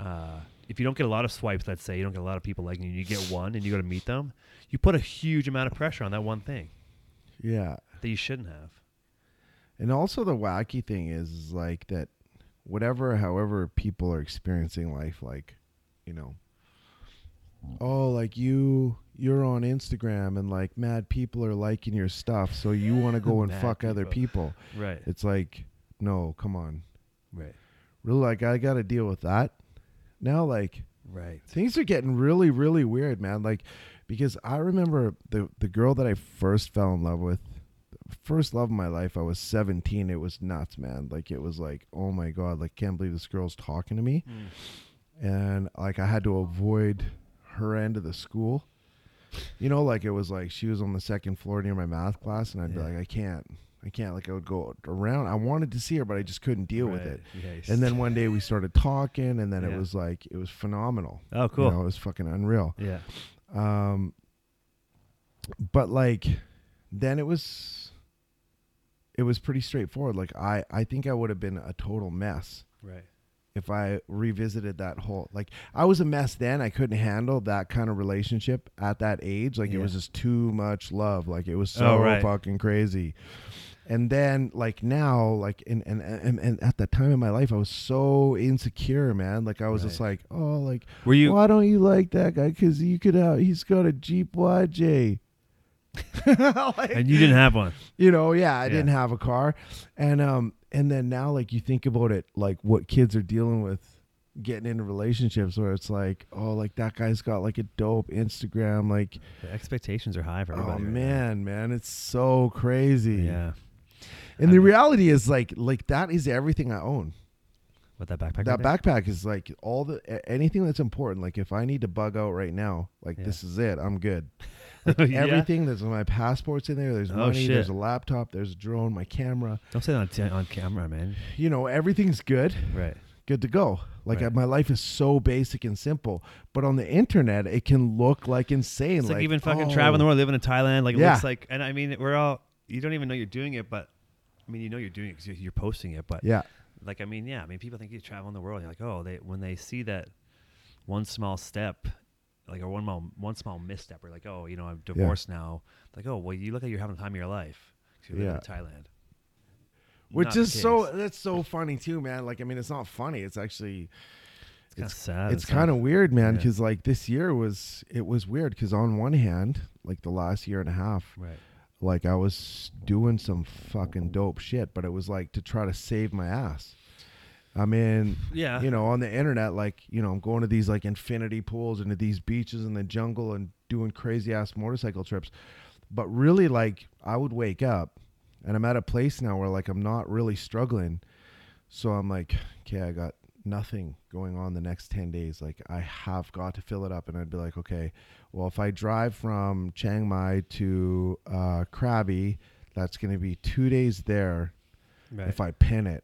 uh, 0.00 0.40
if 0.68 0.80
you 0.80 0.84
don't 0.84 0.96
get 0.96 1.06
a 1.06 1.08
lot 1.08 1.24
of 1.24 1.32
swipes. 1.32 1.68
Let's 1.68 1.82
say 1.82 1.96
you 1.98 2.02
don't 2.02 2.12
get 2.12 2.20
a 2.20 2.24
lot 2.24 2.36
of 2.36 2.42
people 2.42 2.64
liking 2.64 2.84
you. 2.84 2.90
You 2.90 3.04
get 3.04 3.18
one, 3.30 3.54
and 3.54 3.64
you 3.64 3.70
go 3.70 3.76
to 3.76 3.82
meet 3.82 4.06
them. 4.06 4.32
You 4.70 4.78
put 4.78 4.94
a 4.94 4.98
huge 4.98 5.46
amount 5.46 5.70
of 5.70 5.74
pressure 5.76 6.02
on 6.04 6.10
that 6.12 6.24
one 6.24 6.40
thing 6.40 6.70
Yeah. 7.40 7.76
that 8.00 8.08
you 8.08 8.16
shouldn't 8.16 8.48
have. 8.48 8.70
And 9.78 9.92
also 9.92 10.24
the 10.24 10.36
wacky 10.36 10.84
thing 10.84 11.08
is, 11.08 11.30
is 11.30 11.52
like 11.52 11.86
that 11.88 12.08
whatever 12.64 13.16
however 13.16 13.68
people 13.68 14.12
are 14.12 14.20
experiencing 14.20 14.92
life 14.94 15.22
like, 15.22 15.56
you 16.06 16.12
know, 16.12 16.34
oh 17.80 18.10
like 18.10 18.36
you 18.36 18.96
you're 19.16 19.44
on 19.44 19.62
Instagram 19.62 20.38
and 20.38 20.50
like 20.50 20.76
mad 20.76 21.08
people 21.08 21.44
are 21.44 21.54
liking 21.54 21.94
your 21.94 22.08
stuff 22.08 22.52
so 22.54 22.72
you 22.72 22.94
want 22.96 23.14
to 23.14 23.20
go 23.20 23.42
and 23.44 23.52
fuck 23.54 23.84
other 23.84 24.06
people. 24.06 24.54
Right. 24.76 25.00
It's 25.06 25.22
like 25.24 25.64
no, 26.04 26.34
come 26.38 26.54
on. 26.56 26.82
Right. 27.32 27.54
Really 28.04 28.20
like 28.20 28.42
I 28.42 28.58
got 28.58 28.74
to 28.74 28.82
deal 28.82 29.06
with 29.06 29.22
that. 29.22 29.52
Now 30.20 30.44
like 30.44 30.82
Right. 31.12 31.40
things 31.46 31.76
are 31.76 31.84
getting 31.84 32.14
really 32.16 32.50
really 32.50 32.84
weird, 32.84 33.20
man. 33.20 33.42
Like 33.42 33.62
because 34.06 34.36
I 34.44 34.56
remember 34.58 35.14
the 35.30 35.48
the 35.58 35.68
girl 35.68 35.94
that 35.94 36.06
I 36.06 36.14
first 36.14 36.72
fell 36.72 36.94
in 36.94 37.02
love 37.02 37.18
with 37.20 37.40
first 38.22 38.54
love 38.54 38.64
of 38.64 38.70
my 38.70 38.86
life, 38.88 39.16
I 39.16 39.22
was 39.22 39.38
17. 39.38 40.10
It 40.10 40.20
was 40.20 40.40
nuts, 40.42 40.76
man. 40.78 41.08
Like 41.10 41.30
it 41.30 41.40
was 41.40 41.58
like, 41.58 41.86
oh 41.92 42.12
my 42.12 42.30
god, 42.30 42.60
like 42.60 42.74
can't 42.76 42.96
believe 42.96 43.12
this 43.12 43.26
girl's 43.26 43.56
talking 43.56 43.96
to 43.96 44.02
me. 44.02 44.24
Mm. 44.28 45.26
And 45.26 45.68
like 45.78 45.98
I 45.98 46.06
had 46.06 46.24
to 46.24 46.38
avoid 46.38 47.04
her 47.54 47.76
end 47.76 47.96
of 47.96 48.02
the 48.02 48.12
school. 48.12 48.64
You 49.58 49.68
know, 49.68 49.82
like 49.82 50.04
it 50.04 50.10
was 50.10 50.30
like 50.30 50.50
she 50.50 50.66
was 50.66 50.80
on 50.82 50.92
the 50.92 51.00
second 51.00 51.38
floor 51.38 51.62
near 51.62 51.74
my 51.74 51.86
math 51.86 52.20
class, 52.20 52.54
and 52.54 52.62
I'd 52.62 52.74
be 52.74 52.80
like, 52.80 52.96
I 52.96 53.04
can't, 53.04 53.44
I 53.84 53.90
can't. 53.90 54.14
Like 54.14 54.28
I 54.28 54.32
would 54.32 54.46
go 54.46 54.74
around. 54.88 55.26
I 55.26 55.34
wanted 55.34 55.72
to 55.72 55.80
see 55.80 55.96
her, 55.98 56.04
but 56.04 56.16
I 56.16 56.22
just 56.22 56.40
couldn't 56.40 56.66
deal 56.66 56.86
with 56.86 57.02
it. 57.06 57.20
Yeah, 57.34 57.52
you 57.52 57.62
And 57.68 57.82
then 57.82 57.98
one 57.98 58.14
day 58.14 58.28
we 58.28 58.40
started 58.40 58.72
talking, 58.72 59.38
and 59.40 59.52
then 59.52 59.62
Yeah. 59.62 59.70
it 59.74 59.78
was 59.78 59.94
like 59.94 60.26
it 60.30 60.36
was 60.36 60.48
phenomenal. 60.50 61.20
oh, 61.32 61.42
You 61.42 61.48
cool. 61.50 61.70
know, 61.70 61.82
it 61.82 61.84
was 61.84 61.96
fucking 61.98 62.26
unreal. 62.26 62.74
Yeah. 62.78 63.00
Um, 63.54 64.14
but 65.72 65.90
like, 65.90 66.26
then 66.90 67.18
it 67.18 67.26
was, 67.26 67.90
it 69.16 69.22
was 69.24 69.38
pretty 69.38 69.60
straightforward. 69.60 70.16
Like 70.16 70.34
I, 70.34 70.64
I 70.70 70.84
think 70.84 71.06
I 71.06 71.12
would 71.12 71.30
have 71.30 71.40
been 71.40 71.58
a 71.58 71.74
total 71.74 72.10
mess 72.10 72.64
Right. 72.82 73.04
if 73.54 73.68
I 73.70 74.00
revisited 74.08 74.78
that 74.78 74.98
whole. 75.00 75.28
Like 75.32 75.50
I 75.74 75.84
was 75.84 76.00
a 76.00 76.04
mess 76.04 76.34
then. 76.34 76.62
I 76.62 76.70
couldn't 76.70 76.98
handle 76.98 77.40
that 77.42 77.68
kind 77.68 77.90
of 77.90 77.98
relationship 77.98 78.70
at 78.80 78.98
that 79.00 79.20
age. 79.22 79.58
Like 79.58 79.70
it 79.70 79.78
was 79.78 79.92
just 79.92 80.14
too 80.14 80.50
much 80.52 80.90
love. 80.90 81.28
Like 81.28 81.46
it 81.46 81.56
was 81.56 81.70
so 81.70 81.86
Oh, 81.86 81.98
right. 81.98 82.22
fucking 82.22 82.58
crazy. 82.58 83.14
And 83.86 84.08
then 84.08 84.50
like 84.54 84.82
now, 84.82 85.28
like 85.28 85.62
and, 85.66 85.82
and 85.86 86.00
and 86.00 86.38
and 86.38 86.62
at 86.62 86.78
that 86.78 86.90
time 86.90 87.12
in 87.12 87.18
my 87.20 87.30
life, 87.30 87.52
I 87.52 87.56
was 87.56 87.68
so 87.68 88.36
insecure, 88.36 89.12
man. 89.14 89.44
Like 89.44 89.60
I 89.60 89.68
was 89.68 89.82
just 89.82 90.00
like, 90.00 90.20
oh, 90.30 90.58
like 90.58 90.86
Were 91.04 91.12
you? 91.14 91.32
why 91.34 91.46
don't 91.46 91.68
you 91.68 91.78
like 91.80 92.10
that 92.12 92.34
guy? 92.34 92.48
Because 92.48 92.80
you 92.82 92.98
could 92.98 93.14
have. 93.14 93.38
He's 93.40 93.62
got 93.62 93.84
a 93.86 93.92
Jeep 93.92 94.32
YJ. 94.36 95.18
Like, 96.26 96.94
and 96.94 97.06
you 97.08 97.18
didn't 97.18 97.36
have 97.36 97.54
one. 97.54 97.72
you 97.96 98.10
know, 98.10 98.32
yeah, 98.32 98.58
I 98.58 98.64
Yeah. 98.64 98.70
didn't 98.70 98.88
have 98.88 99.12
a 99.12 99.18
car, 99.18 99.54
and 99.96 100.20
um, 100.20 100.54
and 100.72 100.90
then 100.90 101.08
now, 101.08 101.30
like 101.30 101.52
you 101.52 101.60
think 101.60 101.86
about 101.86 102.10
it, 102.10 102.24
like 102.34 102.58
what 102.62 102.88
kids 102.88 103.14
are 103.14 103.22
dealing 103.22 103.62
with, 103.62 103.80
getting 104.42 104.68
into 104.68 104.82
relationships 104.82 105.56
where 105.58 105.72
it's 105.72 105.90
like, 105.90 106.26
oh, 106.32 106.54
like 106.54 106.74
that 106.76 106.94
guy's 106.94 107.22
got 107.22 107.42
like 107.42 107.58
a 107.58 107.62
dope 107.76 108.08
Instagram, 108.08 108.90
like, 108.90 109.18
The 109.42 109.52
expectations 109.52 110.16
are 110.16 110.22
high 110.22 110.44
for 110.44 110.54
oh 110.54 110.60
everybody. 110.60 110.84
right 110.84 110.92
now. 110.92 111.00
man, 111.00 111.44
man, 111.44 111.72
it's 111.72 111.90
so 111.92 112.50
crazy. 112.54 113.16
Yeah. 113.22 113.52
And 114.38 114.48
I 114.48 114.52
the 114.52 114.58
mean- 114.58 114.62
reality 114.62 115.08
is 115.08 115.28
like, 115.28 115.52
like 115.56 115.86
that 115.88 116.10
is 116.10 116.26
everything 116.28 116.72
I 116.72 116.80
own. 116.80 117.12
With 117.98 118.08
that 118.08 118.18
backpack. 118.18 118.44
that 118.46 118.60
right 118.64 118.82
backpack 118.82 119.06
is 119.06 119.24
like 119.24 119.54
all 119.62 119.84
the 119.84 120.00
a- 120.08 120.28
anything 120.28 120.66
that's 120.66 120.80
important. 120.80 121.22
Like 121.22 121.38
if 121.38 121.52
I 121.52 121.64
need 121.64 121.82
to 121.82 121.88
bug 121.88 122.16
out 122.16 122.32
right 122.32 122.52
now, 122.52 122.88
like 123.04 123.18
Yeah. 123.18 123.24
this 123.24 123.44
is 123.44 123.58
it. 123.58 123.78
I'm 123.78 123.98
good. 123.98 124.28
Like 124.86 125.08
yeah. 125.12 125.22
everything. 125.22 125.64
There's 125.64 125.82
my 125.82 126.04
passports 126.04 126.68
in 126.68 126.76
there. 126.76 126.92
There's 126.92 127.10
Oh, 127.10 127.14
money. 127.16 127.46
There's 127.46 127.70
a 127.70 127.72
laptop. 127.72 128.32
There's 128.32 128.52
a 128.52 128.54
drone. 128.54 128.92
My 128.92 129.04
camera. 129.04 129.58
Don't 129.70 129.80
say 129.82 129.92
that 129.94 129.98
on, 129.98 130.08
t- 130.08 130.22
on 130.22 130.44
camera, 130.44 130.86
man. 130.90 131.16
You 131.38 131.48
know 131.48 131.64
everything's 131.68 132.20
good. 132.20 132.54
Right. 132.74 132.94
Good 133.24 133.40
to 133.42 133.48
go. 133.48 133.80
Like 134.04 134.20
Right. 134.20 134.26
uh, 134.26 134.30
my 134.32 134.44
life 134.44 134.68
is 134.70 134.80
so 134.80 135.20
basic 135.20 135.64
and 135.64 135.78
simple, 135.78 136.22
but 136.52 136.64
on 136.64 136.76
the 136.76 136.86
internet 136.86 137.46
it 137.46 137.64
can 137.64 137.96
look 137.96 138.28
like 138.28 138.52
insane. 138.52 138.98
It's 138.98 139.08
like, 139.08 139.22
even 139.22 139.40
fucking 139.40 139.70
oh, 139.70 139.72
traveling 139.72 140.00
the 140.00 140.04
world, 140.04 140.18
living 140.18 140.34
in 140.34 140.40
Thailand. 140.42 140.82
Like 140.84 140.96
it 140.96 141.00
Yeah. 141.00 141.12
looks 141.12 141.24
like, 141.24 141.46
and 141.48 141.62
I 141.62 141.72
mean, 141.72 141.96
we're 141.98 142.16
all. 142.16 142.42
You 142.66 142.82
don't 142.82 142.92
even 142.92 143.08
know 143.08 143.14
you're 143.14 143.24
doing 143.24 143.54
it, 143.54 143.70
but 143.70 143.88
I 144.46 144.50
mean, 144.50 144.62
you 144.62 144.68
know 144.68 144.76
you're 144.76 144.90
doing 144.90 145.10
it 145.10 145.16
because 145.16 145.40
you're 145.40 145.52
posting 145.52 145.92
it. 145.92 146.06
But 146.06 146.22
Yeah. 146.24 146.42
like, 146.84 147.00
I 147.00 147.04
mean, 147.04 147.26
yeah, 147.26 147.42
I 147.42 147.46
mean, 147.46 147.58
people 147.58 147.78
think 147.78 147.92
you're 147.92 148.00
traveling 148.00 148.34
the 148.34 148.40
world. 148.40 148.60
You're 148.62 148.70
like, 148.70 148.80
oh, 148.80 149.02
they 149.02 149.16
when 149.16 149.40
they 149.40 149.56
see 149.56 149.82
that 149.84 150.08
one 150.86 151.04
small 151.04 151.36
step, 151.36 151.88
like 152.48 152.60
or 152.62 152.68
one 152.68 152.82
small 152.84 153.10
one 153.16 153.34
small 153.36 153.58
misstep, 153.58 154.04
or 154.04 154.10
like, 154.10 154.26
oh, 154.26 154.46
you 154.46 154.56
know, 154.56 154.66
I'm 154.66 154.82
divorced 154.84 155.28
now. 155.28 155.62
Like, 155.96 156.06
oh, 156.06 156.18
well, 156.18 156.34
you 156.34 156.52
look 156.52 156.62
like 156.62 156.70
you're 156.70 156.80
having 156.80 156.96
the 156.96 157.02
time 157.02 157.12
of 157.12 157.16
your 157.16 157.26
life. 157.26 157.72
'cause 158.02 158.10
You're 158.10 158.18
living 158.18 158.34
in 158.34 158.40
Thailand. 158.42 158.84
Which 160.10 160.26
Not 160.26 160.36
is 160.36 160.60
so 160.60 160.90
that's 160.92 161.18
so 161.18 161.42
funny 161.42 161.76
too, 161.76 162.00
man. 162.00 162.24
Like 162.26 162.40
I 162.40 162.44
mean, 162.44 162.58
it's 162.58 162.70
not 162.70 162.86
funny. 162.86 163.20
It's 163.22 163.36
actually 163.36 163.88
It's 164.66 164.74
kind 164.76 164.86
of 164.86 164.92
sad. 164.92 165.32
it's 165.32 165.48
not- 165.48 165.54
kind 165.58 165.70
of 165.70 165.78
weird, 165.78 166.12
man. 166.12 166.34
yeah. 166.34 166.38
Because 166.38 166.60
like 166.60 166.82
this 166.84 167.08
year 167.08 167.34
was 167.34 167.82
it 167.90 168.06
was 168.06 168.26
weird. 168.26 168.50
Because 168.54 168.72
on 168.72 168.96
one 168.98 169.14
hand, 169.14 169.62
like 169.82 170.02
the 170.02 170.10
last 170.10 170.46
year 170.46 170.60
and 170.60 170.68
a 170.68 170.72
half, 170.72 171.14
right. 171.16 171.38
Like 171.80 172.06
I 172.06 172.14
was 172.14 172.70
doing 172.84 173.18
some 173.18 173.44
fucking 173.44 174.10
dope 174.10 174.38
shit, 174.38 174.72
but 174.74 174.84
it 174.84 174.92
was 174.92 175.08
like 175.08 175.32
to 175.32 175.42
try 175.42 175.66
to 175.66 175.74
save 175.74 176.12
my 176.12 176.26
ass. 176.26 176.74
I 177.56 177.66
mean, 177.66 178.16
Yeah. 178.32 178.60
you 178.60 178.70
know, 178.70 178.86
on 178.86 179.00
the 179.00 179.12
internet, 179.12 179.54
like 179.54 179.82
you 179.88 180.02
know, 180.02 180.10
I'm 180.12 180.20
going 180.20 180.40
to 180.40 180.46
these 180.46 180.68
like 180.68 180.84
infinity 180.84 181.40
pools 181.40 181.80
and 181.80 181.90
to 181.90 181.96
these 181.96 182.18
beaches 182.20 182.64
in 182.64 182.74
the 182.74 182.82
jungle 182.84 183.34
and 183.34 183.50
doing 183.68 183.90
crazy 183.90 184.32
ass 184.34 184.56
motorcycle 184.56 185.04
trips. 185.04 185.30
But 185.90 186.06
really, 186.08 186.48
like 186.48 186.88
I 187.04 187.16
would 187.16 187.32
wake 187.32 187.62
up, 187.62 188.00
and 188.44 188.56
I'm 188.56 188.64
at 188.64 188.76
a 188.76 188.82
place 188.82 189.20
now 189.20 189.36
where 189.36 189.48
like 189.48 189.68
I'm 189.68 189.82
not 189.82 190.08
really 190.10 190.34
struggling. 190.36 191.00
So 191.68 191.90
I'm 191.90 192.08
like, 192.08 192.34
okay, 192.66 192.82
I 192.82 192.92
got 192.92 193.14
nothing 193.44 193.96
going 194.12 194.36
on 194.36 194.54
the 194.54 194.60
next 194.60 194.90
10 194.90 195.10
days. 195.10 195.42
Like, 195.42 195.60
I 195.68 195.80
have 195.80 196.30
got 196.32 196.54
to 196.54 196.62
fill 196.62 196.84
it 196.84 196.92
up. 196.92 197.08
And 197.08 197.18
I'd 197.18 197.30
be 197.30 197.36
like, 197.36 197.56
okay, 197.58 197.92
well, 198.34 198.48
if 198.48 198.58
I 198.58 198.70
drive 198.72 199.14
from 199.14 199.72
Chiang 199.74 200.08
Mai 200.08 200.42
to 200.50 201.18
uh, 201.26 201.64
Krabi, 201.72 202.38
that's 202.74 202.96
going 202.96 203.12
to 203.12 203.18
be 203.18 203.36
two 203.36 203.68
days 203.68 204.02
there 204.02 204.52
Right. 205.12 205.28
if 205.28 205.40
I 205.40 205.52
pin 205.52 205.86
it, 205.86 206.02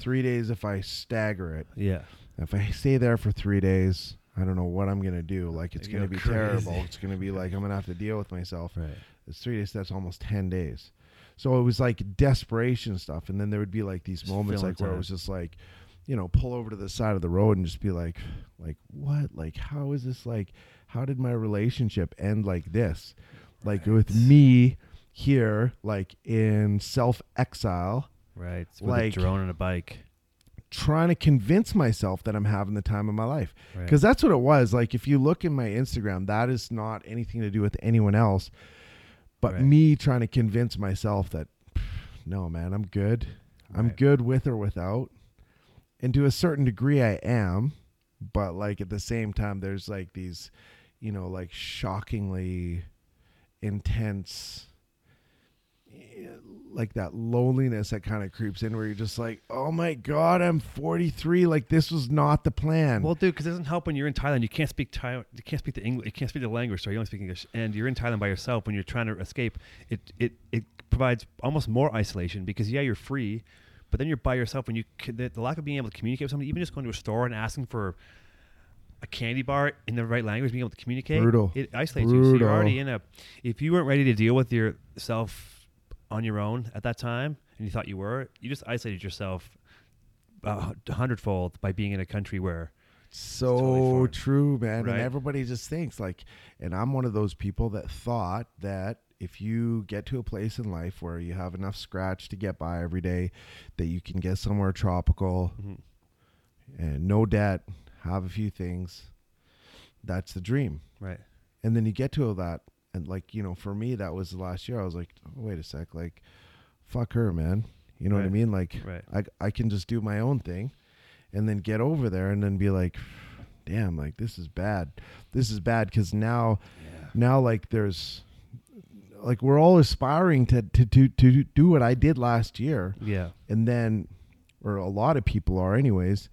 three 0.00 0.20
days 0.22 0.50
if 0.50 0.64
I 0.64 0.80
stagger 0.80 1.54
it. 1.54 1.66
yeah. 1.76 2.02
If 2.40 2.54
I 2.54 2.70
stay 2.70 2.96
there 2.98 3.16
for 3.16 3.30
three 3.32 3.58
days, 3.60 4.16
I 4.36 4.40
don't 4.44 4.54
know 4.56 4.64
what 4.64 4.88
I'm 4.88 5.00
going 5.02 5.14
to 5.14 5.22
do. 5.22 5.50
Like, 5.50 5.74
it's 5.74 5.88
going 5.88 6.02
to 6.02 6.08
be 6.08 6.16
crazy. 6.18 6.34
terrible. 6.34 6.72
It's 6.84 6.96
going 6.96 7.10
to 7.12 7.16
be 7.18 7.30
like, 7.32 7.52
I'm 7.52 7.58
going 7.58 7.70
to 7.70 7.74
have 7.76 7.86
to 7.86 7.94
deal 7.94 8.16
with 8.18 8.30
myself. 8.30 8.72
Right. 8.76 8.90
It's 9.26 9.40
three 9.40 9.56
days. 9.58 9.72
That's 9.72 9.90
almost 9.90 10.20
ten 10.20 10.48
days. 10.48 10.92
So 11.36 11.58
it 11.58 11.62
was 11.62 11.78
like 11.80 12.16
desperation 12.16 12.96
stuff, 12.98 13.28
and 13.28 13.40
then 13.40 13.50
there 13.50 13.60
would 13.60 13.70
be 13.72 13.82
like 13.82 14.04
these 14.04 14.20
Just 14.22 14.32
moments 14.32 14.62
like 14.62 14.78
where 14.80 14.92
it 14.92 14.96
was 14.96 15.08
just 15.08 15.28
like, 15.28 15.56
you 16.06 16.16
know, 16.16 16.28
pull 16.28 16.54
over 16.54 16.70
to 16.70 16.76
the 16.76 16.88
side 16.88 17.14
of 17.16 17.22
the 17.22 17.28
road 17.28 17.56
and 17.56 17.66
just 17.66 17.80
be 17.80 17.90
like, 17.90 18.16
like 18.58 18.76
what? 18.92 19.30
Like 19.34 19.56
how 19.56 19.92
is 19.92 20.02
this 20.04 20.24
like? 20.26 20.52
How 20.88 21.04
did 21.04 21.18
my 21.18 21.32
relationship 21.32 22.14
end 22.18 22.44
like 22.44 22.72
this? 22.72 23.14
Like 23.64 23.86
with 23.86 24.14
me 24.14 24.76
here, 25.12 25.72
like 25.82 26.14
in 26.24 26.80
self 26.80 27.22
exile, 27.36 28.08
Right. 28.36 28.68
It's 28.70 28.80
with 28.80 28.90
Like- 28.90 29.16
a 29.16 29.20
drone 29.20 29.40
and 29.40 29.50
a 29.50 29.54
bike. 29.54 29.98
trying 30.70 31.08
to 31.08 31.14
convince 31.14 31.74
myself 31.74 32.22
that 32.24 32.36
I'm 32.36 32.44
having 32.44 32.74
the 32.74 32.82
time 32.82 33.08
of 33.08 33.14
my 33.14 33.24
life. 33.24 33.54
Right. 33.74 33.84
Because 33.84 34.02
that's 34.02 34.22
what 34.22 34.30
it 34.32 34.36
was. 34.40 34.72
Like, 34.74 34.94
if 34.94 35.08
you 35.08 35.18
look 35.18 35.42
in 35.44 35.54
my 35.54 35.66
Instagram, 35.68 36.26
that 36.26 36.50
is 36.50 36.70
not 36.70 37.02
anything 37.06 37.40
to 37.40 37.50
do 37.50 37.62
with 37.62 37.74
anyone 37.82 38.14
else, 38.14 38.50
but 39.40 39.54
Right. 39.54 39.64
me 39.64 39.96
trying 39.96 40.20
to 40.20 40.26
convince 40.28 40.76
myself 40.78 41.30
that, 41.30 41.48
no, 42.26 42.48
man, 42.50 42.74
I'm 42.74 42.86
good. 42.86 43.26
I'm 43.74 43.88
good 43.88 44.20
with 44.20 44.46
or 44.46 44.56
without. 44.58 45.10
And 46.00 46.12
to 46.14 46.26
a 46.26 46.30
certain 46.30 46.64
degree, 46.66 47.02
I 47.02 47.14
am. 47.22 47.72
But, 48.34 48.54
like, 48.54 48.80
at 48.82 48.90
the 48.90 49.00
same 49.00 49.32
time, 49.32 49.60
there's 49.60 49.88
like 49.88 50.12
these, 50.12 50.50
you 51.00 51.12
know, 51.12 51.28
like 51.28 51.52
shockingly 51.52 52.84
intense. 53.62 54.66
eh, 55.94 56.26
Like 56.70 56.92
that 56.94 57.14
loneliness 57.14 57.90
that 57.90 58.02
kind 58.02 58.22
of 58.22 58.30
creeps 58.32 58.62
in, 58.62 58.76
where 58.76 58.84
you're 58.86 58.94
just 58.94 59.18
like, 59.18 59.42
"Oh 59.48 59.72
my 59.72 59.94
god, 59.94 60.42
I'm 60.42 60.60
43. 60.60 61.46
Like 61.46 61.68
this 61.68 61.90
was 61.90 62.10
not 62.10 62.44
the 62.44 62.50
plan." 62.50 63.02
Well, 63.02 63.14
dude, 63.14 63.34
because 63.34 63.46
it 63.46 63.50
doesn't 63.50 63.64
help 63.64 63.86
when 63.86 63.96
you're 63.96 64.06
in 64.06 64.12
Thailand. 64.14 64.42
You 64.42 64.48
can't 64.48 64.68
speak 64.68 64.88
Thai. 64.92 65.14
You 65.16 65.42
can't 65.44 65.60
speak 65.60 65.74
the 65.74 65.82
English. 65.82 66.06
You 66.06 66.12
can't 66.12 66.28
speak 66.28 66.42
the 66.42 66.48
language. 66.48 66.82
So 66.82 66.90
you 66.90 66.96
only 66.98 67.06
speak 67.06 67.20
English, 67.22 67.46
and 67.54 67.74
you're 67.74 67.88
in 67.88 67.94
Thailand 67.94 68.18
by 68.20 68.28
yourself. 68.28 68.66
When 68.66 68.74
you're 68.74 68.84
trying 68.84 69.06
to 69.06 69.18
escape, 69.18 69.58
it 69.88 70.12
it 70.18 70.32
it 70.52 70.64
provides 70.90 71.26
almost 71.42 71.68
more 71.68 71.94
isolation 71.94 72.44
because 72.44 72.70
yeah, 72.70 72.80
you're 72.82 72.94
free, 72.94 73.42
but 73.90 73.98
then 73.98 74.06
you're 74.08 74.16
by 74.18 74.34
yourself. 74.34 74.66
When 74.66 74.76
you 74.76 74.84
the, 75.06 75.28
the 75.30 75.40
lack 75.40 75.56
of 75.58 75.64
being 75.64 75.78
able 75.78 75.90
to 75.90 75.96
communicate 75.96 76.26
with 76.26 76.30
somebody, 76.32 76.48
even 76.50 76.60
just 76.60 76.74
going 76.74 76.84
to 76.84 76.90
a 76.90 76.94
store 76.94 77.24
and 77.24 77.34
asking 77.34 77.66
for 77.66 77.96
a 79.02 79.06
candy 79.06 79.42
bar 79.42 79.72
in 79.86 79.94
the 79.96 80.04
right 80.06 80.24
language, 80.24 80.52
being 80.52 80.60
able 80.60 80.70
to 80.70 80.76
communicate, 80.76 81.22
Brutal. 81.22 81.52
it 81.54 81.70
isolates 81.74 82.10
you. 82.10 82.24
So 82.24 82.34
you're 82.36 82.50
already 82.50 82.78
in 82.78 82.88
a. 82.88 83.00
If 83.42 83.62
you 83.62 83.72
weren't 83.72 83.86
ready 83.86 84.04
to 84.04 84.14
deal 84.14 84.34
with 84.34 84.52
yourself 84.52 85.66
on 86.10 86.24
your 86.24 86.38
own 86.38 86.70
at 86.74 86.82
that 86.82 86.98
time, 86.98 87.36
and 87.58 87.66
you 87.66 87.70
thought 87.70 87.86
you 87.88 87.96
were, 87.96 88.28
you 88.40 88.48
just 88.48 88.62
isolated 88.66 89.02
yourself 89.02 89.56
a 90.44 90.74
hundredfold 90.90 91.60
by 91.60 91.72
being 91.72 91.92
in 91.92 92.00
a 92.00 92.06
country 92.06 92.38
where 92.38 92.72
so 93.10 93.58
totally 93.58 94.08
true, 94.08 94.58
man. 94.58 94.84
Right. 94.84 94.94
And 94.94 95.02
everybody 95.02 95.44
just 95.44 95.68
thinks 95.68 95.98
like, 95.98 96.24
and 96.60 96.74
I'm 96.74 96.92
one 96.92 97.04
of 97.04 97.12
those 97.12 97.34
people 97.34 97.70
that 97.70 97.90
thought 97.90 98.48
that 98.60 99.00
if 99.18 99.40
you 99.40 99.82
get 99.88 100.06
to 100.06 100.18
a 100.18 100.22
place 100.22 100.58
in 100.58 100.70
life 100.70 101.02
where 101.02 101.18
you 101.18 101.32
have 101.34 101.54
enough 101.54 101.74
scratch 101.74 102.28
to 102.28 102.36
get 102.36 102.58
by 102.58 102.82
every 102.82 103.00
day, 103.00 103.30
that 103.78 103.86
you 103.86 104.00
can 104.00 104.20
get 104.20 104.38
somewhere 104.38 104.70
tropical 104.72 105.52
Mhm. 105.60 105.78
and 106.78 107.08
no 107.08 107.26
debt, 107.26 107.62
have 108.08 108.24
a 108.24 108.28
few 108.28 108.50
things. 108.50 109.02
That's 110.04 110.32
the 110.32 110.40
dream. 110.40 110.80
right 111.00 111.20
And 111.62 111.76
then 111.76 111.86
you 111.86 111.92
get 111.92 112.12
to 112.12 112.26
all 112.28 112.34
that, 112.34 112.60
and 112.94 113.06
like 113.08 113.34
you 113.34 113.42
know, 113.42 113.54
for 113.54 113.74
me, 113.74 113.94
that 113.96 114.14
was 114.14 114.30
the 114.30 114.38
last 114.38 114.68
year. 114.68 114.80
I 114.80 114.84
was 114.84 114.94
like, 114.94 115.10
oh, 115.26 115.32
wait 115.36 115.58
a 115.58 115.62
sec, 115.62 115.94
like, 115.94 116.22
fuck 116.86 117.12
her, 117.14 117.32
man. 117.32 117.64
You 117.98 118.08
know 118.08 118.14
what 118.16 118.24
I 118.24 118.28
mean? 118.28 118.52
Like, 118.52 118.76
Right. 118.84 119.02
I 119.12 119.46
I 119.46 119.50
can 119.50 119.68
just 119.70 119.88
do 119.88 120.00
my 120.00 120.20
own 120.20 120.38
thing, 120.38 120.70
and 121.32 121.48
then 121.48 121.58
get 121.58 121.80
over 121.80 122.08
there, 122.08 122.30
and 122.30 122.42
then 122.42 122.56
be 122.56 122.70
like, 122.70 122.96
damn, 123.66 123.96
like 123.96 124.16
this 124.18 124.38
is 124.38 124.46
bad. 124.48 124.92
This 125.32 125.50
is 125.50 125.58
bad 125.60 125.88
because 125.90 126.14
now, 126.14 126.60
yeah 126.80 127.08
now 127.14 127.40
like 127.40 127.70
there's, 127.70 128.22
like 129.20 129.42
we're 129.42 129.58
all 129.60 129.78
aspiring 129.78 130.46
to 130.46 130.62
to 130.62 130.86
to 130.86 131.08
to 131.08 131.42
do 131.44 131.68
what 131.68 131.82
I 131.82 131.94
did 131.94 132.16
last 132.18 132.60
year, 132.60 132.94
yeah 133.00 133.30
and 133.48 133.66
then, 133.66 134.06
or 134.62 134.76
a 134.76 134.88
lot 134.88 135.16
of 135.16 135.24
people 135.24 135.58
are 135.58 135.74
anyways, 135.74 136.28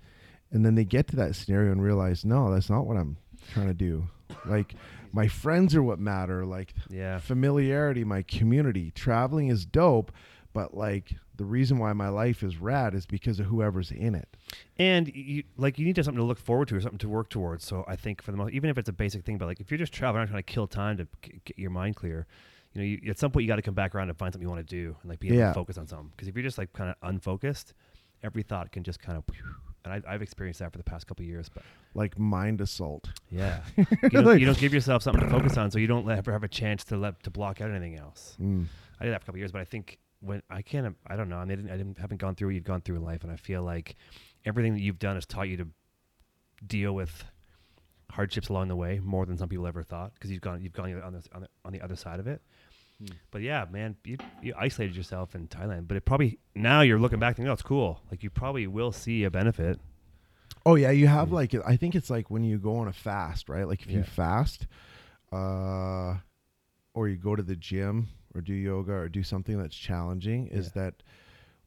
and 0.56 0.66
then 0.66 0.74
they 0.76 0.86
get 0.86 1.08
to 1.10 1.16
that 1.18 1.36
scenario 1.36 1.72
and 1.72 1.84
realize, 1.84 2.24
no, 2.26 2.52
that's 2.52 2.70
not 2.70 2.88
what 2.88 2.98
I'm 2.98 3.18
trying 3.54 3.68
to 3.68 3.74
do. 3.74 4.08
Like 4.46 4.74
my 5.12 5.28
friends 5.28 5.76
are 5.76 5.84
what 5.84 6.00
matter. 6.00 6.46
Like 6.46 6.74
yeah 6.90 7.20
familiarity, 7.20 8.04
my 8.04 8.22
community, 8.24 8.92
traveling 8.92 9.50
is 9.50 9.66
dope, 9.66 10.12
but 10.54 10.74
like 10.76 11.14
the 11.36 11.46
reason 11.46 11.78
why 11.78 11.92
my 11.94 12.08
life 12.08 12.42
is 12.44 12.58
rad 12.58 12.96
is 12.96 13.06
because 13.06 13.40
of 13.42 13.48
whoever's 13.48 13.92
in 13.92 14.16
it. 14.16 14.30
And 14.80 15.14
you 15.14 15.44
like 15.58 15.78
you 15.78 15.86
need 15.86 15.96
to 15.96 16.00
have 16.00 16.06
something 16.06 16.22
to 16.22 16.26
look 16.26 16.40
forward 16.40 16.70
to 16.70 16.76
or 16.78 16.82
something 16.82 17.00
to 17.00 17.10
work 17.10 17.30
towards. 17.30 17.66
So 17.66 17.84
I 17.88 17.96
think 17.98 18.22
for 18.22 18.32
the 18.32 18.38
most, 18.38 18.54
even 18.54 18.70
if 18.70 18.78
it's 18.78 18.88
a 18.90 18.94
basic 18.94 19.26
thing, 19.26 19.38
but 19.38 19.46
like 19.48 19.60
if 19.60 19.70
you're 19.70 19.78
just 19.78 19.94
traveling, 19.94 20.20
around 20.22 20.28
trying 20.30 20.44
to 20.44 20.54
kill 20.54 20.68
time 20.68 20.98
to 20.98 21.08
g- 21.22 21.42
get 21.44 21.60
your 21.60 21.72
mind 21.72 21.98
clear, 21.98 22.26
you 22.74 22.82
know, 22.82 22.86
you, 22.88 23.10
at 23.12 23.20
some 23.20 23.32
point 23.32 23.44
you 23.44 23.48
got 23.50 23.58
to 23.58 23.62
come 23.62 23.74
back 23.76 23.94
around 23.94 24.10
and 24.10 24.18
find 24.18 24.34
something 24.34 24.46
you 24.48 24.54
want 24.54 24.66
to 24.66 24.76
do 24.76 24.96
and 25.02 25.10
like 25.10 25.20
be 25.20 25.28
able 25.28 25.38
Yeah. 25.38 25.48
to 25.50 25.54
focus 25.54 25.78
on 25.78 25.88
something. 25.88 26.12
Because 26.16 26.30
if 26.30 26.36
you're 26.36 26.44
just 26.44 26.58
like 26.58 26.72
kind 26.74 26.90
of 26.90 26.96
unfocused, 27.04 27.74
every 28.24 28.42
thought 28.44 28.72
can 28.72 28.84
just 28.84 29.00
kind 29.02 29.18
of. 29.18 29.24
And 29.86 29.94
I, 29.94 30.14
I've 30.14 30.22
experienced 30.22 30.60
that 30.60 30.72
for 30.72 30.78
the 30.78 30.84
past 30.84 31.08
couple 31.08 31.24
of 31.24 31.30
years, 31.30 31.48
but 31.48 31.64
Like 31.94 32.18
mind 32.20 32.60
assault. 32.60 33.10
yeah, 33.32 33.62
you, 33.78 33.86
don't, 34.10 34.26
Like- 34.26 34.40
you 34.40 34.46
don't 34.46 34.58
give 34.58 34.74
yourself 34.74 35.04
something 35.04 35.24
to 35.24 35.30
focus 35.30 35.56
on, 35.58 35.72
so 35.72 35.80
you 35.80 35.88
don't 35.88 36.10
ever 36.10 36.32
have 36.32 36.44
a 36.44 36.48
chance 36.50 36.84
to 36.86 36.98
let 36.98 37.22
to 37.24 37.30
block 37.30 37.62
out 37.62 37.70
anything 37.72 37.96
else. 37.98 38.36
Mm. 38.42 38.66
I 39.00 39.06
did 39.06 39.14
that 39.14 39.22
for 39.22 39.24
a 39.24 39.26
couple 39.28 39.36
of 39.36 39.40
years, 39.40 39.52
but 39.52 39.62
I 39.62 39.66
think 39.66 40.00
when 40.22 40.42
I 40.50 40.62
can't, 40.62 40.96
I 41.08 41.16
don't 41.16 41.30
know. 41.30 41.38
I, 41.38 41.46
mean, 41.46 41.52
I 41.52 41.56
didn't, 41.56 41.72
I 41.72 41.78
didn't, 41.78 41.98
haven't 42.00 42.18
gone 42.18 42.36
through 42.36 42.48
what 42.48 42.56
you've 42.56 42.64
gone 42.64 42.82
through 42.82 42.96
in 42.96 43.04
life, 43.04 43.24
and 43.24 43.32
I 43.32 43.36
feel 43.36 43.62
like 43.64 43.96
everything 44.46 44.74
that 44.74 44.82
you've 44.82 45.00
done 45.00 45.16
has 45.16 45.26
taught 45.26 45.48
you 45.50 45.58
to 45.58 45.68
deal 46.66 46.94
with 46.94 47.24
hardships 48.12 48.50
along 48.50 48.70
the 48.70 48.76
way 48.76 49.00
more 49.04 49.26
than 49.26 49.38
some 49.38 49.50
people 49.50 49.68
ever 49.68 49.84
thought 49.84 50.14
because 50.14 50.32
you've 50.32 50.42
gone, 50.42 50.62
you've 50.62 50.74
gone 50.74 50.94
on 51.02 51.14
the, 51.14 51.24
on 51.34 51.42
the 51.42 51.48
on 51.66 51.74
the 51.74 51.82
other 51.82 51.96
side 51.96 52.20
of 52.20 52.28
it. 52.28 52.42
Hmm. 53.00 53.14
But 53.32 53.42
yeah, 53.42 53.66
man, 53.70 53.96
you, 54.06 54.18
you 54.42 54.54
isolated 54.58 54.96
yourself 54.96 55.36
in 55.36 55.48
Thailand, 55.48 55.88
but 55.88 55.98
it 55.98 56.06
probably 56.06 56.40
now 56.56 56.82
you're 56.82 57.00
looking 57.00 57.20
back 57.20 57.38
and 57.38 57.48
oh, 57.48 57.52
it's 57.54 57.62
cool. 57.62 58.02
Like 58.10 58.24
you 58.24 58.30
probably 58.30 58.68
will 58.68 58.92
see 58.92 59.24
a 59.26 59.32
benefit. 59.32 59.80
Oh 60.66 60.76
yeah, 60.76 60.92
you 60.92 61.08
have 61.08 61.30
Mm. 61.30 61.34
like 61.34 61.56
I 61.66 61.76
think 61.76 61.94
it's 61.96 62.10
like 62.10 62.32
when 62.32 62.44
you 62.44 62.58
go 62.58 62.78
on 62.78 62.88
a 62.88 62.94
fast, 62.94 63.50
right? 63.50 63.68
Like 63.68 63.82
if 63.84 63.92
you 63.92 64.04
fast, 64.04 64.66
uh, 65.32 66.16
or 66.94 67.08
you 67.10 67.18
go 67.18 67.36
to 67.36 67.44
the 67.44 67.56
gym 67.56 68.08
or 68.34 68.42
do 68.42 68.54
yoga 68.54 68.94
or 68.94 69.10
do 69.10 69.24
something 69.24 69.58
that's 69.58 69.76
challenging, 69.76 70.48
is 70.48 70.72
that 70.72 71.04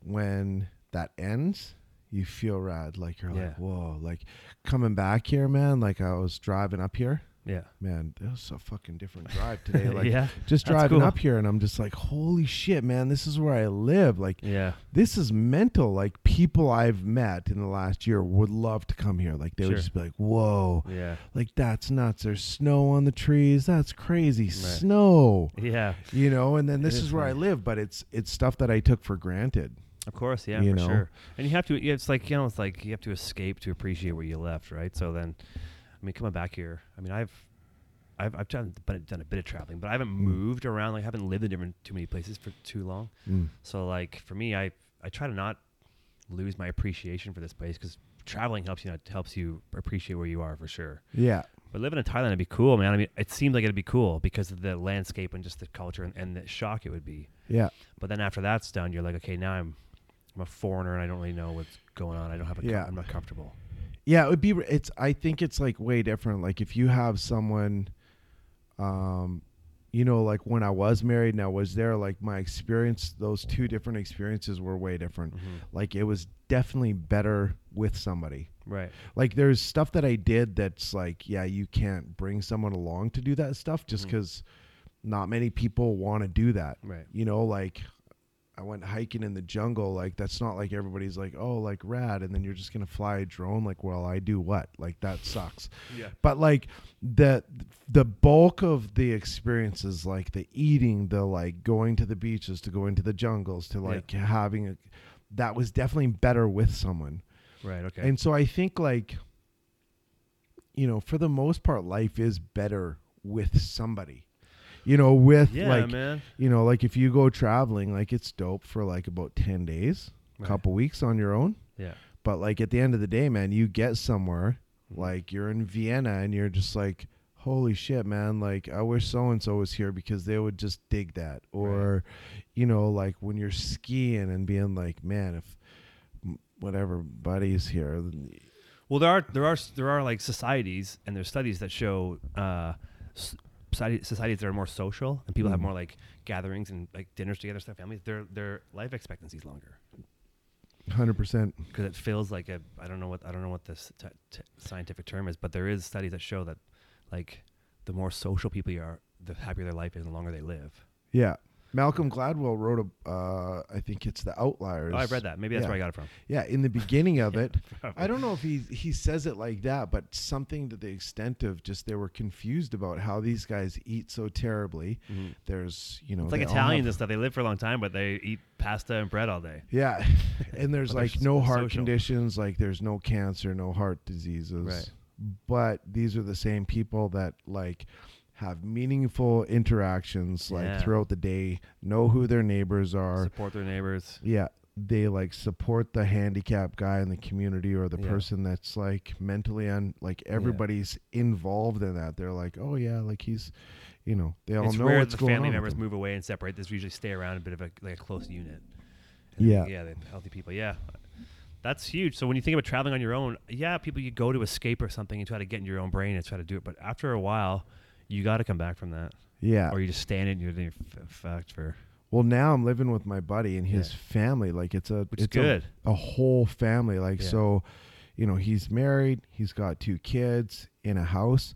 when 0.02 0.68
that 0.92 1.12
ends, 1.18 1.74
you 2.10 2.24
feel 2.24 2.58
rad. 2.58 2.96
Like 2.96 3.20
you're 3.20 3.32
Yeah. 3.32 3.48
like, 3.48 3.58
whoa, 3.58 3.98
like 4.00 4.24
coming 4.64 4.94
back 4.94 5.26
here, 5.26 5.48
man. 5.48 5.80
Like 5.80 6.00
I 6.00 6.14
was 6.14 6.38
driving 6.38 6.80
up 6.80 6.96
here, 6.96 7.22
Yeah, 7.48 7.62
man. 7.80 8.14
It 8.20 8.30
was 8.30 8.52
a 8.54 8.58
fucking 8.58 8.98
different 8.98 9.28
drive 9.28 9.64
today. 9.64 9.88
Like 9.98 10.04
yeah, 10.06 10.28
just 10.46 10.66
driving 10.66 11.00
cool. 11.00 11.08
up 11.08 11.18
here, 11.18 11.38
and 11.38 11.46
I'm 11.46 11.58
just 11.58 11.78
like, 11.78 11.94
holy 11.94 12.44
shit, 12.44 12.84
man. 12.84 13.08
This 13.08 13.26
is 13.26 13.40
where 13.40 13.54
I 13.54 13.66
live. 13.68 14.18
Like 14.18 14.38
yeah, 14.42 14.72
this 14.92 15.16
is 15.16 15.32
mental. 15.32 15.92
Like 15.94 16.22
people 16.24 16.70
I've 16.70 17.02
met 17.04 17.48
in 17.48 17.58
the 17.58 17.66
last 17.66 18.06
year 18.06 18.22
would 18.22 18.50
love 18.50 18.86
to 18.88 18.94
come 18.94 19.18
here. 19.18 19.34
Like 19.34 19.56
they 19.56 19.66
would 19.66 19.76
just 19.76 19.94
be 19.94 20.00
like, 20.00 20.12
"Whoa, 20.18 20.84
yeah, 20.88 21.16
like 21.34 21.48
that's 21.56 21.90
nuts. 21.90 22.22
There's 22.24 22.44
snow 22.44 22.90
on 22.90 23.04
the 23.04 23.12
trees. 23.12 23.66
That's 23.66 23.92
crazy. 23.92 24.50
Snow." 24.50 25.50
yeah. 25.56 25.94
You 26.12 26.30
know, 26.30 26.56
and 26.56 26.68
then 26.68 26.82
this 26.82 26.94
is 26.94 27.04
is 27.04 27.12
where 27.12 27.24
I 27.24 27.32
live, 27.32 27.64
but 27.64 27.78
it's 27.78 28.04
it's 28.12 28.30
stuff 28.30 28.58
that 28.58 28.70
I 28.70 28.80
took 28.80 29.02
for 29.02 29.16
granted. 29.16 29.74
Of 30.06 30.14
course, 30.14 30.46
yeah, 30.48 30.62
You 30.62 30.70
for 30.72 30.76
know? 30.76 30.86
sure. 30.86 31.10
And 31.36 31.46
you 31.46 31.50
have 31.54 31.66
to. 31.66 31.82
It's 31.82 32.08
like 32.08 32.28
you 32.30 32.36
know, 32.36 32.46
it's 32.46 32.58
like 32.58 32.84
you 32.84 32.90
have 32.92 33.00
to 33.02 33.10
escape 33.10 33.60
to 33.60 33.70
appreciate 33.70 34.12
where 34.12 34.24
you 34.24 34.38
left, 34.38 34.70
right? 34.70 34.94
So 34.96 35.12
then, 35.12 35.34
I 36.02 36.06
mean, 36.06 36.12
coming 36.12 36.32
back 36.32 36.54
here, 36.54 36.82
I 36.96 37.00
mean, 37.00 37.12
I've, 37.12 37.32
I've, 38.18 38.34
I've 38.34 38.48
done, 38.48 38.74
but 38.86 39.06
done 39.06 39.20
a 39.20 39.24
bit 39.24 39.38
of 39.38 39.44
traveling, 39.44 39.78
but 39.78 39.88
I 39.88 39.92
haven't 39.92 40.08
Mm. 40.08 40.20
moved 40.20 40.64
around. 40.66 40.92
Like, 40.94 41.02
I 41.02 41.04
haven't 41.04 41.28
lived 41.28 41.44
in 41.44 41.50
different 41.50 41.74
too 41.84 41.94
many 41.94 42.06
places 42.06 42.36
for 42.36 42.50
too 42.64 42.84
long. 42.86 43.10
Mm. 43.28 43.48
So 43.62 43.86
like 43.86 44.22
for 44.26 44.34
me, 44.34 44.54
I, 44.54 44.70
I 45.02 45.08
try 45.08 45.26
to 45.26 45.34
not 45.34 45.56
lose 46.30 46.58
my 46.58 46.66
appreciation 46.68 47.32
for 47.32 47.40
this 47.40 47.52
place 47.52 47.78
because 47.78 47.96
traveling 48.26 48.64
helps 48.66 48.84
you. 48.84 48.92
helps 49.10 49.36
you 49.36 49.62
appreciate 49.76 50.16
where 50.16 50.26
you 50.26 50.40
are 50.42 50.56
for 50.56 50.68
sure. 50.68 51.00
Yeah. 51.14 51.42
But 51.72 51.80
living 51.82 51.98
in 51.98 52.04
Thailand 52.04 52.30
would 52.30 52.38
be 52.38 52.44
cool, 52.46 52.76
man. 52.78 52.92
I 52.92 52.96
mean, 52.96 53.08
it 53.16 53.30
seemed 53.30 53.54
like 53.54 53.62
it'd 53.64 53.74
be 53.74 53.82
cool 53.82 54.20
because 54.20 54.50
of 54.50 54.62
the 54.62 54.76
landscape 54.76 55.34
and 55.34 55.44
just 55.44 55.60
the 55.60 55.66
culture 55.68 56.02
and, 56.04 56.14
and 56.16 56.34
the 56.36 56.46
shock 56.46 56.86
it 56.86 56.90
would 56.90 57.04
be. 57.04 57.28
Yeah. 57.48 57.68
But 58.00 58.08
then 58.08 58.20
after 58.20 58.40
that's 58.40 58.72
done, 58.72 58.92
you're 58.92 59.02
like, 59.02 59.16
okay, 59.16 59.36
now 59.36 59.52
I'm 59.52 59.76
I'm 60.34 60.42
a 60.42 60.46
foreigner 60.46 60.94
and 60.94 61.02
I 61.02 61.06
don't 61.06 61.16
really 61.18 61.32
know 61.32 61.52
what's 61.52 61.76
going 61.94 62.16
on. 62.18 62.30
I 62.30 62.36
don't 62.36 62.46
have 62.46 62.58
a 62.58 62.62
com- 62.62 62.70
Yeah. 62.70 62.84
I'm 62.86 62.94
not 62.94 63.08
comfortable. 63.08 63.54
Yeah, 64.08 64.24
it 64.24 64.30
would 64.30 64.40
be 64.40 64.52
it's 64.66 64.90
I 64.96 65.12
think 65.12 65.42
it's 65.42 65.60
like 65.60 65.78
way 65.78 66.02
different. 66.02 66.40
Like 66.40 66.62
if 66.62 66.74
you 66.74 66.88
have 66.88 67.20
someone 67.20 67.88
um 68.78 69.42
you 69.92 70.04
know, 70.06 70.22
like 70.22 70.40
when 70.46 70.62
I 70.62 70.70
was 70.70 71.04
married 71.04 71.34
and 71.34 71.42
I 71.42 71.46
was 71.46 71.74
there, 71.74 71.94
like 71.94 72.16
my 72.22 72.38
experience, 72.38 73.14
those 73.18 73.44
two 73.44 73.68
different 73.68 73.98
experiences 73.98 74.62
were 74.62 74.78
way 74.78 74.96
different. 74.96 75.34
Like 75.72 75.94
it 75.94 76.04
was 76.04 76.26
definitely 76.48 76.94
better 76.94 77.54
with 77.74 77.98
somebody. 77.98 78.50
Right. 78.64 78.90
Like 79.14 79.34
there's 79.34 79.60
stuff 79.60 79.92
that 79.92 80.06
I 80.06 80.16
did 80.16 80.56
that's 80.56 80.94
like, 80.94 81.28
yeah, 81.28 81.44
you 81.44 81.66
can't 81.66 82.16
bring 82.16 82.40
someone 82.40 82.72
along 82.72 83.10
to 83.10 83.20
do 83.20 83.34
that 83.34 83.56
stuff 83.56 83.86
just 83.86 84.04
because 84.04 84.42
not 85.04 85.28
many 85.28 85.50
people 85.50 85.96
want 85.96 86.22
to 86.22 86.28
do 86.28 86.52
that. 86.52 86.78
Right. 86.82 87.06
You 87.12 87.26
know, 87.26 87.44
like 87.44 87.82
I 88.58 88.62
went 88.62 88.82
hiking 88.84 89.22
in 89.22 89.34
the 89.34 89.42
jungle. 89.42 89.94
Like 89.94 90.16
that's 90.16 90.40
not 90.40 90.56
like 90.56 90.72
everybody's 90.72 91.16
like, 91.16 91.34
oh, 91.38 91.58
like 91.58 91.80
rad, 91.84 92.22
and 92.22 92.34
then 92.34 92.42
you're 92.42 92.54
just 92.54 92.72
gonna 92.72 92.86
fly 92.86 93.18
a 93.18 93.24
drone. 93.24 93.62
Like, 93.64 93.84
well, 93.84 94.04
I 94.04 94.18
do 94.18 94.40
what? 94.40 94.68
Like 94.78 94.98
that 95.00 95.24
sucks. 95.24 95.70
Yeah. 95.96 96.08
But 96.22 96.38
like 96.38 96.66
the 97.00 97.44
the 97.88 98.04
bulk 98.04 98.62
of 98.62 98.94
the 98.94 99.12
experiences, 99.12 100.04
like 100.04 100.32
the 100.32 100.48
eating, 100.52 101.06
the 101.08 101.24
like 101.24 101.62
going 101.62 101.94
to 101.96 102.06
the 102.06 102.16
beaches, 102.16 102.60
to 102.62 102.70
going 102.70 102.96
to 102.96 103.02
the 103.02 103.12
jungles, 103.12 103.68
to 103.68 103.78
Yeah. 103.78 103.84
like 103.88 104.10
having 104.10 104.68
a, 104.68 104.76
that 105.30 105.54
was 105.54 105.70
definitely 105.70 106.08
better 106.08 106.48
with 106.48 106.74
someone. 106.74 107.22
Right. 107.62 107.84
Okay. 107.84 108.08
And 108.08 108.18
so 108.18 108.32
I 108.32 108.44
think 108.44 108.78
like 108.80 109.16
you 110.74 110.86
know, 110.86 111.00
for 111.00 111.18
the 111.18 111.28
most 111.28 111.62
part 111.62 111.84
life 111.84 112.18
is 112.18 112.38
better 112.38 112.98
with 113.24 113.60
somebody. 113.60 114.24
You 114.84 114.96
know, 114.96 115.12
with 115.14 115.52
yeah, 115.52 115.68
like 115.68 115.90
man. 115.90 116.22
you 116.38 116.48
know, 116.48 116.64
like 116.64 116.84
if 116.84 116.96
you 116.96 117.12
go 117.12 117.28
traveling, 117.30 117.92
like 117.92 118.12
it's 118.12 118.32
dope 118.32 118.64
for 118.64 118.84
like 118.84 119.06
about 119.06 119.36
10 119.36 119.64
days, 119.66 120.10
a 120.38 120.42
Right. 120.42 120.48
couple 120.48 120.72
weeks 120.72 121.02
on 121.02 121.18
your 121.18 121.34
own. 121.34 121.56
Yeah. 121.76 121.94
But 122.22 122.38
like 122.40 122.60
at 122.60 122.70
the 122.70 122.80
end 122.80 122.94
of 122.94 123.00
the 123.00 123.06
day, 123.06 123.28
man, 123.28 123.52
you 123.52 123.68
get 123.68 123.96
somewhere, 123.96 124.58
Mhm. 124.92 124.98
like 124.98 125.32
you're 125.32 125.50
in 125.50 125.64
Vienna 125.64 126.18
and 126.20 126.32
you're 126.34 126.48
just 126.48 126.74
like, 126.76 127.06
holy 127.42 127.74
shit, 127.74 128.04
man, 128.06 128.40
like 128.40 128.68
I 128.68 128.82
wish 128.82 129.06
so 129.06 129.30
and 129.30 129.42
so 129.42 129.56
was 129.56 129.72
here 129.74 129.92
because 129.92 130.24
they 130.24 130.38
would 130.38 130.58
just 130.58 130.80
dig 130.88 131.14
that. 131.14 131.42
Or, 131.52 132.02
you 132.54 132.66
know, 132.66 132.90
like 132.90 133.16
when 133.20 133.36
you're 133.36 133.50
skiing 133.50 134.30
and 134.30 134.46
being 134.46 134.74
like, 134.74 135.02
man, 135.04 135.34
if 135.36 135.56
m- 136.24 136.38
whatever 136.60 136.98
buddy's 136.98 137.68
here, 137.68 138.00
then- 138.00 138.30
Well, 138.88 139.00
there 139.00 139.10
are 139.10 139.24
there 139.32 139.44
are 139.44 139.56
there 139.76 139.90
are 139.90 140.02
like 140.02 140.20
societies 140.20 140.98
and 141.06 141.14
there's 141.14 141.28
studies 141.28 141.58
that 141.60 141.70
show 141.70 142.18
uh, 142.34 142.72
s- 143.16 143.36
society, 143.72 144.02
societies 144.02 144.38
that 144.40 144.46
are 144.46 144.52
more 144.52 144.66
social 144.66 145.22
and 145.26 145.34
people 145.36 145.50
have 145.50 145.60
Mhm. 145.60 145.64
more 145.64 145.72
like 145.72 145.96
gatherings 146.24 146.70
and 146.70 146.88
like 146.94 147.08
dinners 147.16 147.38
together, 147.38 147.60
stuff, 147.60 147.76
families. 147.76 148.02
Their 148.02 148.24
their 148.24 148.62
life 148.72 148.92
expectancy 148.94 149.36
is 149.36 149.44
longer 149.44 149.78
100%. 150.90 151.54
because 151.68 151.84
it 151.84 151.94
feels 151.94 152.30
like 152.30 152.48
a 152.48 152.60
I 152.78 152.88
don't 152.88 152.98
know 153.00 153.08
what 153.08 153.24
I 153.26 153.32
don't 153.32 153.42
know 153.42 153.50
what 153.50 153.64
this 153.64 153.92
t- 153.98 154.08
t- 154.30 154.40
scientific 154.56 155.04
term 155.06 155.28
is, 155.28 155.36
but 155.36 155.52
there 155.52 155.68
is 155.68 155.84
studies 155.84 156.12
that 156.12 156.20
show 156.22 156.44
that 156.44 156.56
like 157.12 157.44
the 157.84 157.92
more 157.92 158.10
social 158.10 158.50
people 158.50 158.72
you 158.72 158.80
are, 158.82 159.00
the 159.22 159.34
happier 159.34 159.64
their 159.64 159.72
life 159.74 159.96
is, 159.96 160.04
and 160.04 160.10
the 160.12 160.14
longer 160.14 160.32
they 160.32 160.40
live. 160.40 160.84
Yeah. 161.12 161.36
Malcolm 161.72 162.10
Gladwell 162.10 162.58
wrote 162.58 162.86
a, 163.06 163.08
uh, 163.10 163.62
I 163.74 163.80
think 163.80 164.06
it's 164.06 164.22
The 164.22 164.38
Outliers. 164.40 164.94
Oh, 164.94 164.98
I've 164.98 165.12
read 165.12 165.24
that. 165.24 165.38
Maybe 165.38 165.54
that's 165.54 165.64
Yeah. 165.64 165.68
where 165.68 165.76
I 165.76 165.78
got 165.78 165.88
it 165.90 165.94
from. 165.94 166.08
Yeah, 166.26 166.44
in 166.44 166.62
the 166.62 166.68
beginning 166.70 167.18
of 167.20 167.36
it. 167.44 167.56
I 167.96 168.06
don't 168.06 168.20
know 168.20 168.32
if 168.32 168.40
he 168.40 168.58
he 168.70 168.92
says 168.92 169.26
it 169.26 169.36
like 169.36 169.62
that, 169.62 169.90
but 169.90 170.04
something 170.14 170.68
to 170.70 170.76
the 170.76 170.88
extent 170.88 171.42
of 171.42 171.62
just 171.62 171.86
they 171.86 171.94
were 171.94 172.08
confused 172.08 172.72
about 172.74 172.98
how 172.98 173.20
these 173.20 173.44
guys 173.44 173.78
eat 173.84 174.10
so 174.10 174.28
terribly. 174.28 174.98
Mhm. 175.12 175.34
There's 175.46 176.00
you 176.06 176.16
know 176.16 176.24
It's 176.24 176.32
like 176.32 176.40
Italians 176.42 176.86
and 176.86 176.94
stuff. 176.94 177.08
They 177.08 177.16
live 177.16 177.34
for 177.34 177.40
a 177.40 177.44
long 177.44 177.58
time, 177.58 177.80
but 177.80 177.92
they 177.92 178.14
eat 178.22 178.38
pasta 178.56 178.94
and 178.94 179.10
bread 179.10 179.28
all 179.28 179.40
day. 179.40 179.62
Yeah, 179.70 180.04
and 180.56 180.72
there's 180.72 180.94
like 181.02 181.20
no 181.20 181.40
heart 181.40 181.60
social. 181.64 181.78
conditions, 181.80 182.38
like 182.38 182.56
there's 182.56 182.80
no 182.80 182.98
cancer, 182.98 183.54
no 183.54 183.72
heart 183.72 184.04
diseases. 184.06 184.64
Right. 184.66 184.90
But 185.48 185.80
these 185.84 186.16
are 186.16 186.22
the 186.22 186.36
same 186.36 186.64
people 186.64 187.08
that 187.10 187.34
like 187.46 187.86
have 188.38 188.62
meaningful 188.62 189.42
interactions 189.44 190.50
like 190.50 190.64
Yeah. 190.64 190.78
throughout 190.80 191.08
the 191.08 191.16
day, 191.16 191.60
know 191.82 192.08
who 192.08 192.26
their 192.26 192.42
neighbors 192.42 192.94
are. 192.94 193.24
Support 193.24 193.52
their 193.52 193.64
neighbors. 193.64 194.20
Yeah, 194.22 194.48
they 194.76 195.08
like 195.08 195.32
support 195.34 195.92
the 195.92 196.04
handicapped 196.04 196.76
guy 196.76 197.00
in 197.00 197.08
the 197.08 197.16
community 197.16 197.74
or 197.74 197.88
the 197.88 198.00
Yeah. 198.00 198.08
person 198.08 198.44
that's 198.44 198.76
like 198.76 199.14
mentally 199.20 199.68
un 199.68 199.92
like 200.00 200.22
everybody's 200.26 200.98
involved 201.12 201.82
in 201.82 201.94
that. 201.96 202.16
They're 202.16 202.32
like, 202.32 202.56
oh 202.60 202.76
yeah, 202.76 203.00
like 203.00 203.22
he's, 203.22 203.50
you 204.04 204.14
know, 204.14 204.36
they 204.46 204.54
all 204.54 204.66
it's 204.68 204.78
know 204.78 204.84
what's 204.86 205.14
the 205.14 205.18
going 205.18 205.34
family 205.34 205.48
on. 205.48 205.54
with 205.54 205.62
members 205.62 205.74
move 205.76 205.92
away 205.92 206.14
and 206.14 206.24
separate. 206.24 206.54
This 206.54 206.70
usually 206.70 206.90
stay 206.90 207.10
around 207.10 207.38
a 207.38 207.40
bit 207.40 207.52
of 207.54 207.60
a 207.60 207.70
like 207.82 207.94
a 207.94 207.96
close 207.96 208.28
unit. 208.28 208.62
And 209.36 209.46
Yeah. 209.48 209.66
yeah, 209.66 209.84
healthy 210.12 210.30
people. 210.30 210.52
Yeah, 210.52 210.76
that's 211.62 211.88
huge. 211.88 212.16
So 212.16 212.28
when 212.28 212.36
you 212.36 212.42
think 212.42 212.54
about 212.54 212.64
traveling 212.64 212.94
on 212.94 213.00
your 213.00 213.14
own, 213.14 213.36
yeah, 213.48 213.78
people 213.78 214.00
you 214.00 214.12
go 214.12 214.30
to 214.30 214.42
escape 214.42 214.80
or 214.80 214.88
something 214.88 215.18
and 215.18 215.26
try 215.26 215.38
to 215.38 215.44
get 215.44 215.58
in 215.58 215.66
your 215.66 215.80
own 215.80 215.90
brain 215.90 216.14
and 216.14 216.24
try 216.24 216.38
to 216.38 216.44
do 216.44 216.56
it, 216.56 216.62
but 216.62 216.76
after 216.80 217.10
a 217.10 217.18
while, 217.20 217.66
you 218.08 218.24
got 218.24 218.38
to 218.38 218.44
come 218.44 218.58
back 218.58 218.76
from 218.78 218.90
that, 218.90 219.12
Yeah. 219.40 219.70
or 219.70 219.80
you 219.80 219.86
just 219.86 220.00
stand 220.00 220.28
in 220.28 220.40
your 220.40 220.52
you're 220.52 220.72
f- 220.96 221.08
fucked 221.08 221.52
for. 221.52 221.76
Well, 222.10 222.22
now 222.22 222.54
I'm 222.54 222.64
living 222.64 222.90
with 222.90 223.04
my 223.04 223.20
buddy 223.20 223.58
and 223.58 223.66
his 223.66 223.90
Yeah. 223.90 223.98
family. 224.08 224.50
Like 224.50 224.74
it's 224.74 224.90
a 224.90 225.04
Which 225.10 225.20
it's 225.22 225.36
a- 225.36 225.40
good. 225.40 225.64
A, 225.84 225.92
whole 225.94 226.46
family. 226.46 226.98
Like 226.98 227.20
Yeah. 227.20 227.28
so, 227.28 227.62
you 228.16 228.26
know, 228.26 228.36
he's 228.36 228.70
married. 228.70 229.20
He's 229.30 229.52
got 229.52 229.78
two 229.78 229.98
kids 229.98 230.68
in 230.82 230.96
a 230.96 231.04
house, 231.04 231.54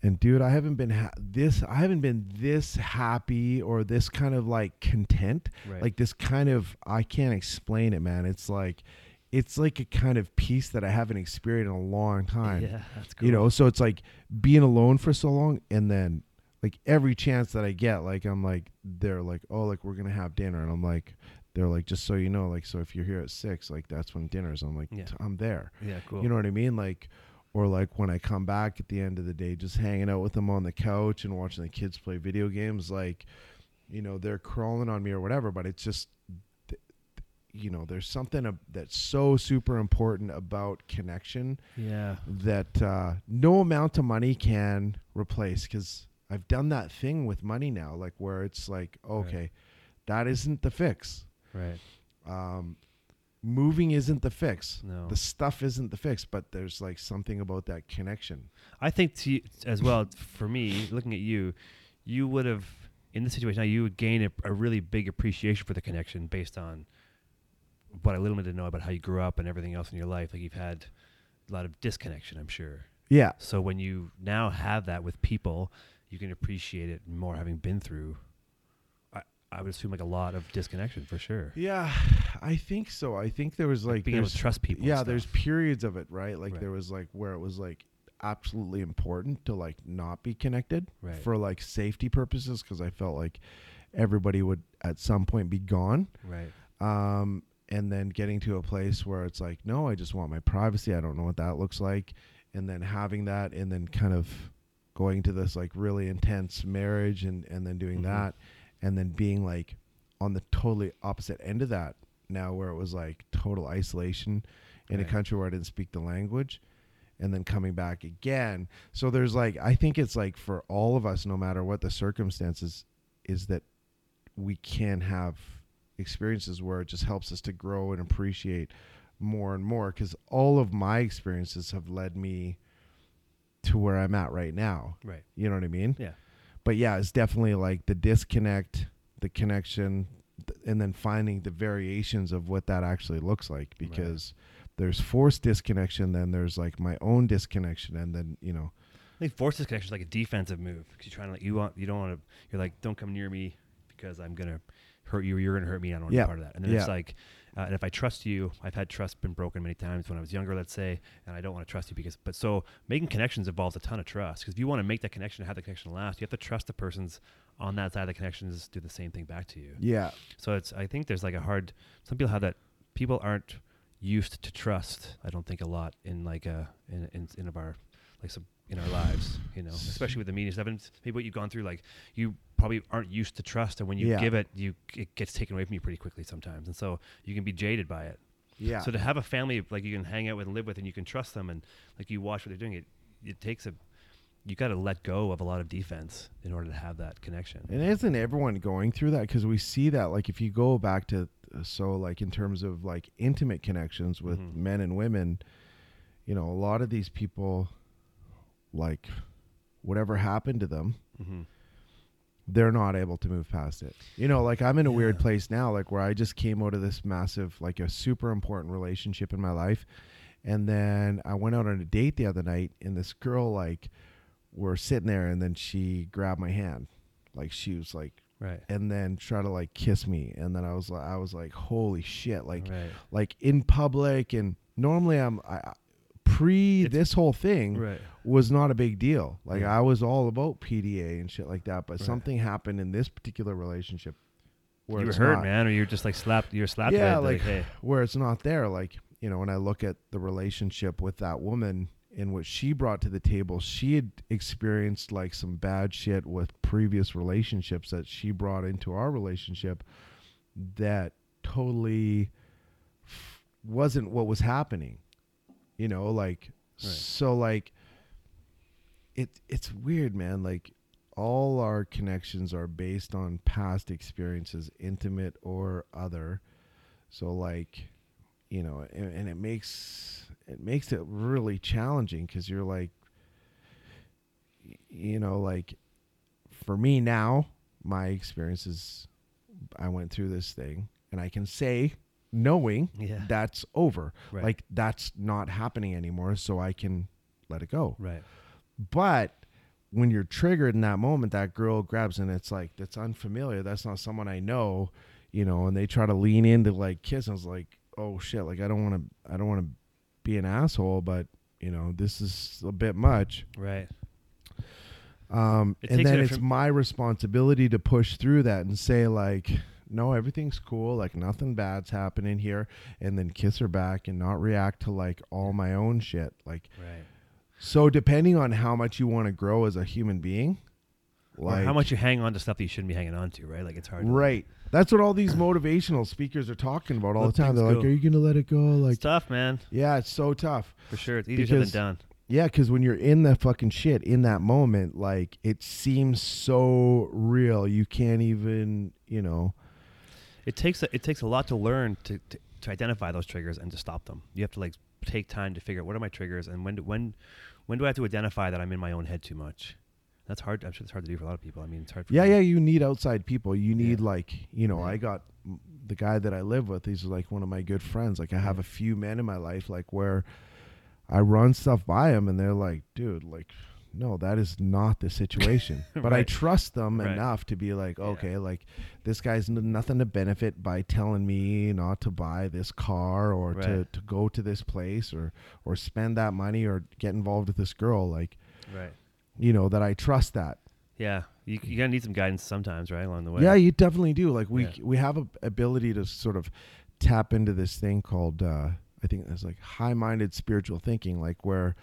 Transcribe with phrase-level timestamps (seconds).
[0.00, 1.64] And dude, I haven't been ha- this.
[1.64, 5.48] I haven't been this happy or this kind of like content.
[5.68, 5.82] Right.
[5.82, 6.76] Like this kind of.
[6.86, 8.24] I can't explain it, man.
[8.24, 8.84] It's like,
[9.32, 12.62] it's like a kind of peace that I haven't experienced in a long time.
[12.62, 13.26] Yeah, that's cool.
[13.26, 14.02] You know, so it's like
[14.40, 16.22] being alone for so long, and then
[16.62, 20.10] like every chance that I get, like I'm like they're like, oh, like we're gonna
[20.10, 21.14] have dinner, and I'm like,
[21.54, 24.14] they're like, just so you know, like so if you're here at six, like that's
[24.14, 24.62] when dinner's.
[24.62, 25.04] I'm like, Yeah.
[25.20, 25.72] I'm there.
[25.84, 26.22] Yeah, cool.
[26.22, 26.76] You know what I mean?
[26.76, 27.08] Like,
[27.54, 30.20] or like when I come back at the end of the day, just hanging out
[30.20, 32.90] with them on the couch and watching the kids play video games.
[32.90, 33.26] Like,
[33.90, 36.08] you know, they're crawling on me or whatever, but it's just,
[37.58, 42.16] you know, there's something ab- that's so super important about connection yeah.
[42.26, 45.62] that uh, no amount of money can replace.
[45.62, 49.50] Because I've done that thing with money now, like where it's like, okay,
[50.06, 51.24] that isn't the fix.
[51.52, 51.78] Right.
[52.26, 52.76] Um,
[53.42, 54.80] moving isn't the fix.
[54.84, 55.08] No.
[55.08, 58.50] The stuff isn't the fix, but there's like something about that connection.
[58.80, 61.54] I think to you, as well for me, looking at you,
[62.04, 62.64] you would have
[63.14, 66.26] in this situation now you would gain a, a really big appreciation for the connection
[66.26, 66.86] based on
[68.02, 69.98] what I little bit to know about how you grew up and everything else in
[69.98, 70.30] your life.
[70.32, 70.86] Like you've had
[71.48, 72.86] a lot of disconnection, I'm sure.
[73.08, 73.32] Yeah.
[73.38, 75.72] So when you now have that with people,
[76.10, 78.16] you can appreciate it more having been through.
[79.14, 81.52] I, I would assume like a lot of disconnection for sure.
[81.56, 81.90] Yeah,
[82.42, 83.16] I think so.
[83.16, 84.84] I think there was like being able to trust people.
[84.86, 86.38] Yeah, there's periods of it, right?
[86.38, 86.60] Like Right.
[86.60, 87.84] there was like where it was like
[88.22, 91.16] absolutely important to like not be connected Right.
[91.16, 93.38] for like safety purposes because I felt like
[93.94, 96.08] everybody would at some point be gone.
[96.24, 96.50] right.
[96.80, 100.40] um, and then getting to a place where it's like, no, I just want my
[100.40, 100.94] privacy.
[100.94, 102.14] I don't know what that looks like,
[102.54, 104.28] and then having that, and then kind of
[104.94, 108.04] going to this like really intense marriage, and and then doing Mhm.
[108.04, 108.34] that,
[108.82, 109.76] and then being like
[110.20, 111.94] on the totally opposite end of that
[112.28, 114.42] now, where it was like total isolation
[114.90, 115.06] in Right.
[115.06, 116.60] a country where I didn't speak the language.
[117.20, 118.68] And then coming back again.
[118.92, 121.90] So there's like, I think it's like for all of us, no matter what the
[121.90, 122.84] circumstances,
[123.24, 123.64] is that
[124.36, 125.36] we can have
[125.98, 128.70] experiences where it just helps us to grow and appreciate
[129.20, 132.58] more and more because all of my experiences have led me
[133.64, 134.96] to where I'm at right now.
[135.04, 135.22] Right.
[135.34, 135.96] You know what I mean?
[135.98, 136.12] Yeah.
[136.64, 138.86] But yeah, it's definitely like the disconnect,
[139.20, 140.06] the connection,
[140.46, 144.34] th- and then finding the variations of what that actually looks like because
[144.76, 148.70] there's forced disconnection, then there's like my own disconnection, and then, you know,
[149.16, 151.54] I think forced disconnection is like a defensive move because you're trying to like you
[151.54, 152.20] want you don't want to
[152.52, 153.56] you're like don't come near me
[153.88, 154.60] because I'm gonna
[155.08, 156.24] hurt you or you're gonna hurt me I don't want to Yeah.
[156.24, 156.78] be part of that and then Yeah.
[156.80, 157.14] it's like
[157.56, 160.20] uh, and if I trust you I've had trust been broken many times when I
[160.20, 163.08] was younger let's say and I don't want to trust you because but so making
[163.08, 165.46] connections involves a ton of trust because if you want to make that connection and
[165.48, 167.20] have the connection last you have to trust the person's
[167.58, 170.54] on that side of the connections do the same thing back to you yeah, so
[170.54, 171.72] it's I think there's like a hard
[172.04, 172.56] some people have that
[172.94, 173.56] people aren't
[174.00, 177.56] used to trust I don't think a lot in like a in in, in of
[177.56, 177.76] our
[178.22, 181.24] like some in our lives you know especially with the media stuff and maybe what
[181.24, 181.82] you've gone through like
[182.14, 184.20] you probably aren't used to trust and when you Yeah.
[184.20, 187.34] give it you it gets taken away from you pretty quickly sometimes and so you
[187.34, 188.18] can be jaded by it
[188.58, 188.80] yeah.
[188.80, 190.86] so to have a family like you can hang out with and live with and
[190.86, 191.62] you can trust them and
[191.98, 192.84] like you watch what they're doing it
[193.24, 193.72] it takes a
[194.46, 197.20] you got to let go of a lot of defense in order to have that
[197.20, 199.22] connection And isn't everyone going through that?
[199.22, 201.28] Because we see that, like, if you go back to,
[201.62, 204.54] so, like, in terms of like intimate connections with Mhm.
[204.54, 205.40] men and women,
[206.24, 207.68] you know, a lot of these people,
[208.72, 209.08] like,
[209.82, 211.42] whatever happened to them, hmm
[212.50, 213.94] they're not able to move past it.
[214.16, 216.72] You know, like, I'm in a weird place now, like, where I just came out
[216.72, 219.84] of this massive, like, a super important relationship in my life.
[220.44, 223.90] And then I went out on a date the other night, and this girl, like,
[224.54, 226.88] we're sitting there, and then she grabbed my hand.
[227.34, 228.60] Like, she was like, right.
[228.70, 230.32] and then try to like kiss me.
[230.36, 232.90] And then i was like i was like holy shit like right.
[233.10, 234.32] like in public.
[234.32, 235.72] And normally i'm I, I-
[236.24, 239.76] pre It's- this whole thing right was not a big deal like Yeah.
[239.76, 242.06] i was all about pda and shit like that but Right.
[242.06, 244.14] something happened in this particular relationship
[244.86, 246.54] where you were hurt, not- man, or you're just like slapped.
[246.54, 246.94] You're slapped.
[246.94, 249.82] Yeah, Yeah, like, like- hey, where it's not there like you know when i look
[249.84, 254.10] at the relationship with that woman and what she brought to the table she had
[254.30, 259.84] experienced like some bad shit with previous relationships that she brought into our relationship
[260.76, 262.30] that totally
[263.04, 264.98] f- wasn't what was happening
[265.76, 266.50] you know like
[266.82, 266.90] Right.
[266.92, 267.72] so like
[269.18, 270.42] it it's weird man.
[270.42, 270.72] Like
[271.16, 276.40] all our connections are based on past experiences intimate or other.
[277.10, 277.88] So like
[278.48, 282.90] you know and, and it makes it makes it really challenging because you're like
[284.88, 285.74] you know like
[286.64, 287.46] for me now
[287.84, 289.06] my experience is
[289.78, 291.92] i went through this thing and i can say
[292.32, 294.12] knowing yeah, that's over.
[294.32, 297.08] Right, like that's not happening anymore so i can
[297.48, 297.96] let it go.
[297.98, 298.22] Right,
[298.90, 299.34] but
[299.90, 303.62] when you're triggered in that moment, that girl grabs and it's like that's unfamiliar.
[303.62, 304.90] That's not someone I know,
[305.32, 305.66] you know.
[305.66, 307.26] And they try to lean into like kiss.
[307.26, 309.68] And I was like, oh shit, like I don't want to, I don't want to
[310.24, 311.26] be an asshole, but
[311.60, 313.46] you know, this is a bit much.
[313.56, 313.88] Right.
[315.30, 319.50] Um, It and then it it's my responsibility to push through that and say like,
[319.90, 320.96] no, everything's cool.
[320.96, 322.68] Like nothing bad's happening here,
[323.00, 326.34] and then kiss her back and not react to like all my own shit.
[326.44, 327.04] Like, Right.
[327.58, 330.58] So depending on how much you want to grow as a human being,
[331.36, 333.46] Or how much you hang on to stuff that you shouldn't be hanging on to,
[333.46, 333.64] right?
[333.64, 334.04] Like it's hard.
[334.06, 334.46] to- right.
[334.70, 337.56] That's what all these motivational speakers are talking about all Let the time.
[337.56, 339.60] They're like, "Are you gonna let it go?" It's Like, tough, man.
[339.70, 340.74] yeah, it's so tough.
[340.90, 341.18] For sure.
[341.18, 341.98] It's easier said Because- than done.
[342.30, 347.08] Yeah, because when you're in the fucking shit in that moment, like it seems so
[347.12, 347.66] real.
[347.66, 349.54] You can't even, you know.
[350.44, 353.56] It takes a, it takes a lot to learn to, to to identify those triggers
[353.56, 354.20] and to stop them.
[354.34, 354.74] You have to like
[355.06, 357.14] take time to figure out what are my triggers and when do, when
[357.68, 359.76] when do I have to identify that I'm in my own head too much.
[360.26, 360.64] That's hard.
[360.64, 361.62] I'm sure it's hard to do for a lot of people.
[361.62, 362.06] I mean, it's hard.
[362.08, 362.30] For Yeah, me.
[362.30, 362.38] yeah.
[362.40, 363.54] You need outside people.
[363.56, 364.04] You need Yeah.
[364.04, 364.84] like, you know, Yeah.
[364.92, 365.22] I got
[365.86, 366.84] the guy that I live with.
[366.84, 368.18] He's like one of my good friends.
[368.18, 370.24] Like I have a few men in my life, like where
[371.08, 373.52] I run stuff by him, and they're like, "Dude, like,
[373.94, 377.12] no, that is not the situation." But I trust them Right.
[377.12, 378.04] enough to be like, Yeah.
[378.06, 378.64] "Okay, like
[379.04, 383.54] this guy's n- nothing to benefit by telling me not to buy this car or
[383.54, 385.32] to, to go to this place or
[385.64, 388.36] or spend that money or get involved with this girl." Like,
[388.74, 388.92] Right.
[389.38, 390.58] you know, that I trust that.
[390.96, 391.22] Yeah.
[391.44, 393.42] You you gotta need some guidance sometimes, right, along the way.
[393.42, 394.30] Yeah, you definitely do.
[394.30, 394.72] Like we Yeah.
[394.82, 396.50] we have a ability to sort of
[396.98, 398.70] tap into this thing called uh
[399.02, 401.76] I think it's like high-minded spiritual thinking like where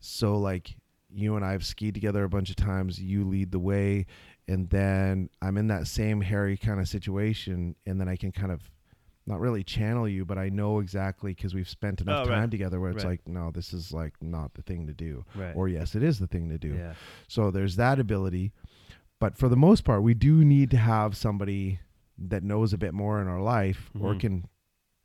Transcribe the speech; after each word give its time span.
so 0.00 0.36
like 0.38 0.76
you 1.14 1.36
and 1.36 1.44
I 1.44 1.52
have 1.52 1.64
skied 1.64 1.94
together 1.94 2.24
a 2.24 2.28
bunch 2.28 2.50
of 2.50 2.56
times, 2.56 3.00
you 3.00 3.24
lead 3.24 3.50
the 3.52 3.58
way 3.58 4.06
and 4.48 4.68
then 4.70 5.28
I'm 5.40 5.56
in 5.56 5.68
that 5.68 5.86
same 5.86 6.20
hairy 6.20 6.56
kind 6.56 6.80
of 6.80 6.88
situation 6.88 7.76
and 7.86 8.00
then 8.00 8.08
I 8.08 8.16
can 8.16 8.32
kind 8.32 8.50
of 8.52 8.62
not 9.26 9.38
really 9.38 9.62
channel 9.62 10.08
you, 10.08 10.24
but 10.24 10.36
I 10.36 10.48
know 10.48 10.80
exactly 10.80 11.32
because 11.32 11.54
we've 11.54 11.68
spent 11.68 12.00
enough 12.00 12.26
Oh, 12.26 12.30
right. 12.30 12.36
time 12.40 12.50
together 12.50 12.80
where 12.80 12.90
it's 12.90 13.04
Right. 13.04 13.10
like, 13.24 13.28
no, 13.28 13.52
this 13.52 13.72
is 13.72 13.92
like 13.92 14.14
not 14.20 14.54
the 14.54 14.62
thing 14.62 14.86
to 14.88 14.92
do. 14.92 15.24
Right. 15.36 15.54
Or 15.54 15.68
yes, 15.68 15.94
it 15.94 16.02
is 16.02 16.18
the 16.18 16.26
thing 16.26 16.48
to 16.48 16.58
do. 16.58 16.74
Yeah. 16.74 16.94
So 17.28 17.50
there's 17.52 17.76
that 17.76 18.00
ability. 18.00 18.52
But 19.20 19.36
for 19.38 19.48
the 19.48 19.56
most 19.56 19.84
part, 19.84 20.02
we 20.02 20.14
do 20.14 20.44
need 20.44 20.72
to 20.72 20.76
have 20.76 21.16
somebody 21.16 21.78
that 22.18 22.42
knows 22.42 22.72
a 22.72 22.78
bit 22.78 22.94
more 22.94 23.20
in 23.22 23.28
our 23.28 23.40
life 23.40 23.90
or 24.00 24.14
Mhm. 24.14 24.20
can 24.20 24.48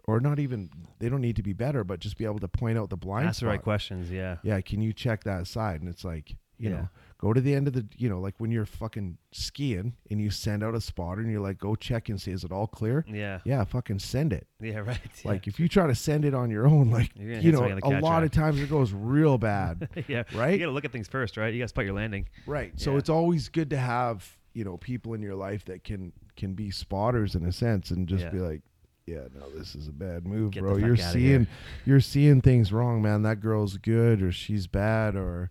or 0.08 0.20
not 0.22 0.40
even 0.40 0.70
they 1.00 1.10
don't 1.10 1.22
need 1.22 1.36
to 1.36 1.44
be 1.44 1.54
better, 1.54 1.84
but 1.84 2.00
just 2.00 2.18
be 2.18 2.26
able 2.26 2.40
to 2.40 2.48
point 2.48 2.78
out 2.78 2.90
the 2.90 2.98
blind 2.98 3.28
Ask 3.28 3.42
the 3.42 3.48
right 3.48 3.62
questions. 3.62 4.10
Yeah. 4.10 4.38
Yeah, 4.42 4.62
can 4.62 4.82
you 4.82 4.94
check 4.94 5.26
that 5.26 5.46
side? 5.48 5.82
And 5.82 5.90
it's 5.90 6.06
like, 6.06 6.32
you 6.58 6.70
Yeah. 6.70 6.76
know, 6.78 6.90
go 7.20 7.34
to 7.34 7.42
the 7.42 7.54
end 7.54 7.68
of 7.68 7.74
the 7.74 7.86
you 7.98 8.08
know, 8.10 8.20
like 8.22 8.36
when 8.40 8.50
you're 8.50 8.66
fucking 8.66 9.18
skiing 9.34 9.94
and 10.10 10.22
you 10.22 10.30
send 10.32 10.64
out 10.64 10.74
a 10.76 10.82
spotter 10.82 11.22
and 11.22 11.30
you're 11.30 11.42
like, 11.42 11.58
go 11.60 11.76
check 11.76 12.08
and 12.08 12.20
see 12.22 12.32
is 12.32 12.46
it 12.46 12.52
all 12.54 12.68
clear? 12.68 13.06
Yeah. 13.08 13.40
Yeah, 13.44 13.64
fucking 13.66 14.00
send 14.00 14.32
it. 14.32 14.48
Yeah. 14.62 14.80
Right. 14.86 15.00
Yeah. 15.24 15.32
Like 15.32 15.46
if 15.46 15.60
you 15.60 15.68
try 15.68 15.88
to 15.88 15.96
send 15.96 16.24
it 16.24 16.34
on 16.34 16.50
your 16.50 16.66
own, 16.68 16.90
like 16.90 17.12
you 17.18 17.52
know, 17.52 17.60
somebody 17.60 17.82
on 17.84 17.94
the 17.94 18.00
a 18.00 18.02
lot 18.02 18.20
track. 18.20 18.24
of 18.26 18.32
times 18.32 18.60
it 18.62 18.70
goes 18.70 18.94
real 18.94 19.38
bad. 19.52 19.90
yeah. 20.08 20.24
right? 20.34 20.54
You 20.54 20.60
gotta 20.60 20.72
look 20.72 20.86
at 20.86 20.94
things 20.94 21.10
first, 21.10 21.36
right? 21.36 21.54
You 21.54 21.60
gotta 21.60 21.68
spot 21.70 21.84
your 21.84 21.94
landing. 21.96 22.28
Right. 22.46 22.72
So 22.80 22.94
Yeah. 22.94 23.00
it's 23.00 23.10
always 23.10 23.50
good 23.50 23.70
to 23.72 23.78
have, 23.78 24.38
you 24.54 24.64
know, 24.64 24.78
people 24.78 25.14
in 25.16 25.22
your 25.22 25.36
life 25.36 25.66
that 25.66 25.84
can 25.84 26.14
can 26.38 26.54
be 26.54 26.72
spotters 26.72 27.36
in 27.36 27.44
a 27.46 27.52
sense 27.52 27.92
and 27.92 28.08
just 28.08 28.24
Yeah. 28.24 28.30
be 28.30 28.40
like, 28.40 28.62
yeah, 29.08 29.28
no, 29.34 29.50
this 29.50 29.74
is 29.74 29.88
a 29.88 29.92
bad 29.92 30.28
move, 30.28 30.52
Get 30.52 30.62
bro. 30.62 30.76
You're 30.76 30.98
seeing 30.98 31.48
you're 31.86 32.02
seeing 32.02 32.42
things 32.42 32.72
wrong, 32.74 33.02
man. 33.02 33.24
That 33.24 33.40
girl's 33.40 33.78
good 33.78 34.22
or 34.22 34.32
she's 34.32 34.68
bad 34.68 35.16
or 35.16 35.50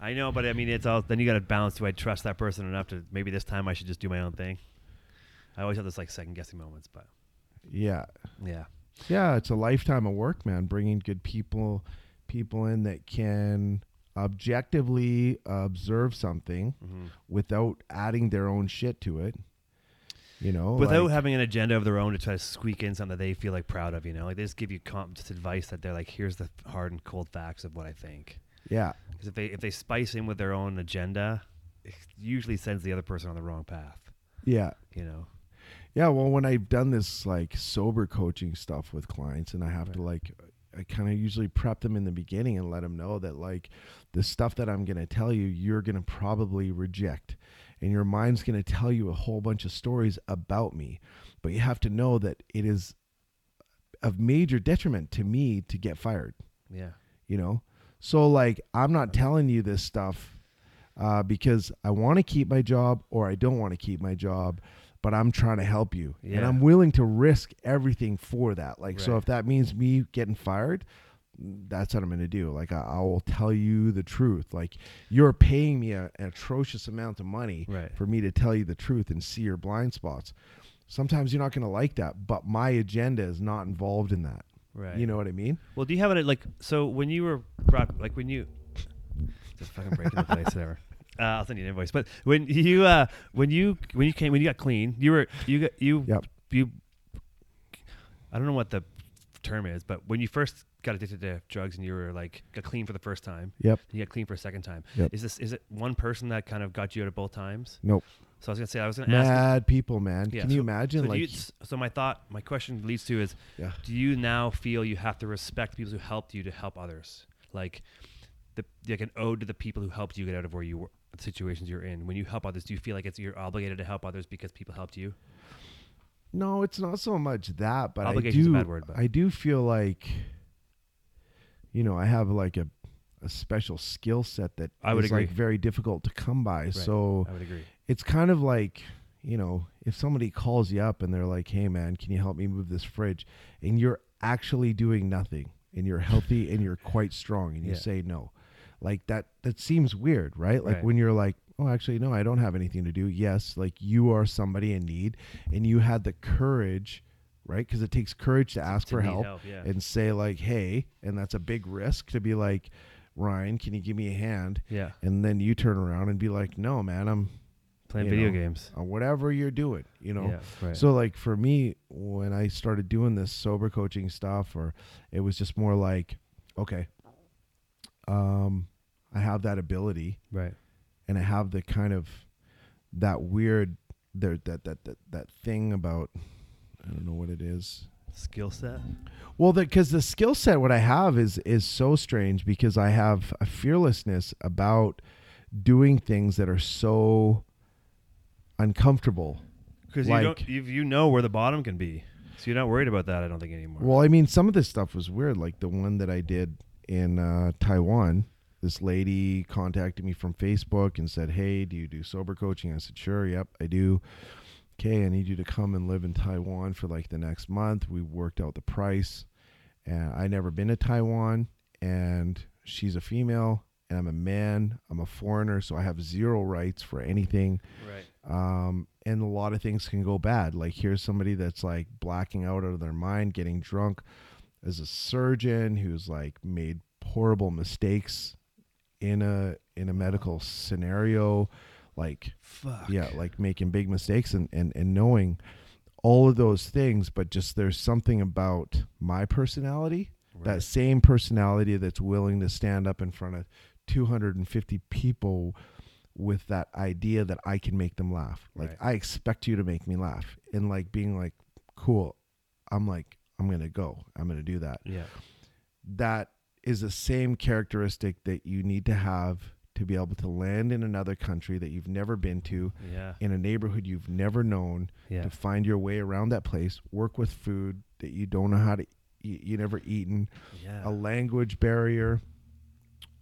I 0.00 0.14
know, 0.14 0.32
but 0.32 0.46
I 0.46 0.52
mean, 0.52 0.68
it's 0.68 0.86
all. 0.86 1.02
Then 1.02 1.18
you 1.18 1.26
got 1.26 1.34
to 1.34 1.40
balance. 1.40 1.74
Do 1.74 1.86
I 1.86 1.90
trust 1.90 2.24
that 2.24 2.38
person 2.38 2.66
enough 2.66 2.88
to 2.88 3.04
maybe 3.12 3.30
this 3.30 3.44
time 3.44 3.68
I 3.68 3.72
should 3.72 3.86
just 3.86 4.00
do 4.00 4.08
my 4.08 4.20
own 4.20 4.32
thing? 4.32 4.58
I 5.56 5.62
always 5.62 5.76
have 5.76 5.84
this 5.84 5.98
like 5.98 6.10
second 6.10 6.34
guessing 6.34 6.58
moments, 6.58 6.88
but 6.88 7.06
yeah. 7.70 8.06
yeah, 8.44 8.64
Yeah, 9.08 9.36
it's 9.36 9.50
a 9.50 9.54
lifetime 9.54 10.06
of 10.06 10.14
work, 10.14 10.46
man, 10.46 10.64
bringing 10.64 10.98
good 10.98 11.22
people 11.22 11.84
people 12.26 12.66
in 12.66 12.84
that 12.84 13.06
can 13.06 13.82
objectively 14.16 15.38
observe 15.46 16.14
something 16.14 16.74
hmm 16.82 17.06
without 17.28 17.82
adding 17.88 18.28
their 18.30 18.46
own 18.46 18.66
shit 18.66 19.00
to 19.00 19.18
it. 19.18 19.34
You 20.42 20.52
know, 20.52 20.72
without 20.72 21.04
like- 21.04 21.12
having 21.12 21.34
an 21.34 21.40
agenda 21.40 21.76
of 21.76 21.84
their 21.84 21.98
own 21.98 22.12
to 22.12 22.18
try 22.18 22.32
to 22.34 22.38
squeak 22.38 22.82
in 22.82 22.94
something 22.94 23.16
that 23.16 23.22
they 23.22 23.32
feel 23.34 23.52
like 23.52 23.66
proud 23.66 23.94
of. 23.94 24.04
You 24.04 24.12
know, 24.12 24.24
like 24.24 24.36
they 24.36 24.42
just 24.42 24.56
give 24.56 24.72
you 24.72 24.80
comp- 24.80 25.14
just 25.14 25.30
advice 25.30 25.68
that 25.68 25.82
they're 25.82 25.92
like, 25.92 26.10
here's 26.10 26.36
the 26.36 26.48
hard 26.66 26.90
and 26.92 27.02
cold 27.04 27.28
facts 27.28 27.64
of 27.64 27.74
what 27.76 27.86
I 27.86 27.92
think. 27.92 28.40
yeah. 28.68 28.92
Because 29.12 29.28
if 29.28 29.34
they 29.34 29.46
if 29.46 29.60
they 29.60 29.70
spice 29.70 30.14
in 30.16 30.26
with 30.26 30.38
their 30.38 30.52
own 30.52 30.78
agenda, 30.78 31.42
it 31.84 31.94
usually 32.18 32.56
sends 32.56 32.82
the 32.82 32.92
other 32.92 33.02
person 33.02 33.30
on 33.30 33.36
the 33.36 33.42
wrong 33.42 33.64
path. 33.64 33.98
Yeah. 34.44 34.72
You 34.94 35.04
know. 35.04 35.26
Yeah, 35.94 36.08
well, 36.08 36.30
when 36.30 36.44
I've 36.46 36.68
done 36.70 36.90
this 36.90 37.26
like 37.26 37.54
sober 37.56 38.06
coaching 38.06 38.54
stuff 38.54 38.92
with 38.92 39.06
clients, 39.08 39.52
and 39.54 39.62
I 39.62 39.68
have 39.70 39.92
to 39.92 40.00
like, 40.02 40.32
I 40.76 40.84
kind 40.84 41.08
of 41.12 41.18
usually 41.18 41.48
prep 41.48 41.80
them 41.80 41.96
in 41.96 42.04
the 42.04 42.10
beginning 42.10 42.56
and 42.58 42.70
let 42.70 42.80
them 42.80 42.96
know 42.96 43.18
that 43.18 43.36
like 43.36 43.68
the 44.12 44.22
stuff 44.22 44.54
that 44.54 44.70
I'm 44.70 44.84
going 44.86 44.96
to 44.96 45.06
tell 45.06 45.32
you, 45.32 45.44
you're 45.46 45.82
going 45.82 45.96
to 45.96 46.02
probably 46.02 46.70
reject, 46.72 47.36
and 47.82 47.90
your 47.90 48.04
mind's 48.04 48.42
going 48.42 48.62
to 48.62 48.72
tell 48.72 48.92
you 48.92 49.10
a 49.10 49.14
whole 49.14 49.40
bunch 49.40 49.64
of 49.64 49.72
stories 49.72 50.18
about 50.28 50.74
me, 50.74 51.00
but 51.42 51.52
you 51.52 51.60
have 51.60 51.80
to 51.80 51.90
know 51.90 52.18
that 52.18 52.42
it 52.54 52.64
is 52.64 52.94
of 54.02 54.18
major 54.18 54.58
detriment 54.58 55.10
to 55.10 55.24
me 55.24 55.60
to 55.62 55.76
get 55.76 55.98
fired. 55.98 56.34
Yeah. 56.70 56.90
You 57.26 57.36
know, 57.38 57.62
so 57.98 58.28
like 58.28 58.60
I'm 58.72 58.92
not 58.92 59.12
telling 59.12 59.48
you 59.48 59.62
this 59.62 59.82
stuff 59.82 60.36
uh, 61.00 61.22
because 61.22 61.72
I 61.84 61.90
want 61.90 62.18
to 62.18 62.22
keep 62.22 62.48
my 62.48 62.62
job 62.62 63.02
or 63.10 63.28
I 63.28 63.34
don't 63.34 63.58
want 63.58 63.72
to 63.72 63.76
keep 63.78 64.00
my 64.00 64.14
job, 64.14 64.60
but 65.02 65.14
I'm 65.14 65.32
trying 65.32 65.56
to 65.58 65.64
help 65.64 65.94
you, 65.94 66.14
and 66.22 66.44
I'm 66.44 66.60
willing 66.60 66.92
to 66.92 67.04
risk 67.04 67.52
everything 67.64 68.16
for 68.16 68.54
that. 68.54 68.80
Like, 68.80 69.00
so 69.00 69.16
if 69.16 69.24
that 69.24 69.46
means 69.46 69.74
me 69.74 70.04
getting 70.12 70.34
fired, 70.34 70.84
that's 71.68 71.94
what 71.94 72.02
I'm 72.02 72.08
going 72.08 72.20
to 72.20 72.28
do. 72.28 72.50
Like, 72.52 72.72
I, 72.72 72.80
I 72.80 73.00
will 73.00 73.20
tell 73.20 73.52
you 73.52 73.90
the 73.92 74.02
truth. 74.02 74.46
Like, 74.52 74.76
you're 75.10 75.32
paying 75.32 75.80
me 75.80 75.92
a, 75.92 76.10
an 76.16 76.26
atrocious 76.26 76.88
amount 76.88 77.18
of 77.20 77.26
money 77.26 77.66
Right. 77.68 77.90
for 77.96 78.06
me 78.06 78.20
to 78.20 78.30
tell 78.30 78.54
you 78.54 78.64
the 78.64 78.74
truth 78.74 79.10
and 79.10 79.22
see 79.22 79.42
your 79.42 79.56
blind 79.56 79.92
spots. 79.94 80.32
Sometimes 80.88 81.32
you're 81.32 81.42
not 81.42 81.52
going 81.52 81.62
to 81.62 81.68
like 81.70 81.94
that, 81.96 82.26
but 82.26 82.46
my 82.46 82.70
agenda 82.70 83.22
is 83.22 83.40
not 83.40 83.62
involved 83.66 84.12
in 84.12 84.22
that. 84.22 84.44
Right. 84.74 84.96
You 84.96 85.06
know 85.06 85.16
what 85.16 85.26
I 85.26 85.32
mean? 85.32 85.58
Well, 85.74 85.84
do 85.86 85.92
you 85.94 86.00
have 86.00 86.10
it 86.12 86.24
like 86.24 86.40
so 86.60 86.86
when 86.86 87.10
you 87.10 87.24
were 87.24 87.42
brought 87.66 87.98
like 88.00 88.16
when 88.16 88.28
you 88.30 88.46
just 89.58 89.70
fucking 89.72 89.90
breaking 89.90 90.16
the 90.18 90.24
place 90.24 90.52
there. 90.54 90.78
Uh, 91.20 91.24
I'll 91.24 91.44
send 91.44 91.58
you 91.58 91.66
an 91.66 91.68
invoice. 91.68 91.90
But 91.90 92.06
when 92.24 92.46
you 92.46 92.86
uh 92.86 93.04
when 93.32 93.50
you 93.50 93.76
when 93.92 94.06
you 94.06 94.14
came 94.14 94.32
when 94.32 94.40
you 94.40 94.48
got 94.48 94.56
clean, 94.56 94.94
you 94.98 95.12
were 95.12 95.26
you 95.46 95.58
got 95.60 95.72
you 95.78 96.04
Yep. 96.08 96.24
you 96.50 96.70
I 98.32 98.38
don't 98.38 98.46
know 98.46 98.54
what 98.54 98.70
the 98.70 98.82
term 99.42 99.66
is, 99.66 99.84
but 99.84 100.08
when 100.08 100.20
you 100.20 100.26
first 100.28 100.64
got 100.82 100.94
addicted 100.94 101.20
to 101.20 101.40
drugs 101.48 101.76
and 101.76 101.84
you 101.84 101.92
were 101.94 102.12
like 102.12 102.42
got 102.52 102.64
clean 102.64 102.86
for 102.86 102.92
the 102.92 102.98
first 102.98 103.22
time, 103.24 103.52
Yep. 103.60 103.80
you 103.92 104.04
got 104.04 104.10
clean 104.10 104.26
for 104.26 104.34
a 104.34 104.38
second 104.38 104.62
time. 104.62 104.84
Yep. 104.96 105.14
Is 105.14 105.22
this 105.22 105.38
is 105.38 105.52
it 105.52 105.62
one 105.68 105.94
person 105.94 106.28
that 106.30 106.46
kind 106.46 106.62
of 106.62 106.72
got 106.72 106.94
you 106.96 107.02
out 107.02 107.08
of 107.08 107.14
both 107.14 107.32
times? 107.32 107.78
Nope. 107.82 108.04
So 108.40 108.50
I 108.50 108.52
was 108.52 108.58
gonna 108.58 108.66
say 108.66 108.80
I 108.80 108.86
was 108.88 108.98
gonna 108.98 109.16
ask. 109.16 109.28
Mad 109.28 109.66
people, 109.68 110.00
man. 110.00 110.30
Yeah, 110.32 110.42
Can 110.42 110.50
you 110.50 110.60
imagine? 110.60 111.04
So, 111.04 111.08
like, 111.08 111.20
you, 111.20 111.28
so 111.62 111.76
my 111.76 111.88
thought, 111.88 112.22
my 112.28 112.40
question 112.40 112.84
leads 112.84 113.04
to 113.04 113.20
is, 113.20 113.36
yeah. 113.56 113.70
do 113.84 113.94
you 113.94 114.16
now 114.16 114.50
feel 114.50 114.84
you 114.84 114.96
have 114.96 115.18
to 115.18 115.26
respect 115.28 115.76
people 115.76 115.92
who 115.92 115.98
helped 115.98 116.34
you 116.34 116.42
to 116.42 116.50
help 116.50 116.76
others 116.76 117.26
like 117.52 117.82
the 118.56 118.64
like 118.88 119.00
an 119.00 119.10
ode 119.16 119.40
to 119.40 119.46
the 119.46 119.54
people 119.54 119.82
who 119.82 119.88
helped 119.90 120.18
you 120.18 120.26
get 120.26 120.34
out 120.34 120.44
of 120.44 120.52
where 120.54 120.62
you 120.64 120.78
were 120.78 120.90
the 121.16 121.22
situations 121.22 121.68
you're 121.70 121.84
in 121.84 122.06
when 122.06 122.16
you 122.16 122.24
help 122.24 122.44
others 122.46 122.64
do 122.64 122.72
you 122.74 122.80
feel 122.80 122.96
like 122.96 123.04
it's 123.06 123.18
you're 123.18 123.38
obligated 123.38 123.76
to 123.78 123.84
help 123.84 124.04
others 124.04 124.24
because 124.26 124.50
people 124.50 124.74
helped 124.74 124.96
you 124.96 125.14
No, 126.32 126.62
it's 126.62 126.78
not 126.80 126.98
so 126.98 127.18
much 127.18 127.48
that, 127.58 127.94
but 127.94 128.06
I 128.06 128.14
do. 128.18 128.52
word, 128.64 128.84
but- 128.86 128.98
I 128.98 129.06
do 129.06 129.28
feel 129.30 129.62
like, 129.62 130.08
you 131.72 131.82
know, 131.82 131.96
I 131.96 132.04
have 132.06 132.28
like 132.30 132.56
a, 132.56 132.66
a 133.22 133.28
special 133.28 133.78
skill 133.78 134.22
set 134.22 134.56
that 134.56 134.70
I 134.82 134.94
would 134.94 135.04
is, 135.04 135.12
like 135.12 135.30
very 135.30 135.58
difficult 135.58 136.04
to 136.04 136.10
come 136.10 136.44
by. 136.44 136.70
So 136.70 137.26
I 137.28 137.32
would 137.32 137.42
agree. 137.42 137.64
it's 137.88 138.02
kind 138.02 138.30
of 138.30 138.42
like 138.42 138.82
you 139.22 139.36
know 139.36 139.66
if 139.86 139.94
somebody 139.96 140.30
calls 140.30 140.72
you 140.72 140.80
up 140.80 141.00
and 141.02 141.14
they're 141.14 141.26
like 141.26 141.46
hey 141.46 141.68
man 141.68 141.94
can 141.96 142.10
you 142.10 142.18
help 142.18 142.36
me 142.36 142.48
move 142.48 142.68
this 142.68 142.82
fridge 142.82 143.24
and 143.62 143.78
you're 143.78 144.00
actually 144.20 144.72
doing 144.72 145.08
nothing 145.08 145.48
and 145.76 145.86
you're 145.86 146.00
healthy 146.00 146.50
and 146.52 146.60
you're 146.60 146.74
quite 146.76 147.12
strong 147.12 147.54
and 147.54 147.64
you 147.64 147.72
Yeah. 147.74 147.78
say 147.78 148.02
no 148.04 148.32
like 148.80 149.06
that 149.06 149.26
that 149.42 149.60
seems 149.60 149.94
weird 149.94 150.32
right 150.36 150.64
like 150.64 150.74
Right. 150.74 150.84
when 150.84 150.96
you're 150.96 151.12
like 151.12 151.36
oh 151.60 151.68
actually 151.68 152.00
no 152.00 152.12
i 152.12 152.24
don't 152.24 152.38
have 152.38 152.56
anything 152.56 152.82
to 152.82 152.90
do 152.90 153.06
yes 153.06 153.56
like 153.56 153.74
you 153.80 154.10
are 154.10 154.26
somebody 154.26 154.72
in 154.72 154.84
need 154.86 155.16
and 155.52 155.64
you 155.64 155.78
had 155.78 156.02
the 156.02 156.14
courage 156.14 157.04
right 157.46 157.66
because 157.66 157.82
it 157.82 157.90
takes 157.90 158.14
courage 158.14 158.54
to 158.54 158.60
ask 158.62 158.88
To 158.88 158.96
for 158.96 159.00
help, 159.00 159.24
help, 159.24 159.40
yeah. 159.46 159.62
and 159.64 159.82
say 159.82 160.12
like 160.12 160.38
hey 160.38 160.86
and 161.02 161.16
that's 161.18 161.34
a 161.34 161.38
big 161.38 161.66
risk 161.66 162.10
to 162.10 162.20
be 162.20 162.34
like 162.34 162.70
ryan 163.16 163.58
can 163.58 163.74
you 163.74 163.80
give 163.80 163.96
me 163.96 164.08
a 164.08 164.16
hand 164.16 164.62
Yeah. 164.68 164.90
and 165.02 165.24
then 165.24 165.40
you 165.40 165.54
turn 165.54 165.76
around 165.76 166.08
and 166.08 166.18
be 166.18 166.28
like 166.28 166.56
no 166.58 166.82
man 166.82 167.08
i'm 167.08 167.30
Playing 167.88 168.08
video 168.08 168.26
know, 168.30 168.32
games. 168.40 168.70
or 168.74 168.84
whatever 168.84 169.30
you're 169.30 169.50
doing, 169.50 169.84
you 170.00 170.14
know. 170.14 170.26
Yeah. 170.26 170.38
Right. 170.66 170.74
So 170.74 170.92
like 170.94 171.14
for 171.14 171.36
me, 171.36 171.74
when 171.90 172.32
I 172.32 172.48
started 172.48 172.88
doing 172.88 173.16
this 173.16 173.30
sober 173.30 173.68
coaching 173.68 174.08
stuff, 174.08 174.56
or 174.56 174.72
it 175.10 175.20
was 175.20 175.36
just 175.36 175.58
more 175.58 175.74
like, 175.74 176.16
okay, 176.56 176.86
um, 178.08 178.66
I 179.14 179.18
have 179.20 179.42
that 179.42 179.58
ability, 179.58 180.18
right. 180.30 180.54
and 181.06 181.18
I 181.18 181.20
have 181.22 181.50
the 181.50 181.60
kind 181.60 181.92
of 181.92 182.08
that 182.94 183.20
weird 183.22 183.76
there 184.14 184.38
that 184.44 184.64
that 184.64 184.84
that 184.84 184.96
that 185.10 185.30
thing 185.30 185.74
about 185.74 186.08
I 186.84 186.88
don't 186.88 187.06
know 187.06 187.12
what 187.14 187.28
it 187.30 187.40
is. 187.40 187.86
Skill 188.14 188.50
set. 188.50 188.80
Well, 189.38 189.52
because 189.52 189.90
the 189.90 190.02
skill 190.02 190.34
set 190.34 190.60
what 190.60 190.70
I 190.70 190.78
have 190.78 191.16
is 191.18 191.38
is 191.38 191.64
so 191.64 191.96
strange 191.96 192.44
because 192.44 192.76
I 192.76 192.90
have 192.90 193.32
a 193.40 193.46
fearlessness 193.46 194.34
about 194.42 195.00
doing 195.62 195.98
things 195.98 196.36
that 196.36 196.48
are 196.48 196.58
so 196.58 197.44
uncomfortable. 198.58 199.40
Because 199.86 200.08
Like- 200.08 200.22
you 200.22 200.26
don't, 200.26 200.48
you, 200.48 200.62
you 200.62 200.84
know 200.84 201.08
where 201.08 201.22
the 201.22 201.28
bottom 201.28 201.62
can 201.62 201.76
be, 201.76 202.04
so 202.38 202.44
you're 202.46 202.54
not 202.54 202.68
worried 202.68 202.88
about 202.88 203.06
that. 203.06 203.22
I 203.22 203.28
don't 203.28 203.40
think 203.40 203.52
anymore. 203.52 203.80
Well, 203.82 204.00
I 204.00 204.08
mean, 204.08 204.26
some 204.26 204.48
of 204.48 204.54
this 204.54 204.68
stuff 204.68 204.94
was 204.94 205.10
weird, 205.10 205.36
like 205.36 205.60
the 205.60 205.68
one 205.68 205.98
that 205.98 206.08
I 206.10 206.20
did 206.20 206.58
in 206.88 207.18
uh, 207.18 207.52
Taiwan. 207.60 208.26
This 208.62 208.80
lady 208.80 209.42
contacted 209.44 210.04
me 210.04 210.12
from 210.12 210.34
Facebook 210.34 210.96
and 210.98 211.10
said, 211.10 211.30
"Hey, 211.30 211.64
do 211.64 211.76
you 211.76 211.88
do 211.88 212.02
sober 212.02 212.34
coaching?" 212.34 212.72
I 212.72 212.78
said, 212.78 212.96
"Sure, 212.96 213.26
yep, 213.26 213.48
I 213.60 213.66
do." 213.66 214.00
Okay, 214.80 215.04
I 215.04 215.08
need 215.08 215.28
you 215.28 215.36
to 215.36 215.44
come 215.44 215.74
and 215.74 215.88
live 215.88 216.04
in 216.04 216.14
Taiwan 216.14 216.74
for 216.74 216.88
like 216.88 217.08
the 217.08 217.18
next 217.18 217.48
month. 217.48 217.88
We 217.88 218.02
worked 218.02 218.40
out 218.40 218.54
the 218.54 218.62
price, 218.62 219.24
and 219.86 220.12
I 220.12 220.26
never 220.26 220.50
been 220.50 220.68
to 220.68 220.76
Taiwan, 220.76 221.48
and 221.80 222.42
she's 222.64 222.96
a 222.96 223.00
female, 223.00 223.64
and 223.90 223.98
I'm 223.98 224.08
a 224.08 224.12
man. 224.12 224.78
I'm 224.90 225.00
a 225.00 225.06
foreigner, 225.06 225.60
so 225.60 225.76
I 225.76 225.82
have 225.82 226.02
zero 226.02 226.42
rights 226.42 226.82
for 226.82 227.00
anything 227.00 227.60
right. 227.86 228.04
um, 228.68 228.86
and 229.04 229.22
a 229.22 229.26
lot 229.26 229.52
of 229.52 229.62
things 229.62 229.88
can 229.88 230.02
go 230.02 230.18
bad. 230.18 230.54
Like 230.54 230.74
here's 230.74 231.02
somebody 231.02 231.34
that's 231.34 231.64
like 231.64 231.88
blacking 232.00 232.44
out 232.44 232.64
of 232.64 232.80
their 232.80 232.92
mind, 232.92 233.34
getting 233.34 233.60
drunk, 233.60 234.00
as 234.64 234.80
a 234.80 234.86
surgeon 234.86 235.76
who's 235.76 236.08
like 236.08 236.38
made 236.44 236.80
horrible 237.04 237.50
mistakes 237.50 238.36
in 239.00 239.22
a 239.22 239.56
in 239.76 239.88
a 239.88 239.92
medical 239.92 240.40
scenario, 240.40 241.48
like 241.96 242.32
Fuck. 242.40 242.88
yeah, 242.88 243.08
like 243.14 243.38
making 243.38 243.70
big 243.70 243.88
mistakes 243.88 244.34
and 244.34 244.48
and 244.52 244.72
and 244.74 244.94
knowing 244.94 245.38
all 246.02 246.28
of 246.28 246.36
those 246.36 246.68
things, 246.68 247.10
but 247.10 247.30
just 247.30 247.54
there's 247.56 247.78
something 247.78 248.20
about 248.20 248.82
my 248.98 249.24
personality 249.24 250.10
that 250.44 250.62
same 250.62 251.00
personality 251.00 251.76
that's 251.76 252.00
willing 252.00 252.40
to 252.40 252.48
stand 252.48 252.86
up 252.88 253.00
in 253.02 253.12
front 253.12 253.36
of 253.36 253.44
250 253.86 254.80
people 254.90 255.54
with 256.16 256.46
that 256.48 256.68
idea 256.74 257.24
that 257.24 257.38
I 257.44 257.58
can 257.58 257.76
make 257.76 257.96
them 257.96 258.12
laugh. 258.12 258.48
Like 258.56 258.70
Right. 258.70 258.78
I 258.80 258.92
expect 258.92 259.46
you 259.46 259.56
to 259.56 259.62
make 259.62 259.86
me 259.86 259.96
laugh 259.96 260.38
and 260.52 260.68
like 260.68 260.90
being 260.90 261.16
like 261.16 261.34
cool. 261.76 262.16
I'm 262.70 262.88
like 262.88 263.18
I'm 263.38 263.46
going 263.48 263.60
to 263.60 263.68
go. 263.68 263.98
I'm 264.16 264.26
going 264.26 264.38
to 264.38 264.42
do 264.42 264.58
that. 264.60 264.80
Yeah. 264.84 265.04
That 265.96 266.30
is 266.62 266.80
the 266.80 266.90
same 266.90 267.36
characteristic 267.36 268.16
that 268.24 268.46
you 268.46 268.62
need 268.62 268.86
to 268.86 268.94
have 268.94 269.52
to 269.82 269.86
be 269.86 269.94
able 269.96 270.14
to 270.14 270.28
land 270.28 270.72
in 270.72 270.82
another 270.82 271.14
country 271.16 271.58
that 271.58 271.70
you've 271.70 271.88
never 271.88 272.16
been 272.16 272.40
to 272.42 272.72
Yeah. 272.92 273.14
in 273.20 273.32
a 273.32 273.38
neighborhood 273.38 273.86
you've 273.86 274.08
never 274.08 274.42
known 274.44 274.90
Yeah. 275.08 275.22
to 275.22 275.30
find 275.30 275.66
your 275.66 275.78
way 275.78 275.98
around 275.98 276.28
that 276.30 276.44
place, 276.44 276.80
work 276.92 277.18
with 277.18 277.30
food 277.32 277.82
that 277.98 278.12
you 278.12 278.26
don't 278.26 278.50
know 278.50 278.56
how 278.58 278.76
to 278.76 278.86
eat, 279.22 279.44
you 279.44 279.56
never 279.56 279.80
eaten, 279.84 280.28
Yeah. 280.62 280.82
a 280.88 280.90
language 280.90 281.58
barrier, 281.60 282.20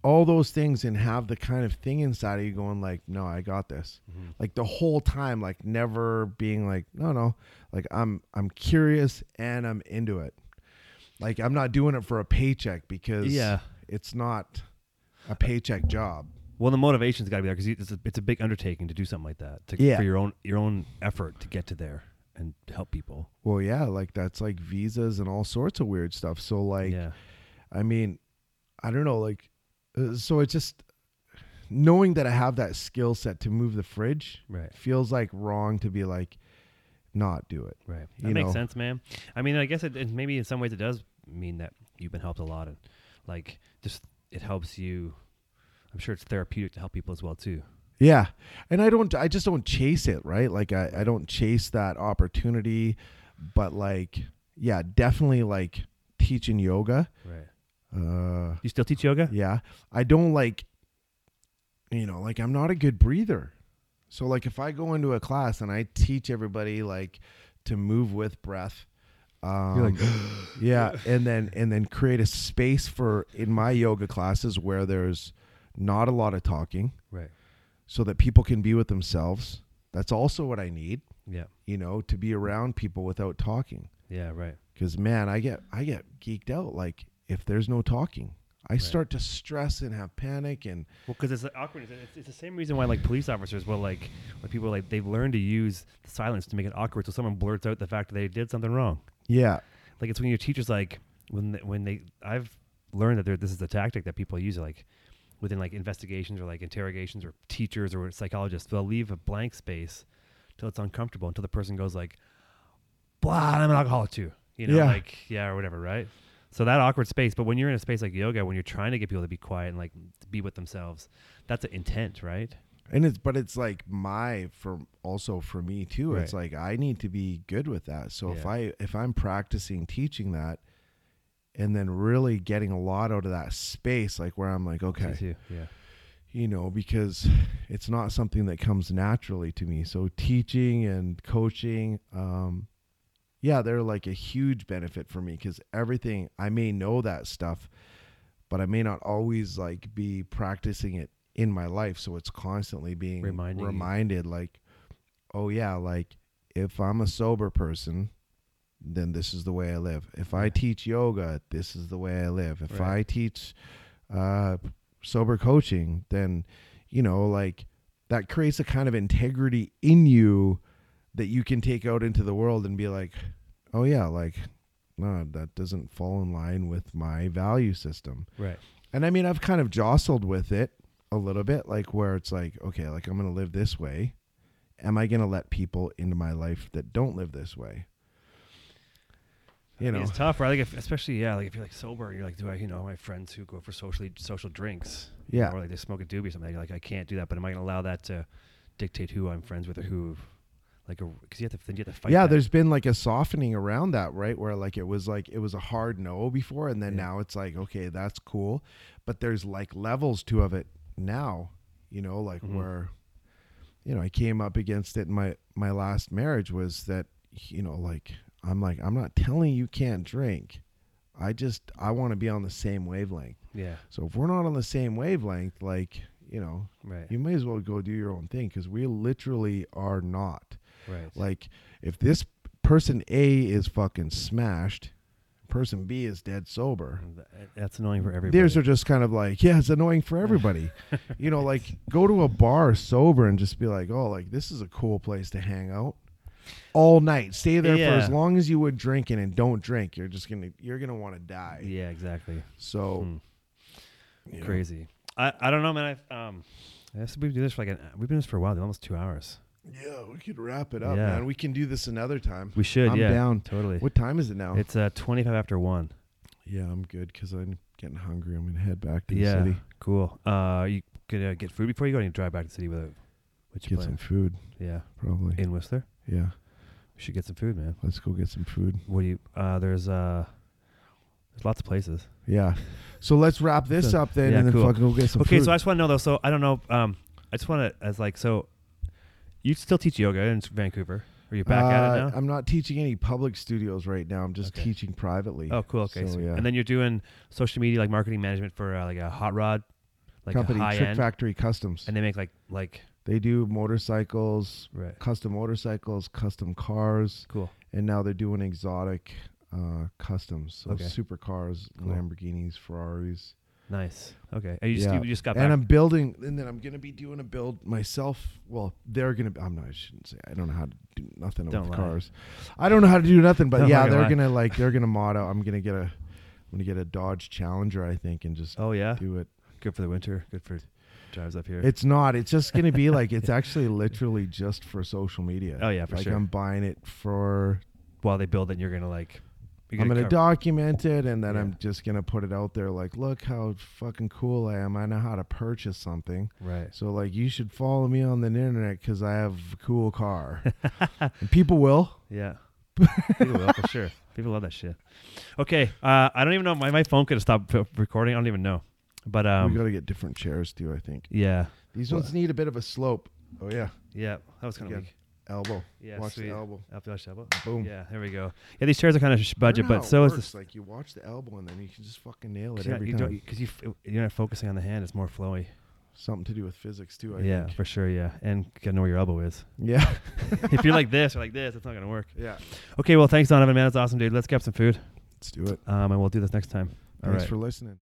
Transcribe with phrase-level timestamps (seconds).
[0.03, 3.25] all those things, and have the kind of thing inside of you going like, no,
[3.25, 3.99] I got this.
[4.11, 4.33] Mhm.
[4.39, 7.35] Like the whole time, like never being like, no, no,
[7.71, 10.33] like I'm I'm curious and I'm into it.
[11.19, 13.59] Like I'm not doing it for a paycheck because Yeah.
[13.87, 14.63] it's not
[15.29, 16.25] a paycheck job.
[16.61, 18.93] Well, the motivation's got to be there because it's a, it's a big undertaking to
[18.93, 19.65] do something like that.
[19.67, 19.97] To, Yeah.
[19.97, 22.03] For your own your own effort to get to there
[22.35, 23.29] and help people.
[23.43, 26.39] Well, yeah, like that's like visas and all sorts of weird stuff.
[26.39, 27.11] So like yeah.
[27.71, 28.19] I mean,
[28.83, 29.49] I don't know, like,
[29.97, 30.83] uh, so it's just
[31.69, 34.73] knowing that I have that skill set to move the fridge Right.
[34.75, 36.37] feels like wrong to be like,
[37.13, 37.77] not do it.
[37.87, 38.07] Right.
[38.19, 38.53] That You makes know.
[38.53, 39.01] sense, man.
[39.35, 42.11] I mean, I guess it, it maybe in some ways it does mean that you've
[42.11, 42.77] been helped a lot, and
[43.25, 45.13] like just it helps you.
[45.93, 47.63] I'm sure it's therapeutic to help people as well too.
[47.99, 48.27] Yeah.
[48.69, 50.49] And I don't, I just don't chase it, right?
[50.49, 52.97] Like, I, I don't chase that opportunity,
[53.53, 54.23] but like,
[54.55, 55.83] yeah, definitely like
[56.17, 57.09] teaching yoga.
[57.23, 57.47] Right.
[57.95, 59.29] Uh, You still teach yoga?
[59.31, 59.59] Yeah.
[59.91, 60.65] I don't like,
[61.91, 63.53] you know, like I'm not a good breather.
[64.09, 67.19] So like if I go into a class and I teach everybody like
[67.65, 68.85] to move with breath,
[69.43, 70.09] um, like,
[70.61, 75.33] yeah, and then and then create a space for in my yoga classes where there's
[75.77, 77.29] not a lot of talking, Right.
[77.87, 79.61] so that people can be with themselves.
[79.91, 81.45] That's also what I need, Yeah.
[81.65, 83.89] you know, to be around people without talking.
[84.09, 84.31] Yeah.
[84.33, 84.55] Right.
[84.73, 86.73] Because man, I get I get geeked out.
[86.75, 88.33] Like if there's no talking,
[88.69, 91.83] I start to stress and have panic and Well, because it's awkward.
[91.89, 94.09] It's, it's the same reason why like police officers will like
[94.41, 97.65] when people like they've learned to use silence to make it awkward, so someone blurts
[97.65, 98.99] out the fact that they did something wrong.
[99.27, 99.59] yeah,
[99.99, 100.99] Like it's when your teachers like
[101.29, 102.49] when they, when they I've
[102.93, 104.85] learned that there, this is a tactic that people use like
[105.41, 110.05] within like investigations or like interrogations or teachers or psychologists they'll leave a blank space
[110.57, 112.15] till it's uncomfortable until the person goes like
[113.21, 114.85] blah I'm an alcoholic too you know Yeah.
[114.85, 116.07] like yeah or whatever right
[116.51, 118.91] so that awkward space but when you're in a space like yoga when you're trying
[118.91, 119.91] to get people to be quiet and like
[120.29, 121.09] be with themselves
[121.47, 122.55] that's an intent right
[122.93, 126.15] and it's but it's like my for also for me too.
[126.15, 128.11] It's like I need to be good with that.
[128.11, 130.59] So if I if I'm practicing teaching that,
[131.55, 135.35] and then really getting a lot out of that space, like where I'm like, okay,
[135.49, 135.65] yeah
[136.31, 137.27] you know, because
[137.69, 139.83] it's not something that comes naturally to me.
[139.83, 142.67] So teaching and coaching, um,
[143.41, 147.69] yeah, they're like a huge benefit for me because everything I may know that stuff,
[148.49, 151.97] but I may not always like be practicing it in my life.
[151.97, 153.65] So it's constantly being Reminding you.
[153.65, 154.59] reminded, like,
[155.33, 156.17] oh yeah, like
[156.55, 158.09] if I'm a sober person,
[158.83, 160.09] then this is the way I live.
[160.17, 162.61] If I teach yoga, this is the way I live.
[162.61, 162.99] If Right.
[162.99, 163.53] I teach
[164.13, 164.57] uh,
[165.03, 166.45] sober coaching, then
[166.89, 167.65] you know, like
[168.09, 170.59] that creates a kind of integrity in you
[171.15, 173.13] that you can take out into the world and be like,
[173.73, 174.35] oh yeah, like
[174.97, 178.27] no, that doesn't fall in line with my value system.
[178.37, 178.59] Right.
[178.93, 180.71] And I mean, I've kind of jostled with it
[181.11, 184.13] a little bit, like where it's like, okay, like I'm going to live this way.
[184.83, 187.85] Am I going to let people into my life that don't live this way?
[189.81, 190.49] You know, it's tough, right?
[190.49, 192.83] Like, if, especially yeah, like if you're like sober, you're like, do I, you know,
[192.83, 195.51] my friends who go for socially social drinks, Yeah.
[195.51, 196.51] or like they smoke a doobie or something.
[196.51, 198.25] You're like, I can't do that, but am I going to allow that to
[198.77, 200.17] dictate who I'm friends with or who,
[200.87, 202.11] like, because you have to then you have to fight.
[202.11, 202.29] yeah, that.
[202.29, 204.37] there's been like a softening around that, right?
[204.37, 207.03] Where like it was like it was a hard no before, and then Yeah.
[207.05, 208.63] now it's like okay, that's cool,
[209.05, 210.67] but there's like levels to of it
[210.97, 211.49] now,
[211.89, 212.55] you know, like Mhm.
[212.55, 212.89] where,
[213.83, 217.61] you know, I came up against it in my my last marriage was that you
[217.61, 218.13] know like
[218.43, 220.61] I'm like I'm not telling you can't drink,
[221.19, 223.37] I just I want to be on the same wavelength.
[223.53, 227.33] yeah, So if we're not on the same wavelength, like you know, right, you may
[227.33, 230.55] as well go do your own thing because we literally are not.
[230.87, 231.49] right, Like
[231.81, 232.25] if this
[232.63, 234.91] person A is fucking smashed,
[235.49, 237.01] person B is dead sober.
[237.19, 238.37] Eh, that's annoying for everybody.
[238.37, 240.71] Theirs are just kind of like, yeah, it's annoying for everybody.
[241.17, 244.49] you know, like go to a bar sober and just be like, oh, like this
[244.51, 245.95] is a cool place to hang out
[246.73, 247.35] all night.
[247.35, 249.97] Stay there for as long as you would drinking and don't drink.
[249.97, 251.61] You're just gonna you're gonna want to die.
[251.63, 252.41] yeah, exactly.
[252.57, 253.01] So
[254.27, 254.37] Hmm.
[254.37, 254.45] know.
[254.45, 254.87] Crazy.
[255.17, 255.97] I, I don't know, man.
[256.09, 256.43] I um,
[256.95, 258.57] I guess we do this for like an, we've been doing this for a while,
[258.59, 259.37] almost two hours.
[259.83, 261.05] Yeah, we could wrap it up, Yeah.
[261.07, 261.25] man.
[261.25, 262.51] We can do this another time.
[262.55, 263.41] We should, I'm yeah, down.
[263.41, 263.77] totally.
[263.77, 264.55] What time is it now?
[264.55, 265.91] It's uh twenty five after one.
[266.45, 268.35] yeah, I'm good because I'm getting hungry.
[268.35, 269.55] I'm gonna head back to the city.
[269.79, 270.19] cool.
[270.25, 272.55] Uh, you could uh, get food before you go, and you drive back to the
[272.55, 272.93] city with it.
[273.51, 274.07] What you Get some plan?
[274.07, 275.35] food, Yeah, probably.
[275.37, 275.85] in Whistler.
[276.07, 276.27] Yeah,
[277.01, 277.75] should get some food, man.
[277.83, 278.79] let's go get some food.
[278.87, 279.19] What do you?
[279.35, 280.25] Uh, there's uh,
[281.33, 282.07] there's lots of places.
[282.27, 282.55] Yeah.
[282.99, 284.65] So let's wrap this So- up then, yeah, and then cool.
[284.67, 285.45] fucking go get some okay, food.
[285.45, 285.97] so I just want to know though.
[285.97, 286.61] So I don't know.
[286.69, 286.97] Um,
[287.33, 288.47] I just want to as like so.
[289.43, 291.03] You still teach yoga in Vancouver?
[291.31, 292.15] Are you back at it Uh, now?
[292.15, 294.23] I'm not teaching any public studios right now.
[294.23, 294.63] I'm just Okay.
[294.65, 295.49] teaching privately.
[295.49, 295.83] Oh, cool.
[295.83, 296.25] Okay, So, sweet.
[296.25, 296.35] yeah.
[296.35, 299.63] and then you're doing social media like marketing management for uh, like a hot rod,
[300.25, 301.85] like Company a high Trick end, Factory Customs.
[301.87, 304.97] and they make like like they do motorcycles, right.
[304.99, 307.49] custom motorcycles, custom cars, Cool.
[307.73, 309.11] and now they're doing exotic
[309.53, 310.55] uh, customs.
[310.63, 310.85] So Okay.
[310.85, 311.89] supercars, Cool.
[311.93, 313.35] Lamborghinis, Ferraris.
[313.69, 314.13] Nice.
[314.33, 314.57] Okay.
[314.61, 315.01] And you just Yeah.
[315.01, 315.51] you just got and.
[315.51, 318.37] I'm building, and then I'm gonna be doing a build myself.
[318.47, 319.31] Well, they're gonna.
[319.41, 319.65] I'm not.
[319.65, 320.17] I shouldn't say.
[320.27, 322.11] I don't know how to do nothing Don't with cars.
[322.59, 324.57] I don't know how to do nothing, but Don't yeah, they're gonna like.
[324.57, 325.29] They're gonna mod out.
[325.29, 325.83] I'm gonna get a.
[325.83, 328.95] I'm gonna get a Dodge Challenger, I think, and just oh yeah.
[328.99, 329.27] do it.
[329.61, 330.25] Good for the winter.
[330.31, 330.59] Good for
[331.11, 331.59] drives up here.
[331.61, 332.15] It's not.
[332.15, 333.11] It's just gonna be like.
[333.11, 335.59] It's actually literally just for social media.
[335.61, 336.13] Oh, yeah, for like sure.
[336.13, 337.59] I'm buying it for.
[338.01, 339.21] While they build it, you're gonna like.
[339.69, 341.41] You're I'm gonna document it, and then Yeah.
[341.41, 342.69] I'm just gonna put it out there.
[342.69, 344.75] Like, look how fucking cool I am.
[344.75, 346.29] I know how to purchase something.
[346.41, 346.67] Right.
[346.73, 350.43] So like you should follow me on the internet because I have a cool car.
[350.99, 351.89] and people will.
[352.09, 352.33] Yeah.
[353.17, 353.91] People will for sure.
[354.15, 354.75] People love that shit.
[355.37, 355.71] Okay.
[355.83, 356.55] Uh, I don't even know.
[356.55, 358.13] My, my phone could have stopped recording.
[358.13, 358.61] I don't even know.
[359.05, 360.71] But um, we got to get different chairs too.
[360.73, 363.09] I think yeah, these Well- ones need a bit of a slope.
[363.41, 364.17] Oh yeah, yeah.
[364.41, 364.95] That was kind of weak.
[365.27, 365.63] elbow.
[365.81, 365.97] Yeah.
[365.99, 366.27] Watch sweet.
[366.27, 366.61] the elbow.
[366.73, 367.27] Elbow elbow.
[367.45, 367.63] Boom.
[367.65, 367.85] Yeah.
[367.89, 368.31] There we go.
[368.59, 368.67] Yeah.
[368.67, 370.33] These chairs are kind of sh- budget, but so is this.
[370.35, 372.97] Like you watch the elbow and then you can just fucking nail it every you
[372.97, 373.21] time.
[373.25, 374.83] 'cause you f- you're not focusing on the hand.
[374.83, 375.45] It's more flowy.
[375.93, 377.17] Something to do with physics too.
[377.17, 377.55] I yeah, think.
[377.55, 377.89] for sure.
[377.89, 379.43] Yeah, and you gotta know where your elbow is.
[379.57, 379.93] Yeah.
[380.51, 382.07] if you're like this or like this, it's not gonna work.
[382.17, 382.37] yeah.
[382.79, 382.95] Okay.
[382.97, 383.55] Well, thanks, Donovan.
[383.55, 384.13] Man, it's awesome, dude.
[384.13, 384.77] Let's get some food.
[385.15, 385.59] Let's do it.
[385.67, 386.69] Um, and we'll do this next time.
[387.03, 387.29] All Thanks right.
[387.29, 387.77] for listening.